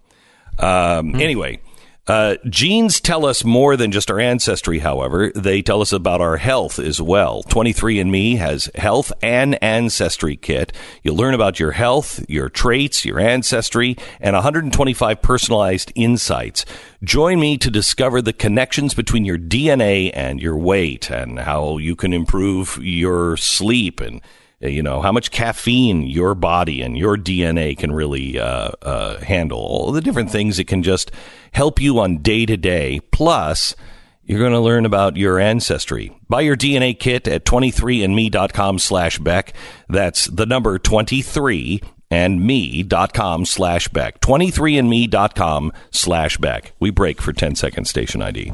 Um, 0.59 1.15
Anyway, 1.21 1.61
uh, 2.07 2.37
genes 2.49 3.01
tell 3.01 3.27
us 3.27 3.45
more 3.45 3.77
than 3.77 3.91
just 3.91 4.11
our 4.11 4.21
ancestry, 4.21 4.79
however. 4.79 5.33
They 5.35 5.61
tell 5.61 5.81
us 5.81 5.93
about 5.93 6.21
our 6.21 6.37
health 6.37 6.79
as 6.79 7.01
well. 7.03 7.43
23andMe 7.45 8.39
has 8.39 8.71
health 8.77 9.13
and 9.23 9.61
ancestry 9.63 10.37
kit. 10.37 10.73
You'll 11.03 11.17
learn 11.17 11.35
about 11.35 11.59
your 11.59 11.73
health, 11.73 12.25
your 12.29 12.49
traits, 12.49 13.05
your 13.05 13.19
ancestry, 13.19 13.97
and 14.21 14.35
125 14.35 15.21
personalized 15.21 15.93
insights. 15.97 16.65
Join 17.03 17.41
me 17.41 17.59
to 17.59 17.71
discover 17.71 18.23
the 18.23 18.33
connections 18.33 18.95
between 18.95 19.25
your 19.25 19.39
DNA 19.39 20.13
and 20.15 20.41
your 20.41 20.57
weight 20.57 21.11
and 21.11 21.41
how 21.41 21.79
you 21.79 21.97
can 21.97 22.13
improve 22.13 22.79
your 22.81 23.37
sleep 23.37 24.01
and 24.01 24.21
you 24.61 24.83
know 24.83 25.01
how 25.03 25.13
much 25.13 25.31
caffeine 25.31 26.03
your 26.03 26.35
body 26.35 26.83
and 26.83 26.97
your 26.97 27.17
DNA 27.17 27.77
can 27.77 27.93
really 27.93 28.39
uh, 28.39 28.71
uh, 28.83 29.19
handle. 29.21 29.59
All 29.59 29.93
the 29.93 30.01
different 30.01 30.31
things 30.31 30.59
it 30.59 30.65
can 30.65 30.83
just 30.83 31.11
help 31.53 31.81
you 31.81 31.99
on 31.99 32.19
day 32.19 32.47
to 32.47 32.57
day. 32.57 33.01
Plus, 33.13 33.75
you're 34.25 34.41
going 34.41 34.53
to 34.53 34.61
learn 34.61 34.85
about 34.85 35.17
your 35.17 35.39
ancestry. 35.39 36.19
Buy 36.29 36.41
your 36.41 36.57
DNA 36.57 36.99
kit 36.99 37.29
at 37.29 37.45
23andme.com 37.45 38.79
slash 38.79 39.19
Beck. 39.19 39.53
That's 39.89 40.25
the 40.27 40.47
number 40.47 40.79
23 40.79 41.81
and 42.11 42.45
me.com 42.45 43.45
slash 43.45 43.89
Beck. 43.89 44.21
23andme.com 44.21 45.73
slash 45.91 46.39
Beck. 46.39 46.73
We 46.81 46.91
break 46.91 47.21
for 47.23 47.33
10 47.33 47.55
seconds 47.55 47.91
station 47.91 48.23
ID. 48.23 48.53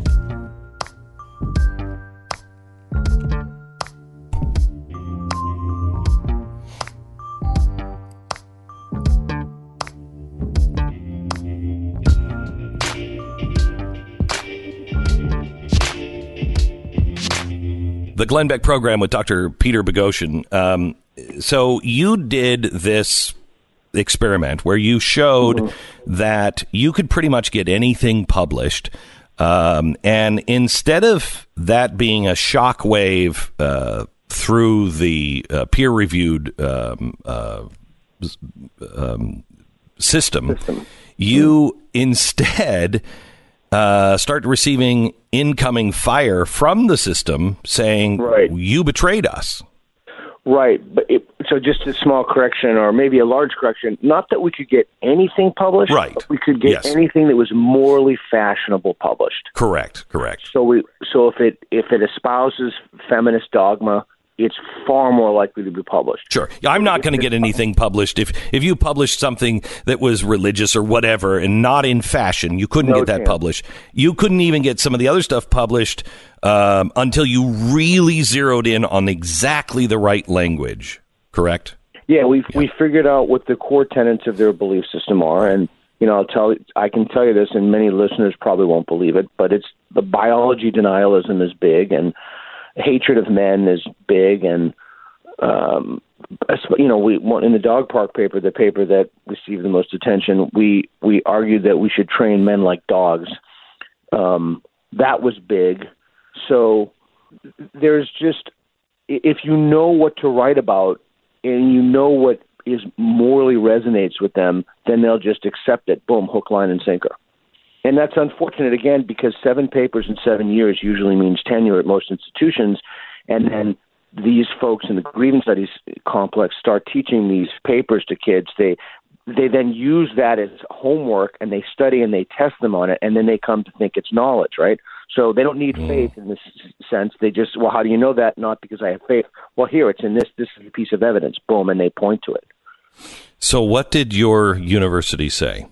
The 18.15 18.27
Glenn 18.27 18.49
Beck 18.49 18.63
program 18.63 19.01
with 19.01 19.11
Dr. 19.11 19.51
Peter 19.51 19.83
Boghossian. 19.83 20.51
Um, 20.53 20.97
so 21.41 21.81
you 21.83 22.17
did 22.17 22.65
this 22.65 23.35
experiment 23.95 24.65
where 24.65 24.77
you 24.77 24.99
showed 24.99 25.73
that 26.07 26.65
you 26.71 26.93
could 26.93 27.11
pretty 27.11 27.29
much 27.29 27.51
get 27.51 27.69
anything 27.69 28.25
published. 28.25 28.91
Um, 29.39 29.97
and 30.05 30.41
instead 30.47 31.05
of 31.05 31.47
that 31.57 31.97
being 31.97 32.27
a 32.27 32.33
shockwave 32.33 33.51
uh, 33.59 34.07
through 34.29 34.93
the 34.93 35.45
uh, 35.51 35.65
peer 35.67 35.91
reviewed 35.91 36.59
um, 36.61 37.15
uh, 37.25 37.65
um, 38.97 39.45
system, 39.99 40.59
you 41.17 41.81
instead 41.93 43.03
uh, 43.73 44.17
start 44.19 44.45
receiving 44.45 45.15
incoming 45.33 45.93
fire 45.93 46.45
from 46.47 46.87
the 46.87 46.97
system 46.97 47.57
saying, 47.65 48.19
right. 48.19 48.51
"You 48.53 48.85
betrayed 48.85 49.27
us." 49.27 49.63
Right, 50.45 50.81
but 50.93 51.05
it, 51.09 51.29
so 51.49 51.61
just 51.61 51.87
a 51.87 51.95
small 51.95 52.25
correction, 52.25 52.71
or 52.71 52.93
maybe 52.93 53.21
a 53.21 53.25
large 53.25 53.53
correction. 53.53 53.97
Not 54.03 54.27
that 54.31 54.41
we 54.41 54.51
could 54.51 54.69
get 54.69 54.89
anything 55.01 55.53
published, 55.57 55.93
Right. 55.93 56.15
But 56.15 56.29
we 56.29 56.37
could 56.37 56.61
get 56.61 56.71
Yes. 56.71 56.87
anything 56.97 57.29
that 57.29 57.37
was 57.37 57.53
morally 57.55 58.19
fashionable 58.29 58.95
published. 58.95 59.51
Correct. 59.55 60.09
Correct. 60.09 60.49
So 60.53 60.65
we, 60.65 60.83
so 61.13 61.29
if 61.29 61.39
it 61.39 61.59
if 61.71 61.93
it 61.93 62.03
espouses 62.03 62.73
feminist 63.09 63.53
dogma, 63.53 64.05
it's 64.45 64.57
far 64.87 65.13
more 65.13 65.33
likely 65.33 65.65
to 65.65 65.71
be 65.71 65.83
published. 65.83 66.33
Sure. 66.33 66.49
I'm 66.67 66.85
not 66.85 67.03
going 67.03 67.13
to 67.13 67.19
get 67.19 67.33
anything 67.33 67.75
published 67.75 68.19
if 68.19 68.33
if 68.53 68.63
you 68.63 68.77
published 68.77 69.19
something 69.19 69.63
that 69.87 70.01
was 70.01 70.25
religious 70.25 70.77
or 70.77 70.83
whatever 70.83 71.39
and 71.39 71.63
not 71.63 71.85
in 71.87 72.03
fashion. 72.03 72.59
You 72.59 72.69
couldn't 72.69 72.93
No 72.93 72.99
get 73.01 73.07
that 73.07 73.17
chance. 73.19 73.29
published. 73.29 73.65
You 73.93 74.15
couldn't 74.15 74.41
even 74.41 74.63
get 74.63 74.81
some 74.81 74.95
of 74.95 75.01
the 75.01 75.09
other 75.09 75.23
stuff 75.23 75.49
published 75.51 76.05
um, 76.43 76.93
until 76.97 77.25
you 77.25 77.49
really 77.51 78.23
zeroed 78.23 78.67
in 78.67 78.85
on 78.85 79.09
exactly 79.09 79.87
the 79.87 79.99
right 79.99 80.29
language. 80.29 81.01
Correct. 81.33 81.77
Yeah, 82.09 82.25
we 82.25 82.45
we 82.55 82.71
figured 82.79 83.07
out 83.07 83.29
what 83.29 83.47
the 83.47 83.57
core 83.57 83.85
tenets 83.85 84.27
of 84.27 84.37
their 84.37 84.53
belief 84.53 84.85
system 84.93 85.23
are, 85.23 85.49
and 85.49 85.69
you 86.01 86.07
know, 86.07 86.17
I'll 86.17 86.25
tell 86.25 86.55
I 86.75 86.89
can 86.89 87.07
tell 87.09 87.25
you 87.25 87.33
this, 87.33 87.51
and 87.53 87.71
many 87.71 87.91
listeners 87.91 88.35
probably 88.41 88.67
won't 88.67 88.87
believe 88.87 89.15
it, 89.17 89.29
but 89.39 89.53
it's 89.53 89.67
the 89.95 90.03
biology 90.03 90.73
denialism 90.73 91.41
is 91.41 91.53
big, 91.55 91.93
and 91.93 92.13
hatred 92.77 93.19
of 93.19 93.31
men 93.31 93.69
is 93.69 93.87
big, 94.07 94.45
and 94.45 94.75
um, 95.41 96.01
you 96.79 96.89
know, 96.89 96.99
we 96.99 97.17
in 97.17 97.53
the 97.53 97.59
dog 97.59 97.89
park 97.89 98.15
paper, 98.15 98.41
the 98.41 98.51
paper 98.51 98.85
that 98.85 99.11
received 99.27 99.65
the 99.65 99.69
most 99.69 99.93
attention, 99.95 100.51
we 100.55 100.89
we 101.03 101.23
argued 101.27 101.65
that 101.65 101.79
we 101.79 101.91
should 101.91 102.09
train 102.09 102.45
men 102.45 102.63
like 102.63 102.87
dogs. 102.87 103.29
Um, 104.13 104.63
that 104.93 105.23
was 105.23 105.39
big. 105.39 105.85
So 106.49 106.93
there's 107.75 108.11
just 108.21 108.51
if 109.09 109.39
you 109.43 109.57
know 109.57 109.89
what 109.89 110.17
to 110.19 110.29
write 110.29 110.59
about 110.59 111.01
and 111.45 111.73
you 111.73 111.83
know 111.83 112.09
what 112.09 112.43
is 112.65 112.81
morally 112.97 113.57
resonates 113.57 114.21
with 114.21 114.33
them, 114.35 114.65
then 114.87 115.03
they'll 115.03 115.19
just 115.19 115.45
accept 115.45 115.89
it. 115.89 116.07
Boom, 116.07 116.29
hook, 116.31 116.51
line, 116.51 116.71
and 116.71 116.81
sinker. 116.85 117.11
And 117.85 117.99
that's 117.99 118.15
unfortunate 118.17 118.73
again 118.73 119.05
because 119.07 119.35
seven 119.43 119.69
papers 119.69 120.07
in 120.09 120.17
seven 120.25 120.51
years 120.51 120.81
usually 120.83 121.17
means 121.17 121.43
tenure 121.45 121.81
at 121.81 121.87
most 121.87 122.11
institutions, 122.11 122.81
and 123.29 123.51
then 123.51 123.77
these 124.25 124.47
folks 124.61 124.87
in 124.89 124.97
the 124.97 125.03
grievance 125.03 125.45
studies 125.45 125.69
complex 126.07 126.55
start 126.59 126.87
teaching 126.93 127.29
these 127.29 127.49
papers 127.67 128.05
to 128.09 128.17
kids. 128.17 128.49
They 128.59 128.77
they 129.27 129.47
then 129.47 129.73
use 129.73 130.11
that 130.17 130.39
as 130.39 130.51
homework 130.71 131.37
and 131.41 131.53
they 131.53 131.65
study 131.73 132.03
and 132.03 132.13
they 132.13 132.27
test 132.37 132.55
them 132.61 132.75
on 132.75 132.91
it 132.91 132.99
and 133.03 133.17
then 133.17 133.27
they 133.27 133.39
come 133.39 133.63
to 133.63 133.71
think 133.79 133.93
it's 133.97 134.13
knowledge, 134.13 134.55
right? 134.59 134.81
So 135.15 135.33
they 135.33 135.43
don't 135.43 135.59
need 135.59 135.77
mm. 135.77 135.87
faith 135.87 136.17
in 136.17 136.29
this 136.29 136.39
sense. 136.91 137.13
They 137.21 137.31
just, 137.31 137.57
well, 137.57 137.71
how 137.71 137.83
do 137.83 137.89
you 137.89 137.97
know 137.97 138.15
that? 138.15 138.37
Not 138.37 138.61
because 138.61 138.83
I 138.83 138.89
have 138.89 139.01
faith. 139.07 139.27
Well, 139.57 139.69
here 139.69 139.91
it's 139.91 140.03
in 140.03 140.15
this. 140.15 140.29
This 140.37 140.49
is 140.59 140.67
a 140.67 140.71
piece 140.71 140.93
of 140.93 141.03
evidence. 141.03 141.37
Boom, 141.47 141.69
and 141.69 141.79
they 141.79 141.91
point 141.91 142.23
to 142.25 142.35
it. 142.35 142.45
So, 143.39 143.63
what 143.63 143.91
did 143.91 144.13
your 144.13 144.57
university 144.57 145.29
say? 145.29 145.67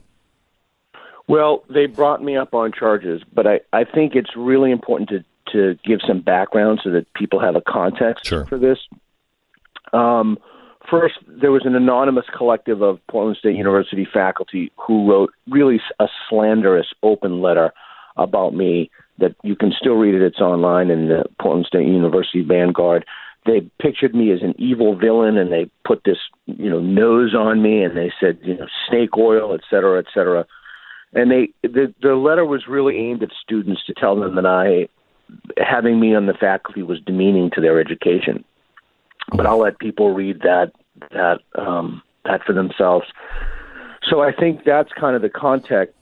Well, 1.31 1.63
they 1.71 1.87
brought 1.87 2.25
me 2.25 2.37
up 2.37 2.55
on 2.55 2.73
charges, 2.73 3.23
but 3.33 3.47
I, 3.47 3.61
I 3.73 3.85
think 3.85 4.17
it's 4.17 4.35
really 4.35 4.73
important 4.73 5.11
to, 5.11 5.25
to 5.53 5.79
give 5.85 6.01
some 6.05 6.23
background 6.23 6.81
so 6.83 6.91
that 6.91 7.07
people 7.15 7.39
have 7.39 7.55
a 7.55 7.61
context 7.61 8.27
for 8.49 8.59
this. 8.59 8.79
Um, 9.93 10.39
first, 10.91 11.15
there 11.29 11.53
was 11.53 11.65
an 11.65 11.77
anonymous 11.77 12.25
collective 12.37 12.83
of 12.83 12.99
Portland 13.07 13.37
State 13.37 13.55
University 13.55 14.09
faculty 14.13 14.73
who 14.75 15.09
wrote 15.09 15.33
really 15.49 15.81
a 16.01 16.09
slanderous 16.29 16.89
open 17.05 17.41
letter 17.41 17.73
about 18.17 18.53
me 18.53 18.91
that 19.19 19.37
you 19.45 19.55
can 19.55 19.73
still 19.79 19.95
read 19.95 20.17
it. 20.17 20.23
It's 20.23 20.41
online 20.41 20.91
in 20.91 21.07
the 21.07 21.27
Portland 21.41 21.67
State 21.67 21.87
University 21.87 22.43
Vanguard. 22.43 23.05
They 23.47 23.61
pictured 23.81 24.17
me 24.17 24.33
as 24.33 24.43
an 24.43 24.55
evil 24.59 24.97
villain, 24.97 25.39
and 25.39 25.53
they 25.53 25.71
put 25.85 26.03
this, 26.05 26.19
you 26.47 26.69
know, 26.69 26.81
nose 26.81 27.37
on 27.37 27.63
me, 27.63 27.85
and 27.85 27.97
they 27.97 28.13
said, 28.21 28.41
you 28.43 28.57
know, 28.57 28.67
snake 28.89 29.17
oil, 29.17 29.55
et 29.55 29.61
cetera, 29.71 30.01
et 30.01 30.07
cetera. 30.13 30.45
And 31.13 31.31
they, 31.31 31.51
the, 31.63 31.93
the 32.03 32.15
letter 32.15 32.45
was 32.45 32.69
really 32.69 32.97
aimed 32.97 33.23
at 33.23 33.31
students 33.43 33.85
to 33.87 33.95
tell 33.95 34.17
them 34.17 34.37
that 34.37 34.47
I, 34.47 34.89
having 35.63 35.99
me 35.99 36.15
on 36.15 36.27
the 36.27 36.35
faculty 36.35 36.83
was 36.83 37.01
demeaning 37.01 37.51
to 37.55 37.61
their 37.61 37.81
education. 37.81 38.45
But 39.33 39.47
I'll 39.47 39.59
let 39.59 39.79
people 39.79 40.15
read 40.15 40.41
that 40.41 40.73
that 41.13 41.41
um, 41.55 42.03
that 42.25 42.43
for 42.45 42.53
themselves. 42.53 43.07
So 44.09 44.23
I 44.23 44.33
think 44.33 44.65
that's 44.65 44.93
kind 44.93 45.15
of 45.15 45.23
the 45.23 45.29
context 45.29 45.95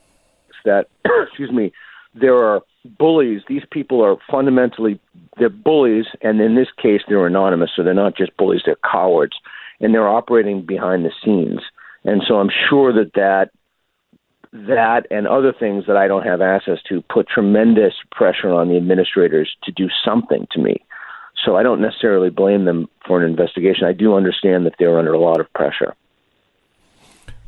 that, 0.64 0.88
excuse 1.26 1.50
me, 1.52 1.72
there 2.14 2.36
are 2.36 2.62
bullies. 2.98 3.42
These 3.48 3.64
people 3.70 4.02
are 4.02 4.16
fundamentally 4.30 5.00
they're 5.36 5.48
bullies, 5.48 6.06
and 6.22 6.40
in 6.40 6.54
this 6.54 6.68
case, 6.82 7.02
they're 7.08 7.26
anonymous, 7.26 7.70
so 7.76 7.82
they're 7.82 7.94
not 7.94 8.16
just 8.16 8.36
bullies; 8.36 8.62
they're 8.64 8.76
cowards, 8.90 9.36
and 9.80 9.94
they're 9.94 10.08
operating 10.08 10.62
behind 10.62 11.04
the 11.04 11.12
scenes. 11.24 11.60
And 12.04 12.22
so 12.26 12.36
I'm 12.36 12.50
sure 12.68 12.92
that 12.92 13.12
that 13.14 13.50
that 14.52 15.06
and 15.10 15.26
other 15.26 15.52
things 15.52 15.84
that 15.86 15.96
I 15.96 16.08
don't 16.08 16.24
have 16.24 16.40
access 16.40 16.78
to 16.88 17.02
put 17.02 17.28
tremendous 17.28 17.94
pressure 18.10 18.50
on 18.50 18.68
the 18.68 18.76
administrators 18.76 19.56
to 19.64 19.72
do 19.72 19.88
something 20.04 20.46
to 20.52 20.60
me. 20.60 20.84
So 21.44 21.56
I 21.56 21.62
don't 21.62 21.80
necessarily 21.80 22.30
blame 22.30 22.64
them 22.64 22.88
for 23.06 23.22
an 23.22 23.28
investigation. 23.28 23.84
I 23.84 23.92
do 23.92 24.14
understand 24.14 24.66
that 24.66 24.74
they're 24.78 24.98
under 24.98 25.12
a 25.12 25.20
lot 25.20 25.40
of 25.40 25.52
pressure. 25.52 25.94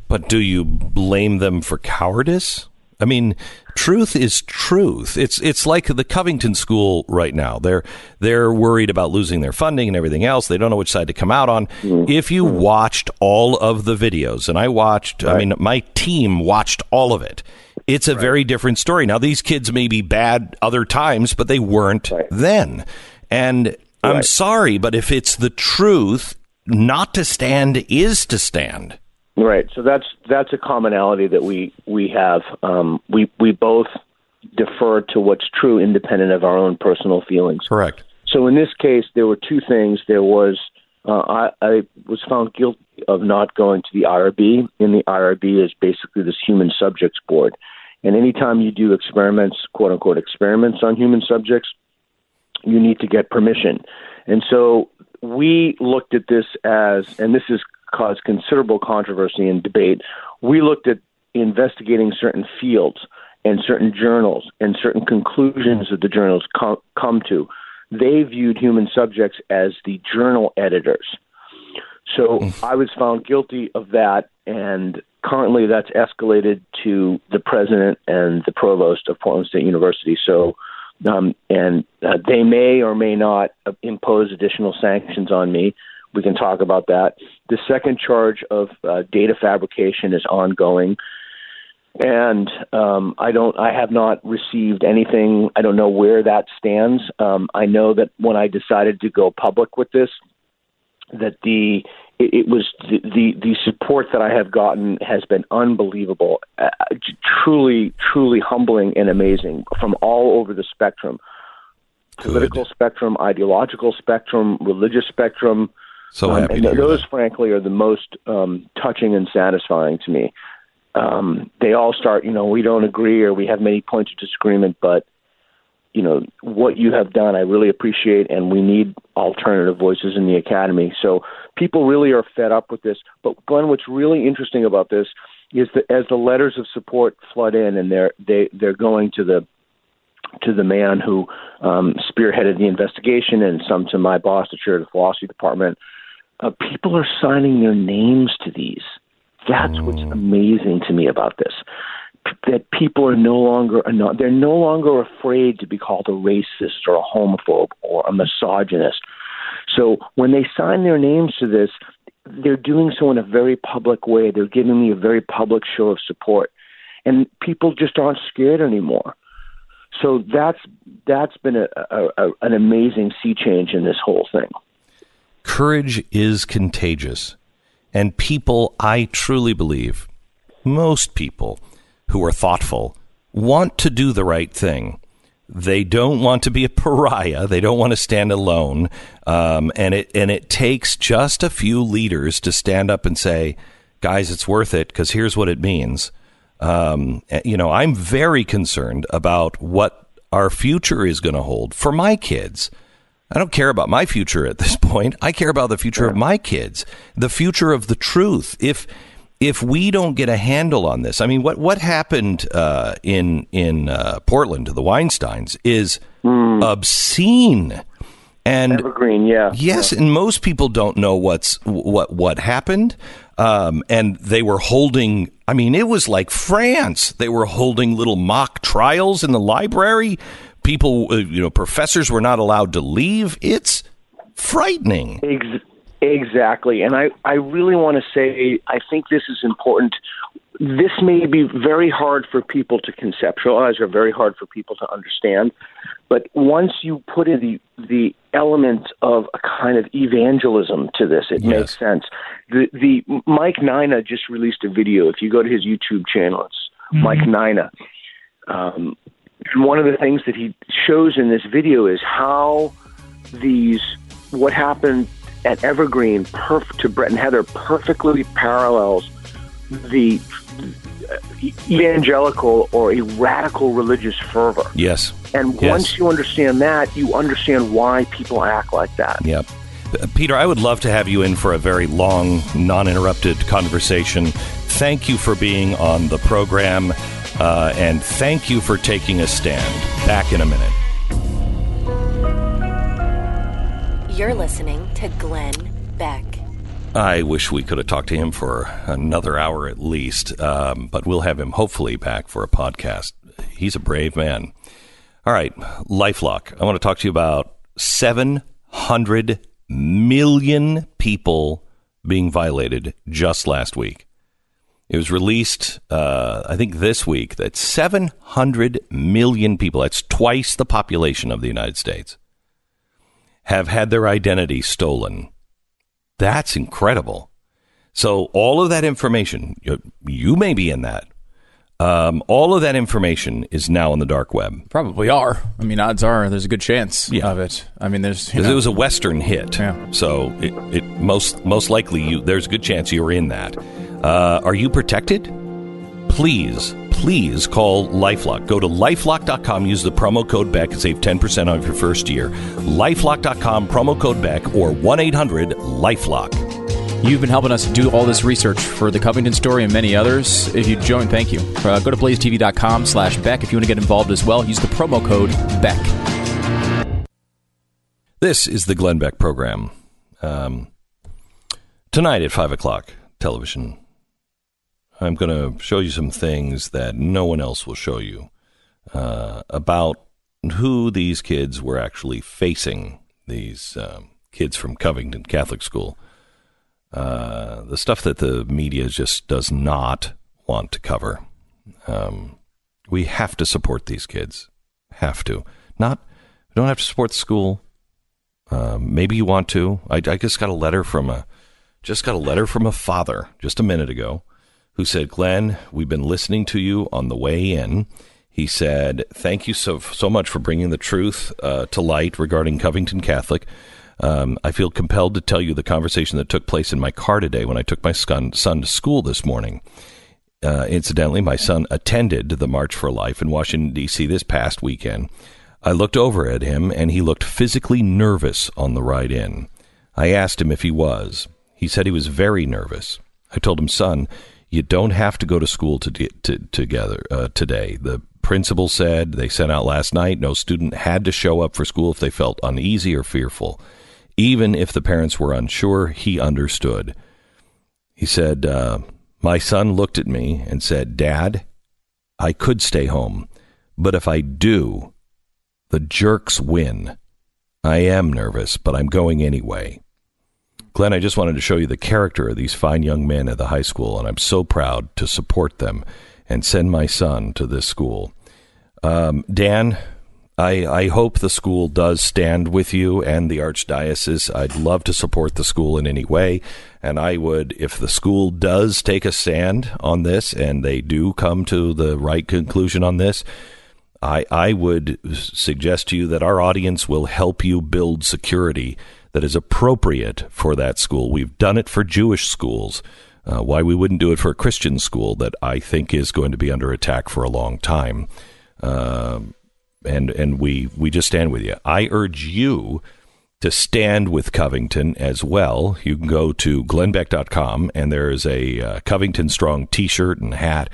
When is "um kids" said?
383.78-384.56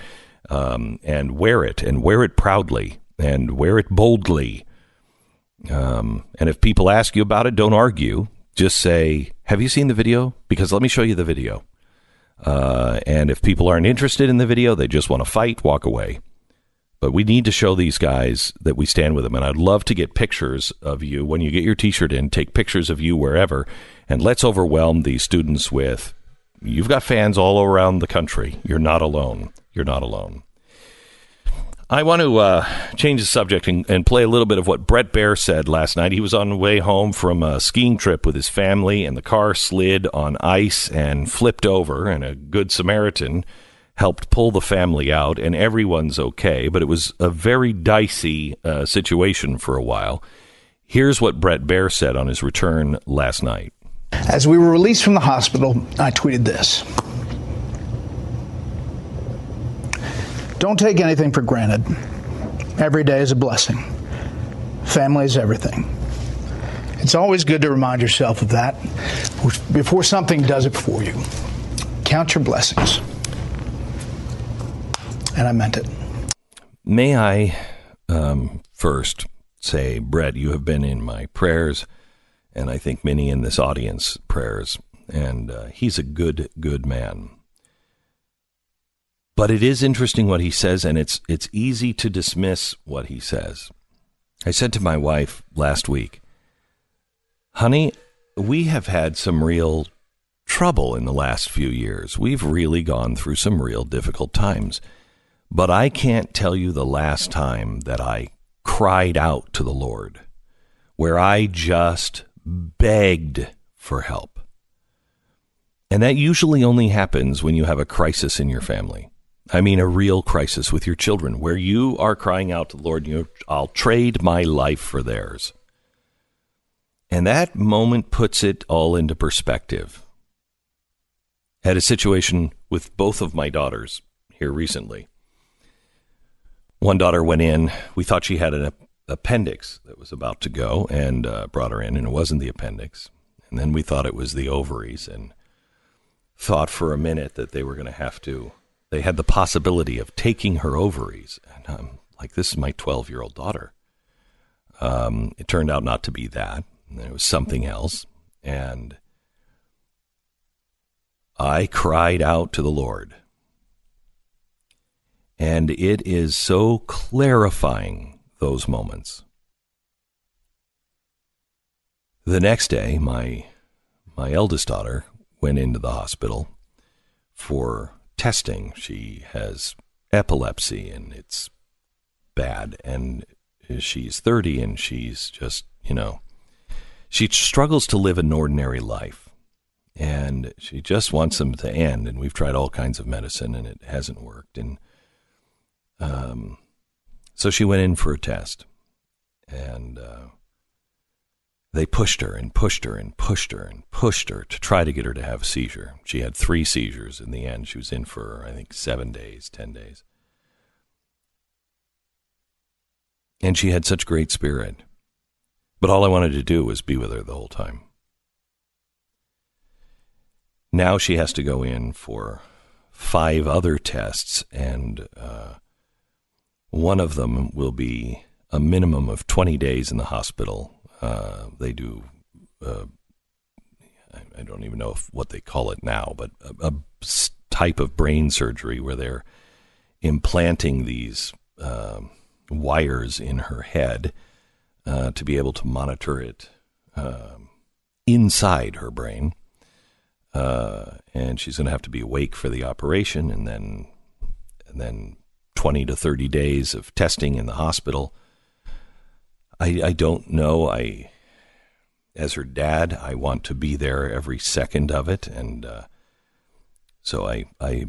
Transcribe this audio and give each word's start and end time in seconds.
um, 0.51 0.99
and 1.05 1.33
wear 1.33 1.63
it 1.63 1.83
and 1.83 2.03
wear 2.03 2.25
it 2.25 2.37
proudly 2.37 2.99
and 3.19 3.53
wear 3.53 3.79
it 3.79 3.89
boldly. 3.89 4.65
Um, 5.71 6.25
and 6.39 6.49
if 6.49 6.61
people 6.61 6.91
ask 6.91 7.17
you 7.17 7.23
about 7.23 7.47
it, 7.47 7.57
don't 7.57 7.73
argue. 7.73 8.29
Just 8.55 8.79
say, 8.79 9.33
"Have 9.45 9.61
you 9.61 9.69
seen 9.69 9.89
the 9.89 9.95
video?" 9.95 10.35
Because 10.49 10.73
let 10.73 10.83
me 10.83 10.89
show 10.89 11.03
you 11.03 11.15
the 11.15 11.25
video. 11.25 11.65
Uh, 12.45 13.01
and 13.07 13.31
if 13.31 13.43
people 13.43 13.69
aren't 13.69 13.87
interested 13.87 14.29
in 14.29 14.37
the 14.37 14.47
video, 14.47 14.75
they 14.75 14.89
just 14.89 15.09
want 15.09 15.25
to 15.25 15.31
fight, 15.31 15.65
walk 15.65 15.85
away. 15.85 16.21
But 17.01 17.13
we 17.13 17.25
need 17.25 17.45
to 17.45 17.53
show 17.53 17.75
these 17.75 17.99
guys 17.99 18.53
that 18.61 18.77
we 18.77 18.87
stand 18.87 19.15
with 19.15 19.25
them. 19.25 19.35
And 19.35 19.45
I'd 19.45 19.57
love 19.57 19.85
to 19.87 19.95
get 19.95 20.15
pictures 20.15 20.73
of 20.83 21.03
you 21.03 21.25
when 21.25 21.41
you 21.41 21.51
get 21.51 21.65
your 21.65 21.75
t 21.75 21.91
shirt 21.91 22.13
in, 22.13 22.31
take 22.31 22.55
pictures 22.55 22.91
of 22.91 23.01
you 23.01 23.17
wherever. 23.17 23.67
And 24.09 24.23
let's 24.23 24.45
overwhelm 24.45 25.03
these 25.03 25.23
students 25.23 25.71
with 25.71 26.15
you've 26.63 26.89
got 26.89 27.03
fans 27.03 27.37
all 27.37 27.63
around 27.63 27.99
the 27.99 28.07
country. 28.07 28.61
You're 28.65 28.79
not 28.79 29.03
alone. 29.03 29.53
You're 29.73 29.85
not 29.85 30.03
alone. 30.03 30.43
I 31.89 32.03
want 32.03 32.21
to 32.21 32.37
uh, 32.39 32.67
change 32.97 33.21
the 33.21 33.27
subject 33.27 33.69
and, 33.69 33.89
and, 33.89 34.05
play 34.05 34.25
a 34.25 34.29
little 34.29 34.47
bit 34.47 34.59
of 34.59 34.67
what 34.67 34.89
Bret 34.89 35.13
Baier 35.13 35.39
said 35.39 35.69
last 35.69 35.97
night. 35.97 36.11
He 36.11 36.21
was 36.21 36.35
on 36.35 36.51
the 36.51 36.57
way 36.57 36.81
home 36.81 37.13
from 37.13 37.45
a 37.45 37.61
skiing 37.61 37.97
trip 37.97 38.27
with 38.27 38.35
his 38.35 38.49
family, 38.49 39.05
and 39.05 39.17
the 39.17 39.23
car 39.23 39.55
slid 39.55 40.09
on 40.13 40.37
ice 40.41 40.91
and 40.91 41.31
flipped 41.31 41.65
over, 41.65 42.09
and 42.09 42.25
a 42.25 42.35
good 42.35 42.73
Samaritan 42.73 43.45
helped 43.99 44.31
pull 44.31 44.51
the 44.51 44.61
family 44.61 45.13
out, 45.13 45.39
and 45.39 45.55
everyone's 45.55 46.19
okay. 46.19 46.67
But 46.67 46.83
it 46.83 46.87
was 46.87 47.15
a 47.21 47.31
very 47.31 47.73
dicey 47.73 48.57
uh, 48.65 48.85
situation 48.85 49.57
for 49.57 49.77
a 49.77 49.83
while. 49.83 50.25
Here's 50.87 51.21
what 51.21 51.39
Bret 51.39 51.63
Baier 51.69 51.93
said 51.93 52.17
on 52.17 52.27
his 52.27 52.43
return 52.43 52.99
last 53.07 53.45
night. 53.45 53.73
As 54.11 54.49
we 54.49 54.59
were 54.59 54.71
released 54.71 55.05
from 55.05 55.15
the 55.15 55.21
hospital, 55.21 55.77
I 56.01 56.11
tweeted 56.11 56.45
this. 56.45 56.83
Don't 60.59 60.79
take 60.79 61.01
anything 61.01 61.33
for 61.33 61.43
granted. 61.43 61.85
Every 62.79 63.05
day 63.05 63.21
is 63.21 63.31
a 63.31 63.37
blessing. 63.37 63.79
Family 64.85 65.25
is 65.27 65.37
everything. 65.37 65.95
It's 66.99 67.15
always 67.15 67.45
good 67.45 67.63
to 67.63 67.71
remind 67.71 68.01
yourself 68.01 68.43
of 68.43 68.49
that 68.49 68.75
before 69.73 70.03
something 70.03 70.43
does 70.43 70.65
it 70.67 70.75
for 70.75 71.03
you. 71.03 71.15
Count 72.05 72.35
your 72.35 72.43
blessings. 72.43 72.99
And 75.37 75.47
I 75.47 75.53
meant 75.53 75.77
it. 75.77 75.87
May 76.85 77.17
I 77.17 77.57
um, 78.09 78.63
first 78.73 79.27
say, 79.61 79.99
Bret, 79.99 80.37
you 80.37 80.53
have 80.53 80.65
been 80.65 80.85
in 80.85 81.03
my 81.03 81.27
prayers, 81.27 81.87
and 82.55 82.71
I 82.71 82.79
think 82.79 83.05
many 83.05 83.29
in 83.29 83.43
this 83.43 83.59
audience 83.59 84.17
prayers. 84.29 84.79
And 85.09 85.51
uh, 85.51 85.67
he's 85.67 85.99
a 85.99 86.03
good, 86.03 86.49
good 86.59 86.87
man. 86.87 87.31
But 89.37 89.51
it 89.51 89.63
is 89.63 89.83
interesting 89.83 90.27
what 90.27 90.41
he 90.41 90.51
says, 90.51 90.85
and 90.85 90.97
it's 90.97 91.21
it's 91.29 91.49
easy 91.53 91.93
to 91.95 92.11
dismiss 92.11 92.75
what 92.85 93.07
he 93.07 93.21
says. 93.21 93.71
I 94.45 94.51
said 94.51 94.73
to 94.73 94.83
my 94.83 94.97
wife 94.97 95.43
last 95.55 95.89
week, 95.89 96.21
"Honey, 97.55 97.93
we 98.37 98.65
have 98.65 98.87
had 98.87 99.17
some 99.17 99.45
real 99.45 99.87
trouble 100.47 100.95
in 100.95 101.05
the 101.05 101.13
last 101.13 101.51
few 101.51 101.69
years. 101.69 102.19
We've 102.19 102.43
really 102.43 102.83
gone 102.83 103.17
through 103.17 103.35
some 103.35 103.61
real 103.61 103.85
difficult 103.85 104.33
times. 104.33 104.81
But 105.51 105.71
I 105.71 105.89
can't 105.89 106.33
tell 106.33 106.57
you 106.57 106.73
the 106.73 106.87
last 106.87 107.31
time 107.31 107.81
that 107.81 108.01
I 108.01 108.29
cried 108.65 109.17
out 109.17 109.53
to 109.53 109.63
the 109.63 109.75
Lord, 109.75 110.21
where 110.97 111.19
I 111.19 111.47
just 111.47 112.25
begged 112.45 113.49
for 113.75 114.03
help. 114.03 114.41
And 115.91 116.03
that 116.03 116.17
usually 116.17 116.65
only 116.65 116.89
happens 116.89 117.43
when 117.43 117.55
you 117.55 117.65
have 117.65 117.79
a 117.79 117.85
crisis 117.85 118.41
in 118.41 118.49
your 118.49 118.61
family. 118.61 119.09
I 119.53 119.61
mean, 119.61 119.79
a 119.79 119.87
real 119.87 120.23
crisis 120.23 120.73
with 120.73 120.87
your 120.87 120.97
children 120.97 121.39
where 121.39 121.57
you 121.57 121.97
are 121.99 122.17
crying 122.17 122.51
out 122.51 122.71
to 122.71 122.77
the 122.77 122.83
Lord, 122.83 123.07
you 123.07 123.19
know, 123.19 123.27
I'll 123.47 123.69
trade 123.69 124.23
my 124.23 124.43
life 124.43 124.81
for 124.81 125.03
theirs. 125.03 125.53
And 127.11 127.27
that 127.27 127.55
moment 127.55 128.11
puts 128.11 128.43
it 128.43 128.65
all 128.69 128.97
into 128.97 129.15
perspective. 129.15 130.03
Had 131.63 131.77
a 131.77 131.81
situation 131.81 132.53
with 132.71 132.97
both 132.97 133.23
of 133.23 133.35
my 133.35 133.49
daughters 133.49 134.03
here 134.31 134.53
recently. 134.53 135.07
One 136.81 136.99
daughter 136.99 137.23
went 137.23 137.43
in. 137.43 137.71
We 137.95 138.03
thought 138.03 138.25
she 138.25 138.39
had 138.39 138.53
an 138.53 138.73
appendix 139.09 139.79
that 139.85 139.99
was 139.99 140.11
about 140.11 140.41
to 140.43 140.49
go 140.49 140.89
and 140.91 141.27
uh, 141.27 141.47
brought 141.47 141.71
her 141.71 141.81
in, 141.81 141.97
and 141.97 142.09
it 142.09 142.13
wasn't 142.13 142.41
the 142.41 142.49
appendix. 142.49 143.11
And 143.51 143.59
then 143.59 143.73
we 143.73 143.83
thought 143.83 144.07
it 144.07 144.15
was 144.15 144.35
the 144.35 144.49
ovaries 144.49 145.07
and 145.07 145.33
thought 146.37 146.69
for 146.69 146.93
a 146.93 146.99
minute 146.99 147.35
that 147.37 147.53
they 147.53 147.63
were 147.63 147.75
going 147.75 147.87
to 147.87 147.93
have 147.93 148.21
to 148.23 148.53
they 148.91 149.01
had 149.01 149.17
the 149.17 149.25
possibility 149.25 149.99
of 149.99 150.15
taking 150.17 150.57
her 150.57 150.77
ovaries. 150.77 151.41
And 151.55 151.65
I'm 151.69 151.99
like, 152.21 152.35
this 152.35 152.51
is 152.51 152.57
my 152.57 152.73
12 152.73 153.11
year 153.11 153.23
old 153.23 153.35
daughter. 153.35 153.73
Um, 154.81 155.33
it 155.39 155.49
turned 155.49 155.71
out 155.71 155.85
not 155.85 156.03
to 156.05 156.11
be 156.11 156.27
that. 156.29 156.65
It 156.91 157.13
was 157.13 157.25
something 157.25 157.65
else. 157.65 158.07
And 158.43 158.97
I 161.39 161.67
cried 161.67 162.23
out 162.23 162.53
to 162.55 162.63
the 162.63 162.71
Lord. 162.71 163.15
And 165.39 165.71
it 165.71 166.07
is 166.07 166.37
so 166.37 166.79
clarifying, 166.79 168.21
those 168.39 168.69
moments. 168.69 169.25
The 172.25 172.41
next 172.41 172.69
day, 172.69 172.99
my, 172.99 173.47
my 174.17 174.33
eldest 174.33 174.69
daughter 174.69 175.05
went 175.41 175.59
into 175.59 175.79
the 175.79 175.91
hospital 175.91 176.49
for 177.35 177.96
testing. 178.17 178.73
She 178.77 179.25
has 179.33 179.75
epilepsy 180.13 180.91
and 180.91 181.13
it's 181.13 181.51
bad. 182.35 182.77
And 182.85 183.25
she's 183.79 184.21
30 184.21 184.61
and 184.63 184.79
she's 184.79 185.31
just, 185.31 185.65
you 185.85 185.95
know, 185.95 186.21
she 187.09 187.29
struggles 187.29 187.87
to 187.89 187.97
live 187.97 188.19
an 188.19 188.33
ordinary 188.33 188.81
life. 188.81 189.29
And 189.99 190.53
she 190.59 190.83
just 190.83 191.13
wants 191.13 191.39
them 191.39 191.55
to 191.55 191.71
end. 191.71 192.07
And 192.07 192.19
we've 192.19 192.35
tried 192.35 192.55
all 192.55 192.69
kinds 192.69 192.99
of 192.99 193.07
medicine 193.07 193.55
and 193.55 193.67
it 193.67 193.81
hasn't 193.87 194.23
worked. 194.23 194.59
And 194.59 194.79
um, 195.99 196.59
so 197.35 197.51
she 197.51 197.65
went 197.65 197.83
in 197.83 197.97
for 197.97 198.13
a 198.13 198.19
test. 198.19 198.67
And 199.49 199.99
uh, 199.99 200.27
they 201.73 201.87
pushed 201.87 202.21
her 202.21 202.35
and 202.35 202.55
pushed 202.55 202.85
her 202.85 202.97
and 202.97 203.17
pushed 203.17 203.53
her 203.53 203.63
and 203.63 203.89
pushed 203.91 204.31
her 204.31 204.45
to 204.45 204.61
try 204.61 204.85
to 204.85 204.93
get 204.93 205.05
her 205.05 205.15
to 205.15 205.23
have 205.23 205.43
a 205.43 205.45
seizure. 205.45 205.95
She 206.05 206.21
had 206.21 206.35
three 206.35 206.65
seizures 206.65 207.21
in 207.21 207.31
the 207.31 207.45
end. 207.45 207.69
She 207.69 207.79
was 207.79 207.93
in 207.93 208.05
for, 208.05 208.45
I 208.47 208.53
think, 208.53 208.73
seven 208.73 209.13
days, 209.13 209.51
10 209.51 209.73
days. 209.73 210.03
And 213.43 213.59
she 213.59 213.71
had 213.71 213.85
such 213.85 214.07
great 214.07 214.31
spirit. 214.31 214.77
But 215.81 215.91
all 215.91 216.05
I 216.05 216.09
wanted 216.09 216.33
to 216.33 216.43
do 216.43 216.65
was 216.65 216.81
be 216.81 216.97
with 216.97 217.13
her 217.13 217.23
the 217.23 217.35
whole 217.35 217.49
time. 217.49 217.83
Now 220.73 220.99
she 220.99 221.17
has 221.17 221.33
to 221.35 221.43
go 221.43 221.63
in 221.63 221.93
for 221.93 222.43
five 222.91 223.47
other 223.47 223.79
tests, 223.79 224.45
and 224.51 225.07
uh, 225.17 225.55
one 226.71 226.99
of 227.01 227.15
them 227.15 227.51
will 227.55 227.73
be 227.73 228.25
a 228.51 228.59
minimum 228.59 229.09
of 229.09 229.27
20 229.27 229.57
days 229.59 229.91
in 229.91 229.97
the 229.97 230.05
hospital. 230.05 230.76
Uh, 231.01 231.47
they 231.59 231.73
do, 231.73 232.05
uh, 232.65 232.87
I, 234.15 234.41
I 234.41 234.43
don't 234.43 234.65
even 234.65 234.79
know 234.79 234.93
if, 234.93 235.09
what 235.13 235.29
they 235.29 235.41
call 235.41 235.71
it 235.71 235.83
now, 235.83 236.15
but 236.17 236.31
a 236.61 236.73
type 237.51 237.81
of 237.81 237.97
brain 237.97 238.31
surgery 238.31 238.81
where 238.81 238.97
they're 238.97 239.25
implanting 240.03 240.85
these 240.85 241.33
um 241.59 242.11
wires 242.51 243.19
in 243.19 243.39
her 243.39 243.63
head 243.63 244.13
uh, 244.87 245.11
to 245.11 245.25
be 245.25 245.37
able 245.37 245.53
to 245.53 245.67
monitor 245.67 246.21
it 246.21 246.49
um, 246.95 247.49
inside 248.07 248.77
her 248.77 248.91
brain. 248.91 249.33
Uh, 250.33 250.99
and 251.15 251.41
she's 251.41 251.57
going 251.57 251.65
to 251.65 251.71
have 251.71 251.83
to 251.83 251.91
be 251.91 252.01
awake 252.01 252.37
for 252.37 252.49
the 252.49 252.63
operation, 252.63 253.31
and 253.31 253.49
then 253.49 253.87
and 254.69 254.81
then 254.81 255.17
twenty 255.55 255.85
to 255.85 255.97
thirty 255.97 256.29
days 256.29 256.75
of 256.75 256.95
testing 256.95 257.37
in 257.37 257.47
the 257.47 257.55
hospital. 257.55 258.15
I 259.59 259.81
I 259.85 259.93
don't 259.93 260.31
know. 260.31 260.69
I 260.69 261.11
as 262.15 262.35
her 262.35 262.45
dad, 262.45 262.95
I 262.95 263.15
want 263.15 263.45
to 263.45 263.55
be 263.55 263.77
there 263.77 264.11
every 264.11 264.39
second 264.39 264.91
of 264.91 265.09
it, 265.09 265.27
and 265.27 265.65
uh, 265.65 265.83
so 267.03 267.27
I 267.27 267.45
I 267.61 267.87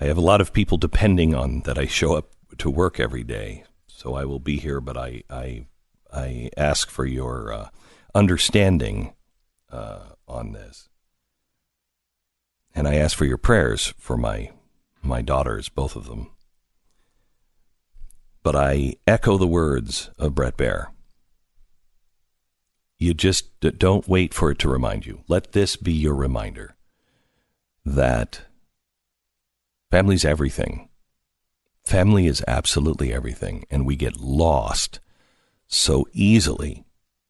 I 0.00 0.04
have 0.04 0.18
a 0.18 0.22
lot 0.22 0.40
of 0.40 0.52
people 0.52 0.78
depending 0.78 1.34
on 1.34 1.60
that 1.60 1.78
I 1.78 1.86
show 1.86 2.14
up 2.14 2.30
to 2.58 2.70
work 2.70 2.98
every 2.98 3.24
day. 3.24 3.64
So 3.86 4.14
I 4.14 4.24
will 4.24 4.40
be 4.40 4.56
here, 4.56 4.80
but 4.80 4.96
I 4.96 5.22
I 5.30 5.66
I 6.12 6.50
ask 6.56 6.90
for 6.90 7.06
your 7.06 7.52
uh, 7.52 7.68
understanding 8.14 9.14
uh, 9.70 10.10
on 10.26 10.52
this, 10.52 10.88
and 12.74 12.88
I 12.88 12.96
ask 12.96 13.16
for 13.16 13.24
your 13.24 13.38
prayers 13.38 13.94
for 13.98 14.16
my 14.16 14.50
my 15.02 15.22
daughters, 15.22 15.68
both 15.68 15.96
of 15.96 16.06
them. 16.06 16.30
But 18.42 18.56
I 18.56 18.94
echo 19.06 19.36
the 19.36 19.46
words 19.46 20.10
of 20.18 20.34
Bret 20.34 20.56
Baier. 20.56 20.86
You 22.98 23.14
just 23.14 23.60
don't 23.60 24.08
wait 24.08 24.34
for 24.34 24.50
it 24.50 24.58
to 24.60 24.68
remind 24.68 25.06
you. 25.06 25.22
Let 25.28 25.52
this 25.52 25.76
be 25.76 25.92
your 25.92 26.14
reminder 26.14 26.74
that 27.84 28.42
family's 29.90 30.24
everything. 30.24 30.88
Family 31.84 32.26
is 32.26 32.44
absolutely 32.46 33.12
everything, 33.12 33.64
and 33.70 33.86
we 33.86 33.96
get 33.96 34.20
lost 34.20 35.00
so 35.66 36.06
easily. 36.12 36.84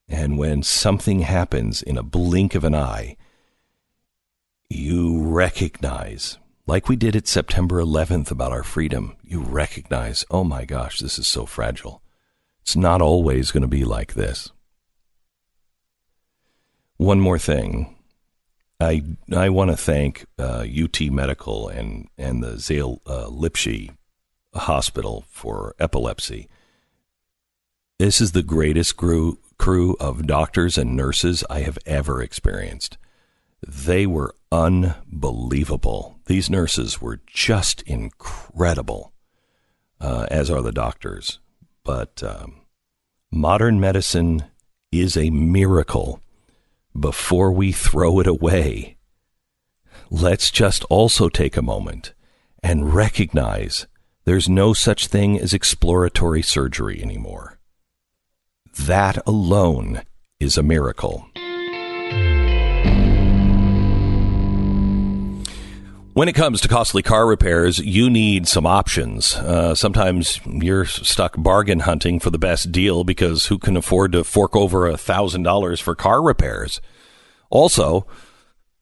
And 0.08 0.38
when 0.38 0.64
something 0.64 1.20
happens 1.20 1.82
in 1.82 1.96
a 1.96 2.02
blink 2.02 2.56
of 2.56 2.64
an 2.64 2.74
eye, 2.74 3.16
you 4.68 5.22
recognize, 5.22 6.38
like 6.70 6.88
we 6.88 6.94
did 6.94 7.16
at 7.16 7.26
September 7.26 7.82
11th 7.82 8.30
about 8.30 8.52
our 8.52 8.62
freedom, 8.62 9.16
you 9.24 9.40
recognize, 9.40 10.24
oh 10.30 10.44
my 10.44 10.64
gosh, 10.64 11.00
this 11.00 11.18
is 11.18 11.26
so 11.26 11.44
fragile. 11.44 12.00
It's 12.62 12.76
not 12.76 13.02
always 13.02 13.50
going 13.50 13.62
to 13.62 13.66
be 13.66 13.84
like 13.84 14.14
this. 14.14 14.52
One 16.96 17.18
more 17.18 17.40
thing. 17.40 17.96
I, 18.78 19.02
I 19.34 19.48
want 19.48 19.72
to 19.72 19.76
thank 19.76 20.26
uh, 20.38 20.64
UT 20.64 21.00
Medical 21.10 21.66
and, 21.66 22.08
and 22.16 22.40
the 22.40 22.56
Zale 22.60 23.00
uh, 23.04 23.28
Hospital 24.54 25.24
for 25.28 25.74
epilepsy. 25.80 26.48
This 27.98 28.20
is 28.20 28.30
the 28.30 28.44
greatest 28.44 28.96
crew, 28.96 29.40
crew 29.58 29.96
of 29.98 30.24
doctors 30.24 30.78
and 30.78 30.96
nurses 30.96 31.42
I 31.50 31.62
have 31.62 31.78
ever 31.84 32.22
experienced. 32.22 32.96
They 33.66 34.06
were 34.06 34.34
unbelievable. 34.50 36.18
These 36.26 36.50
nurses 36.50 37.00
were 37.00 37.20
just 37.26 37.82
incredible, 37.82 39.12
uh, 40.00 40.26
as 40.30 40.50
are 40.50 40.62
the 40.62 40.72
doctors. 40.72 41.38
But 41.84 42.22
um, 42.22 42.62
modern 43.30 43.80
medicine 43.80 44.44
is 44.90 45.16
a 45.16 45.30
miracle. 45.30 46.20
Before 46.98 47.52
we 47.52 47.70
throw 47.70 48.18
it 48.18 48.26
away, 48.26 48.96
let's 50.10 50.50
just 50.50 50.84
also 50.84 51.28
take 51.28 51.56
a 51.56 51.62
moment 51.62 52.14
and 52.62 52.92
recognize 52.92 53.86
there's 54.24 54.48
no 54.48 54.72
such 54.72 55.06
thing 55.06 55.38
as 55.38 55.54
exploratory 55.54 56.42
surgery 56.42 57.02
anymore. 57.02 57.58
That 58.78 59.24
alone 59.26 60.02
is 60.38 60.58
a 60.58 60.62
miracle. 60.62 61.29
When 66.12 66.28
it 66.28 66.34
comes 66.34 66.60
to 66.62 66.68
costly 66.68 67.02
car 67.02 67.24
repairs, 67.24 67.78
you 67.78 68.10
need 68.10 68.48
some 68.48 68.66
options. 68.66 69.36
Uh, 69.36 69.76
sometimes 69.76 70.40
you're 70.44 70.84
stuck 70.84 71.40
bargain 71.40 71.80
hunting 71.80 72.18
for 72.18 72.30
the 72.30 72.38
best 72.38 72.72
deal 72.72 73.04
because 73.04 73.46
who 73.46 73.58
can 73.58 73.76
afford 73.76 74.10
to 74.12 74.24
fork 74.24 74.56
over 74.56 74.88
a 74.88 74.96
thousand 74.96 75.44
dollars 75.44 75.78
for 75.78 75.94
car 75.94 76.20
repairs? 76.20 76.80
Also, 77.48 78.08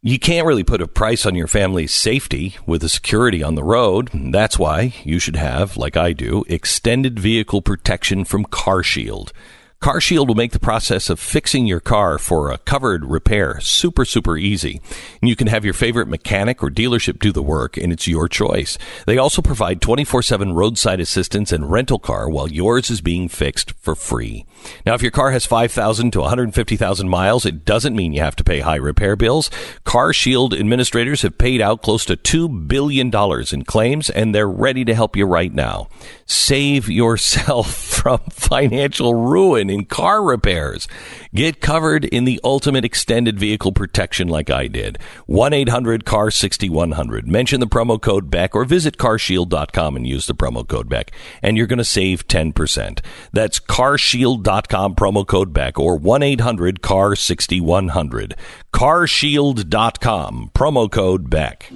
you 0.01 0.19
can't 0.19 0.47
really 0.47 0.65
put 0.65 0.81
a 0.81 0.89
price 0.89 1.27
on 1.27 1.35
your 1.35 1.49
family's 1.49 1.93
safety 1.93 2.57
with 2.67 2.81
the 2.81 2.89
security 2.89 3.43
on 3.43 3.57
the 3.57 3.65
road. 3.65 4.09
That's 4.15 4.59
why 4.59 4.95
you 5.05 5.19
should 5.19 5.37
have, 5.37 5.77
like 5.77 5.99
I 5.99 6.15
do, 6.15 6.45
extended 6.49 7.19
vehicle 7.21 7.61
protection 7.61 8.25
from 8.25 8.47
CarShield. 8.47 9.33
CarShield 9.81 10.27
will 10.27 10.35
make 10.35 10.51
the 10.51 10.59
process 10.59 11.09
of 11.09 11.21
fixing 11.21 11.69
your 11.69 11.79
car 11.79 12.19
for 12.19 12.51
a 12.51 12.59
covered 12.59 13.05
repair 13.05 13.61
super, 13.61 14.05
super 14.05 14.37
easy. 14.37 14.81
And 15.23 15.29
you 15.29 15.37
can 15.37 15.47
have 15.47 15.65
your 15.65 15.73
favorite 15.73 16.09
mechanic 16.09 16.65
or 16.65 16.69
dealership 16.69 17.21
do 17.21 17.31
the 17.31 17.45
work, 17.45 17.77
and 17.77 17.93
it's 17.93 18.09
your 18.09 18.29
choice. 18.29 18.77
They 19.07 19.19
also 19.19 19.41
provide 19.41 19.81
24 19.81 20.23
7 20.23 20.53
roadside 20.53 20.99
assistance 20.99 21.53
and 21.53 21.71
rental 21.71 22.01
car 22.01 22.29
while 22.29 22.49
yours 22.49 22.91
is 22.91 23.01
being 23.01 23.29
fixed 23.29 23.71
for 23.71 23.95
free. 23.95 24.45
Now, 24.85 24.95
if 24.95 25.03
your 25.03 25.13
car 25.13 25.31
has 25.31 25.47
5,000 25.47 26.11
to 26.11 26.21
150,000 26.23 27.09
miles, 27.09 27.47
it 27.47 27.65
doesn't 27.65 27.95
mean 27.95 28.13
you 28.13 28.21
have 28.21 28.37
to 28.37 28.45
pay 28.45 28.59
high 28.59 28.77
repair 28.77 29.15
bills. 29.15 29.49
CarShield 29.87 30.59
administrators 30.59 31.23
have 31.23 31.39
paid 31.39 31.61
out 31.61 31.83
close 31.83 32.05
to 32.07 32.17
$2 32.17 32.67
billion 32.67 33.13
in 33.53 33.65
claims, 33.65 34.11
and 34.11 34.35
they're 34.35 34.49
ready 34.49 34.85
to 34.85 34.95
help 34.95 35.15
you 35.15 35.25
right 35.25 35.55
now. 35.55 35.89
Save 36.27 36.89
yourself 36.89 37.73
from 37.99 38.19
financial 38.31 39.15
ruin 39.15 39.68
in 39.70 39.85
car 39.85 40.23
repairs. 40.23 40.89
Get 41.35 41.61
covered 41.61 42.05
in 42.05 42.24
the 42.24 42.40
ultimate 42.43 42.85
extended 42.85 43.39
vehicle 43.39 43.73
protection 43.73 44.28
like 44.28 44.51
I 44.51 44.66
did. 44.66 44.99
1 45.27 45.53
800 45.53 46.05
CAR 46.05 46.31
6100. 46.31 47.27
Mention 47.27 47.61
the 47.61 47.66
promo 47.66 48.01
code 48.01 48.31
BECK 48.31 48.55
or 48.55 48.65
visit 48.65 48.97
carshield.com 48.97 49.97
and 49.97 50.07
use 50.07 50.27
the 50.27 50.35
promo 50.35 50.66
code 50.66 50.89
BECK, 50.89 51.12
and 51.43 51.57
you're 51.57 51.66
going 51.66 51.78
to 51.78 51.85
save 51.85 52.27
10%. 52.28 53.01
That's 53.32 53.61
carshield.com, 53.61 54.95
promo 54.95 55.27
code 55.27 55.53
BECK, 55.53 55.78
or 55.78 55.97
1 55.97 56.23
800 56.23 56.82
CAR 56.82 57.16
6100. 57.16 58.36
Carshield.com, 58.73 60.51
promo 60.55 60.90
code 60.90 61.31
BECK. 61.31 61.73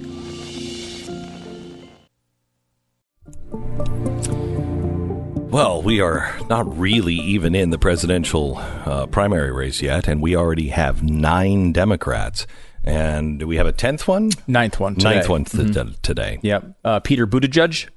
Well, 5.53 5.83
we 5.83 6.01
are 6.01 6.35
not 6.49 6.79
really 6.79 7.13
even 7.13 7.53
in 7.53 7.69
the 7.69 7.77
presidential 7.77 8.57
uh, 8.57 9.05
primary 9.05 9.51
race 9.51 9.83
yet, 9.83 10.07
and 10.07 10.19
we 10.19 10.35
already 10.35 10.69
have 10.69 11.03
nine 11.03 11.71
Democrats. 11.73 12.47
And 12.83 13.37
do 13.37 13.45
we 13.45 13.57
have 13.57 13.67
a 13.67 13.71
tenth 13.71 14.07
one? 14.07 14.31
Ninth 14.47 14.79
one. 14.79 14.95
Today. 14.95 15.15
Ninth 15.17 15.29
one 15.29 15.45
th- 15.45 15.67
Mhm. 15.67 16.01
today. 16.01 16.39
Yep. 16.41 16.77
Uh, 16.83 16.99
Peter 17.01 17.27
Buttigieg. 17.27 17.87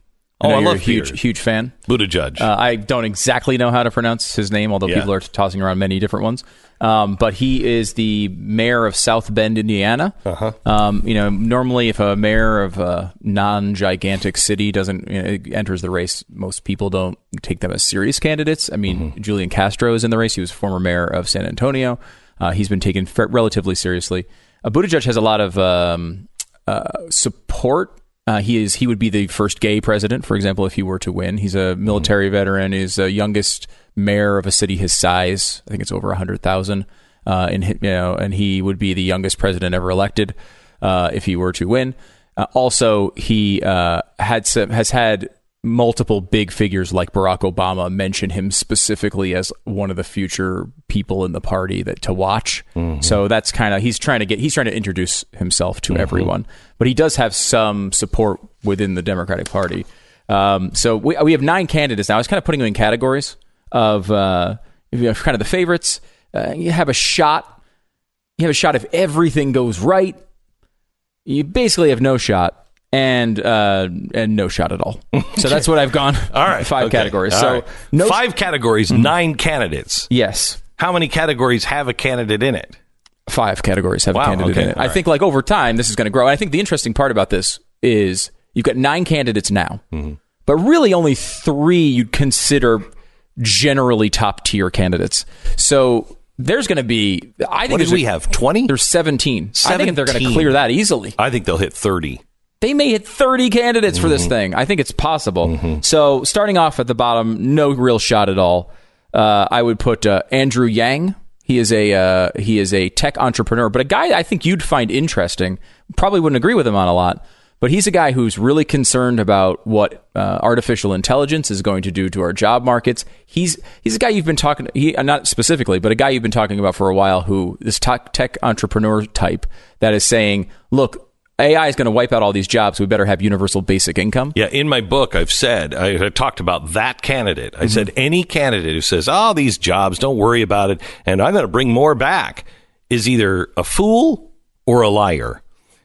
Oh, 0.41 0.51
I 0.51 0.61
love 0.61 0.77
a 0.77 0.79
huge, 0.79 1.19
huge 1.19 1.39
fan. 1.41 1.73
Buttigieg. 1.89 2.41
Uh, 2.43 2.57
I 2.59 2.77
don't 2.77 3.07
exactly 3.07 3.57
know 3.57 3.71
how 3.71 3.83
to 3.83 3.91
pronounce 3.91 4.37
his 4.37 4.53
name, 4.53 4.71
although 4.71 4.87
Yeah. 4.89 4.97
people 4.97 5.13
are 5.15 5.21
tossing 5.21 5.63
around 5.63 5.79
many 5.79 5.99
different 5.99 6.25
ones. 6.25 6.45
Um, 6.79 7.15
but 7.15 7.33
he 7.33 7.65
is 7.65 7.95
the 7.95 8.29
mayor 8.37 8.85
of 8.85 8.95
South 8.95 9.33
Bend, 9.33 9.57
Indiana. 9.57 10.13
Uh-huh. 10.27 10.53
Um, 10.67 11.01
you 11.07 11.15
know, 11.15 11.31
normally 11.31 11.89
if 11.89 12.01
a 12.01 12.17
mayor 12.17 12.63
of 12.63 12.77
a 12.79 13.15
non-gigantic 13.23 14.37
city 14.37 14.73
doesn't 14.73 15.11
you 15.11 15.23
know, 15.23 15.39
enters 15.57 15.81
the 15.81 15.89
race, 15.89 16.23
most 16.29 16.65
people 16.65 16.91
don't 16.91 17.19
take 17.41 17.61
them 17.61 17.73
as 17.73 17.83
serious 17.83 18.21
candidates. 18.21 18.71
I 18.71 18.77
mean, 18.77 19.13
Mm-hmm. 19.13 19.21
Julian 19.23 19.49
Castro 19.49 19.95
is 19.95 20.05
in 20.05 20.11
the 20.11 20.19
race. 20.19 20.35
He 20.35 20.43
was 20.43 20.51
former 20.51 20.79
mayor 20.81 21.07
of 21.07 21.29
San 21.31 21.47
Antonio. 21.47 21.99
Uh, 22.39 22.51
he's 22.51 22.69
been 22.69 22.81
taken 22.81 23.07
f- 23.09 23.27
relatively 23.31 23.75
seriously. 23.75 24.27
Uh, 24.63 24.69
Buttigieg 24.69 25.05
has 25.07 25.17
a 25.17 25.23
lot 25.23 25.41
of 25.41 25.57
um, 25.59 26.29
uh, 26.67 26.83
support. 27.09 27.99
Uh, 28.27 28.41
he 28.41 28.63
is 28.63 28.77
he 28.77 28.87
would 28.87 28.99
be 28.99 29.09
the 29.09 29.29
first 29.29 29.61
gay 29.61 29.81
president, 29.81 30.27
for 30.27 30.35
example, 30.35 30.67
if 30.67 30.75
he 30.75 30.83
were 30.83 30.99
to 30.99 31.13
win. 31.13 31.39
He's 31.39 31.55
a 31.55 31.77
military 31.77 32.29
veteran. 32.29 32.73
He's 32.73 32.97
the 32.97 33.11
youngest 33.11 33.69
mayor 33.95 34.37
of 34.37 34.47
a 34.47 34.51
city 34.51 34.77
his 34.77 34.93
size. 34.93 35.63
I 35.67 35.71
think 35.71 35.83
it's 35.83 35.93
over 35.93 36.13
hundred 36.15 36.43
thousand. 36.43 36.87
Uh, 37.25 37.49
and 37.51 37.65
you 37.65 37.79
know, 37.83 38.15
and 38.15 38.35
he 38.35 38.63
would 38.63 38.79
be 38.79 38.95
the 38.95 39.03
youngest 39.03 39.39
president 39.39 39.75
ever 39.75 39.91
elected 39.91 40.35
uh, 40.83 41.11
if 41.13 41.25
he 41.25 41.37
were 41.37 41.53
to 41.53 41.67
win. 41.67 41.95
Uh, 42.37 42.47
also, 42.53 43.13
he 43.17 43.63
uh, 43.63 44.03
had 44.19 44.47
some, 44.47 44.71
has 44.71 44.91
had 44.91 45.31
multiple 45.67 46.21
big 46.21 46.53
figures 46.53 46.93
like 46.93 47.13
Barack 47.13 47.41
Obama 47.41 47.91
mention 47.91 48.31
him 48.31 48.53
specifically 48.53 49.35
as 49.35 49.53
one 49.65 49.91
of 49.91 49.97
the 49.97 50.05
future 50.05 50.69
people 50.87 51.25
in 51.25 51.33
the 51.33 51.41
party 51.41 51.83
that 51.83 52.01
to 52.03 52.15
watch. 52.15 52.65
So 53.03 53.27
that's 53.27 53.51
kind 53.51 53.75
of 53.75 53.83
he's 53.83 53.99
trying 53.99 54.21
to 54.21 54.27
get 54.27 54.39
he's 54.39 54.55
trying 54.55 54.67
to 54.67 54.75
introduce 54.75 55.25
himself 55.33 55.81
to 55.83 55.97
everyone, 55.97 56.47
but 56.79 56.87
he 56.87 56.95
does 56.95 57.17
have 57.17 57.35
some 57.35 57.91
support 57.91 58.41
within 58.63 58.95
the 58.95 59.03
Democratic 59.03 59.51
Party. 59.51 59.85
Um, 60.29 60.73
so 60.75 60.97
we 60.97 61.17
we 61.23 61.33
have 61.33 61.43
nine 61.43 61.67
candidates 61.67 62.09
now. 62.09 62.15
I 62.15 62.19
was 62.19 62.29
kind 62.29 62.39
of 62.39 62.45
putting 62.45 62.61
them 62.61 62.69
in 62.69 62.75
categories 62.75 63.37
of 63.73 64.11
uh, 64.11 64.57
you 64.93 65.09
have 65.09 65.19
kind 65.19 65.35
of 65.35 65.41
the 65.41 65.45
favorites. 65.45 66.01
Uh, 66.33 66.55
you 66.57 66.71
have 66.71 66.89
a 66.89 66.95
shot. 66.95 67.63
You 68.39 68.45
have 68.45 68.51
a 68.51 68.55
shot 68.55 68.77
if 68.77 68.85
everything 68.93 69.53
goes 69.53 69.81
right. 69.81 70.17
You 71.25 71.43
basically 71.43 71.91
have 71.91 72.01
no 72.01 72.19
shot 72.19 72.66
and 72.97 73.39
uh, 73.41 73.89
and 74.15 74.37
no 74.37 74.49
shot 74.49 74.73
at 74.73 74.81
all. 74.81 75.01
So 75.37 75.49
that's 75.51 75.69
what 75.69 75.79
I've 75.79 75.93
gone. 75.93 76.17
All 76.33 76.47
right, 76.47 76.67
five 76.77 76.87
okay. 76.87 76.97
categories. 76.99 77.35
All 77.35 77.41
so 77.41 77.53
right. 77.55 77.65
no 77.93 78.05
Mm-hmm. 78.05 78.11
five 78.13 78.37
categories, 78.37 78.91
nine 78.91 79.35
candidates. 79.35 80.07
Yes, 80.11 80.63
How 80.79 80.93
many 80.93 81.09
categories 81.09 81.65
have 81.65 81.89
a 81.89 81.95
candidate 81.95 82.43
in 82.43 82.55
it? 82.55 82.77
five 83.29 83.61
categories 83.63 84.05
have 84.05 84.15
Wow, 84.15 84.23
a 84.23 84.27
candidate 84.27 84.51
okay, 84.53 84.63
in 84.63 84.69
it. 84.71 84.77
all 84.77 84.83
I 84.83 84.87
right. 84.87 84.95
think 84.95 85.07
like 85.09 85.21
over 85.21 85.43
time 85.43 85.77
this 85.77 85.91
is 85.91 85.97
going 85.97 86.07
to 86.07 86.11
grow. 86.11 86.27
And 86.27 86.31
I 86.31 86.37
think 86.37 86.53
the 86.53 86.61
interesting 86.61 86.95
part 86.95 87.11
about 87.11 87.29
this 87.29 87.59
is 87.83 88.31
you've 88.55 88.65
got 88.65 88.77
nine 88.77 89.05
candidates 89.05 89.51
now, 89.51 89.81
Mm-hmm. 89.93 90.15
but 90.47 90.55
really 90.57 90.95
only 90.95 91.15
three 91.17 91.87
you'd 91.89 92.13
consider 92.13 92.83
generally 93.41 94.09
top 94.11 94.45
tier 94.45 94.71
candidates. 94.71 95.27
So 95.57 96.17
there's 96.39 96.67
going 96.67 96.77
to 96.79 96.85
be. 96.85 97.35
I 97.51 97.67
think 97.67 97.73
What 97.73 97.81
did 97.85 97.93
we 97.93 98.05
a- 98.07 98.11
have? 98.11 98.31
Twenty? 98.31 98.67
There's 98.67 98.85
17. 98.85 99.51
I 99.67 99.77
think 99.77 99.97
they're 99.97 100.05
going 100.07 100.23
to 100.25 100.33
clear 100.33 100.53
that 100.53 100.71
easily. 100.71 101.15
I 101.19 101.31
think 101.31 101.45
they'll 101.47 101.59
hit 101.59 101.73
thirty. 101.73 102.21
They 102.67 102.75
may 102.75 102.91
hit 102.91 103.07
30 103.07 103.49
candidates 103.51 103.97
for 103.97 104.07
Mm-hmm. 104.09 104.11
this 104.13 104.27
thing. 104.27 104.55
I 104.57 104.65
think 104.65 104.81
it's 104.81 104.91
possible. 104.91 105.81
So, 105.83 106.25
starting 106.25 106.59
off 106.59 106.81
at 106.81 106.89
the 106.89 106.97
bottom, 106.97 107.55
no 107.55 107.71
real 107.71 108.01
shot 108.01 108.29
at 108.29 108.39
all. 108.39 108.73
Uh, 109.15 109.47
I 109.49 109.63
would 109.63 109.79
put 109.79 110.05
uh, 110.05 110.23
Andrew 110.33 110.67
Yang. 110.67 111.15
He 111.45 111.59
is 111.59 111.71
a 111.73 111.93
uh, 111.95 112.31
he 112.37 112.59
is 112.59 112.75
a 112.75 112.89
tech 112.89 113.19
entrepreneur, 113.19 113.69
but 113.69 113.81
a 113.81 113.85
guy 113.85 114.19
I 114.19 114.25
think 114.25 114.45
you'd 114.45 114.65
find 114.65 114.91
interesting. 114.91 115.61
Probably 115.97 116.19
wouldn't 116.19 116.37
agree 116.39 116.55
with 116.55 116.67
him 116.67 116.75
on 116.75 116.89
a 116.89 116.93
lot, 116.93 117.25
but 117.61 117.71
he's 117.71 117.87
a 117.87 117.93
guy 117.93 118.11
who's 118.11 118.37
really 118.37 118.65
concerned 118.65 119.21
about 119.21 119.65
what 119.65 120.05
uh, 120.17 120.41
artificial 120.43 120.93
intelligence 120.93 121.53
is 121.53 121.63
going 121.63 121.83
to 121.83 121.93
do 121.93 122.09
to 122.09 122.21
our 122.21 122.33
job 122.33 122.65
markets. 122.65 123.05
He's 123.25 123.61
he's 123.83 123.95
a 123.95 123.99
guy 124.01 124.09
you've 124.09 124.27
been 124.27 124.35
talking 124.35 124.67
he 124.75 124.97
uh, 124.97 125.05
not 125.05 125.29
specifically, 125.29 125.79
but 125.79 125.93
a 125.93 125.95
guy 125.95 126.09
you've 126.09 126.23
been 126.25 126.33
talking 126.33 126.59
about 126.59 126.75
for 126.75 126.89
a 126.89 126.95
while 126.97 127.21
who 127.21 127.57
this 127.61 127.79
tech, 127.79 128.13
tech 128.13 128.37
entrepreneur 128.43 129.07
type 129.07 129.47
that 129.79 129.95
is 129.95 130.03
saying, 130.05 130.49
look. 130.73 131.05
AI 131.39 131.69
is 131.69 131.77
going 131.77 131.85
to 131.85 131.91
wipe 131.91 132.13
out 132.15 132.23
all 132.23 132.33
these 132.33 132.49
jobs. 132.49 132.81
We 132.81 132.87
better 132.87 133.05
have 133.05 133.21
universal 133.21 133.61
basic 133.61 133.99
income. 133.99 134.33
Yeah, 134.37 134.47
in 134.47 134.69
my 134.69 134.81
book, 134.81 135.15
I've 135.15 135.31
said 135.31 135.75
I, 135.75 136.07
I 136.07 136.09
talked 136.09 136.41
about 136.41 136.73
that 136.73 137.03
candidate. 137.03 137.55
I 137.55 137.59
Mm-hmm. 137.61 137.69
said 137.69 137.91
any 137.97 138.25
candidate 138.25 138.73
who 138.75 138.81
says, 138.81 139.09
"Oh, 139.11 139.35
these 139.35 139.59
jobs, 139.59 139.99
don't 139.99 140.17
worry 140.17 140.41
about 140.43 140.71
it," 140.71 140.81
and 141.05 141.21
I'm 141.21 141.33
going 141.33 141.45
to 141.45 141.49
bring 141.49 141.71
more 141.71 141.95
back, 141.95 142.45
is 142.89 143.07
either 143.09 143.49
a 143.57 143.65
fool 143.65 144.33
or 144.65 144.81
a 144.81 144.89
liar, 144.89 145.43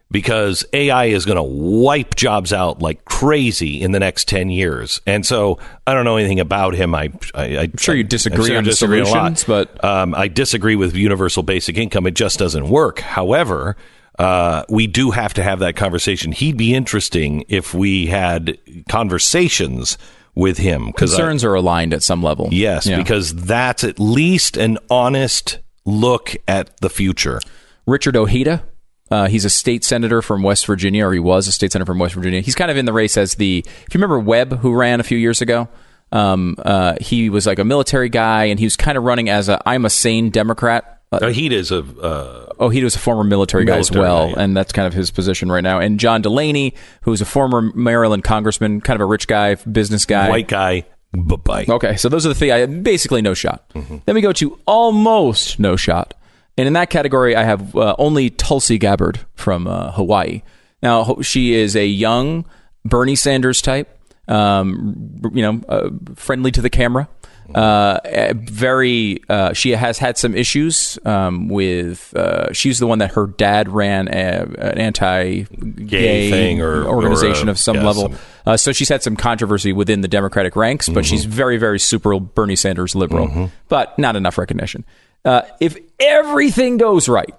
because 0.10 0.64
AI 0.74 1.06
is 1.06 1.26
going 1.26 1.36
to 1.36 1.44
wipe 1.44 2.16
jobs 2.16 2.54
out 2.54 2.82
like 2.82 3.04
crazy 3.04 3.82
in 3.82 3.92
the 3.92 4.00
next 4.00 4.30
ten 4.30 4.50
years. 4.50 5.02
And 5.06 5.26
so 5.26 5.60
I 5.86 5.94
don't 5.94 6.06
know 6.06 6.16
anything 6.16 6.40
about 6.40 6.76
him. 6.76 6.96
I, 6.96 7.12
I, 7.36 7.44
I 7.44 7.48
am 7.64 7.78
sure 7.78 7.94
you 7.94 8.04
disagree 8.06 8.56
on 8.56 8.64
the 8.64 8.72
solutions, 8.74 9.12
a 9.14 9.52
lot. 9.52 9.68
but- 9.74 9.84
um, 9.84 10.16
I 10.16 10.30
disagree 10.30 10.78
with 10.78 10.96
universal 10.96 11.44
basic 11.44 11.78
income. 11.78 12.08
It 12.08 12.14
just 12.14 12.40
doesn't 12.40 12.70
work. 12.70 13.00
However, 13.02 13.76
uh, 14.22 14.64
we 14.70 14.86
do 14.88 15.12
have 15.12 15.34
to 15.34 15.44
have 15.44 15.60
that 15.60 15.76
conversation. 15.76 16.32
He'd 16.32 16.58
be 16.58 16.74
interesting 16.76 17.44
if 17.50 17.74
we 17.74 18.06
had 18.08 18.58
conversations 18.90 19.98
with 20.36 20.58
him. 20.60 20.92
'cause 20.94 21.14
I- 21.14 21.18
Concerns 21.18 21.44
are 21.44 21.54
aligned 21.56 21.94
at 21.94 22.04
some 22.04 22.22
level. 22.24 22.48
yes, 22.52 22.86
Yeah. 22.86 22.98
because 22.98 23.34
that's 23.34 23.84
at 23.84 24.00
least 24.00 24.58
an 24.58 24.78
honest 24.90 25.58
look 25.86 26.36
at 26.48 26.80
the 26.82 26.90
future. 26.90 27.42
Richard 27.86 28.16
Ojeda. 28.16 28.64
Uh, 29.10 29.28
he's 29.28 29.44
a 29.44 29.50
state 29.50 29.84
senator 29.84 30.22
from 30.22 30.42
West 30.42 30.66
Virginia, 30.66 31.06
or 31.06 31.12
he 31.14 31.20
was 31.20 31.48
a 31.48 31.52
state 31.52 31.72
senator 31.74 31.88
from 31.92 32.00
West 32.00 32.14
Virginia. 32.16 32.40
He's 32.40 32.56
kind 32.56 32.72
of 32.72 32.78
in 32.78 32.86
the 32.86 32.94
race 32.94 33.18
as 33.18 33.36
the. 33.36 33.60
If 33.68 33.94
you 33.94 33.98
remember 33.98 34.20
Webb, 34.20 34.60
who 34.60 34.72
ran 34.74 35.02
a 35.02 35.04
few 35.04 35.18
years 35.18 35.42
ago, 35.42 35.68
um, 36.14 36.56
uh, 36.64 36.94
he 37.02 37.30
was 37.30 37.46
like 37.46 37.60
a 37.60 37.66
military 37.66 38.08
guy, 38.08 38.46
and 38.46 38.58
he 38.58 38.66
was 38.66 38.78
kind 38.78 38.98
of 38.98 39.04
running 39.04 39.28
as 39.28 39.50
a 39.50 39.62
"I'm 39.66 39.84
a 39.84 39.90
sane 39.90 40.30
Democrat." 40.30 41.01
Uh, 41.14 41.28
is 41.28 41.72
a 41.72 41.80
uh, 41.80 42.54
oh, 42.58 42.70
he 42.70 42.82
was 42.82 42.96
a 42.96 43.00
former 43.00 43.26
military, 43.26 43.66
guy 43.66 43.78
as 43.78 43.92
well, 43.92 44.28
guy, 44.28 44.32
yeah. 44.32 44.44
and 44.44 44.56
that's 44.56 44.72
kind 44.72 44.88
of 44.88 44.94
his 44.94 45.12
position 45.12 45.52
right 45.52 45.64
now. 45.64 45.78
And 45.78 46.00
John 46.00 46.22
Delaney, 46.22 46.74
who's 47.02 47.20
a 47.20 47.26
former 47.26 47.62
Maryland 47.62 48.24
congressman, 48.24 48.80
kind 48.80 48.96
of 48.96 49.02
a 49.02 49.06
rich 49.06 49.28
guy, 49.28 49.56
business 49.56 50.06
guy, 50.06 50.30
white 50.30 50.48
guy. 50.48 50.86
Bye. 51.12 51.66
Okay, 51.68 51.98
so 51.98 52.08
those 52.08 52.26
are 52.26 52.30
the 52.30 52.36
three. 52.36 52.50
I 52.50 52.66
basically 52.66 53.22
no 53.22 53.34
shot. 53.34 53.70
Then 53.74 54.16
we 54.16 54.22
go 54.22 54.32
to 54.32 54.58
almost 54.66 55.60
no 55.60 55.76
shot, 55.76 56.14
and 56.58 56.66
in 56.66 56.74
that 56.74 56.90
category, 56.90 57.36
I 57.36 57.44
have 57.44 57.76
uh, 57.76 57.94
only 58.00 58.30
Tulsi 58.30 58.78
Gabbard 58.78 59.20
from 59.34 59.68
uh, 59.68 59.92
Hawaii. 59.92 60.44
Now 60.82 61.18
she 61.22 61.54
is 61.56 61.76
a 61.76 61.86
young 61.86 62.46
Bernie 62.86 63.18
Sanders 63.18 63.62
type, 63.62 64.00
um, 64.30 65.20
you 65.34 65.42
know, 65.42 65.62
uh, 65.68 65.90
friendly 66.16 66.52
to 66.52 66.62
the 66.62 66.70
camera. 66.70 67.10
Uh, 67.56 68.00
eh, 68.06 68.34
very. 68.36 69.22
Uh, 69.30 69.54
she 69.54 69.72
has 69.72 69.98
had 69.98 70.18
some 70.18 70.36
issues 70.36 70.98
um, 71.06 71.48
with. 71.50 72.14
Uh, 72.16 72.52
she's 72.54 72.80
the 72.80 72.88
one 72.88 73.00
that 73.00 73.12
her 73.12 73.28
dad 73.28 73.70
ran 73.70 74.08
a, 74.08 74.46
an 74.58 74.78
anti-gay 74.78 76.30
thing 76.30 76.62
or- 76.62 76.86
organization 76.86 77.48
or, 77.48 77.52
uh, 77.52 77.52
of 77.52 77.60
some 77.60 77.76
yeah, 77.78 77.86
level. 77.86 78.04
some- 78.04 78.18
Uh, 78.46 78.58
so 78.58 78.72
she's 78.72 78.90
had 78.90 79.04
some 79.04 79.16
controversy 79.16 79.72
within 79.72 80.02
the 80.02 80.08
Democratic 80.08 80.56
ranks, 80.56 80.90
but 80.90 81.06
she's 81.06 81.26
very, 81.26 81.58
very 81.58 81.78
super 81.80 82.20
Bernie 82.20 82.56
Sanders 82.56 82.96
liberal, 82.96 83.52
but 83.70 83.98
not 84.00 84.16
enough 84.16 84.38
recognition. 84.40 84.84
Uh, 85.24 85.44
if 85.60 85.78
everything 86.00 86.78
goes 86.78 87.08
right, 87.08 87.30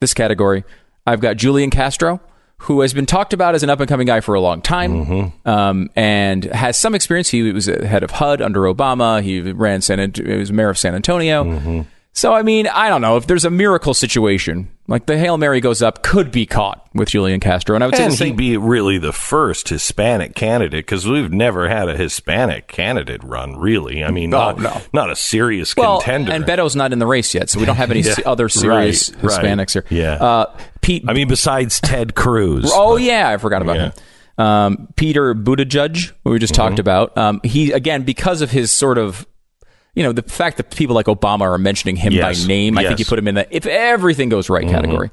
this 0.00 0.12
category, 0.14 0.64
I've 1.06 1.20
got 1.20 1.36
Julian 1.36 1.70
Castro, 1.70 2.20
who 2.62 2.80
has 2.82 2.94
been 2.94 3.06
talked 3.06 3.32
about 3.32 3.54
as 3.54 3.62
an 3.62 3.70
up 3.70 3.80
and 3.80 3.88
coming 3.88 4.06
guy 4.06 4.20
for 4.20 4.34
a 4.34 4.40
long 4.40 4.62
time, 4.62 5.32
um, 5.44 5.90
and 5.96 6.44
has 6.44 6.78
some 6.78 6.94
experience. 6.94 7.28
He 7.28 7.42
was 7.52 7.66
head 7.66 8.02
of 8.02 8.10
HUD 8.12 8.40
under 8.40 8.60
Obama. 8.62 9.20
He 9.22 9.40
ran 9.40 9.80
San. 9.82 10.12
He 10.14 10.36
was 10.36 10.52
mayor 10.52 10.68
of 10.70 10.78
San 10.78 10.94
Antonio. 10.94 11.86
So 12.14 12.34
I 12.34 12.42
mean, 12.42 12.66
I 12.66 12.90
don't 12.90 13.00
know 13.00 13.16
if 13.16 13.26
there's 13.26 13.46
a 13.46 13.50
miracle 13.50 13.94
situation, 13.94 14.70
like 14.86 15.06
the 15.06 15.16
hail 15.16 15.38
mary 15.38 15.60
goes 15.62 15.80
up, 15.80 16.02
could 16.02 16.30
be 16.30 16.44
caught 16.44 16.86
with 16.94 17.08
Julian 17.08 17.40
Castro, 17.40 17.74
and 17.74 17.82
I 17.82 17.86
would 17.86 17.96
say 17.96 18.04
And 18.04 18.12
same. 18.12 18.26
he'd 18.28 18.36
be 18.36 18.56
really 18.58 18.98
the 18.98 19.14
first 19.14 19.70
Hispanic 19.70 20.34
candidate 20.34 20.84
because 20.84 21.08
we've 21.08 21.32
never 21.32 21.70
had 21.70 21.88
a 21.88 21.96
Hispanic 21.96 22.68
candidate 22.68 23.24
run. 23.24 23.56
Really, 23.56 24.04
I 24.04 24.10
mean, 24.10 24.28
No, 24.28 24.52
not, 24.52 24.58
no. 24.60 24.80
not 24.92 25.10
a 25.10 25.16
serious 25.16 25.74
well, 25.74 26.00
contender. 26.02 26.32
and 26.32 26.44
Beto's 26.44 26.76
not 26.76 26.92
in 26.92 26.98
the 26.98 27.06
race 27.06 27.34
yet, 27.34 27.48
so 27.48 27.58
we 27.58 27.64
don't 27.64 27.76
have 27.76 27.90
any 27.90 28.00
Yeah. 28.06 28.14
other 28.26 28.50
serious 28.50 29.10
Right, 29.14 29.22
right. 29.24 29.44
Hispanics 29.44 29.72
here. 29.72 29.84
Yeah. 29.88 30.12
uh, 30.22 30.54
Pete. 30.82 31.04
I 31.08 31.14
mean, 31.14 31.28
besides 31.28 31.80
Ted 31.80 32.14
Cruz. 32.14 32.70
Oh 32.74 32.96
yeah, 32.98 33.30
I 33.30 33.38
forgot 33.38 33.62
about 33.62 33.76
Yeah. 33.76 33.82
him. 33.84 33.92
Um, 34.46 34.88
Peter 34.96 35.34
Buttigieg, 35.34 36.12
who 36.24 36.30
we 36.30 36.38
just 36.38 36.54
talked 36.54 36.78
about. 36.78 37.16
Um, 37.16 37.40
he 37.44 37.72
again 37.72 38.02
because 38.02 38.42
of 38.42 38.50
his 38.50 38.70
sort 38.70 38.98
of. 38.98 39.26
You 39.94 40.02
know 40.02 40.12
the 40.12 40.22
fact 40.22 40.56
that 40.56 40.74
people 40.74 40.94
like 40.94 41.06
Obama 41.06 41.42
are 41.42 41.58
mentioning 41.58 41.96
him 41.96 42.12
Yes. 42.12 42.42
by 42.42 42.46
name. 42.46 42.78
I 42.78 42.84
think 42.84 42.98
you 42.98 43.04
put 43.04 43.18
him 43.18 43.28
in 43.28 43.34
the 43.34 43.54
if 43.54 43.66
everything 43.66 44.28
goes 44.28 44.48
right 44.48 44.64
mm-hmm. 44.64 44.74
category. 44.74 45.10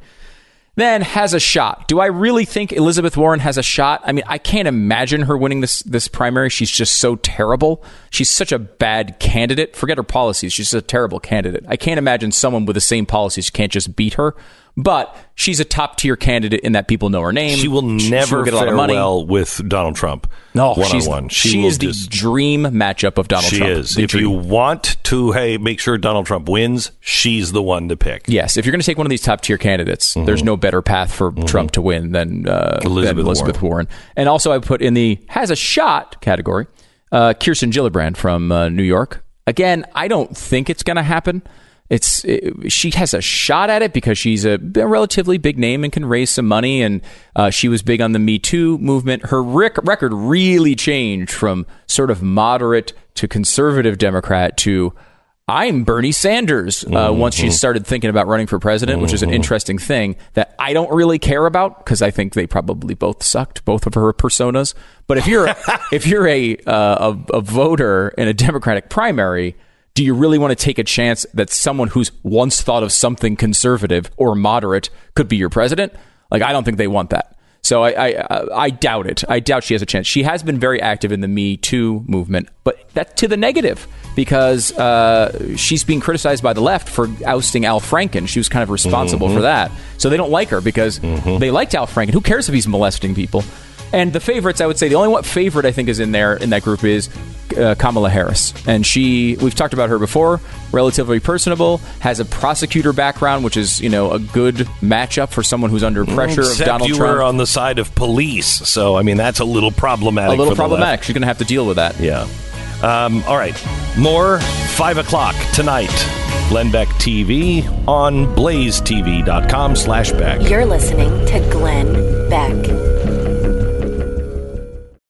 Then 0.76 1.02
has 1.02 1.34
a 1.34 1.42
shot. 1.42 1.90
Do 1.90 2.00
I 2.00 2.06
really 2.06 2.46
think 2.46 2.72
Elizabeth 2.72 3.18
Warren 3.18 3.42
has 3.42 3.58
a 3.58 3.64
shot? 3.64 4.02
I 4.06 4.14
mean, 4.14 4.24
I 4.28 4.38
can't 4.38 4.66
imagine 4.66 5.24
her 5.24 5.36
winning 5.36 5.60
this 5.60 5.84
this 5.84 6.08
primary. 6.08 6.50
She's 6.50 6.72
just 6.72 7.00
so 7.00 7.18
terrible. 7.18 7.84
She's 8.12 8.30
such 8.30 8.54
a 8.54 8.60
bad 8.60 9.20
candidate. 9.20 9.76
Forget 9.76 9.98
her 9.98 10.04
policies. 10.04 10.54
She's 10.54 10.74
a 10.74 10.82
terrible 10.82 11.20
candidate. 11.20 11.66
I 11.68 11.76
can't 11.76 11.98
imagine 11.98 12.32
someone 12.32 12.66
with 12.66 12.76
the 12.76 12.82
same 12.82 13.06
policies 13.06 13.50
can't 13.50 13.74
just 13.74 13.98
beat 13.98 14.14
her. 14.14 14.36
But 14.84 15.16
she's 15.36 15.60
a 15.60 15.66
top 15.66 15.98
tier 15.98 16.16
candidate 16.16 16.62
in 16.62 16.72
that 16.74 16.88
people 16.88 17.10
know 17.10 17.22
her 17.22 17.34
name. 17.34 17.58
She 17.58 17.68
will 17.68 17.82
never 17.82 18.26
she 18.28 18.36
will 18.36 18.44
get 18.44 18.54
a 18.54 18.58
lot 18.58 18.68
of 18.68 18.76
money. 18.76 18.94
well 18.94 19.26
with 19.26 19.62
Donald 19.68 19.96
Trump. 19.96 20.32
No, 20.54 20.74
one 20.74 20.90
she's, 20.90 21.08
on 21.08 21.14
one. 21.14 21.30
She, 21.30 21.60
will 21.62 21.68
is 21.68 21.78
the 21.78 21.88
just- 21.88 22.10
dream 22.10 22.64
matchup 22.64 23.18
of 23.18 23.28
Donald 23.28 23.50
she 23.52 23.58
Trump. 23.58 23.72
is. 23.72 23.96
The 23.96 24.04
If 24.04 24.14
you 24.14 24.30
want 24.30 24.98
to, 25.04 25.32
hey, 25.32 25.58
make 25.58 25.80
sure 25.80 25.98
Donald 25.98 26.26
Trump 26.26 26.48
wins. 26.48 26.92
She's 27.00 27.52
the 27.52 27.62
one 27.62 27.90
to 27.90 27.98
pick. 27.98 28.24
Yes, 28.28 28.58
if 28.58 28.66
you're 28.66 28.72
going 28.72 28.82
to 28.82 28.86
take 28.86 28.98
one 28.98 29.06
of 29.06 29.12
these 29.12 29.22
top 29.22 29.42
tier 29.42 29.58
candidates, 29.58 30.14
there's 30.14 30.44
no 30.44 30.56
better 30.56 30.82
path 30.82 31.12
for 31.14 31.32
Trump 31.46 31.72
to 31.72 31.82
win 31.82 32.12
than 32.12 32.48
uh, 32.48 32.80
Elizabeth 32.84 33.18
than 33.18 33.26
Elizabeth 33.26 33.62
Warren. 33.62 33.88
And 34.16 34.30
also, 34.30 34.52
I 34.52 34.60
put 34.60 34.82
in 34.82 34.94
the 34.94 35.20
has 35.28 35.52
a 35.52 35.56
shot 35.56 36.22
category 36.22 36.68
uh, 37.12 37.34
Kirsten 37.34 37.72
Gillibrand 37.72 38.18
from 38.18 38.52
uh, 38.52 38.70
New 38.70 38.84
York. 38.84 39.24
Again, 39.48 39.86
I 39.96 40.08
don't 40.08 40.36
think 40.38 40.70
it's 40.70 40.84
going 40.84 40.98
to 40.98 41.04
happen. 41.04 41.42
It's 41.90 42.24
it, 42.24 42.72
she 42.72 42.92
has 42.92 43.14
a 43.14 43.22
shot 43.22 43.70
at 43.70 43.82
it 43.82 43.94
because 43.94 44.18
she's 44.18 44.46
a, 44.46 44.60
a 44.76 44.88
relatively 44.88 45.38
big 45.38 45.58
name 45.58 45.84
and 45.84 45.92
can 45.92 46.06
raise 46.06 46.30
some 46.30 46.48
money, 46.48 46.82
and 46.82 47.02
uh, 47.36 47.50
she 47.50 47.68
was 47.68 47.82
big 47.82 48.00
on 48.02 48.12
the 48.12 48.20
Me 48.20 48.38
Too 48.40 48.78
movement. 48.78 49.28
Her 49.28 49.42
rec- 49.42 49.78
record 49.86 50.14
really 50.14 50.76
changed 50.76 51.32
from 51.32 51.66
sort 51.88 52.12
of 52.12 52.22
moderate 52.22 52.94
to 53.16 53.28
conservative 53.28 53.98
Democrat 53.98 54.56
to 54.58 54.94
I'm 55.48 55.84
Bernie 55.84 56.12
Sanders. 56.12 56.86
Uh, 56.86 57.12
Once 57.12 57.34
she 57.34 57.50
started 57.50 57.88
thinking 57.88 58.12
about 58.12 58.28
running 58.28 58.46
for 58.46 58.60
president, 58.60 59.02
which 59.02 59.14
is 59.14 59.24
an 59.24 59.32
interesting 59.32 59.80
thing 59.80 60.16
that 60.36 60.54
I 60.60 60.74
don't 60.74 60.92
really 60.94 61.18
care 61.18 61.48
about 61.48 61.80
because 61.80 62.04
I 62.04 62.12
think 62.12 62.34
they 62.34 62.46
probably 62.46 62.94
both 62.94 63.24
sucked, 63.24 63.66
both 63.66 63.88
of 63.88 63.96
her 63.96 64.14
personas. 64.14 64.76
But 65.08 65.18
if 65.18 65.26
you're 65.26 65.48
if 65.92 66.06
you're 66.06 66.28
a, 66.28 66.56
uh, 66.68 67.14
a 67.34 67.38
a 67.38 67.42
voter 67.42 68.10
in 68.10 68.28
a 68.28 68.34
Democratic 68.34 68.92
primary, 68.92 69.56
do 70.00 70.06
you 70.06 70.14
really 70.14 70.38
want 70.38 70.50
to 70.52 70.56
take 70.56 70.80
a 70.80 70.84
chance 70.86 71.26
that 71.34 71.50
someone 71.50 71.90
who's 71.90 72.10
once 72.24 72.62
thought 72.62 72.84
of 72.84 72.92
something 72.94 73.36
conservative 73.36 74.10
or 74.16 74.34
moderate 74.34 74.90
could 75.14 75.28
be 75.28 75.36
your 75.36 75.50
president? 75.50 75.92
Like, 76.32 76.42
I 76.42 76.54
don't 76.54 76.64
think 76.64 76.78
they 76.78 76.88
want 76.88 77.10
that. 77.10 77.36
So 77.64 77.84
I, 77.84 78.08
I, 78.08 78.64
I 78.66 78.70
doubt 78.70 79.08
it. 79.08 79.26
I 79.28 79.42
doubt 79.42 79.66
she 79.66 79.74
has 79.74 79.82
a 79.82 79.86
chance. 79.86 80.08
She 80.08 80.24
has 80.24 80.42
been 80.42 80.58
very 80.58 80.82
active 80.82 81.12
in 81.12 81.20
the 81.20 81.28
Me 81.28 81.58
Too 81.58 82.06
movement, 82.08 82.48
but 82.64 82.80
that's 82.94 83.14
to 83.20 83.28
the 83.28 83.36
negative 83.36 83.86
because 84.16 84.72
uh, 84.78 85.58
she's 85.58 85.84
being 85.84 86.00
criticized 86.00 86.42
by 86.44 86.54
the 86.54 86.62
left 86.62 86.88
for 86.88 87.10
ousting 87.26 87.66
Al 87.66 87.82
Franken. 87.82 88.26
She 88.26 88.40
was 88.40 88.48
kind 88.48 88.64
of 88.64 88.70
responsible 88.70 89.28
Mhm. 89.28 89.34
for 89.34 89.42
that. 89.42 89.70
So 89.98 90.10
they 90.10 90.16
don't 90.16 90.32
like 90.32 90.48
her 90.50 90.62
because 90.62 91.00
they 91.02 91.52
liked 91.52 91.76
Al 91.76 91.88
Franken. 91.88 92.12
Who 92.14 92.22
cares 92.22 92.48
if 92.48 92.56
he's 92.56 92.70
molesting 92.70 93.16
people? 93.16 93.44
And 93.92 94.14
the 94.14 94.20
favorites, 94.20 94.62
I 94.62 94.68
would 94.68 94.78
say, 94.78 94.88
the 94.88 94.96
only 94.96 95.10
one 95.10 95.24
favorite 95.24 95.66
I 95.66 95.72
think 95.72 95.90
is 95.90 96.00
in 96.00 96.12
there 96.12 96.36
in 96.36 96.52
that 96.52 96.62
group 96.64 96.84
is 96.84 97.10
uh, 97.58 97.76
Kamala 97.76 98.10
Harris, 98.10 98.54
and 98.68 98.86
she 98.86 99.36
we've 99.42 99.56
talked 99.56 99.74
about 99.74 99.90
her 99.90 99.98
before. 99.98 100.40
Relatively 100.72 101.20
personable, 101.20 101.78
has 102.00 102.20
a 102.20 102.26
prosecutor 102.26 102.94
background, 102.94 103.44
which 103.44 103.58
is 103.58 103.82
you 103.82 103.90
know 103.90 104.12
a 104.12 104.20
good 104.20 104.58
matchup 104.82 105.30
for 105.32 105.42
someone 105.42 105.72
who's 105.72 105.84
under 105.84 106.06
pressure 106.06 106.42
Except 106.42 106.60
of 106.62 106.66
Donald 106.68 106.90
you 106.90 106.96
Trump. 106.96 107.16
were 107.16 107.24
on 107.24 107.38
the 107.38 107.48
side 107.48 107.80
of 107.80 107.94
police, 107.96 108.46
so 108.48 108.96
I 108.96 109.02
mean 109.02 109.18
that's 109.18 109.40
a 109.40 109.46
little 109.46 109.72
problematic. 109.72 110.30
a 110.30 110.38
little 110.38 110.52
for 110.52 110.56
the 110.56 110.60
problematic. 110.60 111.00
left. 111.00 111.06
She's 111.06 111.14
going 111.16 111.22
to 111.22 111.28
have 111.28 111.40
to 111.40 111.46
deal 111.46 111.66
with 111.66 111.78
that. 111.78 112.00
Yeah. 112.00 112.28
Um, 112.84 113.24
all 113.24 113.36
right. 113.38 113.56
More 113.98 114.40
five 114.40 114.98
o'clock 114.98 115.36
tonight. 115.54 115.90
Glenn 116.50 116.72
Beck 116.72 116.88
TV 117.00 117.66
on 117.88 118.26
blazetv.com 118.36 119.76
slash 119.76 120.12
Beck. 120.12 120.48
You're 120.50 120.66
listening 120.66 121.10
to 121.28 121.40
Glenn 121.52 121.94